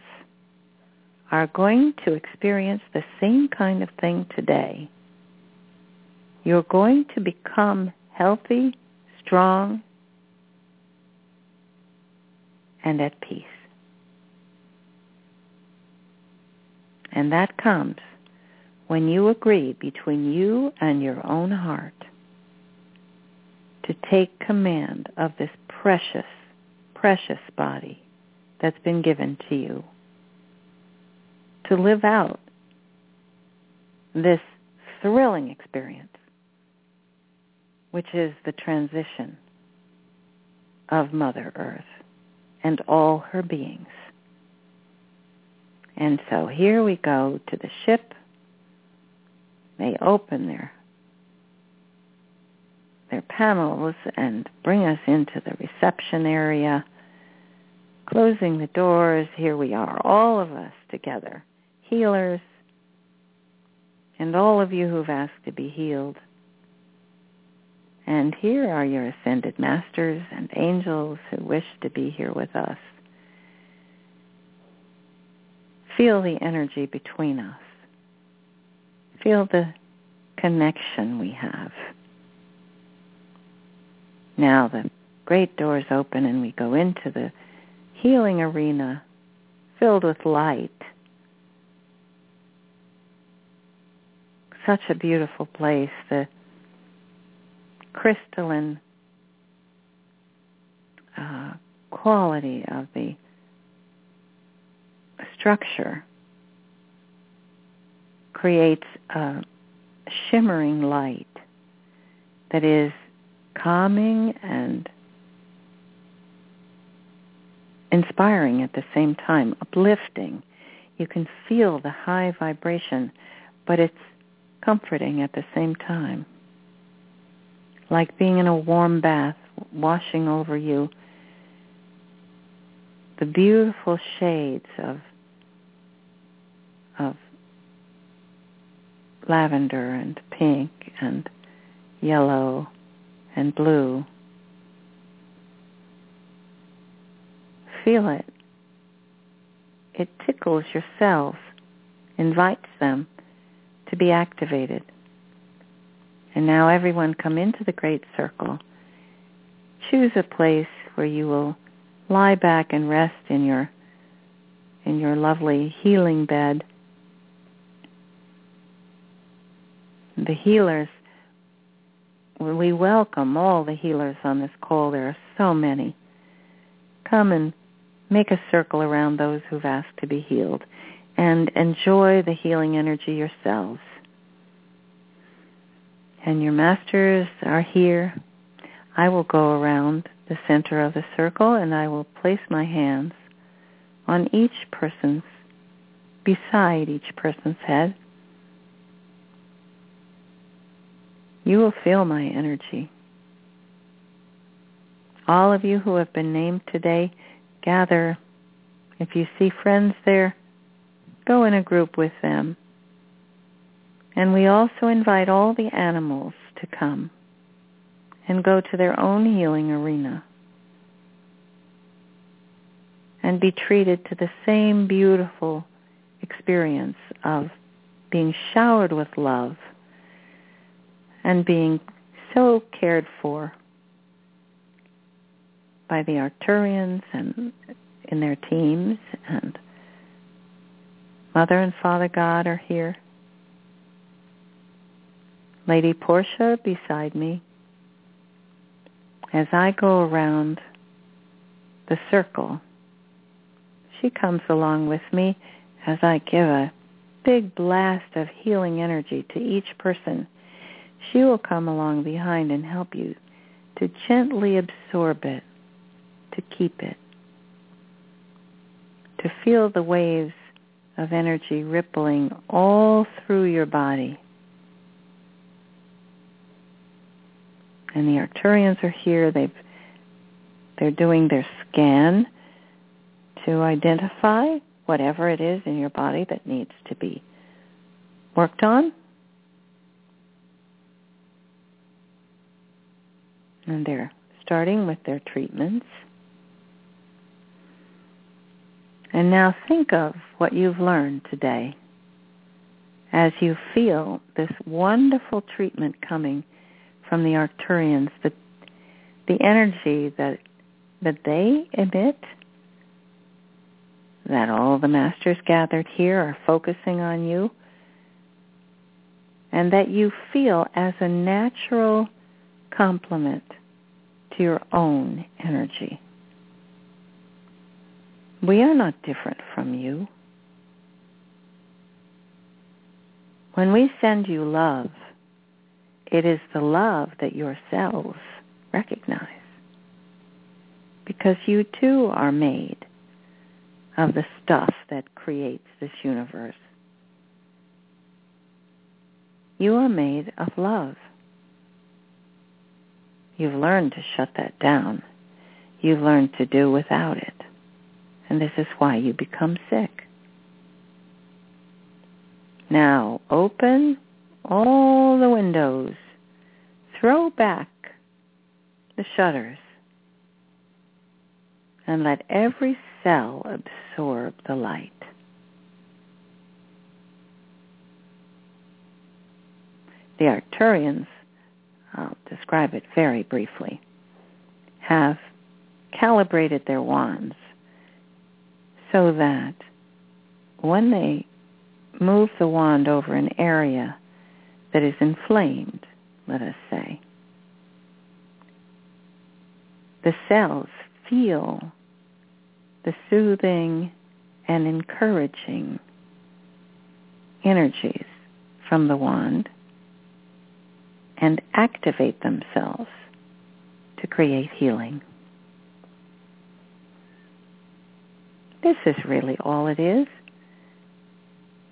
are 1.31 1.47
going 1.47 1.93
to 2.05 2.13
experience 2.13 2.81
the 2.93 3.03
same 3.19 3.49
kind 3.49 3.83
of 3.83 3.89
thing 3.99 4.25
today. 4.35 4.89
You're 6.45 6.63
going 6.63 7.05
to 7.15 7.21
become 7.21 7.91
healthy, 8.11 8.77
strong, 9.25 9.81
and 12.83 13.01
at 13.01 13.19
peace. 13.19 13.43
And 17.11 17.31
that 17.31 17.57
comes 17.57 17.95
when 18.87 19.07
you 19.07 19.29
agree 19.29 19.73
between 19.73 20.31
you 20.31 20.71
and 20.79 21.01
your 21.01 21.25
own 21.25 21.49
heart 21.49 21.93
to 23.85 23.95
take 24.11 24.39
command 24.39 25.09
of 25.17 25.31
this 25.39 25.49
precious, 25.67 26.25
precious 26.93 27.39
body 27.57 27.99
that's 28.61 28.77
been 28.83 29.01
given 29.01 29.35
to 29.49 29.55
you, 29.55 29.83
to 31.69 31.75
live 31.75 32.03
out 32.03 32.39
this 34.13 34.39
thrilling 35.01 35.49
experience 35.49 36.14
which 37.95 38.13
is 38.13 38.33
the 38.43 38.51
transition 38.51 39.37
of 40.89 41.13
Mother 41.13 41.53
Earth 41.55 42.03
and 42.61 42.81
all 42.89 43.19
her 43.19 43.41
beings. 43.41 43.87
And 45.95 46.19
so 46.29 46.45
here 46.45 46.83
we 46.83 46.97
go 46.97 47.39
to 47.47 47.55
the 47.55 47.69
ship. 47.85 48.13
They 49.79 49.95
open 50.01 50.45
their 50.45 50.73
their 53.11 53.21
panels 53.21 53.95
and 54.17 54.49
bring 54.61 54.83
us 54.83 54.99
into 55.07 55.41
the 55.45 55.55
reception 55.57 56.25
area. 56.25 56.83
Closing 58.07 58.57
the 58.57 58.67
doors, 58.67 59.29
here 59.37 59.55
we 59.55 59.73
are, 59.73 60.01
all 60.05 60.41
of 60.41 60.51
us 60.51 60.73
together, 60.91 61.45
healers, 61.79 62.41
and 64.19 64.35
all 64.35 64.59
of 64.59 64.73
you 64.73 64.89
who've 64.89 65.07
asked 65.07 65.45
to 65.45 65.53
be 65.53 65.69
healed. 65.69 66.17
And 68.07 68.35
here 68.35 68.69
are 68.69 68.85
your 68.85 69.07
ascended 69.07 69.57
masters 69.57 70.21
and 70.31 70.49
angels 70.55 71.17
who 71.31 71.43
wish 71.43 71.65
to 71.81 71.89
be 71.89 72.11
here 72.11 72.31
with 72.31 72.55
us. 72.55 72.77
Feel 75.97 76.21
the 76.21 76.37
energy 76.41 76.85
between 76.85 77.39
us. 77.39 77.59
Feel 79.23 79.47
the 79.51 79.73
connection 80.37 81.17
we 81.17 81.31
have. 81.31 81.71
Now 84.37 84.67
the 84.67 84.89
great 85.25 85.55
doors 85.57 85.85
open 85.89 86.25
and 86.25 86.41
we 86.41 86.51
go 86.51 86.73
into 86.73 87.09
the 87.09 87.31
healing 87.93 88.41
arena 88.41 89.01
filled 89.79 90.03
with 90.03 90.25
light. 90.25 90.69
Such 94.65 94.81
a 94.89 94.95
beautiful 94.95 95.45
place. 95.45 95.89
The 96.09 96.27
crystalline 97.95 98.79
uh, 101.17 101.53
quality 101.91 102.63
of 102.67 102.87
the 102.93 103.15
structure 105.39 106.03
creates 108.33 108.85
a 109.15 109.41
shimmering 110.29 110.81
light 110.81 111.25
that 112.51 112.63
is 112.65 112.91
calming 113.55 114.33
and 114.43 114.89
inspiring 117.91 118.61
at 118.61 118.73
the 118.73 118.83
same 118.93 119.15
time, 119.15 119.55
uplifting. 119.61 120.43
You 120.97 121.07
can 121.07 121.27
feel 121.47 121.79
the 121.79 121.91
high 121.91 122.35
vibration, 122.37 123.11
but 123.65 123.79
it's 123.79 123.93
comforting 124.63 125.21
at 125.21 125.31
the 125.31 125.45
same 125.55 125.75
time. 125.75 126.25
Like 127.89 128.17
being 128.17 128.39
in 128.39 128.47
a 128.47 128.55
warm 128.55 129.01
bath, 129.01 129.37
washing 129.73 130.27
over 130.27 130.57
you 130.57 130.89
the 133.19 133.25
beautiful 133.25 133.97
shades 134.19 134.65
of 134.77 134.99
of 136.99 137.15
lavender 139.27 139.93
and 139.93 140.19
pink 140.31 140.71
and 141.01 141.29
yellow 142.01 142.67
and 143.35 143.53
blue. 143.55 144.05
Feel 147.83 148.07
it. 148.09 148.25
It 149.93 150.09
tickles 150.25 150.63
your 150.73 150.83
cells, 150.99 151.35
invites 152.17 152.67
them 152.79 153.07
to 153.89 153.95
be 153.95 154.11
activated. 154.11 154.83
And 156.35 156.45
now 156.45 156.67
everyone 156.67 157.13
come 157.13 157.37
into 157.37 157.63
the 157.63 157.71
great 157.71 158.03
circle. 158.15 158.59
Choose 159.89 160.11
a 160.15 160.23
place 160.23 160.67
where 160.95 161.07
you 161.07 161.27
will 161.27 161.55
lie 162.09 162.35
back 162.35 162.67
and 162.71 162.89
rest 162.89 163.15
in 163.29 163.45
your 163.45 163.69
in 164.85 164.99
your 164.99 165.15
lovely 165.15 165.73
healing 165.81 166.25
bed. 166.25 166.63
The 170.17 170.35
healers 170.35 170.89
we 172.39 172.73
welcome 172.73 173.37
all 173.37 173.63
the 173.63 173.75
healers 173.75 174.17
on 174.23 174.41
this 174.41 174.51
call. 174.61 174.91
There 174.91 175.07
are 175.07 175.17
so 175.37 175.53
many. 175.53 175.95
Come 177.09 177.31
and 177.31 177.53
make 178.09 178.31
a 178.31 178.41
circle 178.51 178.81
around 178.81 179.17
those 179.17 179.41
who've 179.49 179.65
asked 179.65 179.97
to 179.99 180.07
be 180.07 180.19
healed 180.19 180.63
and 181.17 181.49
enjoy 181.55 182.21
the 182.21 182.33
healing 182.33 182.77
energy 182.77 183.13
yourselves. 183.13 183.79
And 186.25 186.41
your 186.41 186.51
masters 186.51 187.27
are 187.43 187.61
here. 187.61 188.13
I 188.97 189.09
will 189.09 189.23
go 189.23 189.61
around 189.61 190.09
the 190.27 190.37
center 190.47 190.81
of 190.81 190.93
the 190.93 191.05
circle 191.15 191.53
and 191.53 191.73
I 191.73 191.87
will 191.87 192.05
place 192.21 192.39
my 192.49 192.65
hands 192.65 193.13
on 194.07 194.33
each 194.33 194.69
person's, 194.71 195.23
beside 196.23 196.89
each 196.89 197.15
person's 197.15 197.57
head 197.65 197.95
You 201.45 201.59
will 201.59 201.73
feel 201.83 202.03
my 202.05 202.25
energy. 202.25 202.89
All 205.27 205.53
of 205.53 205.63
you 205.63 205.77
who 205.77 205.95
have 205.95 206.11
been 206.11 206.33
named 206.33 206.61
today, 206.71 207.13
gather. 207.61 208.17
If 208.99 209.15
you 209.15 209.27
see 209.37 209.51
friends 209.61 209.93
there, 210.05 210.35
go 211.27 211.43
in 211.43 211.53
a 211.53 211.61
group 211.61 211.97
with 211.97 212.11
them. 212.23 212.57
And 214.15 214.33
we 214.33 214.47
also 214.47 214.87
invite 214.87 215.29
all 215.29 215.53
the 215.53 215.69
animals 215.75 216.33
to 216.61 216.67
come 216.67 217.09
and 218.27 218.43
go 218.43 218.61
to 218.61 218.77
their 218.77 218.99
own 218.99 219.25
healing 219.37 219.71
arena 219.71 220.23
and 223.23 223.39
be 223.39 223.51
treated 223.51 224.05
to 224.05 224.15
the 224.15 224.29
same 224.45 224.87
beautiful 224.87 225.65
experience 226.21 226.97
of 227.23 227.49
being 228.11 228.33
showered 228.53 228.91
with 228.91 229.07
love 229.17 229.57
and 231.23 231.43
being 231.43 231.79
so 232.33 232.63
cared 232.79 233.07
for 233.21 233.51
by 235.89 236.03
the 236.03 236.13
Arcturians 236.13 237.01
and 237.13 237.51
in 238.09 238.19
their 238.19 238.35
teams 238.35 238.97
and 239.27 239.57
Mother 241.33 241.59
and 241.59 241.73
Father 241.81 242.07
God 242.07 242.47
are 242.47 242.61
here. 242.67 242.95
Lady 245.67 245.93
Portia 245.93 246.59
beside 246.63 247.15
me. 247.15 247.41
As 249.33 249.47
I 249.51 249.71
go 249.71 250.01
around 250.01 250.61
the 251.89 251.97
circle, 252.09 252.61
she 253.99 254.09
comes 254.09 254.41
along 254.49 254.87
with 254.87 255.01
me 255.11 255.37
as 255.85 255.99
I 256.01 256.19
give 256.19 256.47
a 256.47 256.71
big 257.23 257.55
blast 257.55 258.15
of 258.15 258.27
healing 258.41 258.81
energy 258.81 259.25
to 259.33 259.39
each 259.39 259.77
person 259.77 260.27
she 261.11 261.23
will 261.23 261.37
come 261.37 261.67
along 261.67 262.03
behind 262.03 262.51
and 262.51 262.65
help 262.65 262.95
you 262.95 263.15
to 263.77 263.89
gently 264.07 264.57
absorb 264.57 265.25
it, 265.25 265.43
to 266.33 266.41
keep 266.57 266.81
it, 266.81 266.97
to 269.19 269.31
feel 269.43 269.69
the 269.69 269.83
waves 269.83 270.33
of 270.97 271.11
energy 271.11 271.63
rippling 271.63 272.31
all 272.49 273.05
through 273.25 273.43
your 273.43 273.65
body. 273.65 274.17
And 277.95 278.07
the 278.07 278.27
Arcturians 278.27 278.83
are 278.83 278.89
here. 278.89 279.31
They've 279.31 279.51
they're 280.77 280.91
doing 280.91 281.29
their 281.29 281.47
scan 281.61 282.27
to 283.45 283.61
identify 283.61 284.57
whatever 284.85 285.29
it 285.29 285.39
is 285.39 285.61
in 285.65 285.79
your 285.79 285.89
body 285.89 286.25
that 286.29 286.45
needs 286.45 286.71
to 286.89 286.95
be 286.95 287.23
worked 288.35 288.61
on 288.61 288.91
And 293.67 293.85
they're 293.85 294.11
starting 294.41 294.85
with 294.85 294.99
their 295.05 295.19
treatments. 295.19 295.85
And 299.13 299.31
now 299.31 299.55
think 299.67 299.93
of 299.93 300.13
what 300.37 300.53
you've 300.53 300.79
learned 300.79 301.21
today 301.29 301.75
as 303.13 303.31
you 303.39 303.55
feel 303.73 304.21
this 304.35 304.51
wonderful 304.65 305.41
treatment 305.55 305.95
coming 306.07 306.43
from 307.09 307.23
the 307.23 307.31
Arcturians, 307.31 308.09
the, 308.23 308.31
the 309.27 309.41
energy 309.41 310.13
that, 310.17 310.39
that 311.01 311.17
they 311.25 311.67
emit, 311.73 312.19
that 314.27 314.49
all 314.49 314.79
the 314.79 314.87
masters 314.87 315.37
gathered 315.45 315.87
here 315.95 316.19
are 316.19 316.37
focusing 316.45 316.99
on 316.99 317.27
you, 317.27 317.51
and 319.51 319.71
that 319.71 319.89
you 319.89 320.11
feel 320.33 320.65
as 320.75 320.93
a 320.99 321.07
natural 321.07 322.07
complement 322.71 323.43
to 324.35 324.43
your 324.43 324.61
own 324.73 325.25
energy. 325.43 325.99
We 328.41 328.61
are 328.61 328.75
not 328.75 328.93
different 329.03 329.39
from 329.53 329.73
you. 329.73 330.07
When 333.53 333.71
we 333.71 333.89
send 334.01 334.27
you 334.27 334.43
love 334.43 334.89
it 336.07 336.25
is 336.25 336.39
the 336.53 336.61
love 336.61 337.09
that 337.19 337.35
your 337.35 337.57
cells 337.71 338.15
recognize. 338.73 339.27
Because 341.05 341.37
you 341.45 341.65
too 341.79 342.09
are 342.13 342.31
made 342.31 342.85
of 343.97 344.13
the 344.13 344.25
stuff 344.43 344.73
that 344.89 345.15
creates 345.15 345.67
this 345.79 345.91
universe. 346.03 346.55
You 349.57 349.75
are 349.75 349.89
made 349.89 350.33
of 350.37 350.49
love. 350.57 350.95
You've 353.37 353.53
learned 353.53 353.91
to 353.93 354.03
shut 354.15 354.29
that 354.37 354.57
down. 354.59 355.01
You've 355.81 356.01
learned 356.01 356.33
to 356.37 356.45
do 356.45 356.71
without 356.71 357.17
it. 357.17 357.33
And 358.29 358.41
this 358.41 358.51
is 358.57 358.67
why 358.79 358.97
you 358.97 359.13
become 359.13 359.57
sick. 359.69 360.03
Now 362.69 363.21
open 363.29 363.97
all 364.49 365.19
the 365.19 365.29
windows. 365.29 365.93
Throw 366.99 367.29
back 367.29 367.69
the 368.95 369.05
shutters 369.15 369.57
and 371.87 372.03
let 372.03 372.23
every 372.29 372.77
cell 373.03 373.45
absorb 373.45 374.33
the 374.47 374.55
light. 374.55 374.91
The 380.17 380.25
Arcturians, 380.25 381.07
I'll 381.93 382.17
describe 382.29 382.73
it 382.73 382.83
very 382.95 383.23
briefly, 383.23 383.81
have 384.79 385.17
calibrated 385.91 386.63
their 386.65 386.81
wands 386.81 387.35
so 388.91 389.11
that 389.11 389.55
when 390.59 390.89
they 390.89 391.25
move 391.99 392.29
the 392.39 392.47
wand 392.47 392.87
over 392.87 393.13
an 393.13 393.29
area 393.37 393.97
that 394.75 394.83
is 394.83 394.93
inflamed, 394.99 395.87
let 396.27 396.41
us 396.41 396.53
say, 396.69 396.99
the 400.03 400.13
cells 400.27 400.67
feel 401.09 401.61
the 402.83 402.93
soothing 403.09 403.89
and 404.49 404.67
encouraging 404.67 405.79
energies 407.45 408.03
from 408.67 408.89
the 408.89 408.97
wand 408.97 409.47
and 411.19 411.41
activate 411.53 412.21
themselves 412.21 412.89
to 414.01 414.07
create 414.07 414.49
healing. 414.57 415.01
This 418.61 418.75
is 418.85 418.95
really 419.05 419.37
all 419.39 419.67
it 419.67 419.79
is. 419.79 420.07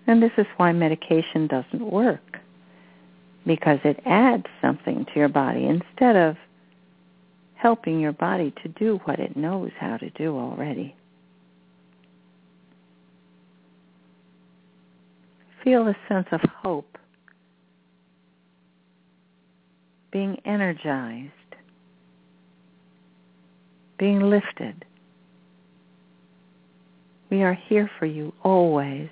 And 0.07 0.23
this 0.23 0.31
is 0.37 0.45
why 0.55 0.71
medication 0.71 1.47
doesn't 1.47 1.81
work. 1.91 2.39
Because 3.45 3.79
it 3.83 3.99
adds 4.05 4.45
something 4.61 5.05
to 5.05 5.11
your 5.15 5.29
body 5.29 5.65
instead 5.65 6.15
of 6.15 6.37
helping 7.55 7.99
your 7.99 8.13
body 8.13 8.53
to 8.61 8.69
do 8.69 8.99
what 9.05 9.19
it 9.19 9.37
knows 9.37 9.71
how 9.79 9.97
to 9.97 10.09
do 10.11 10.37
already. 10.37 10.95
Feel 15.63 15.87
a 15.87 15.95
sense 16.09 16.27
of 16.33 16.41
hope, 16.41 16.97
being 20.11 20.37
energized, 20.45 21.31
being 23.97 24.19
lifted. 24.19 24.83
We 27.29 27.43
are 27.43 27.57
here 27.69 27.89
for 27.97 28.05
you 28.05 28.33
always. 28.43 29.09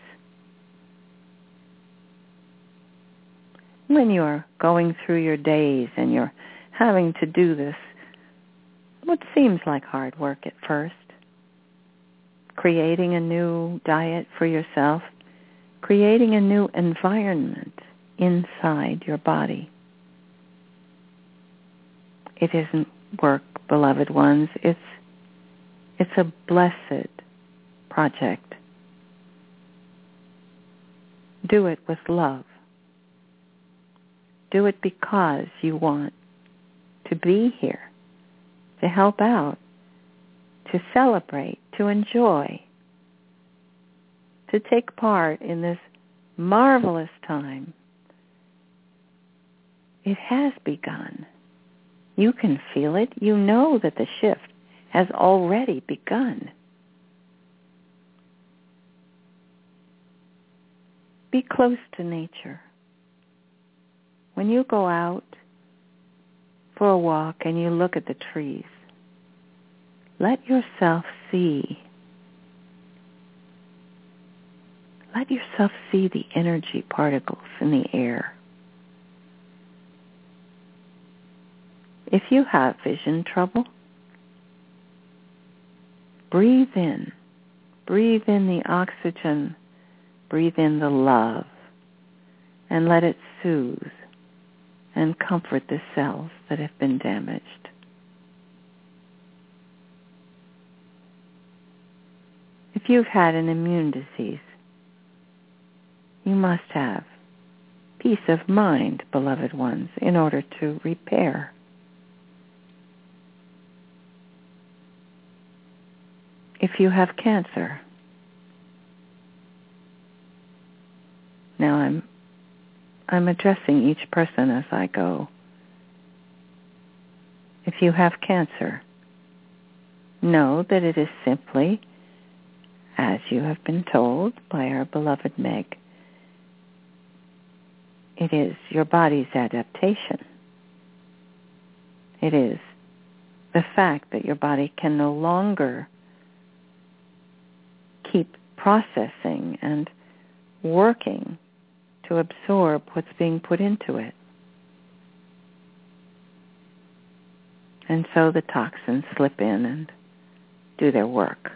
When 3.92 4.10
you're 4.10 4.46
going 4.58 4.96
through 5.06 5.22
your 5.22 5.36
days 5.36 5.90
and 5.98 6.14
you're 6.14 6.32
having 6.72 7.12
to 7.20 7.26
do 7.26 7.58
this, 7.58 7.76
what 9.04 9.20
seems 9.36 9.60
like 9.66 9.84
hard 9.84 10.18
work 10.18 10.38
at 10.46 10.54
first, 10.66 10.96
creating 12.56 13.16
a 13.16 13.20
new 13.20 13.82
diet 13.84 14.28
for 14.38 14.46
yourself, 14.46 15.02
creating 15.82 16.36
a 16.36 16.40
new 16.40 16.70
environment 16.74 17.78
inside 18.18 19.04
your 19.06 19.18
body. 19.18 19.70
It 22.38 22.52
isn't 22.54 22.88
work, 23.22 23.44
beloved 23.68 24.10
ones. 24.10 24.48
It's 24.64 24.80
it's 26.00 26.18
a 26.18 26.32
blessed 26.48 27.10
project. 27.90 28.56
Do 31.50 31.66
it 31.66 31.80
with 31.90 32.00
love. 32.08 32.46
Do 34.52 34.66
it 34.66 34.82
because 34.82 35.48
you 35.62 35.78
want 35.78 36.14
to 37.10 37.16
be 37.16 37.54
here, 37.60 37.92
to 38.82 38.88
help 38.88 39.22
out, 39.22 39.58
to 40.72 40.82
celebrate, 40.94 41.60
to 41.78 41.88
enjoy, 41.88 42.62
to 44.52 44.60
take 44.60 44.96
part 44.96 45.42
in 45.42 45.62
this 45.62 45.80
marvelous 46.38 47.10
time. 47.26 47.74
It 50.04 50.18
has 50.18 50.54
begun. 50.66 51.26
You 52.16 52.34
can 52.34 52.60
feel 52.74 52.96
it. 52.96 53.10
You 53.20 53.38
know 53.38 53.80
that 53.82 53.96
the 53.96 54.08
shift 54.20 54.42
has 54.90 55.08
already 55.12 55.82
begun. 55.88 56.52
Be 61.32 61.42
close 61.42 61.78
to 61.96 62.04
nature. 62.04 62.60
When 64.34 64.50
you 64.50 64.64
go 64.64 64.88
out 64.88 65.24
for 66.78 66.90
a 66.90 66.98
walk 66.98 67.38
and 67.42 67.60
you 67.60 67.70
look 67.70 67.96
at 67.96 68.08
the 68.08 68.16
trees, 68.34 68.66
let 70.20 70.46
yourself 70.48 71.06
see 71.32 71.80
let 75.16 75.30
yourself 75.30 75.72
see 75.92 76.08
the 76.08 76.26
energy 76.36 76.84
particles 76.90 77.44
in 77.60 77.72
the 77.72 77.86
air. 77.94 78.34
If 82.08 82.24
you 82.30 82.46
have 82.46 82.76
vision 82.84 83.24
trouble, 83.24 83.66
breathe 86.30 86.70
in. 86.76 87.12
Breathe 87.86 88.24
in 88.28 88.48
the 88.48 88.62
oxygen. 88.72 89.56
Breathe 90.30 90.58
in 90.58 90.80
the 90.80 90.90
love. 90.90 91.46
And 92.70 92.88
let 92.88 93.04
it 93.04 93.18
soothe 93.44 93.92
and 94.96 95.18
comfort 95.20 95.64
the 95.70 95.82
cells 95.96 96.30
that 96.50 96.60
have 96.60 96.78
been 96.80 96.98
damaged. 96.98 97.70
If 102.74 102.90
you've 102.90 103.08
had 103.08 103.36
an 103.36 103.48
immune 103.48 103.92
disease, 103.92 104.40
you 106.24 106.36
must 106.36 106.64
have 106.74 107.04
peace 108.00 108.20
of 108.28 108.50
mind, 108.50 109.04
beloved 109.12 109.54
ones, 109.54 109.90
in 110.02 110.16
order 110.16 110.42
to 110.60 110.80
repair. 110.84 111.54
If 116.60 116.80
you 116.80 116.90
have 116.90 117.16
cancer, 117.18 117.80
now 121.60 121.76
I'm 121.76 122.04
I'm 123.12 123.28
addressing 123.28 123.90
each 123.90 124.10
person 124.10 124.50
as 124.50 124.64
I 124.72 124.88
go. 124.88 125.28
If 127.66 127.82
you 127.82 127.92
have 127.92 128.14
cancer, 128.26 128.82
know 130.22 130.66
that 130.70 130.84
it 130.84 130.98
is 130.98 131.10
simply, 131.26 131.82
as 132.98 133.20
you 133.30 133.42
have 133.42 133.62
been 133.66 133.84
told 133.92 134.34
by 134.50 134.68
our 134.68 134.86
beloved 134.86 135.38
Meg, 135.38 135.78
it 138.16 138.32
is 138.32 138.56
your 138.70 138.86
body's 138.86 139.28
adaptation. 139.34 140.24
It 142.22 142.34
is 142.34 142.60
the 143.54 143.66
fact 143.76 144.12
that 144.12 144.24
your 144.24 144.36
body 144.36 144.72
can 144.78 144.98
no 144.98 145.12
longer 145.12 145.90
keep 148.10 148.38
processing 148.56 149.58
and 149.62 149.90
working 150.64 151.38
to 152.12 152.18
absorb 152.18 152.84
what's 152.92 153.08
being 153.18 153.40
put 153.40 153.62
into 153.62 153.96
it. 153.96 154.14
And 157.88 158.06
so 158.14 158.32
the 158.32 158.42
toxins 158.42 159.06
slip 159.16 159.40
in 159.40 159.66
and 159.66 159.90
do 160.78 160.92
their 160.92 161.08
work. 161.08 161.52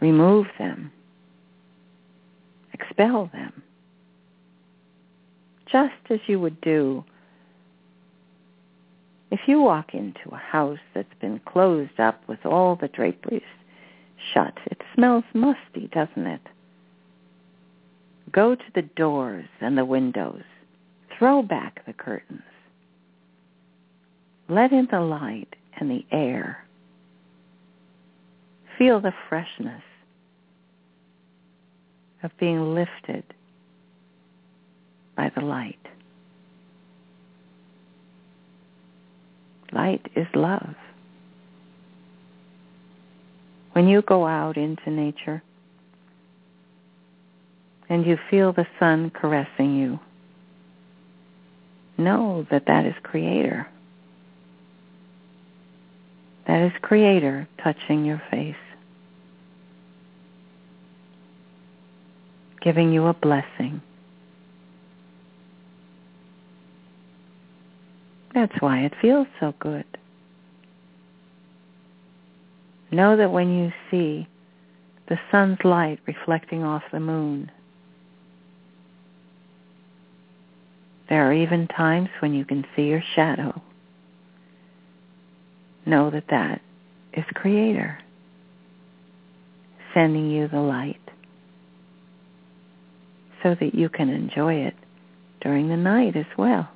Remove 0.00 0.46
them 0.58 0.92
expel 2.96 3.30
them. 3.32 3.62
Just 5.70 5.94
as 6.10 6.20
you 6.26 6.38
would 6.40 6.60
do 6.60 7.04
if 9.30 9.40
you 9.46 9.60
walk 9.60 9.92
into 9.92 10.30
a 10.32 10.36
house 10.36 10.78
that's 10.94 11.08
been 11.20 11.40
closed 11.46 11.98
up 11.98 12.22
with 12.28 12.44
all 12.46 12.76
the 12.76 12.88
draperies 12.88 13.42
shut. 14.32 14.56
It 14.66 14.80
smells 14.94 15.24
musty, 15.34 15.88
doesn't 15.92 16.26
it? 16.26 16.40
Go 18.32 18.54
to 18.54 18.64
the 18.74 18.82
doors 18.82 19.48
and 19.60 19.78
the 19.78 19.84
windows. 19.84 20.42
Throw 21.18 21.42
back 21.42 21.84
the 21.86 21.92
curtains. 21.92 22.42
Let 24.48 24.72
in 24.72 24.88
the 24.90 25.00
light 25.00 25.54
and 25.78 25.90
the 25.90 26.04
air. 26.12 26.64
Feel 28.78 29.00
the 29.00 29.14
freshness 29.28 29.82
of 32.22 32.30
being 32.38 32.74
lifted 32.74 33.24
by 35.16 35.30
the 35.34 35.40
light. 35.40 35.78
Light 39.72 40.06
is 40.14 40.26
love. 40.34 40.74
When 43.72 43.88
you 43.88 44.02
go 44.02 44.26
out 44.26 44.56
into 44.56 44.90
nature 44.90 45.42
and 47.88 48.04
you 48.04 48.18
feel 48.30 48.52
the 48.52 48.66
sun 48.78 49.10
caressing 49.10 49.76
you, 49.76 49.98
know 51.98 52.46
that 52.50 52.66
that 52.66 52.84
is 52.84 52.94
Creator. 53.02 53.66
That 56.46 56.62
is 56.66 56.72
Creator 56.82 57.48
touching 57.62 58.04
your 58.04 58.22
face, 58.30 58.54
giving 62.60 62.92
you 62.92 63.06
a 63.06 63.14
blessing. 63.14 63.80
That's 68.34 68.60
why 68.60 68.80
it 68.80 68.92
feels 69.00 69.26
so 69.40 69.54
good. 69.58 69.86
Know 72.90 73.16
that 73.16 73.32
when 73.32 73.58
you 73.58 73.72
see 73.90 74.28
the 75.08 75.18
sun's 75.30 75.58
light 75.64 75.98
reflecting 76.06 76.62
off 76.62 76.82
the 76.92 77.00
moon, 77.00 77.50
there 81.08 81.28
are 81.28 81.32
even 81.32 81.68
times 81.68 82.08
when 82.20 82.34
you 82.34 82.44
can 82.44 82.64
see 82.74 82.82
your 82.82 83.02
shadow. 83.14 83.60
Know 85.84 86.10
that 86.10 86.28
that 86.30 86.60
is 87.12 87.24
Creator 87.34 87.98
sending 89.94 90.30
you 90.30 90.48
the 90.48 90.60
light 90.60 91.00
so 93.42 93.54
that 93.54 93.74
you 93.74 93.88
can 93.88 94.08
enjoy 94.08 94.54
it 94.54 94.74
during 95.40 95.68
the 95.68 95.76
night 95.76 96.16
as 96.16 96.26
well. 96.36 96.68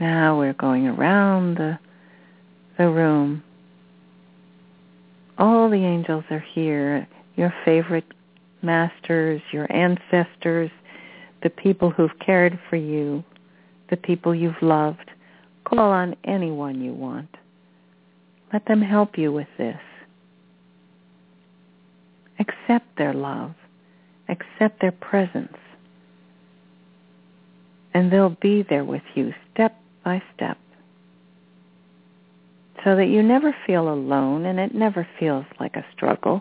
Now 0.00 0.38
we're 0.38 0.52
going 0.52 0.86
around 0.86 1.56
the, 1.56 1.78
the 2.76 2.88
room. 2.88 3.42
All 5.38 5.70
the 5.70 5.84
angels 5.84 6.24
are 6.30 6.44
here, 6.54 7.08
your 7.36 7.52
favorite 7.64 8.06
masters, 8.62 9.40
your 9.52 9.70
ancestors, 9.72 10.70
the 11.42 11.50
people 11.50 11.90
who've 11.90 12.18
cared 12.24 12.58
for 12.68 12.76
you, 12.76 13.22
the 13.90 13.96
people 13.96 14.34
you've 14.34 14.62
loved. 14.62 15.10
Call 15.64 15.90
on 15.90 16.16
anyone 16.24 16.80
you 16.80 16.92
want. 16.92 17.28
Let 18.52 18.66
them 18.66 18.80
help 18.80 19.18
you 19.18 19.32
with 19.32 19.48
this. 19.58 19.80
Accept 22.38 22.86
their 22.96 23.14
love. 23.14 23.54
Accept 24.28 24.80
their 24.80 24.92
presence. 24.92 25.56
And 27.94 28.12
they'll 28.12 28.36
be 28.40 28.64
there 28.68 28.84
with 28.84 29.02
you 29.14 29.32
step 29.52 29.76
by 30.04 30.22
step 30.34 30.58
so 32.86 32.94
that 32.94 33.06
you 33.06 33.20
never 33.20 33.54
feel 33.66 33.92
alone 33.92 34.46
and 34.46 34.60
it 34.60 34.72
never 34.72 35.06
feels 35.18 35.44
like 35.58 35.74
a 35.74 35.84
struggle. 35.92 36.40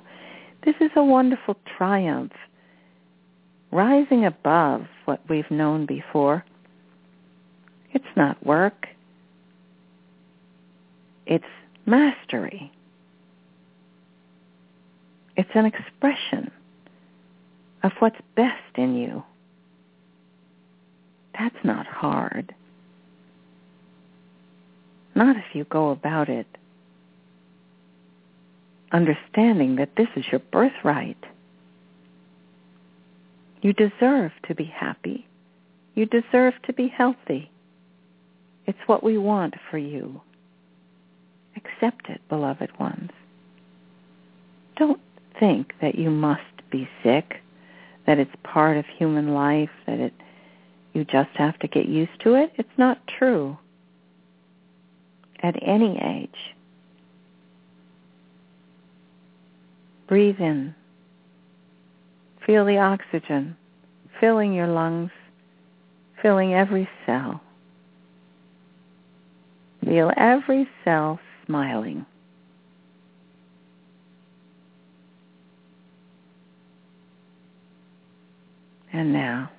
This 0.65 0.75
is 0.81 0.89
a 0.95 1.03
wonderful 1.03 1.55
triumph, 1.77 2.33
rising 3.71 4.25
above 4.25 4.87
what 5.05 5.21
we've 5.29 5.49
known 5.51 5.85
before. 5.85 6.43
It's 7.93 8.03
not 8.15 8.43
work. 8.43 8.87
It's 11.27 11.45
mastery. 11.85 12.71
It's 15.37 15.49
an 15.53 15.65
expression 15.65 16.49
of 17.83 17.91
what's 17.99 18.19
best 18.35 18.75
in 18.75 18.95
you. 18.95 19.23
That's 21.37 21.63
not 21.63 21.85
hard. 21.85 22.55
Not 25.13 25.37
if 25.37 25.45
you 25.53 25.65
go 25.65 25.91
about 25.91 26.27
it 26.27 26.47
understanding 28.91 29.75
that 29.77 29.95
this 29.97 30.07
is 30.15 30.25
your 30.31 30.39
birthright. 30.51 31.17
You 33.61 33.73
deserve 33.73 34.31
to 34.47 34.55
be 34.55 34.65
happy. 34.65 35.27
You 35.95 36.05
deserve 36.05 36.53
to 36.65 36.73
be 36.73 36.87
healthy. 36.87 37.51
It's 38.65 38.77
what 38.85 39.03
we 39.03 39.17
want 39.17 39.55
for 39.69 39.77
you. 39.77 40.21
Accept 41.55 42.09
it, 42.09 42.21
beloved 42.29 42.71
ones. 42.79 43.11
Don't 44.75 44.99
think 45.39 45.73
that 45.81 45.95
you 45.95 46.09
must 46.09 46.41
be 46.69 46.87
sick, 47.03 47.41
that 48.05 48.19
it's 48.19 48.31
part 48.43 48.77
of 48.77 48.85
human 48.97 49.33
life, 49.33 49.69
that 49.87 49.99
it 49.99 50.13
you 50.95 51.03
just 51.03 51.31
have 51.35 51.59
to 51.59 51.67
get 51.67 51.87
used 51.87 52.17
to 52.21 52.35
it. 52.35 52.53
It's 52.55 52.77
not 52.77 53.05
true 53.05 53.57
at 55.43 55.61
any 55.61 55.99
age. 56.01 56.54
Breathe 60.07 60.39
in. 60.39 60.75
Feel 62.45 62.65
the 62.65 62.77
oxygen 62.77 63.57
filling 64.19 64.53
your 64.53 64.67
lungs, 64.67 65.11
filling 66.21 66.53
every 66.53 66.87
cell. 67.05 67.41
Feel 69.83 70.11
every 70.17 70.67
cell 70.83 71.19
smiling. 71.45 72.05
And 78.91 79.11
now, 79.11 79.51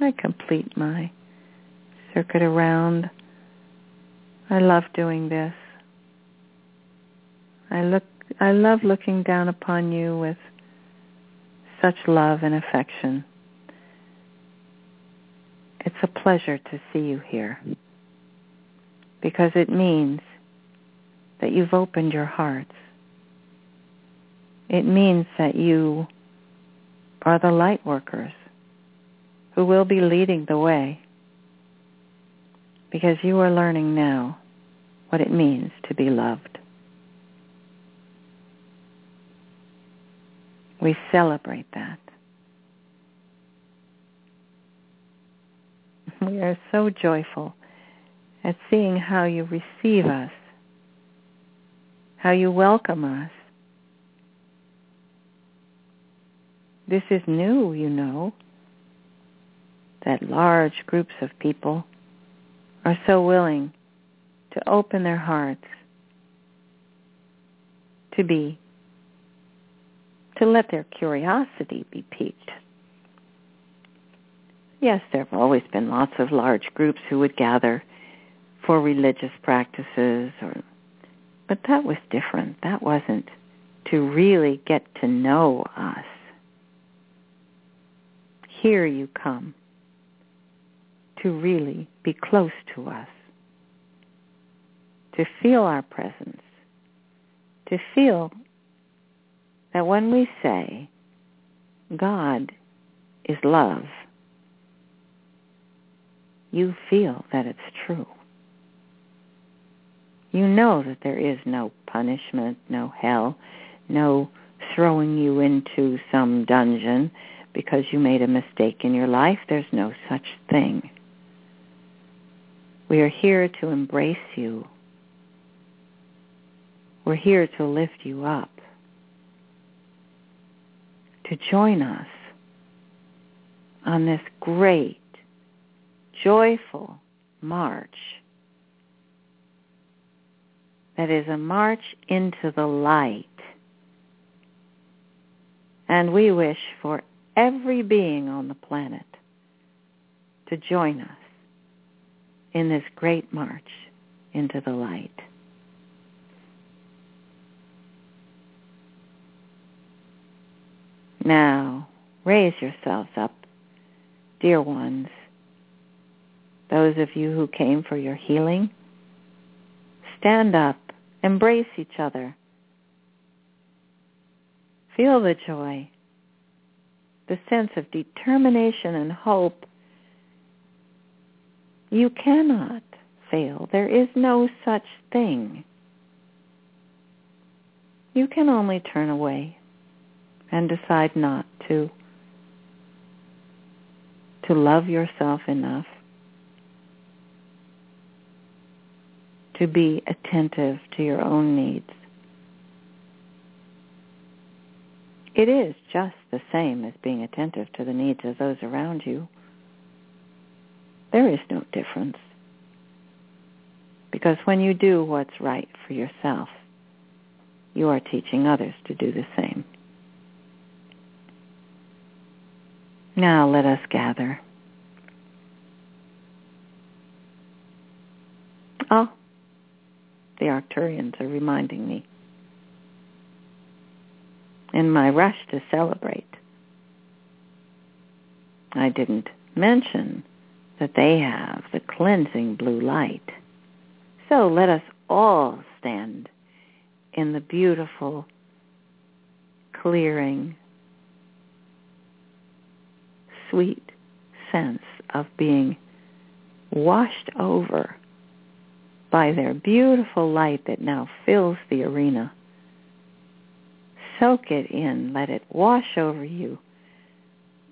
I 0.00 0.12
complete 0.12 0.76
my 0.76 1.10
circuit 2.14 2.42
around. 2.42 3.10
I 4.48 4.60
love 4.60 4.84
doing 4.94 5.28
this. 5.28 5.52
I 7.70 7.82
look 7.82 8.04
I 8.40 8.52
love 8.52 8.84
looking 8.84 9.22
down 9.22 9.48
upon 9.48 9.92
you 9.92 10.18
with 10.18 10.36
such 11.82 11.96
love 12.06 12.40
and 12.42 12.54
affection. 12.54 13.24
It's 15.80 15.96
a 16.02 16.06
pleasure 16.06 16.58
to 16.58 16.80
see 16.92 17.00
you 17.00 17.20
here 17.26 17.58
because 19.22 19.52
it 19.54 19.68
means 19.68 20.20
that 21.40 21.52
you've 21.52 21.72
opened 21.72 22.12
your 22.12 22.26
hearts. 22.26 22.74
It 24.68 24.84
means 24.84 25.26
that 25.38 25.54
you 25.54 26.06
are 27.22 27.38
the 27.38 27.50
light 27.50 27.84
workers 27.86 28.32
who 29.54 29.64
will 29.64 29.84
be 29.84 30.00
leading 30.00 30.44
the 30.48 30.58
way 30.58 31.00
because 32.90 33.16
you 33.22 33.38
are 33.38 33.50
learning 33.50 33.94
now 33.94 34.38
what 35.08 35.20
it 35.20 35.32
means 35.32 35.70
to 35.88 35.94
be 35.94 36.10
loved. 36.10 36.57
We 40.80 40.96
celebrate 41.10 41.66
that. 41.74 41.98
We 46.20 46.40
are 46.40 46.58
so 46.72 46.90
joyful 46.90 47.54
at 48.44 48.56
seeing 48.70 48.96
how 48.96 49.24
you 49.24 49.44
receive 49.44 50.06
us, 50.06 50.30
how 52.16 52.30
you 52.30 52.50
welcome 52.50 53.04
us. 53.04 53.30
This 56.88 57.02
is 57.10 57.22
new, 57.26 57.72
you 57.72 57.90
know, 57.90 58.32
that 60.04 60.22
large 60.22 60.84
groups 60.86 61.12
of 61.20 61.30
people 61.38 61.84
are 62.84 62.98
so 63.06 63.22
willing 63.22 63.72
to 64.52 64.68
open 64.68 65.02
their 65.02 65.18
hearts 65.18 65.64
to 68.16 68.24
be, 68.24 68.58
to 70.38 70.46
let 70.46 70.70
their 70.70 70.84
curiosity 70.84 71.84
be 71.90 72.02
piqued. 72.10 72.50
Yes, 74.80 75.02
there 75.12 75.24
have 75.24 75.38
always 75.38 75.62
been 75.72 75.90
lots 75.90 76.12
of 76.18 76.30
large 76.30 76.68
groups 76.74 77.00
who 77.08 77.18
would 77.18 77.36
gather 77.36 77.82
for 78.64 78.80
religious 78.80 79.32
practices 79.42 80.32
or 80.40 80.62
but 81.48 81.60
that 81.66 81.82
was 81.82 81.96
different. 82.10 82.58
That 82.62 82.82
wasn't 82.82 83.28
to 83.90 84.06
really 84.10 84.60
get 84.66 84.84
to 85.00 85.08
know 85.08 85.64
us. 85.76 86.04
Here 88.60 88.84
you 88.84 89.08
come 89.20 89.54
to 91.22 91.32
really 91.32 91.88
be 92.02 92.12
close 92.12 92.52
to 92.74 92.88
us, 92.88 93.08
to 95.16 95.24
feel 95.42 95.62
our 95.62 95.82
presence, 95.82 96.42
to 97.70 97.78
feel 97.94 98.30
that 99.72 99.86
when 99.86 100.10
we 100.12 100.28
say 100.42 100.88
God 101.96 102.52
is 103.24 103.38
love, 103.44 103.84
you 106.50 106.74
feel 106.88 107.24
that 107.32 107.46
it's 107.46 107.58
true. 107.86 108.06
You 110.32 110.46
know 110.46 110.82
that 110.82 110.98
there 111.02 111.18
is 111.18 111.38
no 111.44 111.72
punishment, 111.86 112.58
no 112.68 112.92
hell, 112.96 113.36
no 113.88 114.30
throwing 114.74 115.18
you 115.18 115.40
into 115.40 115.98
some 116.12 116.44
dungeon 116.44 117.10
because 117.54 117.84
you 117.90 117.98
made 117.98 118.22
a 118.22 118.28
mistake 118.28 118.78
in 118.82 118.94
your 118.94 119.08
life. 119.08 119.38
There's 119.48 119.64
no 119.72 119.92
such 120.08 120.24
thing. 120.50 120.90
We 122.88 123.00
are 123.00 123.08
here 123.08 123.48
to 123.60 123.68
embrace 123.68 124.16
you. 124.36 124.66
We're 127.04 127.16
here 127.16 127.46
to 127.58 127.64
lift 127.64 128.04
you 128.04 128.24
up, 128.24 128.50
to 131.28 131.36
join 131.50 131.82
us 131.82 132.06
on 133.84 134.06
this 134.06 134.20
great, 134.40 135.00
joyful 136.22 136.98
march 137.40 137.96
that 140.96 141.10
is 141.10 141.28
a 141.28 141.36
march 141.36 141.96
into 142.08 142.52
the 142.54 142.66
light. 142.66 143.24
And 145.88 146.12
we 146.12 146.32
wish 146.32 146.58
for 146.82 147.02
every 147.36 147.82
being 147.82 148.28
on 148.28 148.48
the 148.48 148.54
planet 148.54 149.06
to 150.48 150.56
join 150.56 151.00
us 151.00 151.08
in 152.52 152.68
this 152.68 152.82
great 152.96 153.32
march 153.32 153.70
into 154.32 154.60
the 154.64 154.72
light. 154.72 155.20
Now, 161.28 161.86
raise 162.24 162.54
yourselves 162.58 163.10
up, 163.14 163.34
dear 164.40 164.62
ones, 164.62 165.08
those 166.70 166.96
of 166.96 167.14
you 167.14 167.32
who 167.32 167.46
came 167.46 167.84
for 167.86 167.98
your 167.98 168.14
healing. 168.14 168.70
Stand 170.18 170.56
up 170.56 170.78
Embrace 171.22 171.66
each 171.76 171.98
other. 171.98 172.34
Feel 174.96 175.20
the 175.20 175.34
joy, 175.46 175.90
the 177.28 177.38
sense 177.50 177.70
of 177.76 177.90
determination 177.90 178.94
and 178.94 179.12
hope. 179.12 179.66
You 181.90 182.08
cannot 182.08 182.82
fail. 183.30 183.68
There 183.70 183.88
is 183.88 184.08
no 184.14 184.48
such 184.64 184.84
thing. 185.12 185.62
You 188.14 188.28
can 188.28 188.48
only 188.48 188.80
turn 188.80 189.10
away 189.10 189.57
and 190.50 190.68
decide 190.68 191.14
not 191.14 191.46
to 191.68 191.90
to 194.46 194.54
love 194.54 194.88
yourself 194.88 195.42
enough 195.46 195.84
to 199.58 199.66
be 199.66 200.02
attentive 200.06 200.78
to 200.96 201.02
your 201.02 201.20
own 201.20 201.54
needs. 201.56 201.90
It 205.34 205.48
is 205.48 205.74
just 205.92 206.16
the 206.30 206.40
same 206.50 206.84
as 206.84 206.94
being 207.02 207.22
attentive 207.22 207.72
to 207.74 207.84
the 207.84 207.92
needs 207.92 208.20
of 208.24 208.38
those 208.38 208.56
around 208.62 209.02
you. 209.04 209.28
There 211.12 211.28
is 211.28 211.40
no 211.50 211.64
difference. 211.72 212.16
Because 214.10 214.38
when 214.44 214.60
you 214.60 214.74
do 214.74 215.04
what's 215.04 215.40
right 215.40 215.68
for 215.86 215.92
yourself, 215.92 216.48
you 217.74 217.88
are 217.88 218.00
teaching 218.00 218.46
others 218.46 218.74
to 218.86 218.94
do 218.94 219.12
the 219.12 219.26
same. 219.36 219.64
Now 223.18 223.48
let 223.48 223.66
us 223.66 223.80
gather. 223.90 224.40
Oh, 228.92 229.10
the 230.38 230.44
Arcturians 230.44 231.20
are 231.20 231.26
reminding 231.26 231.88
me. 231.88 232.06
In 234.72 234.88
my 234.92 235.10
rush 235.10 235.34
to 235.50 235.60
celebrate, 235.68 236.32
I 238.70 238.88
didn't 238.88 239.28
mention 239.56 240.22
that 240.78 240.92
they 240.94 241.18
have 241.18 241.64
the 241.72 241.80
cleansing 241.80 242.54
blue 242.54 242.80
light. 242.80 243.28
So 244.28 244.46
let 244.46 244.68
us 244.68 244.82
all 245.10 245.58
stand 245.80 246.28
in 247.14 247.32
the 247.32 247.40
beautiful 247.40 248.26
clearing, 249.72 250.54
sweet 253.50 253.82
sense 254.52 254.82
of 255.14 255.26
being 255.36 255.76
washed 256.70 257.30
over 257.38 257.96
by 259.10 259.32
their 259.32 259.54
beautiful 259.54 260.30
light 260.30 260.62
that 260.66 260.80
now 260.80 261.08
fills 261.24 261.56
the 261.70 261.82
arena. 261.82 262.32
Soak 264.20 264.50
it 264.50 264.70
in. 264.70 265.12
Let 265.12 265.30
it 265.30 265.42
wash 265.50 265.96
over 265.96 266.24
you 266.24 266.58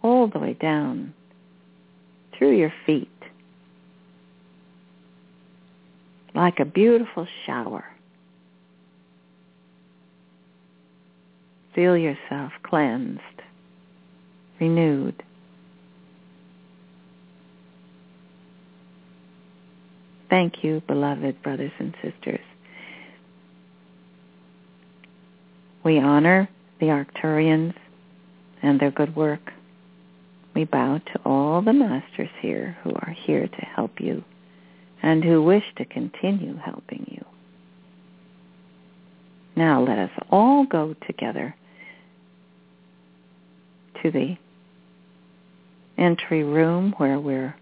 all 0.03 0.29
the 0.29 0.39
way 0.39 0.55
down 0.55 1.13
through 2.39 2.57
your 2.57 2.73
feet 2.85 3.09
like 6.37 6.61
a 6.61 6.65
beautiful 6.65 7.27
shower. 7.47 7.85
Feel 11.75 11.97
yourself 11.97 12.53
cleansed, 12.63 13.21
renewed. 14.61 15.23
Thank 20.29 20.65
you, 20.65 20.83
beloved 20.87 21.43
brothers 21.43 21.73
and 21.79 21.95
sisters. 22.03 22.41
We 25.85 26.01
honor 26.01 26.49
the 26.81 26.87
Arcturians 26.87 27.75
and 28.63 28.81
their 28.81 28.91
good 28.91 29.15
work. 29.15 29.53
We 30.55 30.65
bow 30.65 30.99
to 30.99 31.21
all 31.25 31.63
the 31.63 31.73
masters 31.73 32.31
here 32.41 32.77
who 32.83 32.91
are 32.91 33.15
here 33.25 33.47
to 33.47 33.65
help 33.65 34.01
you 34.01 34.25
and 35.03 35.23
who 35.23 35.43
wish 35.43 35.65
to 35.77 35.85
continue 35.85 36.57
helping 36.57 37.07
you. 37.09 37.25
Now 39.55 39.83
let 39.83 39.99
us 39.99 40.11
all 40.31 40.65
go 40.67 40.95
together 41.07 41.55
to 44.03 44.11
the 44.11 44.37
entry 45.97 46.43
room 46.43 46.95
where 46.99 47.21
we're 47.21 47.55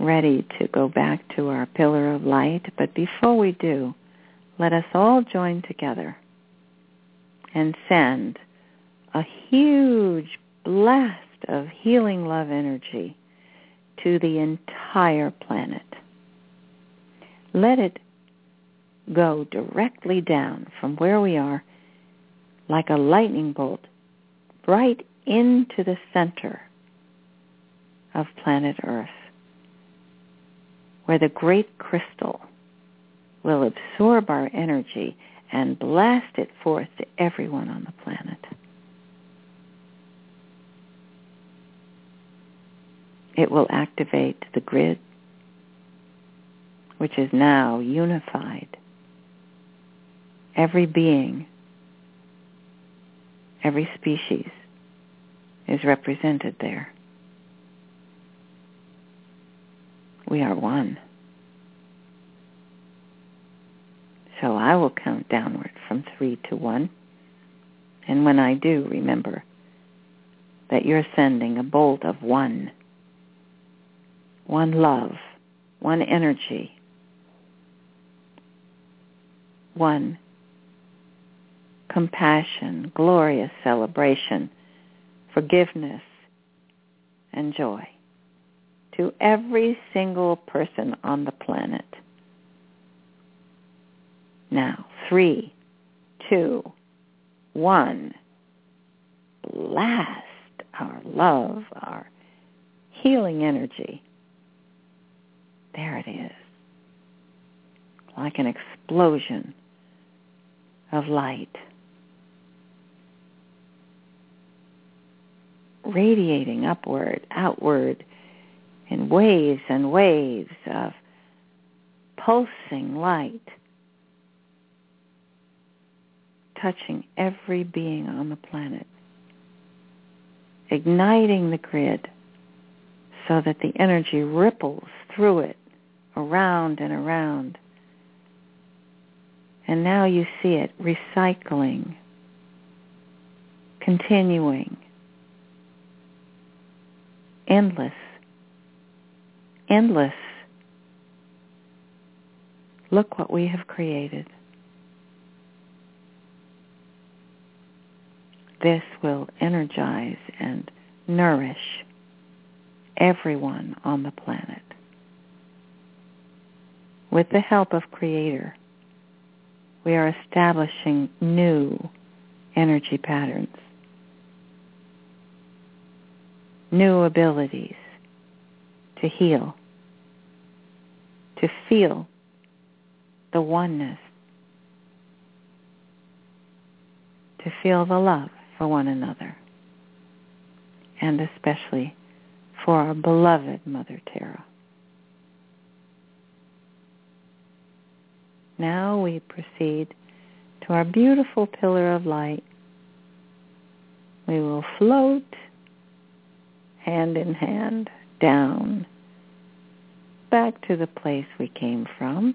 ready 0.00 0.46
to 0.58 0.66
go 0.68 0.88
back 0.88 1.22
to 1.36 1.48
our 1.48 1.66
pillar 1.66 2.14
of 2.14 2.24
light. 2.24 2.72
But 2.78 2.94
before 2.94 3.36
we 3.36 3.52
do, 3.52 3.94
let 4.58 4.72
us 4.72 4.84
all 4.94 5.22
join 5.22 5.62
together 5.62 6.16
and 7.54 7.76
send 7.88 8.38
a 9.14 9.22
huge 9.48 10.38
blast 10.64 11.18
of 11.48 11.66
healing 11.68 12.26
love 12.26 12.50
energy 12.50 13.16
to 14.02 14.18
the 14.18 14.38
entire 14.38 15.30
planet. 15.30 15.82
Let 17.52 17.78
it 17.78 17.98
go 19.12 19.46
directly 19.50 20.20
down 20.20 20.66
from 20.80 20.96
where 20.96 21.20
we 21.20 21.36
are 21.36 21.62
like 22.68 22.88
a 22.88 22.96
lightning 22.96 23.52
bolt 23.52 23.80
right 24.66 25.04
into 25.26 25.82
the 25.84 25.96
center 26.12 26.60
of 28.14 28.26
planet 28.42 28.76
Earth 28.84 29.08
where 31.10 31.18
the 31.18 31.28
great 31.28 31.76
crystal 31.78 32.40
will 33.42 33.64
absorb 33.64 34.30
our 34.30 34.48
energy 34.54 35.16
and 35.50 35.76
blast 35.76 36.38
it 36.38 36.48
forth 36.62 36.86
to 36.98 37.04
everyone 37.18 37.68
on 37.68 37.82
the 37.82 38.04
planet. 38.04 38.38
It 43.36 43.50
will 43.50 43.66
activate 43.70 44.44
the 44.54 44.60
grid, 44.60 45.00
which 46.98 47.18
is 47.18 47.28
now 47.32 47.80
unified. 47.80 48.68
Every 50.54 50.86
being, 50.86 51.44
every 53.64 53.90
species 53.96 54.48
is 55.66 55.82
represented 55.82 56.54
there. 56.60 56.92
We 60.30 60.42
are 60.42 60.54
one. 60.54 60.98
So 64.40 64.56
I 64.56 64.76
will 64.76 64.90
count 64.90 65.28
downward 65.28 65.72
from 65.86 66.04
three 66.16 66.38
to 66.48 66.56
one. 66.56 66.88
And 68.08 68.24
when 68.24 68.38
I 68.38 68.54
do, 68.54 68.86
remember 68.90 69.44
that 70.70 70.86
you're 70.86 71.06
sending 71.14 71.58
a 71.58 71.62
bolt 71.62 72.04
of 72.04 72.22
one. 72.22 72.70
One 74.46 74.72
love, 74.72 75.12
one 75.80 76.00
energy 76.00 76.72
one 79.74 80.18
compassion, 81.88 82.92
glorious 82.94 83.50
celebration, 83.64 84.50
forgiveness, 85.34 86.02
and 87.32 87.54
joy 87.54 87.86
to 89.00 89.14
every 89.18 89.78
single 89.94 90.36
person 90.36 90.94
on 91.04 91.24
the 91.24 91.32
planet. 91.32 91.86
Now, 94.50 94.84
three, 95.08 95.54
two, 96.28 96.62
one. 97.54 98.12
Blast 99.50 100.26
our 100.78 101.00
love, 101.06 101.64
our 101.80 102.10
healing 102.90 103.42
energy. 103.42 104.02
There 105.74 105.96
it 105.96 106.06
is. 106.06 106.32
Like 108.18 108.38
an 108.38 108.48
explosion 108.48 109.54
of 110.92 111.06
light. 111.06 111.56
Radiating 115.86 116.66
upward, 116.66 117.26
outward, 117.30 118.04
in 118.90 119.08
waves 119.08 119.62
and 119.68 119.92
waves 119.92 120.50
of 120.66 120.92
pulsing 122.16 122.96
light, 122.96 123.40
touching 126.60 127.04
every 127.16 127.64
being 127.64 128.08
on 128.08 128.28
the 128.28 128.36
planet, 128.36 128.86
igniting 130.70 131.50
the 131.50 131.58
grid 131.58 132.08
so 133.28 133.40
that 133.44 133.60
the 133.60 133.72
energy 133.76 134.22
ripples 134.22 134.88
through 135.14 135.38
it, 135.38 135.56
around 136.16 136.80
and 136.80 136.92
around. 136.92 137.56
And 139.68 139.84
now 139.84 140.04
you 140.04 140.26
see 140.42 140.54
it 140.54 140.72
recycling, 140.82 141.94
continuing, 143.80 144.76
endless 147.46 147.92
endless. 149.70 150.12
Look 152.90 153.18
what 153.18 153.32
we 153.32 153.46
have 153.46 153.66
created. 153.66 154.26
This 158.62 158.82
will 159.02 159.28
energize 159.40 160.18
and 160.38 160.70
nourish 161.06 161.84
everyone 162.96 163.76
on 163.84 164.02
the 164.02 164.10
planet. 164.10 164.62
With 167.10 167.28
the 167.30 167.40
help 167.40 167.72
of 167.72 167.90
Creator, 167.90 168.54
we 169.84 169.94
are 169.94 170.14
establishing 170.24 171.08
new 171.20 171.78
energy 172.54 172.98
patterns, 172.98 173.56
new 176.70 177.02
abilities 177.02 177.76
to 179.00 179.08
heal 179.08 179.54
to 181.40 181.48
feel 181.68 182.06
the 183.32 183.40
oneness, 183.40 183.98
to 187.44 187.52
feel 187.62 187.86
the 187.86 187.98
love 187.98 188.28
for 188.58 188.68
one 188.68 188.88
another, 188.88 189.36
and 191.00 191.20
especially 191.20 191.94
for 192.64 192.74
our 192.76 192.94
beloved 192.94 193.60
Mother 193.66 194.00
Terra. 194.12 194.44
Now 198.58 199.00
we 199.00 199.20
proceed 199.20 199.94
to 200.66 200.74
our 200.74 200.84
beautiful 200.84 201.46
pillar 201.46 201.94
of 201.94 202.04
light. 202.04 202.44
We 204.26 204.40
will 204.40 204.64
float 204.76 205.24
hand 206.84 207.16
in 207.16 207.32
hand 207.32 207.88
down 208.20 208.86
back 210.30 210.66
to 210.68 210.76
the 210.76 210.86
place 210.86 211.26
we 211.38 211.48
came 211.48 211.86
from 211.98 212.34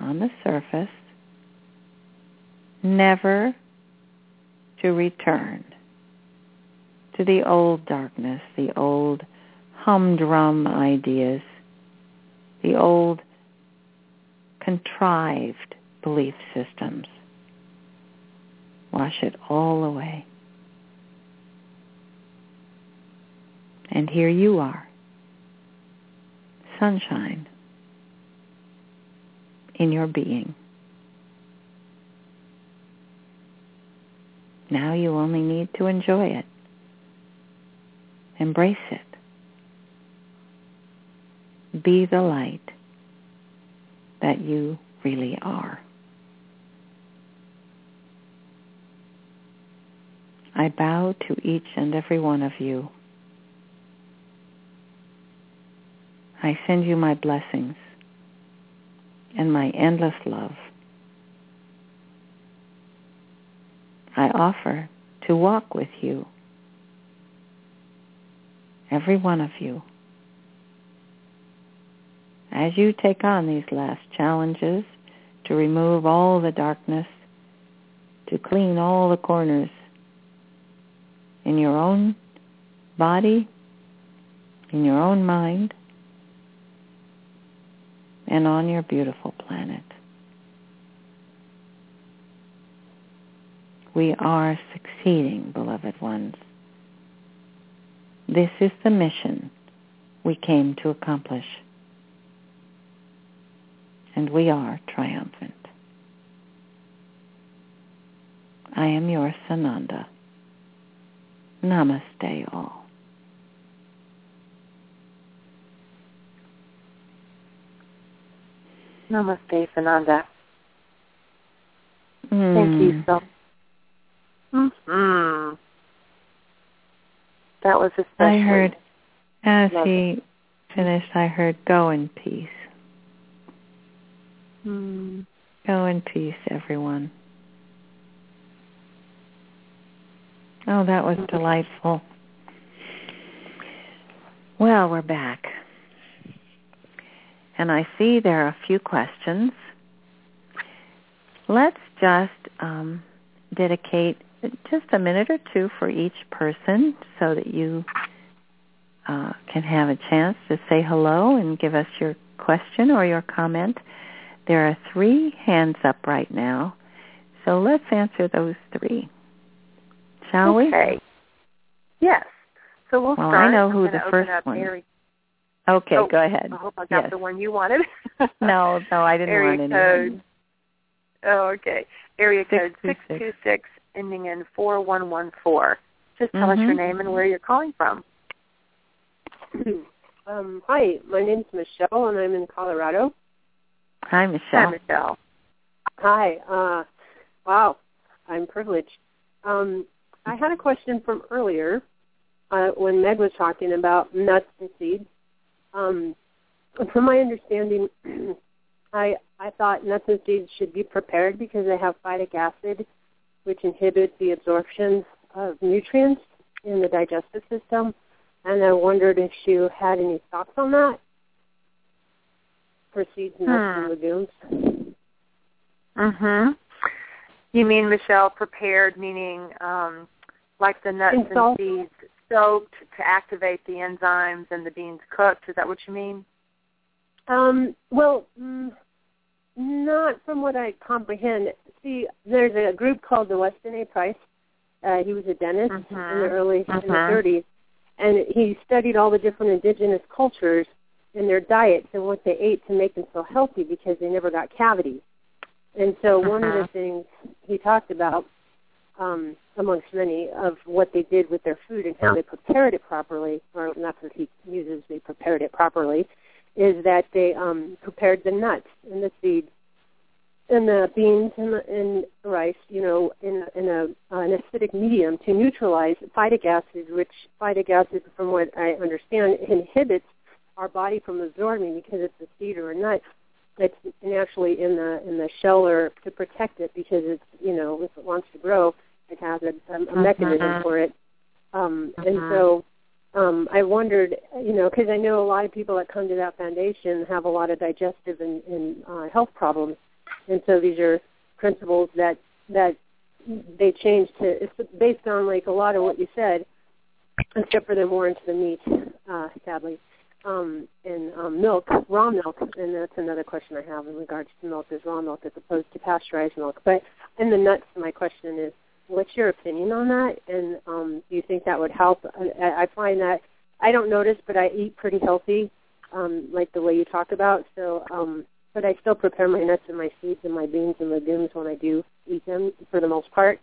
on 0.00 0.18
the 0.18 0.30
surface, 0.42 0.88
never 2.82 3.54
to 4.82 4.88
return 4.90 5.64
to 7.16 7.24
the 7.24 7.42
old 7.42 7.84
darkness, 7.86 8.42
the 8.56 8.76
old 8.78 9.24
humdrum 9.74 10.66
ideas, 10.66 11.40
the 12.62 12.74
old 12.74 13.20
contrived 14.60 15.74
belief 16.02 16.34
systems. 16.54 17.06
Wash 18.92 19.16
it 19.22 19.34
all 19.48 19.84
away. 19.84 20.26
And 23.90 24.10
here 24.10 24.28
you 24.28 24.58
are 24.58 24.85
sunshine 26.78 27.46
in 29.74 29.92
your 29.92 30.06
being. 30.06 30.54
Now 34.70 34.94
you 34.94 35.10
only 35.10 35.40
need 35.40 35.68
to 35.78 35.86
enjoy 35.86 36.26
it. 36.26 36.44
Embrace 38.38 38.76
it. 38.90 39.00
Be 41.82 42.06
the 42.06 42.20
light 42.20 42.60
that 44.22 44.40
you 44.40 44.78
really 45.04 45.38
are. 45.42 45.80
I 50.54 50.70
bow 50.70 51.14
to 51.28 51.36
each 51.46 51.66
and 51.76 51.94
every 51.94 52.18
one 52.18 52.42
of 52.42 52.52
you 52.58 52.88
I 56.46 56.56
send 56.64 56.84
you 56.86 56.94
my 56.94 57.14
blessings 57.14 57.74
and 59.36 59.52
my 59.52 59.70
endless 59.70 60.14
love. 60.24 60.54
I 64.16 64.28
offer 64.28 64.88
to 65.26 65.34
walk 65.34 65.74
with 65.74 65.88
you, 66.00 66.24
every 68.92 69.16
one 69.16 69.40
of 69.40 69.50
you, 69.58 69.82
as 72.52 72.76
you 72.76 72.92
take 72.92 73.24
on 73.24 73.48
these 73.48 73.64
last 73.72 74.02
challenges 74.16 74.84
to 75.46 75.54
remove 75.56 76.06
all 76.06 76.40
the 76.40 76.52
darkness, 76.52 77.08
to 78.28 78.38
clean 78.38 78.78
all 78.78 79.10
the 79.10 79.16
corners 79.16 79.70
in 81.44 81.58
your 81.58 81.76
own 81.76 82.14
body, 82.96 83.48
in 84.70 84.84
your 84.84 85.02
own 85.02 85.24
mind, 85.24 85.74
and 88.28 88.46
on 88.46 88.68
your 88.68 88.82
beautiful 88.82 89.32
planet. 89.46 89.82
We 93.94 94.14
are 94.18 94.58
succeeding, 94.72 95.52
beloved 95.52 96.00
ones. 96.00 96.34
This 98.28 98.50
is 98.60 98.70
the 98.84 98.90
mission 98.90 99.50
we 100.24 100.34
came 100.34 100.74
to 100.82 100.90
accomplish. 100.90 101.46
And 104.14 104.30
we 104.30 104.50
are 104.50 104.80
triumphant. 104.88 105.54
I 108.74 108.86
am 108.86 109.08
your 109.08 109.34
Sananda. 109.48 110.06
Namaste 111.62 112.52
all. 112.52 112.85
Namaste, 119.10 119.68
Sananda. 119.76 120.24
Mm. 122.30 122.54
Thank 122.54 122.82
you 122.82 123.02
so 123.06 123.20
mm-hmm. 124.52 125.54
That 127.62 127.78
was 127.78 127.90
especially. 127.98 128.38
I 128.38 128.38
heard, 128.38 128.76
as 129.44 129.70
lovely. 129.72 129.92
he 130.16 130.74
finished, 130.74 131.08
I 131.14 131.26
heard, 131.26 131.56
go 131.66 131.90
in 131.90 132.08
peace. 132.08 132.48
Mm. 134.66 135.26
Go 135.66 135.86
in 135.86 136.00
peace, 136.00 136.34
everyone. 136.50 137.10
Oh, 140.68 140.84
that 140.84 141.04
was 141.04 141.18
delightful. 141.28 142.02
Well, 144.58 144.88
we're 144.88 145.02
back. 145.02 145.44
And 147.58 147.72
I 147.72 147.86
see 147.98 148.20
there 148.20 148.44
are 148.44 148.48
a 148.48 148.56
few 148.66 148.78
questions. 148.78 149.52
Let's 151.48 151.78
just 152.00 152.32
um, 152.60 153.02
dedicate 153.54 154.18
just 154.70 154.86
a 154.92 154.98
minute 154.98 155.28
or 155.30 155.38
two 155.52 155.70
for 155.78 155.88
each 155.88 156.14
person 156.30 156.96
so 157.18 157.34
that 157.34 157.46
you 157.46 157.84
uh, 159.08 159.32
can 159.52 159.62
have 159.62 159.88
a 159.88 159.96
chance 160.10 160.36
to 160.48 160.58
say 160.68 160.82
hello 160.82 161.36
and 161.36 161.58
give 161.58 161.74
us 161.74 161.86
your 162.00 162.16
question 162.38 162.90
or 162.90 163.04
your 163.06 163.22
comment. 163.22 163.78
There 164.46 164.66
are 164.68 164.76
three 164.92 165.34
hands 165.44 165.76
up 165.84 166.06
right 166.06 166.30
now, 166.30 166.76
so 167.44 167.60
let's 167.60 167.84
answer 167.90 168.28
those 168.28 168.54
three. 168.78 169.08
Shall 170.30 170.54
we? 170.54 170.68
Okay. 170.68 170.98
Yes. 172.00 172.24
So 172.90 173.00
we'll 173.00 173.16
Well, 173.16 173.30
start. 173.30 173.48
I 173.48 173.52
know 173.52 173.70
who 173.70 173.84
the 173.84 174.00
first 174.10 174.30
one. 174.44 174.82
Area- 175.68 175.78
Okay, 175.78 175.96
Oh, 175.96 176.06
go 176.06 176.22
ahead. 176.22 176.50
I 176.52 176.56
hope 176.56 176.74
I 176.78 176.86
got 176.86 177.02
Yes. 177.04 177.10
the 177.10 177.18
one 177.18 177.38
you 177.38 177.50
wanted. 177.52 177.82
No, 178.40 178.80
no, 178.90 179.02
I 179.02 179.16
didn't 179.18 179.34
Area 179.34 179.48
want 179.50 179.60
any. 179.60 179.72
code. 179.74 180.22
Oh, 181.24 181.48
okay. 181.48 181.86
Area 182.18 182.44
code 182.44 182.74
626. 182.82 183.18
two 183.18 183.32
six, 183.42 183.68
ending 183.94 184.26
in 184.26 184.44
four 184.54 184.80
one 184.80 185.10
one 185.10 185.32
four. 185.42 185.78
Just 186.18 186.32
tell 186.32 186.50
us 186.50 186.58
your 186.58 186.72
Mhm. 186.72 186.76
name 186.76 187.00
and 187.00 187.12
where 187.12 187.24
you're 187.26 187.38
calling 187.38 187.72
from. 187.76 188.04
Um, 190.28 190.60
hi, 190.66 190.98
my 191.08 191.22
name's 191.22 191.44
Michelle, 191.52 192.08
and 192.08 192.18
I'm 192.18 192.34
in 192.34 192.48
Colorado. 192.48 193.14
Hi, 194.06 194.26
Michelle. 194.26 194.40
Hi, 194.50 194.66
Michelle. 194.66 194.78
Michelle. 194.88 195.18
Hi. 195.98 196.36
Uh, 196.48 196.84
wow, 197.46 197.76
I'm 198.26 198.44
privileged. 198.48 198.90
Um, 199.44 199.86
I 200.24 200.34
had 200.34 200.50
a 200.50 200.56
question 200.56 201.00
from 201.04 201.22
earlier 201.30 201.80
uh, 202.50 202.70
when 202.70 203.00
Meg 203.00 203.20
was 203.20 203.30
talking 203.38 203.74
about 203.74 204.12
nuts 204.16 204.46
and 204.58 204.68
seeds. 204.80 205.06
Um, 205.76 206.16
from 206.92 207.04
my 207.04 207.18
understanding, 207.18 207.88
I 208.92 209.16
I 209.38 209.50
thought 209.50 209.84
nuts 209.84 210.04
and 210.08 210.18
seeds 210.26 210.48
should 210.58 210.72
be 210.72 210.82
prepared 210.82 211.38
because 211.38 211.66
they 211.66 211.76
have 211.76 211.94
phytic 212.04 212.34
acid, 212.34 212.86
which 213.44 213.62
inhibits 213.62 214.14
the 214.18 214.32
absorption 214.32 215.04
of 215.34 215.56
nutrients 215.60 216.22
in 216.64 216.80
the 216.80 216.88
digestive 216.88 217.42
system. 217.50 217.94
And 218.44 218.64
I 218.64 218.72
wondered 218.72 219.18
if 219.18 219.30
you 219.44 219.68
had 219.74 219.98
any 219.98 220.20
thoughts 220.30 220.52
on 220.56 220.70
that 220.72 220.98
for 222.92 223.04
seeds, 223.14 223.34
nuts, 223.38 223.50
Hmm. 223.50 223.80
and 223.80 223.88
legumes. 223.90 224.28
Mhm. 225.96 226.56
You 227.52 227.64
mean 227.66 227.88
Michelle 227.88 228.30
prepared, 228.30 228.96
meaning 228.96 229.52
um, 229.60 230.08
like 230.58 230.82
the 230.82 230.92
nuts 230.92 231.16
In 231.16 231.36
and 231.36 231.56
seeds 231.58 231.90
soaked 232.28 232.74
to 232.96 233.06
activate 233.06 233.64
the 233.66 233.74
enzymes 233.74 234.46
and 234.50 234.64
the 234.64 234.70
beans 234.70 235.00
cooked? 235.14 235.48
Is 235.48 235.54
that 235.56 235.66
what 235.66 235.78
you 235.86 235.92
mean? 235.92 236.24
Um, 237.28 237.74
well, 237.90 238.26
mm, 238.40 238.72
not 239.56 240.20
from 240.24 240.42
what 240.42 240.56
I 240.56 240.72
comprehend. 240.86 241.52
See, 241.82 242.06
there's 242.24 242.54
a 242.54 242.76
group 242.76 243.02
called 243.02 243.28
the 243.28 243.38
Weston 243.38 243.74
A. 243.74 243.84
Price. 243.84 244.14
Uh, 244.82 245.02
he 245.02 245.12
was 245.12 245.24
a 245.26 245.34
dentist 245.34 245.72
in 245.90 245.96
the 246.20 246.28
early 246.30 246.64
in 246.68 246.74
the 246.74 246.86
Mhm. 246.86 247.08
30s, 247.08 247.44
and 247.98 248.26
he 248.28 248.58
studied 248.64 248.96
all 248.96 249.10
the 249.10 249.18
different 249.18 249.52
indigenous 249.52 250.02
cultures 250.08 250.66
and 251.14 251.28
their 251.28 251.40
diets 251.40 251.88
and 251.94 252.04
what 252.04 252.22
they 252.24 252.38
ate 252.38 252.64
to 252.66 252.72
make 252.74 252.94
them 252.94 253.06
so 253.12 253.22
healthy 253.22 253.64
because 253.64 253.98
they 253.98 254.08
never 254.08 254.30
got 254.30 254.50
cavities. 254.50 255.00
And 255.74 255.96
so 256.02 256.18
one 256.18 256.44
of 256.44 256.52
the 256.52 256.64
Mhm. 256.64 256.70
things 256.70 257.06
he 257.42 257.58
talked 257.58 257.90
about, 257.90 258.26
um, 258.98 259.36
amongst 259.56 259.86
many, 259.92 260.28
of 260.36 260.56
what 260.64 260.92
they 260.92 261.02
did 261.02 261.30
with 261.30 261.42
their 261.42 261.58
food 261.68 261.86
and 261.86 261.96
how 262.00 262.14
they 262.14 262.22
prepared 262.22 262.74
it 262.74 262.82
properly, 262.86 263.40
or 263.54 263.72
that's 263.76 264.00
what 264.02 264.12
he 264.14 264.28
uses, 264.48 264.82
they 264.88 264.98
prepared 264.98 265.42
it 265.42 265.52
properly, 265.52 266.06
is 266.56 266.82
that 266.84 267.04
they 267.12 267.34
um, 267.34 267.76
prepared 267.82 268.22
the 268.24 268.30
nuts 268.30 268.68
and 268.90 269.02
the 269.02 269.10
seeds 269.20 269.48
and 270.48 270.68
the 270.68 270.90
beans 270.94 271.32
and 271.36 271.52
the 271.52 271.68
and 271.68 272.04
rice, 272.24 272.54
you 272.68 272.80
know, 272.80 273.10
in 273.22 273.44
in 273.54 273.68
a 273.68 273.84
an 274.16 274.38
acidic 274.38 274.72
medium 274.72 275.18
to 275.26 275.34
neutralize 275.34 275.96
phytic 276.16 276.44
acid, 276.44 276.86
which 276.90 277.10
phytic 277.40 277.68
acid, 277.68 278.02
from 278.16 278.30
what 278.30 278.56
I 278.56 278.72
understand, 278.74 279.38
inhibits 279.48 280.04
our 280.56 280.68
body 280.68 281.00
from 281.04 281.20
absorbing 281.20 281.74
because 281.74 282.00
it's 282.00 282.14
a 282.22 282.26
seed 282.38 282.58
or 282.58 282.70
a 282.70 282.74
nut. 282.74 283.02
It's 283.58 283.74
naturally 284.02 284.60
in 284.60 284.76
the 284.76 285.02
in 285.06 285.18
the 285.18 285.28
shell 285.42 285.66
or 285.66 285.90
to 286.04 286.10
protect 286.10 286.60
it 286.60 286.70
because 286.74 287.02
it's 287.04 287.24
you 287.42 287.54
know 287.54 287.82
if 287.82 287.90
it 287.96 288.04
wants 288.04 288.28
to 288.32 288.38
grow, 288.38 288.74
it 289.08 289.18
has 289.20 289.40
a, 289.42 289.54
a, 289.72 289.76
a 289.94 289.96
mechanism 289.96 290.62
for 290.62 290.78
it. 290.78 290.92
Um, 291.52 291.94
And 291.98 292.18
Mhm. 292.18 292.28
so 292.28 292.64
um, 293.14 293.48
I 293.50 293.62
wondered, 293.62 294.16
you 294.36 294.52
know, 294.52 294.68
because 294.68 294.88
I 294.90 294.98
know 294.98 295.22
a 295.22 295.26
lot 295.26 295.44
of 295.46 295.52
people 295.52 295.76
that 295.76 295.88
come 295.88 296.06
to 296.08 296.14
that 296.16 296.36
foundation 296.36 297.06
have 297.06 297.24
a 297.24 297.28
lot 297.28 297.48
of 297.50 297.58
digestive 297.58 298.20
and, 298.20 298.42
and 298.44 298.84
uh, 298.86 299.08
health 299.08 299.30
problems, 299.34 299.76
and 300.28 300.42
so 300.44 300.60
these 300.60 300.78
are 300.78 301.00
principles 301.38 301.88
that 301.96 302.18
that 302.50 302.76
they 303.58 303.72
change 303.72 304.08
to. 304.20 304.42
It's 304.42 304.52
based 304.78 305.06
on 305.06 305.26
like 305.26 305.46
a 305.46 305.52
lot 305.52 305.76
of 305.76 305.82
what 305.82 305.98
you 305.98 306.06
said, 306.14 306.44
except 307.36 307.66
for 307.66 307.74
they're 307.74 307.86
more 307.86 308.08
into 308.08 308.20
the 308.26 308.34
meat, 308.34 308.60
uh, 309.10 309.28
sadly, 309.44 309.78
um, 310.24 310.68
and 310.84 311.12
um, 311.14 311.40
milk, 311.40 311.66
raw 311.88 312.10
milk, 312.10 312.36
and 312.58 312.74
that's 312.74 312.98
another 312.98 313.24
question 313.24 313.56
I 313.56 313.62
have 313.62 313.86
in 313.86 313.96
regards 313.96 314.28
to 314.40 314.46
milk 314.46 314.66
is 314.70 314.80
raw 314.84 315.00
milk 315.00 315.20
as 315.24 315.32
opposed 315.36 315.72
to 315.72 315.78
pasteurized 315.78 316.36
milk. 316.36 316.60
But 316.64 316.82
in 317.18 317.30
the 317.30 317.38
nuts, 317.38 317.64
my 317.76 317.90
question 317.90 318.38
is, 318.38 318.52
what's 318.88 319.16
your 319.16 319.28
opinion 319.28 319.72
on 319.72 319.88
that? 319.88 320.18
And 320.28 320.58
um, 320.66 321.02
do 321.08 321.16
you 321.16 321.22
think 321.22 321.44
that 321.44 321.58
would 321.58 321.70
help? 321.70 322.04
I, 322.18 322.62
I 322.62 322.66
find 322.74 323.00
that 323.00 323.20
I 323.60 323.72
don't 323.72 323.90
notice, 323.90 324.18
but 324.26 324.36
I 324.36 324.48
eat 324.48 324.76
pretty 324.76 324.98
healthy, 324.98 325.50
um, 325.92 326.28
like 326.32 326.52
the 326.52 326.62
way 326.62 326.74
you 326.74 326.84
talk 326.84 327.12
about. 327.12 327.44
So, 327.54 327.84
um, 327.90 328.24
but 328.54 328.64
I 328.64 328.74
still 328.80 328.94
prepare 328.94 329.28
my 329.28 329.42
nuts 329.42 329.62
and 329.68 329.76
my 329.76 329.90
seeds 330.00 330.20
and 330.24 330.32
my 330.34 330.46
beans 330.46 330.76
and 330.80 330.90
legumes 330.90 331.30
when 331.32 331.46
I 331.46 331.54
do 331.54 331.84
eat 332.06 332.24
them, 332.26 332.52
for 332.70 332.80
the 332.80 332.88
most 332.88 333.10
part, 333.10 333.40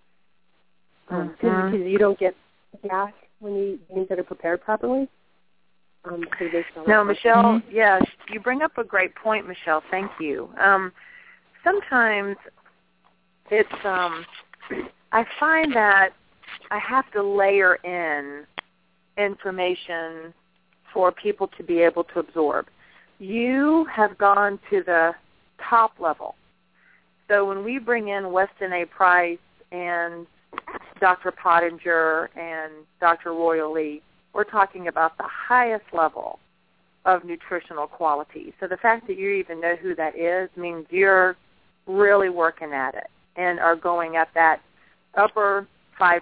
because 1.08 1.30
Mhm. 1.42 1.72
because 1.72 1.86
you 1.88 1.98
don't 1.98 2.18
get 2.18 2.36
gas 2.88 3.14
when 3.40 3.56
you 3.56 3.64
eat 3.74 3.88
beans 3.94 4.10
that 4.10 4.20
are 4.20 4.24
prepared 4.24 4.62
properly. 4.62 5.08
Um, 6.06 6.28
so 6.38 6.50
based 6.50 6.68
on 6.76 6.88
No, 6.88 7.00
that. 7.00 7.06
Michelle, 7.06 7.62
yeah, 7.70 8.02
you 8.30 8.40
bring 8.40 8.62
up 8.62 8.78
a 8.78 8.84
great 8.84 9.16
point, 9.16 9.48
Michelle. 9.48 9.82
Thank 9.90 10.12
you. 10.20 10.50
Um, 10.58 10.92
sometimes 11.64 12.36
it's 13.50 13.86
um, 13.86 14.26
I 15.14 15.26
find 15.40 15.72
that 15.76 16.10
I 16.72 16.80
have 16.80 17.10
to 17.12 17.22
layer 17.22 17.76
in 17.76 18.46
information 19.16 20.34
for 20.92 21.12
people 21.12 21.48
to 21.56 21.64
be 21.64 21.80
able 21.82 22.04
to 22.06 22.20
absorb. 22.20 22.66
You 23.20 23.86
have 23.94 24.18
gone 24.18 24.60
to 24.72 24.82
the 24.84 25.12
top 25.70 25.94
level. 26.00 26.34
So 27.28 27.48
when 27.48 27.64
we 27.64 27.78
bring 27.78 28.08
in 28.08 28.32
Weston 28.32 28.74
A. 28.74 28.86
Price 28.86 29.38
and 29.72 30.26
Dr. 31.00 31.32
Pottenger 31.32 32.30
and 32.36 32.72
Dr. 33.00 33.34
Royal 33.34 33.72
Lee, 33.72 34.02
we're 34.34 34.44
talking 34.44 34.88
about 34.88 35.16
the 35.20 35.28
highest 35.28 35.86
level 35.94 36.40
of 37.06 37.24
nutritional 37.24 37.86
quality. 37.86 38.52
So 38.60 38.66
the 38.66 38.78
fact 38.78 39.06
that 39.06 39.20
you 39.20 39.30
even 39.30 39.62
know 39.62 39.76
who 39.76 39.94
that 39.94 40.18
is 40.18 40.50
means 40.58 40.88
you're 40.90 41.38
really 41.86 42.30
working 42.30 42.74
at 42.74 42.96
it 42.96 43.12
and 43.36 43.60
are 43.60 43.76
going 43.76 44.16
at 44.16 44.30
that 44.34 44.60
upper 45.16 45.68
5%. 46.00 46.22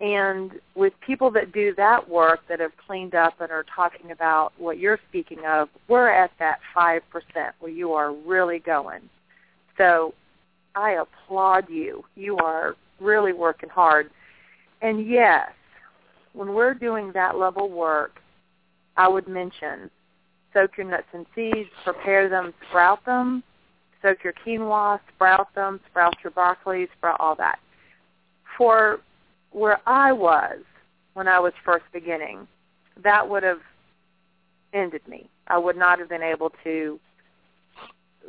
And 0.00 0.52
with 0.76 0.92
people 1.04 1.30
that 1.32 1.52
do 1.52 1.74
that 1.76 2.08
work 2.08 2.40
that 2.48 2.60
have 2.60 2.70
cleaned 2.86 3.14
up 3.14 3.40
and 3.40 3.50
are 3.50 3.64
talking 3.74 4.12
about 4.12 4.52
what 4.56 4.78
you're 4.78 5.00
speaking 5.08 5.44
of, 5.44 5.68
we're 5.88 6.08
at 6.08 6.30
that 6.38 6.60
5% 6.76 7.00
where 7.58 7.72
you 7.72 7.92
are 7.92 8.12
really 8.12 8.60
going. 8.60 9.00
So 9.76 10.14
I 10.76 10.92
applaud 11.02 11.68
you. 11.68 12.04
You 12.14 12.36
are 12.38 12.76
really 13.00 13.32
working 13.32 13.68
hard. 13.68 14.10
And 14.82 15.08
yes, 15.08 15.50
when 16.32 16.54
we're 16.54 16.74
doing 16.74 17.10
that 17.14 17.36
level 17.36 17.68
work, 17.68 18.20
I 18.96 19.08
would 19.08 19.26
mention 19.26 19.90
soak 20.54 20.76
your 20.76 20.86
nuts 20.86 21.06
and 21.12 21.26
seeds, 21.34 21.70
prepare 21.84 22.28
them, 22.28 22.54
sprout 22.68 23.04
them, 23.04 23.42
soak 24.02 24.24
your 24.24 24.32
quinoa, 24.32 25.00
sprout 25.14 25.54
them, 25.54 25.80
sprout 25.90 26.14
your 26.22 26.30
broccoli, 26.30 26.88
sprout 26.96 27.16
all 27.20 27.34
that. 27.36 27.58
For 28.56 29.00
where 29.50 29.80
I 29.86 30.12
was 30.12 30.58
when 31.14 31.28
I 31.28 31.38
was 31.40 31.52
first 31.64 31.84
beginning, 31.92 32.46
that 33.02 33.28
would 33.28 33.42
have 33.42 33.60
ended 34.72 35.06
me. 35.08 35.28
I 35.48 35.58
would 35.58 35.76
not 35.76 35.98
have 35.98 36.08
been 36.08 36.22
able 36.22 36.52
to 36.64 37.00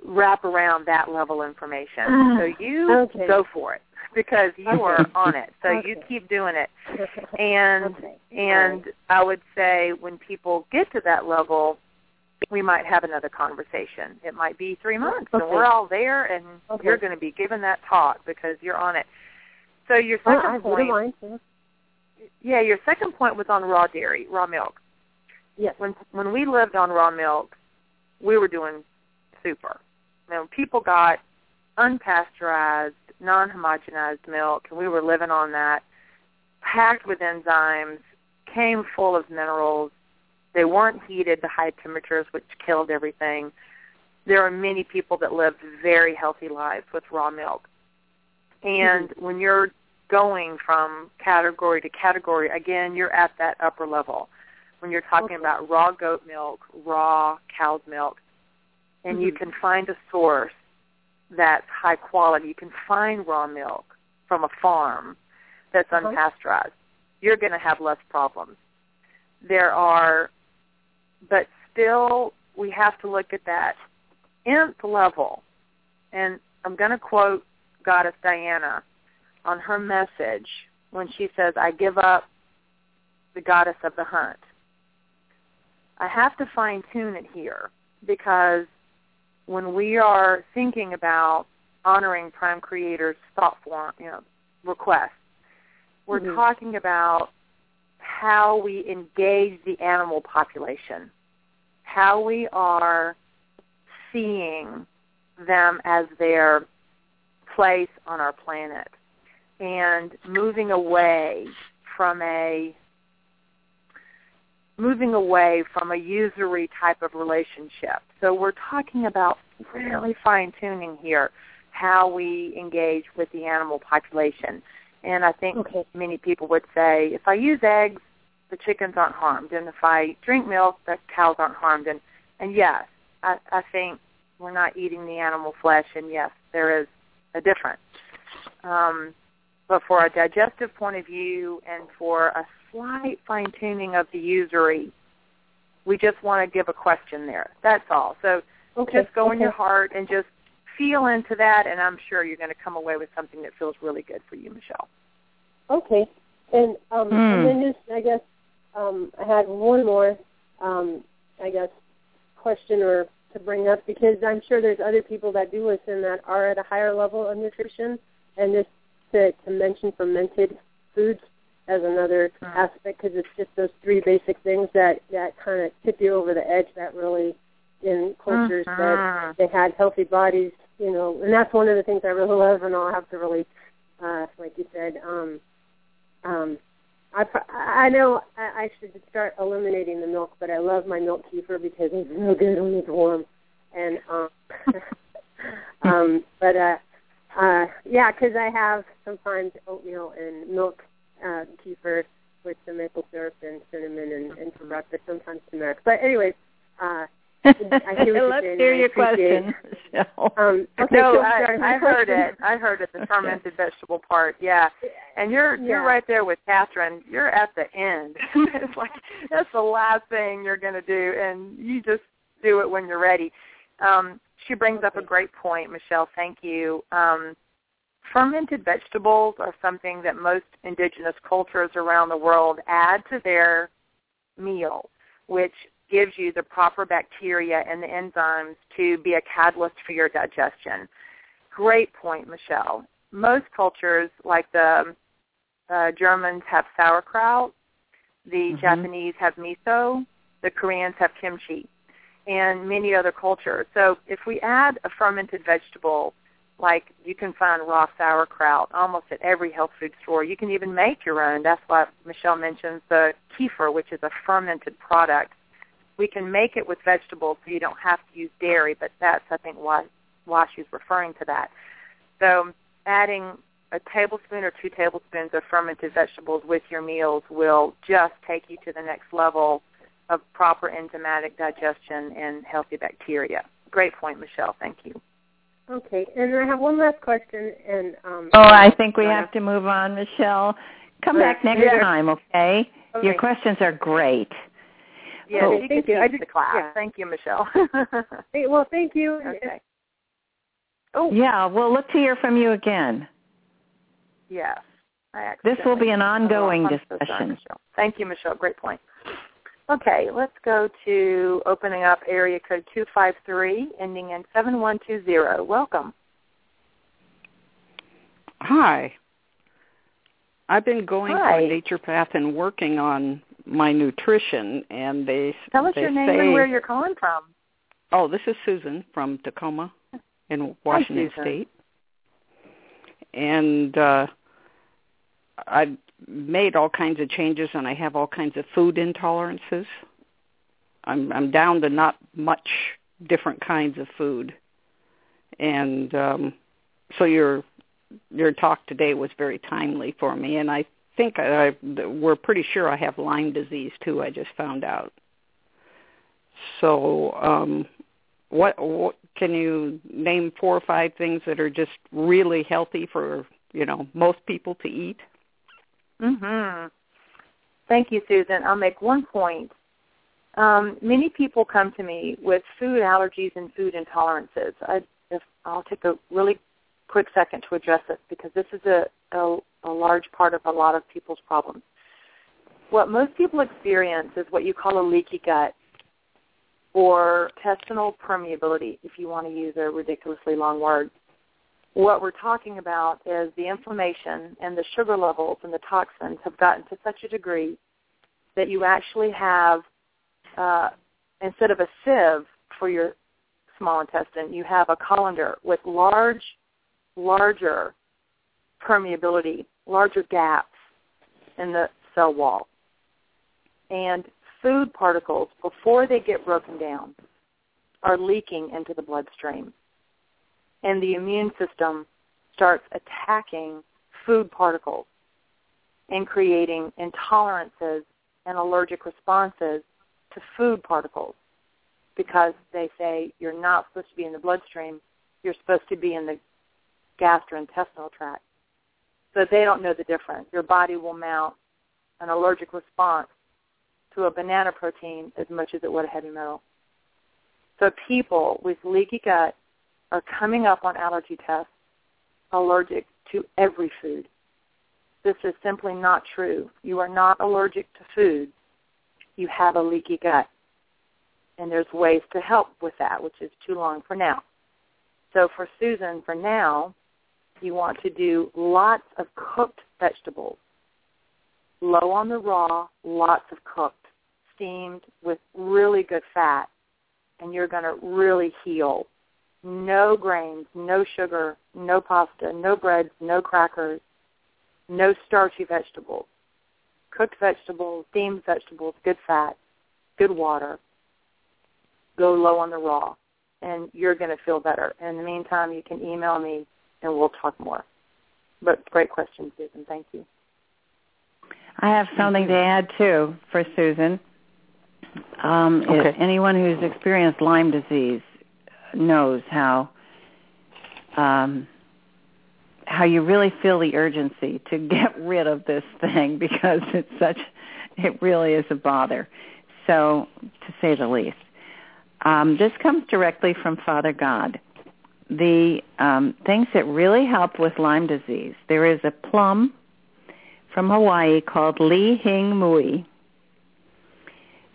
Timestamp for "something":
153.16-153.44, 229.62-230.02, 501.98-502.28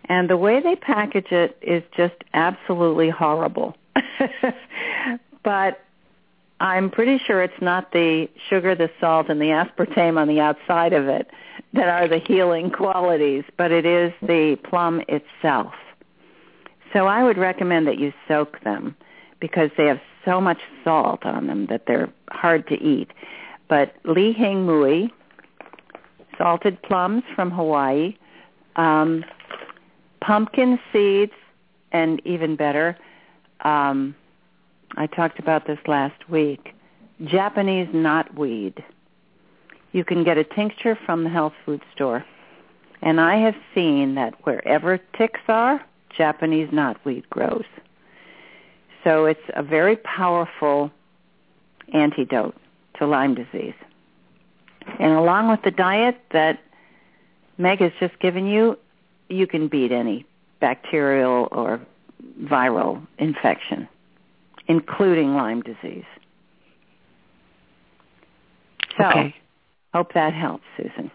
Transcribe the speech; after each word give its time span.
And 0.07 0.28
the 0.28 0.36
way 0.36 0.60
they 0.60 0.76
package 0.76 1.33
it 1.33 1.57
is 1.62 1.83
just 1.97 2.15
absolutely 2.34 3.10
horrible. 3.10 3.74
but 5.44 5.81
I'm 6.60 6.91
pretty 6.91 7.18
sure 7.26 7.42
it's 7.42 7.60
not 7.60 7.92
the 7.92 8.28
sugar, 8.49 8.74
the 8.74 8.91
salt, 9.00 9.28
and 9.28 9.41
the 9.41 9.47
aspartame 9.47 10.18
on 10.18 10.28
the 10.28 10.41
outside 10.41 10.92
of 10.92 11.08
it 11.08 11.28
that 11.73 11.89
are 11.89 12.07
the 12.07 12.18
healing 12.18 12.70
qualities, 12.70 13.44
but 13.57 13.73
it 13.73 13.84
is 13.84 14.12
the 14.23 14.57
plum 14.68 15.02
itself. 15.08 15.73
So 16.92 17.07
I 17.07 17.24
would 17.24 17.39
recommend 17.39 17.86
that 17.89 17.99
you 17.99 18.12
soak 18.28 18.62
them 18.62 18.97
because 19.41 19.70
they 19.76 19.86
have 19.86 20.00
so 20.24 20.40
much 20.40 20.58
salt 20.82 21.24
on 21.24 21.46
them 21.46 21.66
that 21.66 21.86
they're 21.86 22.10
hard 22.30 22.66
to 22.68 22.82
eat. 22.82 23.10
But 23.68 23.94
Li 24.04 24.32
Hing 24.32 24.66
Mui, 24.66 25.10
salted 26.38 26.80
plums 26.82 27.22
from 27.34 27.50
Hawaii, 27.50 28.16
um, 28.76 29.24
pumpkin 30.20 30.78
seeds, 30.92 31.32
and 31.92 32.20
even 32.24 32.56
better, 32.56 32.96
um, 33.60 34.14
I 34.96 35.06
talked 35.06 35.38
about 35.38 35.66
this 35.66 35.78
last 35.86 36.28
week, 36.28 36.74
Japanese 37.24 37.88
knotweed. 37.88 38.82
You 39.92 40.04
can 40.04 40.24
get 40.24 40.38
a 40.38 40.44
tincture 40.44 40.98
from 41.06 41.24
the 41.24 41.30
health 41.30 41.54
food 41.64 41.82
store. 41.94 42.24
And 43.02 43.20
I 43.20 43.36
have 43.36 43.54
seen 43.74 44.14
that 44.14 44.34
wherever 44.44 44.98
ticks 45.16 45.40
are, 45.48 45.84
Japanese 46.16 46.68
knotweed 46.70 47.28
grows. 47.28 47.64
So 49.05 49.26
it's 49.26 49.41
a 49.55 49.62
very 49.62 49.97
powerful 49.97 50.91
antidote 51.92 52.57
to 52.99 53.07
Lyme 53.07 53.34
disease. 53.34 53.74
And 54.99 55.12
along 55.12 55.50
with 55.50 55.62
the 55.62 55.70
diet 55.70 56.20
that 56.33 56.58
Meg 57.58 57.81
has 57.81 57.92
just 58.00 58.18
given 58.18 58.47
you, 58.47 58.78
you 59.28 59.47
can 59.47 59.68
beat 59.68 59.92
any 59.92 60.26
bacterial 60.60 61.49
or 61.52 61.81
viral 62.42 63.07
infection, 63.18 63.89
including 64.66 65.34
Lyme 65.34 65.62
disease. 65.62 66.05
So, 68.97 69.05
Okay. 69.05 69.34
hope 69.92 70.12
that 70.15 70.33
helps, 70.33 70.65
Susan. 70.76 71.10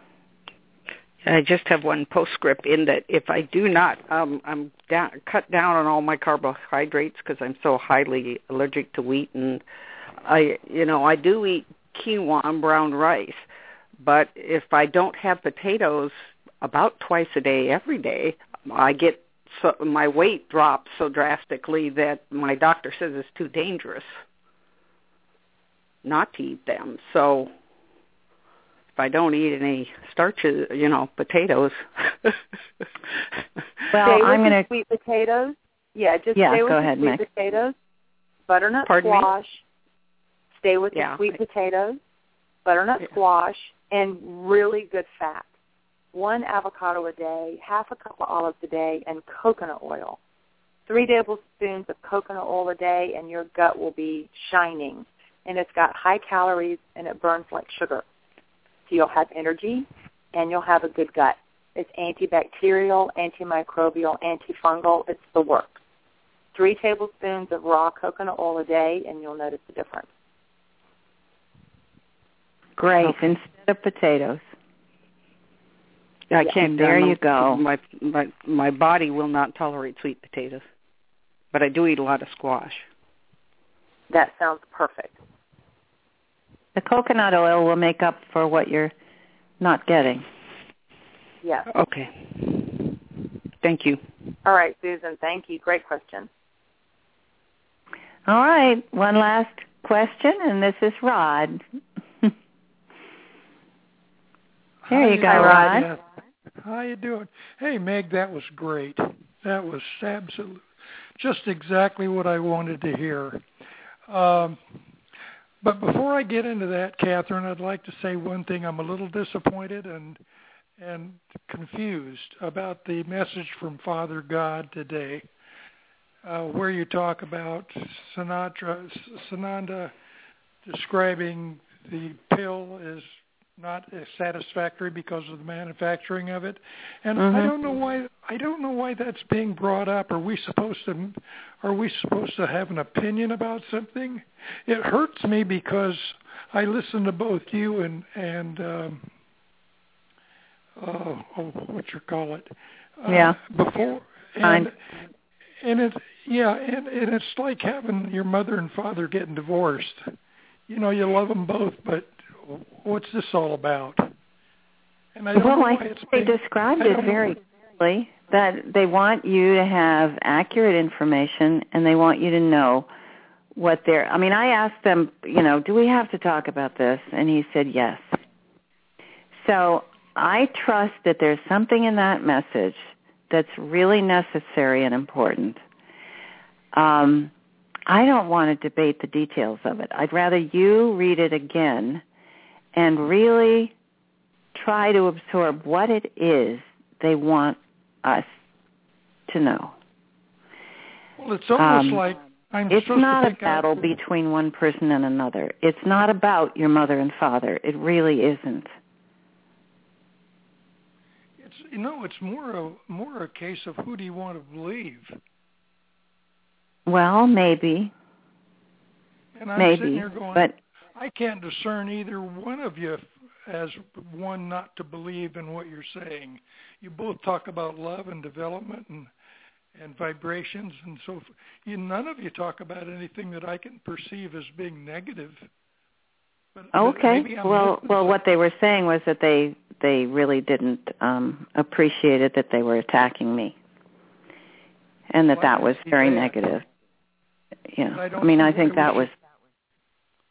I 1.25 1.41
just 1.41 1.67
have 1.67 1.83
one 1.83 2.06
postscript 2.06 2.65
in 2.65 2.85
that 2.85 3.03
if 3.07 3.30
I 3.30 3.41
do 3.41 3.67
not, 3.67 3.99
um, 4.11 4.41
I'm 4.45 4.72
down, 4.89 5.11
cut 5.25 5.49
down 5.51 5.75
on 5.75 5.85
all 5.85 6.01
my 6.01 6.15
carbohydrates 6.15 7.17
because 7.17 7.38
I'm 7.41 7.57
so 7.61 7.77
highly 7.77 8.41
allergic 8.49 8.93
to 8.93 9.01
wheat, 9.01 9.30
and 9.33 9.61
I, 10.19 10.57
you 10.69 10.85
know, 10.85 11.03
I 11.03 11.15
do 11.15 11.45
eat 11.45 11.65
quinoa 11.95 12.41
and 12.45 12.61
brown 12.61 12.93
rice, 12.93 13.33
but 14.03 14.30
if 14.35 14.64
I 14.72 14.85
don't 14.85 15.15
have 15.17 15.41
potatoes 15.41 16.11
about 16.61 16.99
twice 16.99 17.27
a 17.35 17.41
day, 17.41 17.69
every 17.69 17.98
day, 17.98 18.35
I 18.72 18.93
get 18.93 19.22
so 19.61 19.75
my 19.83 20.07
weight 20.07 20.48
drops 20.49 20.91
so 20.98 21.09
drastically 21.09 21.89
that 21.91 22.23
my 22.30 22.56
doctor 22.56 22.93
says 22.98 23.14
it's 23.15 23.27
too 23.35 23.48
dangerous 23.48 24.03
not 26.03 26.33
to 26.33 26.43
eat 26.43 26.65
them. 26.65 26.98
So 27.14 27.49
I 29.00 29.10
don't 29.10 29.34
eat 29.34 29.56
any 29.56 29.88
starches, 30.11 30.68
you 30.72 30.90
know, 30.90 31.10
potatoes. 31.16 31.72
Well, 33.92 34.06
Stay 34.06 34.18
with 34.18 34.26
I'm 34.26 34.42
going 34.42 34.52
to 34.52 34.68
sweet 34.68 34.88
potatoes. 34.88 35.56
Yeah, 35.95 36.18
just 36.18 36.38
Yeah, 36.38 36.53
stay 36.53 36.61
with 36.61 36.69
go 36.69 36.76
the 36.76 36.82
ahead, 36.82 36.98
sweet 37.00 37.18
potatoes, 37.18 37.74
butternut 38.48 38.88
Pardon 38.88 39.11
me? 39.11 39.18
squash. 39.18 39.48
Stay 40.60 40.78
with 40.78 40.94
Yeah. 40.95 41.11
the 41.11 41.18
sweet 41.18 41.38
potatoes, 41.38 41.95
butternut 42.64 43.02
Yeah. 43.02 43.08
squash, 43.08 43.58
and 43.92 44.48
really 44.48 44.84
good 44.84 45.06
fat. 45.18 45.45
One 46.11 46.44
avocado 46.44 47.06
a 47.08 47.14
day, 47.14 47.60
half 47.64 47.92
a 47.92 47.95
cup 47.95 48.16
of 48.19 48.30
olives 48.30 48.58
a 48.64 48.68
day, 48.68 49.03
and 49.08 49.26
coconut 49.26 49.82
oil. 49.82 50.19
Three 50.86 51.06
tablespoons 51.06 51.86
of 51.90 52.02
coconut 52.02 52.45
oil 52.45 52.69
a 52.69 52.76
day, 52.76 53.16
and 53.16 53.30
your 53.30 53.45
gut 53.56 53.78
will 53.78 53.92
be 53.92 54.30
shining. 54.52 55.06
And 55.45 55.58
it's 55.58 55.72
got 55.72 55.95
high 55.95 56.18
calories, 56.19 56.80
and 56.95 57.08
it 57.08 57.19
burns 57.22 57.45
like 57.52 57.69
sugar. 57.72 58.03
So 58.90 58.95
you'll 58.95 59.08
have 59.08 59.27
energy, 59.35 59.85
and 60.34 60.50
you'll 60.50 60.61
have 60.61 60.84
a 60.84 60.90
good 60.90 61.14
gut. 61.14 61.35
It's 61.76 61.90
antibacterial, 61.98 63.09
antimicrobial, 63.18 64.18
antifungal. 64.22 65.03
It's 65.08 65.19
the 65.34 65.42
works. 65.42 65.82
Three 66.56 66.76
tablespoons 66.76 67.50
of 67.51 67.64
raw 67.64 67.92
coconut 67.92 68.38
oil 68.40 68.58
a 68.58 68.66
day, 68.66 69.03
and 69.08 69.22
you'll 69.22 69.38
notice 69.38 69.59
the 69.68 69.74
difference. 69.74 70.08
Great. 72.76 73.06
Okay. 73.06 73.27
Instead 73.27 73.69
of 73.69 73.82
potatoes. 73.84 74.40
I 76.32 76.42
Yeah. 76.42 76.51
can't. 76.51 76.77
There 76.77 77.00
you 77.00 77.16
go. 77.16 77.56
My 77.56 77.80
my 78.01 78.32
my 78.45 78.72
body 78.72 79.09
will 79.09 79.27
not 79.27 79.56
tolerate 79.56 79.98
sweet 80.00 80.22
potatoes, 80.22 80.61
but 81.51 81.64
I 81.64 81.69
do 81.69 81.88
eat 81.88 82.00
a 82.00 82.03
lot 82.03 82.22
of 82.22 82.30
squash. 82.32 82.74
That 84.11 84.34
sounds 84.40 84.61
perfect. 84.72 85.16
The 86.75 86.81
coconut 86.81 87.33
oil 87.33 87.65
will 87.65 87.75
make 87.75 88.01
up 88.01 88.19
for 88.31 88.48
what 88.48 88.67
you're 88.67 88.91
not 89.59 89.85
getting. 89.88 90.23
Yes. 91.43 91.67
Okay. 91.75 92.09
Thank 93.61 93.85
you. 93.85 93.98
All 94.45 94.53
right, 94.53 94.75
Susan. 94.81 95.17
Thank 95.19 95.45
you. 95.48 95.59
Great 95.59 95.85
question. 95.85 96.30
All 98.27 98.45
right. 98.45 98.83
One 98.93 99.15
last 99.17 99.53
question, 99.83 100.33
and 100.43 100.61
this 100.61 100.75
is 100.81 100.93
Rod. 101.01 101.64
There 104.89 105.14
you 105.14 105.22
go, 105.22 105.27
Rod. 105.27 105.83
Rod. 105.83 105.99
How 106.64 106.81
you 106.81 106.95
doing? 106.95 107.27
Hey, 107.59 107.77
Meg, 107.77 108.11
that 108.11 108.31
was 108.31 108.43
great. 108.56 108.98
That 109.45 109.64
was 109.64 109.81
absolute, 110.01 110.61
just 111.19 111.41
exactly 111.45 112.07
what 112.07 112.25
I 112.25 112.39
wanted 112.39 112.81
to 112.81 112.98
hear. 112.98 113.39
Um, 114.07 114.57
but 115.63 115.79
before 115.79 116.17
I 116.17 116.23
get 116.23 116.45
into 116.45 116.67
that, 116.67 116.99
Kathryn, 116.99 117.43
I'd 117.43 117.59
like 117.59 117.83
to 117.85 117.93
say 118.01 118.15
one 118.15 118.43
thing. 118.45 118.65
I'm 118.65 118.79
a 118.79 118.83
little 118.83 119.09
disappointed 119.09 119.85
and 119.85 120.17
and 120.81 121.13
confused 121.49 122.35
about 122.39 122.85
the 122.85 123.03
message 123.03 123.47
from 123.59 123.77
Father 123.83 124.21
God 124.21 124.69
today, 124.71 125.21
uh, 126.25 126.43
where 126.43 126.69
you 126.69 126.85
talk 126.85 127.21
about 127.21 127.65
Sinatra, 128.15 128.89
Sananda 129.29 129.91
describing 130.71 131.59
the 131.91 132.13
pill 132.35 132.79
as 132.81 133.03
not 133.61 133.91
as 133.93 134.07
satisfactory 134.17 134.89
because 134.89 135.23
of 135.31 135.38
the 135.39 135.43
manufacturing 135.43 136.29
of 136.29 136.43
it. 136.45 136.57
And 137.03 137.19
I 137.19 137.41
Mhm. 137.41 137.47
don't 137.47 137.61
know 137.61 137.71
why 137.71 138.07
I 138.29 138.38
don't 138.38 138.61
know 138.61 138.69
why 138.69 138.93
that's 138.93 139.21
being 139.23 139.53
brought 139.53 139.88
up. 139.88 140.11
Are 140.11 140.19
we 140.19 140.38
supposed 140.38 140.83
to 140.85 141.13
are 141.63 141.73
we 141.73 141.89
supposed 141.89 142.35
to 142.38 142.47
have 142.47 142.69
an 142.71 142.77
opinion 142.77 143.31
about 143.31 143.63
something? 143.65 144.21
It 144.67 144.85
hurts 144.85 145.23
me 145.23 145.43
because 145.43 145.97
I 146.53 146.65
listen 146.65 147.03
to 147.05 147.11
both 147.11 147.51
you 147.53 147.81
and 147.81 148.03
and 148.15 148.59
um 148.61 149.11
uh, 150.81 151.15
oh, 151.38 151.51
what 151.67 151.91
you 151.93 151.99
call 152.01 152.35
it? 152.35 152.47
Uh, 153.05 153.11
Yeah. 153.11 153.33
Before 153.55 154.01
and 154.35 154.41
Fine. 154.41 154.71
and 155.63 155.81
it 155.81 155.93
yeah, 156.25 156.55
and, 156.55 156.88
and 156.88 157.13
it's 157.13 157.38
like 157.38 157.59
having 157.61 158.11
your 158.11 158.23
mother 158.23 158.57
and 158.59 158.71
father 158.71 159.07
getting 159.07 159.33
divorced. 159.33 160.03
You 160.67 160.77
know, 160.77 160.91
you 160.91 161.11
love 161.11 161.29
them 161.29 161.47
both, 161.47 161.73
but 161.83 162.07
what's 162.84 163.06
this 163.14 163.26
all 163.34 163.53
about? 163.53 163.95
And 165.16 165.28
I 165.28 165.34
don't 165.34 165.44
well, 165.44 165.66
I 165.66 165.76
think 165.78 165.98
they 166.11 166.24
described 166.24 166.82
it 166.82 167.03
very 167.03 167.36
clearly 167.78 168.10
that 168.32 168.74
they 168.74 168.86
want 168.86 169.26
you 169.26 169.56
to 169.56 169.66
have 169.66 170.18
accurate 170.22 170.76
information 170.76 171.64
and 171.74 171.86
they 171.86 171.95
want 171.95 172.22
you 172.22 172.30
to 172.30 172.40
know 172.40 172.86
what 173.56 173.82
they're 173.86 174.08
I 174.08 174.18
mean, 174.18 174.32
I 174.32 174.48
asked 174.48 174.84
them, 174.84 175.11
you 175.24 175.42
know, 175.42 175.60
do 175.60 175.74
we 175.74 175.88
have 175.88 176.10
to 176.11 176.18
talk 176.18 176.48
about 176.48 176.78
this? 176.78 177.00
And 177.11 177.28
he 177.28 177.44
said 177.53 177.68
yes. 177.74 178.00
So 179.48 179.84
I 180.16 180.50
trust 180.66 180.94
that 181.06 181.18
there's 181.19 181.40
something 181.50 181.84
in 181.84 181.95
that 181.95 182.24
message 182.24 182.76
that's 183.32 183.50
really 183.58 184.02
necessary 184.02 184.86
and 184.86 184.94
important. 184.94 185.58
Um, 186.74 187.32
I 187.88 188.06
don't 188.06 188.30
want 188.30 188.50
to 188.50 188.69
debate 188.69 189.02
the 189.02 189.08
details 189.08 189.60
of 189.66 189.80
it. 189.80 189.90
I'd 189.92 190.14
rather 190.14 190.38
you 190.38 190.94
read 190.94 191.19
it 191.19 191.34
again 191.34 192.02
and 192.80 193.09
really 193.09 193.74
try 194.64 194.93
to 194.93 195.08
absorb 195.08 195.66
what 195.66 195.90
it 195.90 196.14
is 196.16 196.58
they 197.01 197.14
want 197.14 197.58
us 198.06 198.24
to 199.33 199.40
know. 199.41 199.72
Well, 201.17 201.33
it's 201.33 201.43
almost 201.49 201.90
Um, 201.90 201.91
like 201.91 202.17
I'm 202.51 202.72
It's 202.72 202.88
not 202.88 203.22
to 203.22 203.27
a 203.27 203.32
battle 203.32 203.75
between 203.75 204.32
one 204.32 204.49
person 204.49 204.91
and 204.91 205.03
another. 205.03 205.51
It's 205.61 205.85
not 205.85 206.09
about 206.09 206.56
your 206.56 206.69
mother 206.69 206.98
and 206.99 207.11
father. 207.19 207.59
It 207.66 207.75
really 207.75 208.22
isn't. 208.22 208.66
It's 211.38 211.56
you 211.72 211.77
know, 211.80 212.06
it's 212.06 212.22
more 212.22 212.51
a 212.56 212.72
more 212.88 213.24
a 213.24 213.27
case 213.27 213.59
of 213.66 213.75
who 213.75 213.98
do 213.98 214.03
you 214.06 214.14
want 214.14 214.38
to 214.38 214.58
believe. 214.58 215.01
Well, 216.88 217.27
maybe, 217.27 217.91
And 219.40 219.51
I'm 219.51 219.59
sitting 219.59 219.85
maybe, 219.85 219.95
here 219.95 220.09
going, 220.09 220.33
but 220.33 220.56
I 220.95 221.09
can't 221.09 221.42
discern 221.42 221.90
either 221.90 222.22
one 222.22 222.59
of 222.59 222.77
you 222.77 222.98
as 223.48 223.69
one 224.11 224.48
not 224.48 224.76
to 224.76 224.84
believe 224.84 225.35
in 225.35 225.53
what 225.53 225.68
you're 225.68 225.84
saying. 225.93 226.40
You 226.82 226.90
both 226.90 227.22
talk 227.24 227.48
about 227.48 227.80
love 227.80 228.08
and 228.08 228.22
development 228.22 228.85
and 228.90 229.08
and 229.82 229.95
vibrations 229.98 230.74
and 230.85 230.98
so 231.06 231.18
f- 231.18 231.24
you 231.64 231.77
none 231.77 232.08
of 232.08 232.19
you 232.19 232.30
talk 232.32 232.59
about 232.59 232.90
anything 232.90 233.30
that 233.32 233.48
I 233.48 233.58
can 233.58 233.80
perceive 233.85 234.35
as 234.35 234.43
being 234.58 234.84
negative. 234.84 235.32
But 236.56 236.72
but 236.72 236.80
okay. 236.80 237.35
Well, 237.45 237.80
well, 237.88 238.08
what 238.08 238.24
they 238.26 238.35
were 238.35 238.51
saying 238.59 238.88
was 238.88 239.00
that 239.06 239.19
they 239.22 239.56
they 239.82 240.06
really 240.06 240.42
didn't 240.42 240.90
um 241.01 241.48
appreciate 241.56 242.22
it 242.22 242.34
that 242.35 242.48
they 242.51 242.64
were 242.64 242.77
attacking 242.77 243.35
me, 243.35 243.56
and 245.11 245.30
that 245.30 245.38
I 245.38 245.42
that 245.42 245.61
was 245.61 245.76
very 245.88 246.09
that. 246.09 246.16
negative. 246.16 246.61
Yeah, 247.77 247.95
I 247.95 248.06
I, 248.16 248.24
mean, 248.24 248.42
I 248.42 248.51
think 248.51 248.76
that 248.76 248.93
was 248.93 249.08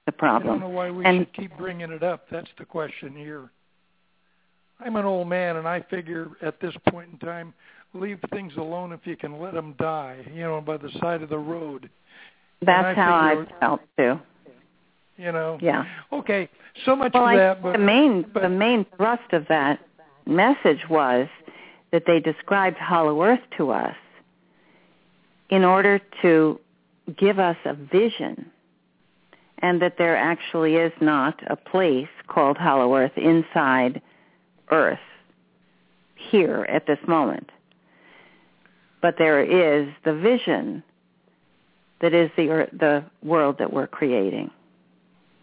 the 0.09 0.27
I 0.27 0.39
don't 0.43 0.61
know 0.61 0.69
why 0.69 0.91
we 0.91 1.05
And- 1.05 1.21
should 1.21 1.33
keep 1.35 1.57
bringing 1.57 1.91
it 1.91 2.03
up. 2.03 2.29
That's 2.31 2.51
the 2.59 2.65
question 2.65 3.15
here. 3.15 3.51
I'm 4.81 4.97
an 4.97 5.05
old 5.05 5.29
man, 5.29 5.57
and 5.57 5.67
I 5.67 5.81
figure 5.83 6.29
at 6.41 6.61
this 6.61 6.75
point 6.91 7.11
in 7.13 7.19
time, 7.19 7.53
leave 7.95 8.21
things 8.31 8.57
alone 8.57 8.93
if 8.93 9.01
you 9.07 9.17
can 9.17 9.41
let 9.41 9.55
them 9.55 9.75
die. 9.79 10.19
You 10.33 10.43
know, 10.45 10.61
by 10.61 10.77
the 10.77 10.91
side 11.01 11.23
of 11.23 11.29
the 11.29 11.39
road. 11.39 11.91
That's 12.63 12.87
I 12.87 12.95
how 12.95 13.15
I 13.15 13.47
felt 13.61 13.81
too. 13.97 14.21
You 15.17 15.33
know. 15.33 15.59
Yeah. 15.61 15.85
Okay. 16.13 16.49
So 16.85 16.95
much 16.95 17.13
Well, 17.13 17.25
for 17.25 17.29
I 17.29 17.37
that. 17.37 17.63
But 17.63 17.73
the 17.73 17.79
main 17.79 18.23
but, 18.23 18.43
the 18.43 18.49
main 18.49 18.85
thrust 18.97 19.33
of 19.33 19.47
that 19.49 19.81
message 20.27 20.89
was 20.89 21.29
that 21.91 22.05
they 22.07 22.21
described 22.21 22.77
Hollow 22.79 23.23
Earth 23.25 23.41
to 23.57 23.71
us 23.71 23.97
in 25.51 25.65
order 25.65 26.01
to 26.23 26.61
give 27.17 27.39
us 27.39 27.57
a 27.65 27.75
vision 27.75 28.51
and 29.61 29.81
that 29.83 29.97
there 29.99 30.17
actually 30.17 30.77
is 30.77 30.93
not 31.01 31.41
a 31.51 31.57
place 31.57 32.09
called 32.29 32.57
Hollow 32.57 32.95
Earth 32.95 33.17
inside 33.17 34.01
Earth 34.71 34.99
here 36.15 36.67
at 36.69 36.87
this 36.87 36.99
moment. 37.07 37.51
But 39.01 39.15
there 39.19 39.43
is 39.43 39.89
the 40.05 40.15
vision 40.15 40.83
that 42.01 42.15
is 42.15 42.31
the 42.37 42.49
earth, 42.51 42.71
the 42.73 43.05
world 43.23 43.57
that 43.59 43.73
we're 43.73 43.87
creating. 43.87 44.51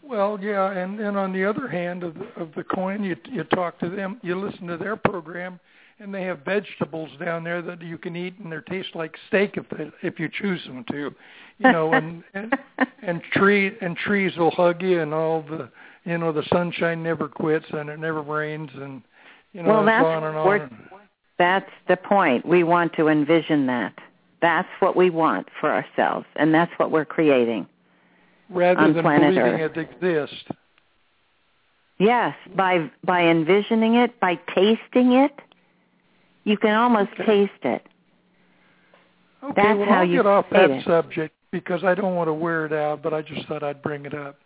Well, 0.03 0.37
yeah, 0.41 0.71
and 0.71 0.99
and 0.99 1.17
on 1.17 1.33
the 1.33 1.43
other 1.45 1.67
hand 1.67 2.03
of 2.03 2.13
the, 2.13 2.27
of 2.39 2.53
the 2.55 2.63
coin, 2.63 3.03
you 3.03 3.15
you 3.25 3.43
talk 3.45 3.79
to 3.79 3.89
them, 3.89 4.19
you 4.21 4.39
listen 4.39 4.67
to 4.67 4.77
their 4.77 4.95
program, 4.95 5.59
and 5.99 6.13
they 6.13 6.23
have 6.23 6.39
vegetables 6.43 7.09
down 7.23 7.43
there 7.43 7.61
that 7.61 7.81
you 7.81 7.97
can 7.97 8.15
eat, 8.15 8.37
and 8.39 8.51
they 8.51 8.57
taste 8.69 8.95
like 8.95 9.15
steak 9.27 9.55
if 9.55 9.65
they, 9.69 9.91
if 10.05 10.19
you 10.19 10.29
choose 10.29 10.61
them 10.65 10.83
to, 10.91 11.13
you 11.59 11.71
know, 11.71 11.93
and 11.93 12.23
and 12.33 12.57
and 13.01 13.21
tree 13.33 13.71
and 13.81 13.95
trees 13.97 14.35
will 14.37 14.51
hug 14.51 14.81
you, 14.81 15.01
and 15.01 15.13
all 15.13 15.41
the 15.41 15.69
you 16.03 16.17
know 16.17 16.31
the 16.31 16.43
sunshine 16.51 17.01
never 17.01 17.27
quits, 17.27 17.65
and 17.71 17.89
it 17.89 17.99
never 17.99 18.21
rains, 18.21 18.69
and 18.75 19.01
you 19.53 19.63
know 19.63 19.69
Well, 19.69 19.85
that's 19.85 20.05
on 20.05 20.23
and 20.23 20.37
on. 20.37 20.87
That's 21.37 21.71
the 21.87 21.97
point. 21.97 22.45
We 22.45 22.63
want 22.63 22.93
to 22.93 23.09
envision 23.09 23.67
that. 23.67 23.93
That's 24.41 24.69
what 24.79 24.95
we 24.95 25.09
want 25.09 25.47
for 25.59 25.71
ourselves, 25.71 26.25
and 26.35 26.53
that's 26.53 26.71
what 26.77 26.91
we're 26.91 27.05
creating. 27.05 27.67
rather 28.49 28.93
than 28.93 29.03
believing 29.03 29.37
Earth. 29.37 29.75
it 29.75 29.89
exists. 29.89 30.45
Yes, 31.97 32.35
by 32.55 32.91
by 33.03 33.21
envisioning 33.21 33.95
it, 33.95 34.19
by 34.19 34.35
tasting 34.53 35.13
it, 35.13 35.31
you 36.45 36.57
can 36.57 36.71
almost 36.75 37.11
Okay. 37.13 37.25
taste 37.25 37.63
it. 37.63 37.85
Okay, 39.43 39.61
That's 39.61 39.77
well, 39.79 39.89
how 39.89 39.95
I'll 39.99 40.05
you 40.05 40.17
get 40.17 40.25
off 40.25 40.45
that 40.51 40.71
it. 40.71 40.85
subject 40.85 41.35
because 41.51 41.83
I 41.83 41.93
don't 41.93 42.15
want 42.15 42.27
to 42.27 42.33
wear 42.33 42.65
it 42.65 42.73
out, 42.73 43.01
but 43.03 43.13
I 43.13 43.21
just 43.21 43.47
thought 43.47 43.63
I'd 43.63 43.81
bring 43.81 44.05
it 44.05 44.13
up. 44.13 44.39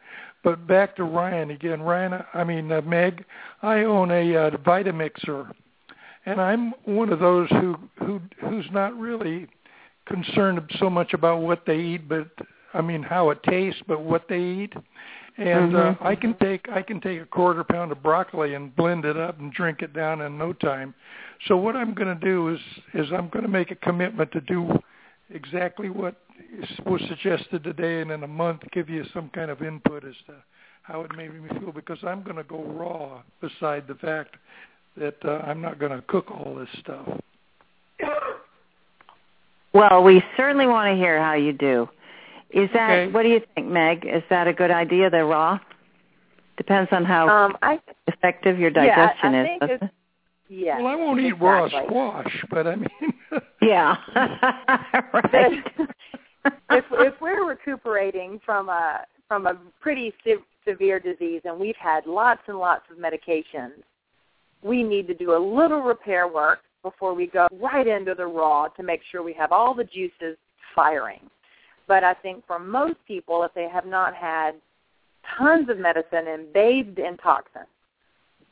But 0.44 0.68
back 0.68 0.96
to 0.98 1.04
Ryan 1.04 1.52
again. 1.52 1.82
Ryan, 1.82 2.24
I 2.34 2.44
mean 2.44 2.72
uh, 2.72 2.82
Meg, 2.82 3.26
I 3.62 3.84
own 3.84 4.12
a 4.12 4.36
uh, 4.36 4.50
Vitamixer, 4.58 5.52
and 6.26 6.42
I'm 6.42 6.74
one 6.86 7.12
of 7.12 7.20
those 7.20 7.50
who 7.50 7.78
who 8.00 8.22
who's 8.42 8.66
not 8.72 8.98
really 8.98 9.48
concerned 10.06 10.60
so 10.80 10.90
much 10.90 11.14
about 11.14 11.42
what 11.42 11.66
they 11.66 11.78
eat, 11.78 12.10
but 12.10 12.28
I 12.74 12.82
mean 12.82 13.04
how 13.04 13.30
it 13.32 13.42
tastes, 13.44 13.82
but 13.88 14.02
what 14.02 14.28
they 14.28 14.40
eat. 14.40 14.74
And 15.38 15.76
uh, 15.76 15.96
Mhm. 15.96 16.06
I 16.06 16.16
can 16.16 16.34
take 16.36 16.70
I 16.70 16.82
can 16.82 17.00
take 17.00 17.22
a 17.22 17.26
quarter 17.26 17.64
pound 17.64 17.92
of 17.92 18.04
broccoli 18.04 18.56
and 18.56 18.76
blend 18.76 19.06
it 19.06 19.16
up 19.18 19.40
and 19.40 19.54
drink 19.54 19.82
it 19.82 19.94
down 19.94 20.22
in 20.22 20.38
no 20.38 20.54
time. 20.54 20.94
So 21.48 21.56
what 21.58 21.76
I'm 21.76 21.94
going 21.94 22.18
to 22.20 22.26
do 22.26 22.50
is 22.50 22.60
is 22.94 23.08
I'm 23.12 23.30
going 23.30 23.44
to 23.44 23.52
make 23.52 23.72
a 23.72 23.76
commitment 23.76 24.32
to 24.34 24.42
do 24.42 24.70
exactly 25.34 25.90
what 25.90 26.16
was 26.86 27.02
suggested 27.08 27.64
today, 27.64 28.02
and 28.02 28.12
in 28.12 28.24
a 28.24 28.28
month 28.28 28.62
give 28.72 28.90
you 28.90 29.06
some 29.14 29.30
kind 29.30 29.50
of 29.52 29.62
input 29.62 30.04
as 30.04 30.16
to 30.28 30.34
how 30.84 31.02
it 31.02 31.16
made 31.16 31.34
me 31.34 31.48
feel. 31.60 31.72
Because 31.72 32.00
I'm 32.04 32.24
going 32.24 32.36
to 32.36 32.44
go 32.44 32.64
raw. 32.64 33.22
Beside 33.42 33.88
the 33.88 33.96
fact 33.96 34.36
that 34.98 35.16
uh, 35.24 35.44
I'm 35.48 35.62
not 35.62 35.80
going 35.80 35.92
to 35.92 36.02
cook 36.08 36.30
all 36.30 36.56
this 36.56 36.70
stuff. 36.82 37.08
Well, 39.74 40.04
we 40.04 40.24
certainly 40.36 40.66
want 40.66 40.92
to 40.92 40.96
hear 40.96 41.22
how 41.24 41.34
you 41.34 41.54
do. 41.54 41.88
Is 42.52 42.70
that 42.74 42.90
Okay. 42.92 43.12
what 43.12 43.22
do 43.22 43.30
you 43.30 43.42
think, 43.54 43.68
Meg? 43.68 44.04
Is 44.06 44.24
that 44.30 44.48
a 44.48 44.54
good 44.54 44.72
idea, 44.72 45.10
the 45.10 45.24
raw? 45.24 45.60
Depends 46.58 46.90
on 46.92 47.06
how 47.06 47.30
Um, 47.30 47.58
I 47.62 47.80
effective 48.08 48.60
your 48.60 48.72
yeah, 48.72 48.82
I- 48.82 49.22
digestion 49.22 49.36
I 49.62 49.66
is. 49.86 49.90
Yeah. 50.50 50.78
well, 50.78 50.88
I 50.88 50.96
won't 50.96 51.20
eat 51.20 51.40
raw 51.40 51.68
squash, 51.68 52.46
but 52.50 52.68
I 52.68 52.76
mean. 52.76 52.90
Yeah. 53.62 53.96
right. 54.16 55.64
if 56.72 56.86
if 56.92 57.14
we're 57.22 57.48
recuperating 57.48 58.40
from 58.44 58.70
a 58.70 59.02
from 59.28 59.46
a 59.46 59.58
pretty 59.80 60.14
se- 60.24 60.44
severe 60.68 61.00
disease 61.00 61.42
and 61.46 61.60
we've 61.60 61.76
had 61.76 62.08
lots 62.08 62.42
and 62.48 62.58
lots 62.58 62.84
of 62.90 62.98
medications, 62.98 63.84
we 64.64 64.82
need 64.82 65.08
to 65.08 65.14
do 65.14 65.36
a 65.36 65.38
little 65.38 65.82
repair 65.82 66.28
work 66.28 66.60
before 66.82 67.14
we 67.14 67.28
go 67.28 67.48
right 67.62 67.88
into 67.88 68.16
the 68.16 68.26
raw 68.26 68.68
to 68.70 68.82
make 68.82 69.02
sure 69.12 69.22
we 69.22 69.34
have 69.34 69.52
all 69.52 69.74
the 69.74 69.84
juices 69.84 70.38
firing. 70.76 71.30
But 71.88 72.04
I 72.04 72.14
think 72.14 72.46
for 72.48 72.60
most 72.60 72.98
people, 73.08 73.44
if 73.44 73.54
they 73.54 73.68
have 73.68 73.86
not 73.86 74.16
had 74.16 74.54
tons 75.38 75.70
of 75.70 75.78
medicine 75.78 76.28
and 76.28 76.52
bathed 76.54 77.00
in 77.00 77.18
toxins, 77.18 77.66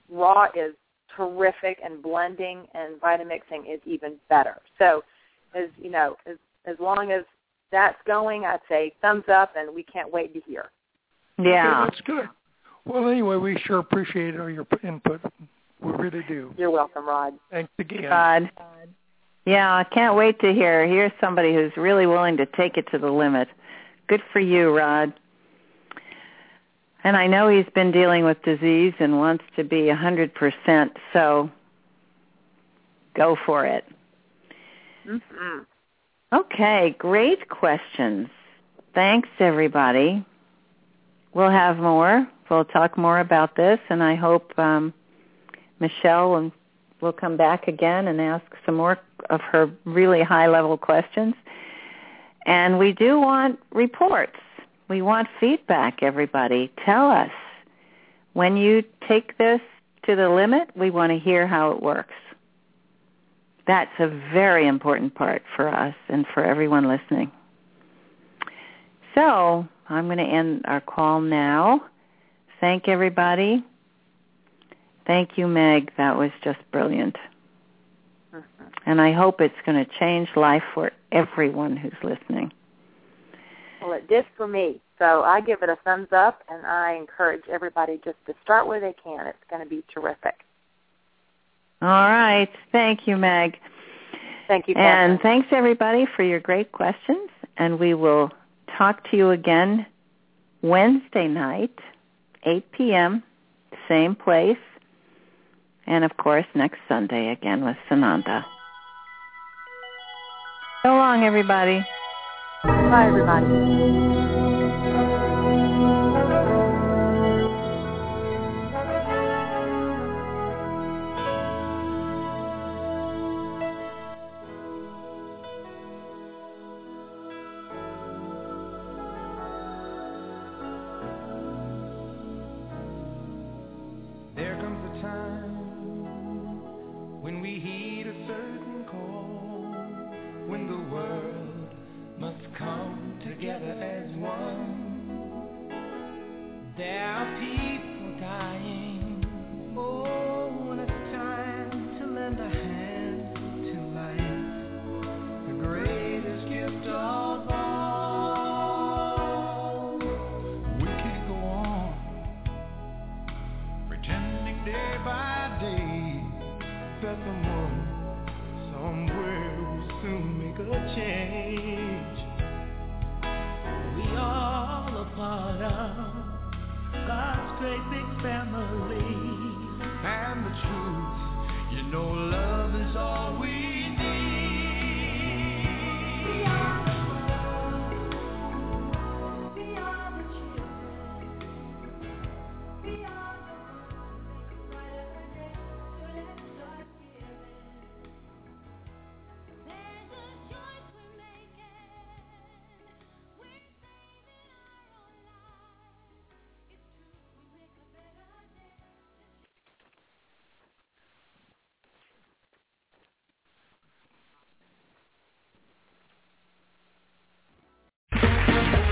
raw 0.10 0.46
is 0.56 0.74
terrific 1.16 1.80
and 1.84 2.02
blending 2.02 2.66
and 2.74 3.00
vitamixing 3.00 3.72
is 3.72 3.80
even 3.86 4.16
better. 4.30 4.58
So 4.78 5.04
as 5.56 5.70
you 5.82 5.90
know, 5.90 6.18
as 6.26 6.38
as 6.66 6.76
long 6.80 7.12
as 7.12 7.24
that's 7.72 7.98
going, 8.06 8.46
I'd 8.46 8.60
say 8.70 8.94
thumbs 9.02 9.26
up 9.32 9.54
and 9.58 9.74
we 9.74 9.84
can't 9.84 10.12
wait 10.12 10.34
to 10.34 10.42
hear. 10.48 10.66
Yeah. 11.38 11.84
Okay, 11.84 11.90
that's 11.90 12.02
good. 12.02 12.30
Well, 12.86 13.10
anyway, 13.10 13.36
we 13.36 13.58
sure 13.66 13.80
appreciate 13.80 14.40
all 14.40 14.50
your 14.50 14.66
input. 14.84 15.22
We 15.82 15.92
really 15.92 16.24
do. 16.28 16.54
You're 16.58 16.72
welcome, 16.72 17.08
Rod. 17.08 17.34
Thanks 17.52 17.72
again. 17.80 18.04
God. 18.04 18.50
Yeah, 19.46 19.74
I 19.74 19.84
can't 19.84 20.16
wait 20.16 20.40
to 20.40 20.54
hear. 20.54 20.88
Here's 20.88 21.12
somebody 21.22 21.54
who's 21.54 21.72
really 21.78 22.06
willing 22.06 22.38
to 22.38 22.46
take 22.46 22.78
it 22.78 22.86
to 22.92 22.98
the 22.98 23.10
limit. 23.10 23.48
Good 24.08 24.22
for 24.34 24.40
you, 24.40 24.76
Rod. 24.76 25.14
And 27.04 27.16
I 27.16 27.28
know 27.28 27.48
he's 27.48 27.72
been 27.74 27.92
dealing 27.92 28.24
with 28.26 28.42
disease 28.44 28.94
and 29.00 29.18
wants 29.18 29.44
to 29.56 29.64
be 29.64 29.90
a 29.90 29.96
100%, 29.96 30.92
so 31.14 31.50
go 33.16 33.38
for 33.46 33.66
it. 33.66 33.86
Mm-hmm. 35.08 35.60
Okay, 36.34 36.96
great 36.98 37.48
questions. 37.50 38.28
Thanks, 38.94 39.30
everybody. 39.40 40.26
We'll 41.34 41.50
have 41.52 41.78
more. 41.78 42.28
We'll 42.50 42.66
talk 42.66 42.98
more 42.98 43.20
about 43.20 43.56
this, 43.56 43.80
and 43.90 44.04
I 44.04 44.16
hope 44.16 44.58
um, 44.58 44.94
Michelle 45.80 46.32
will- 46.32 46.52
will 47.00 47.14
come 47.14 47.38
back 47.38 47.68
again 47.68 48.08
and 48.08 48.20
ask 48.20 48.44
some 48.66 48.76
more 48.76 48.98
of 49.30 49.42
her 49.42 49.70
really 49.86 50.24
high-level 50.24 50.78
questions. 50.78 51.36
And 52.46 52.80
we 52.80 52.92
do 52.94 53.20
want 53.20 53.60
reports. 53.72 54.38
We 54.88 55.02
want 55.02 55.28
feedback, 55.40 56.02
everybody. 56.02 56.72
Tell 56.86 57.12
us. 57.12 57.32
When 58.34 58.56
you 58.56 58.84
take 59.08 59.38
this 59.38 59.62
to 60.06 60.16
the 60.16 60.30
limit, 60.30 60.70
we 60.76 60.90
want 60.90 61.12
to 61.12 61.20
hear 61.20 61.48
how 61.48 61.72
it 61.72 61.82
works. 61.82 62.14
That's 63.66 63.92
a 64.00 64.08
very 64.08 64.68
important 64.68 65.16
part 65.16 65.44
for 65.56 65.68
us 65.68 65.96
and 66.08 66.26
for 66.34 66.44
everyone 66.44 66.88
listening. 66.88 67.32
So 69.14 69.68
I'm 69.90 70.06
going 70.06 70.20
to 70.20 70.24
end 70.24 70.62
our 70.66 70.80
call 70.80 71.20
now. 71.20 71.84
Thank 72.62 72.88
everybody. 72.88 73.64
Thank 75.06 75.38
you, 75.38 75.48
Meg. 75.48 75.92
That 75.98 76.18
was 76.18 76.32
just 76.44 76.60
brilliant. 76.72 77.18
Mm-hmm. 78.34 78.64
And 78.86 79.02
I 79.02 79.12
hope 79.12 79.42
it's 79.42 79.56
going 79.66 79.84
to 79.84 79.92
change 80.00 80.30
life 80.36 80.64
for 80.74 80.92
everyone 81.12 81.76
who's 81.76 81.94
listening. 82.04 82.54
Well, 83.88 83.98
it 83.98 84.10
did 84.10 84.26
for 84.36 84.48
me. 84.48 84.82
So 85.00 85.24
I 85.24 85.40
give 85.40 85.64
it 85.64 85.70
a 85.70 85.78
thumbs 85.86 86.10
up, 86.12 86.44
and 86.50 86.66
I 86.66 86.96
encourage 86.96 87.44
everybody 87.50 88.02
just 88.04 88.18
to 88.26 88.34
start 88.44 88.68
where 88.68 88.82
they 88.82 88.94
can. 89.02 89.28
It's 89.28 89.38
going 89.50 89.64
to 89.64 89.70
be 89.70 89.82
terrific. 89.94 90.44
All 91.82 91.88
right. 91.88 92.50
Thank 92.74 93.08
you, 93.08 93.16
Meg. 93.16 93.58
Thank 94.50 94.68
you, 94.68 94.76
And 94.76 95.22
thanks 95.22 95.48
everybody 95.52 96.06
for 96.16 96.24
your 96.24 96.42
great 96.42 96.74
questions. 96.74 97.30
And 97.58 97.80
we 97.80 97.94
will 97.94 98.30
talk 98.78 99.10
to 99.12 99.18
you 99.18 99.30
again 99.30 99.86
Wednesday 100.62 101.28
night, 101.28 101.78
8 102.44 102.72
p.m., 102.74 103.24
same 103.88 104.16
place. 104.16 104.58
And 105.86 106.04
of 106.04 106.18
course, 106.18 106.46
next 106.56 106.80
Sunday 106.90 107.30
again 107.32 107.64
with 107.64 107.78
Sananda. 107.90 108.44
So 110.84 110.90
long, 110.90 111.24
everybody. 111.24 111.86
Bye, 112.90 113.08
everybody. 113.08 114.07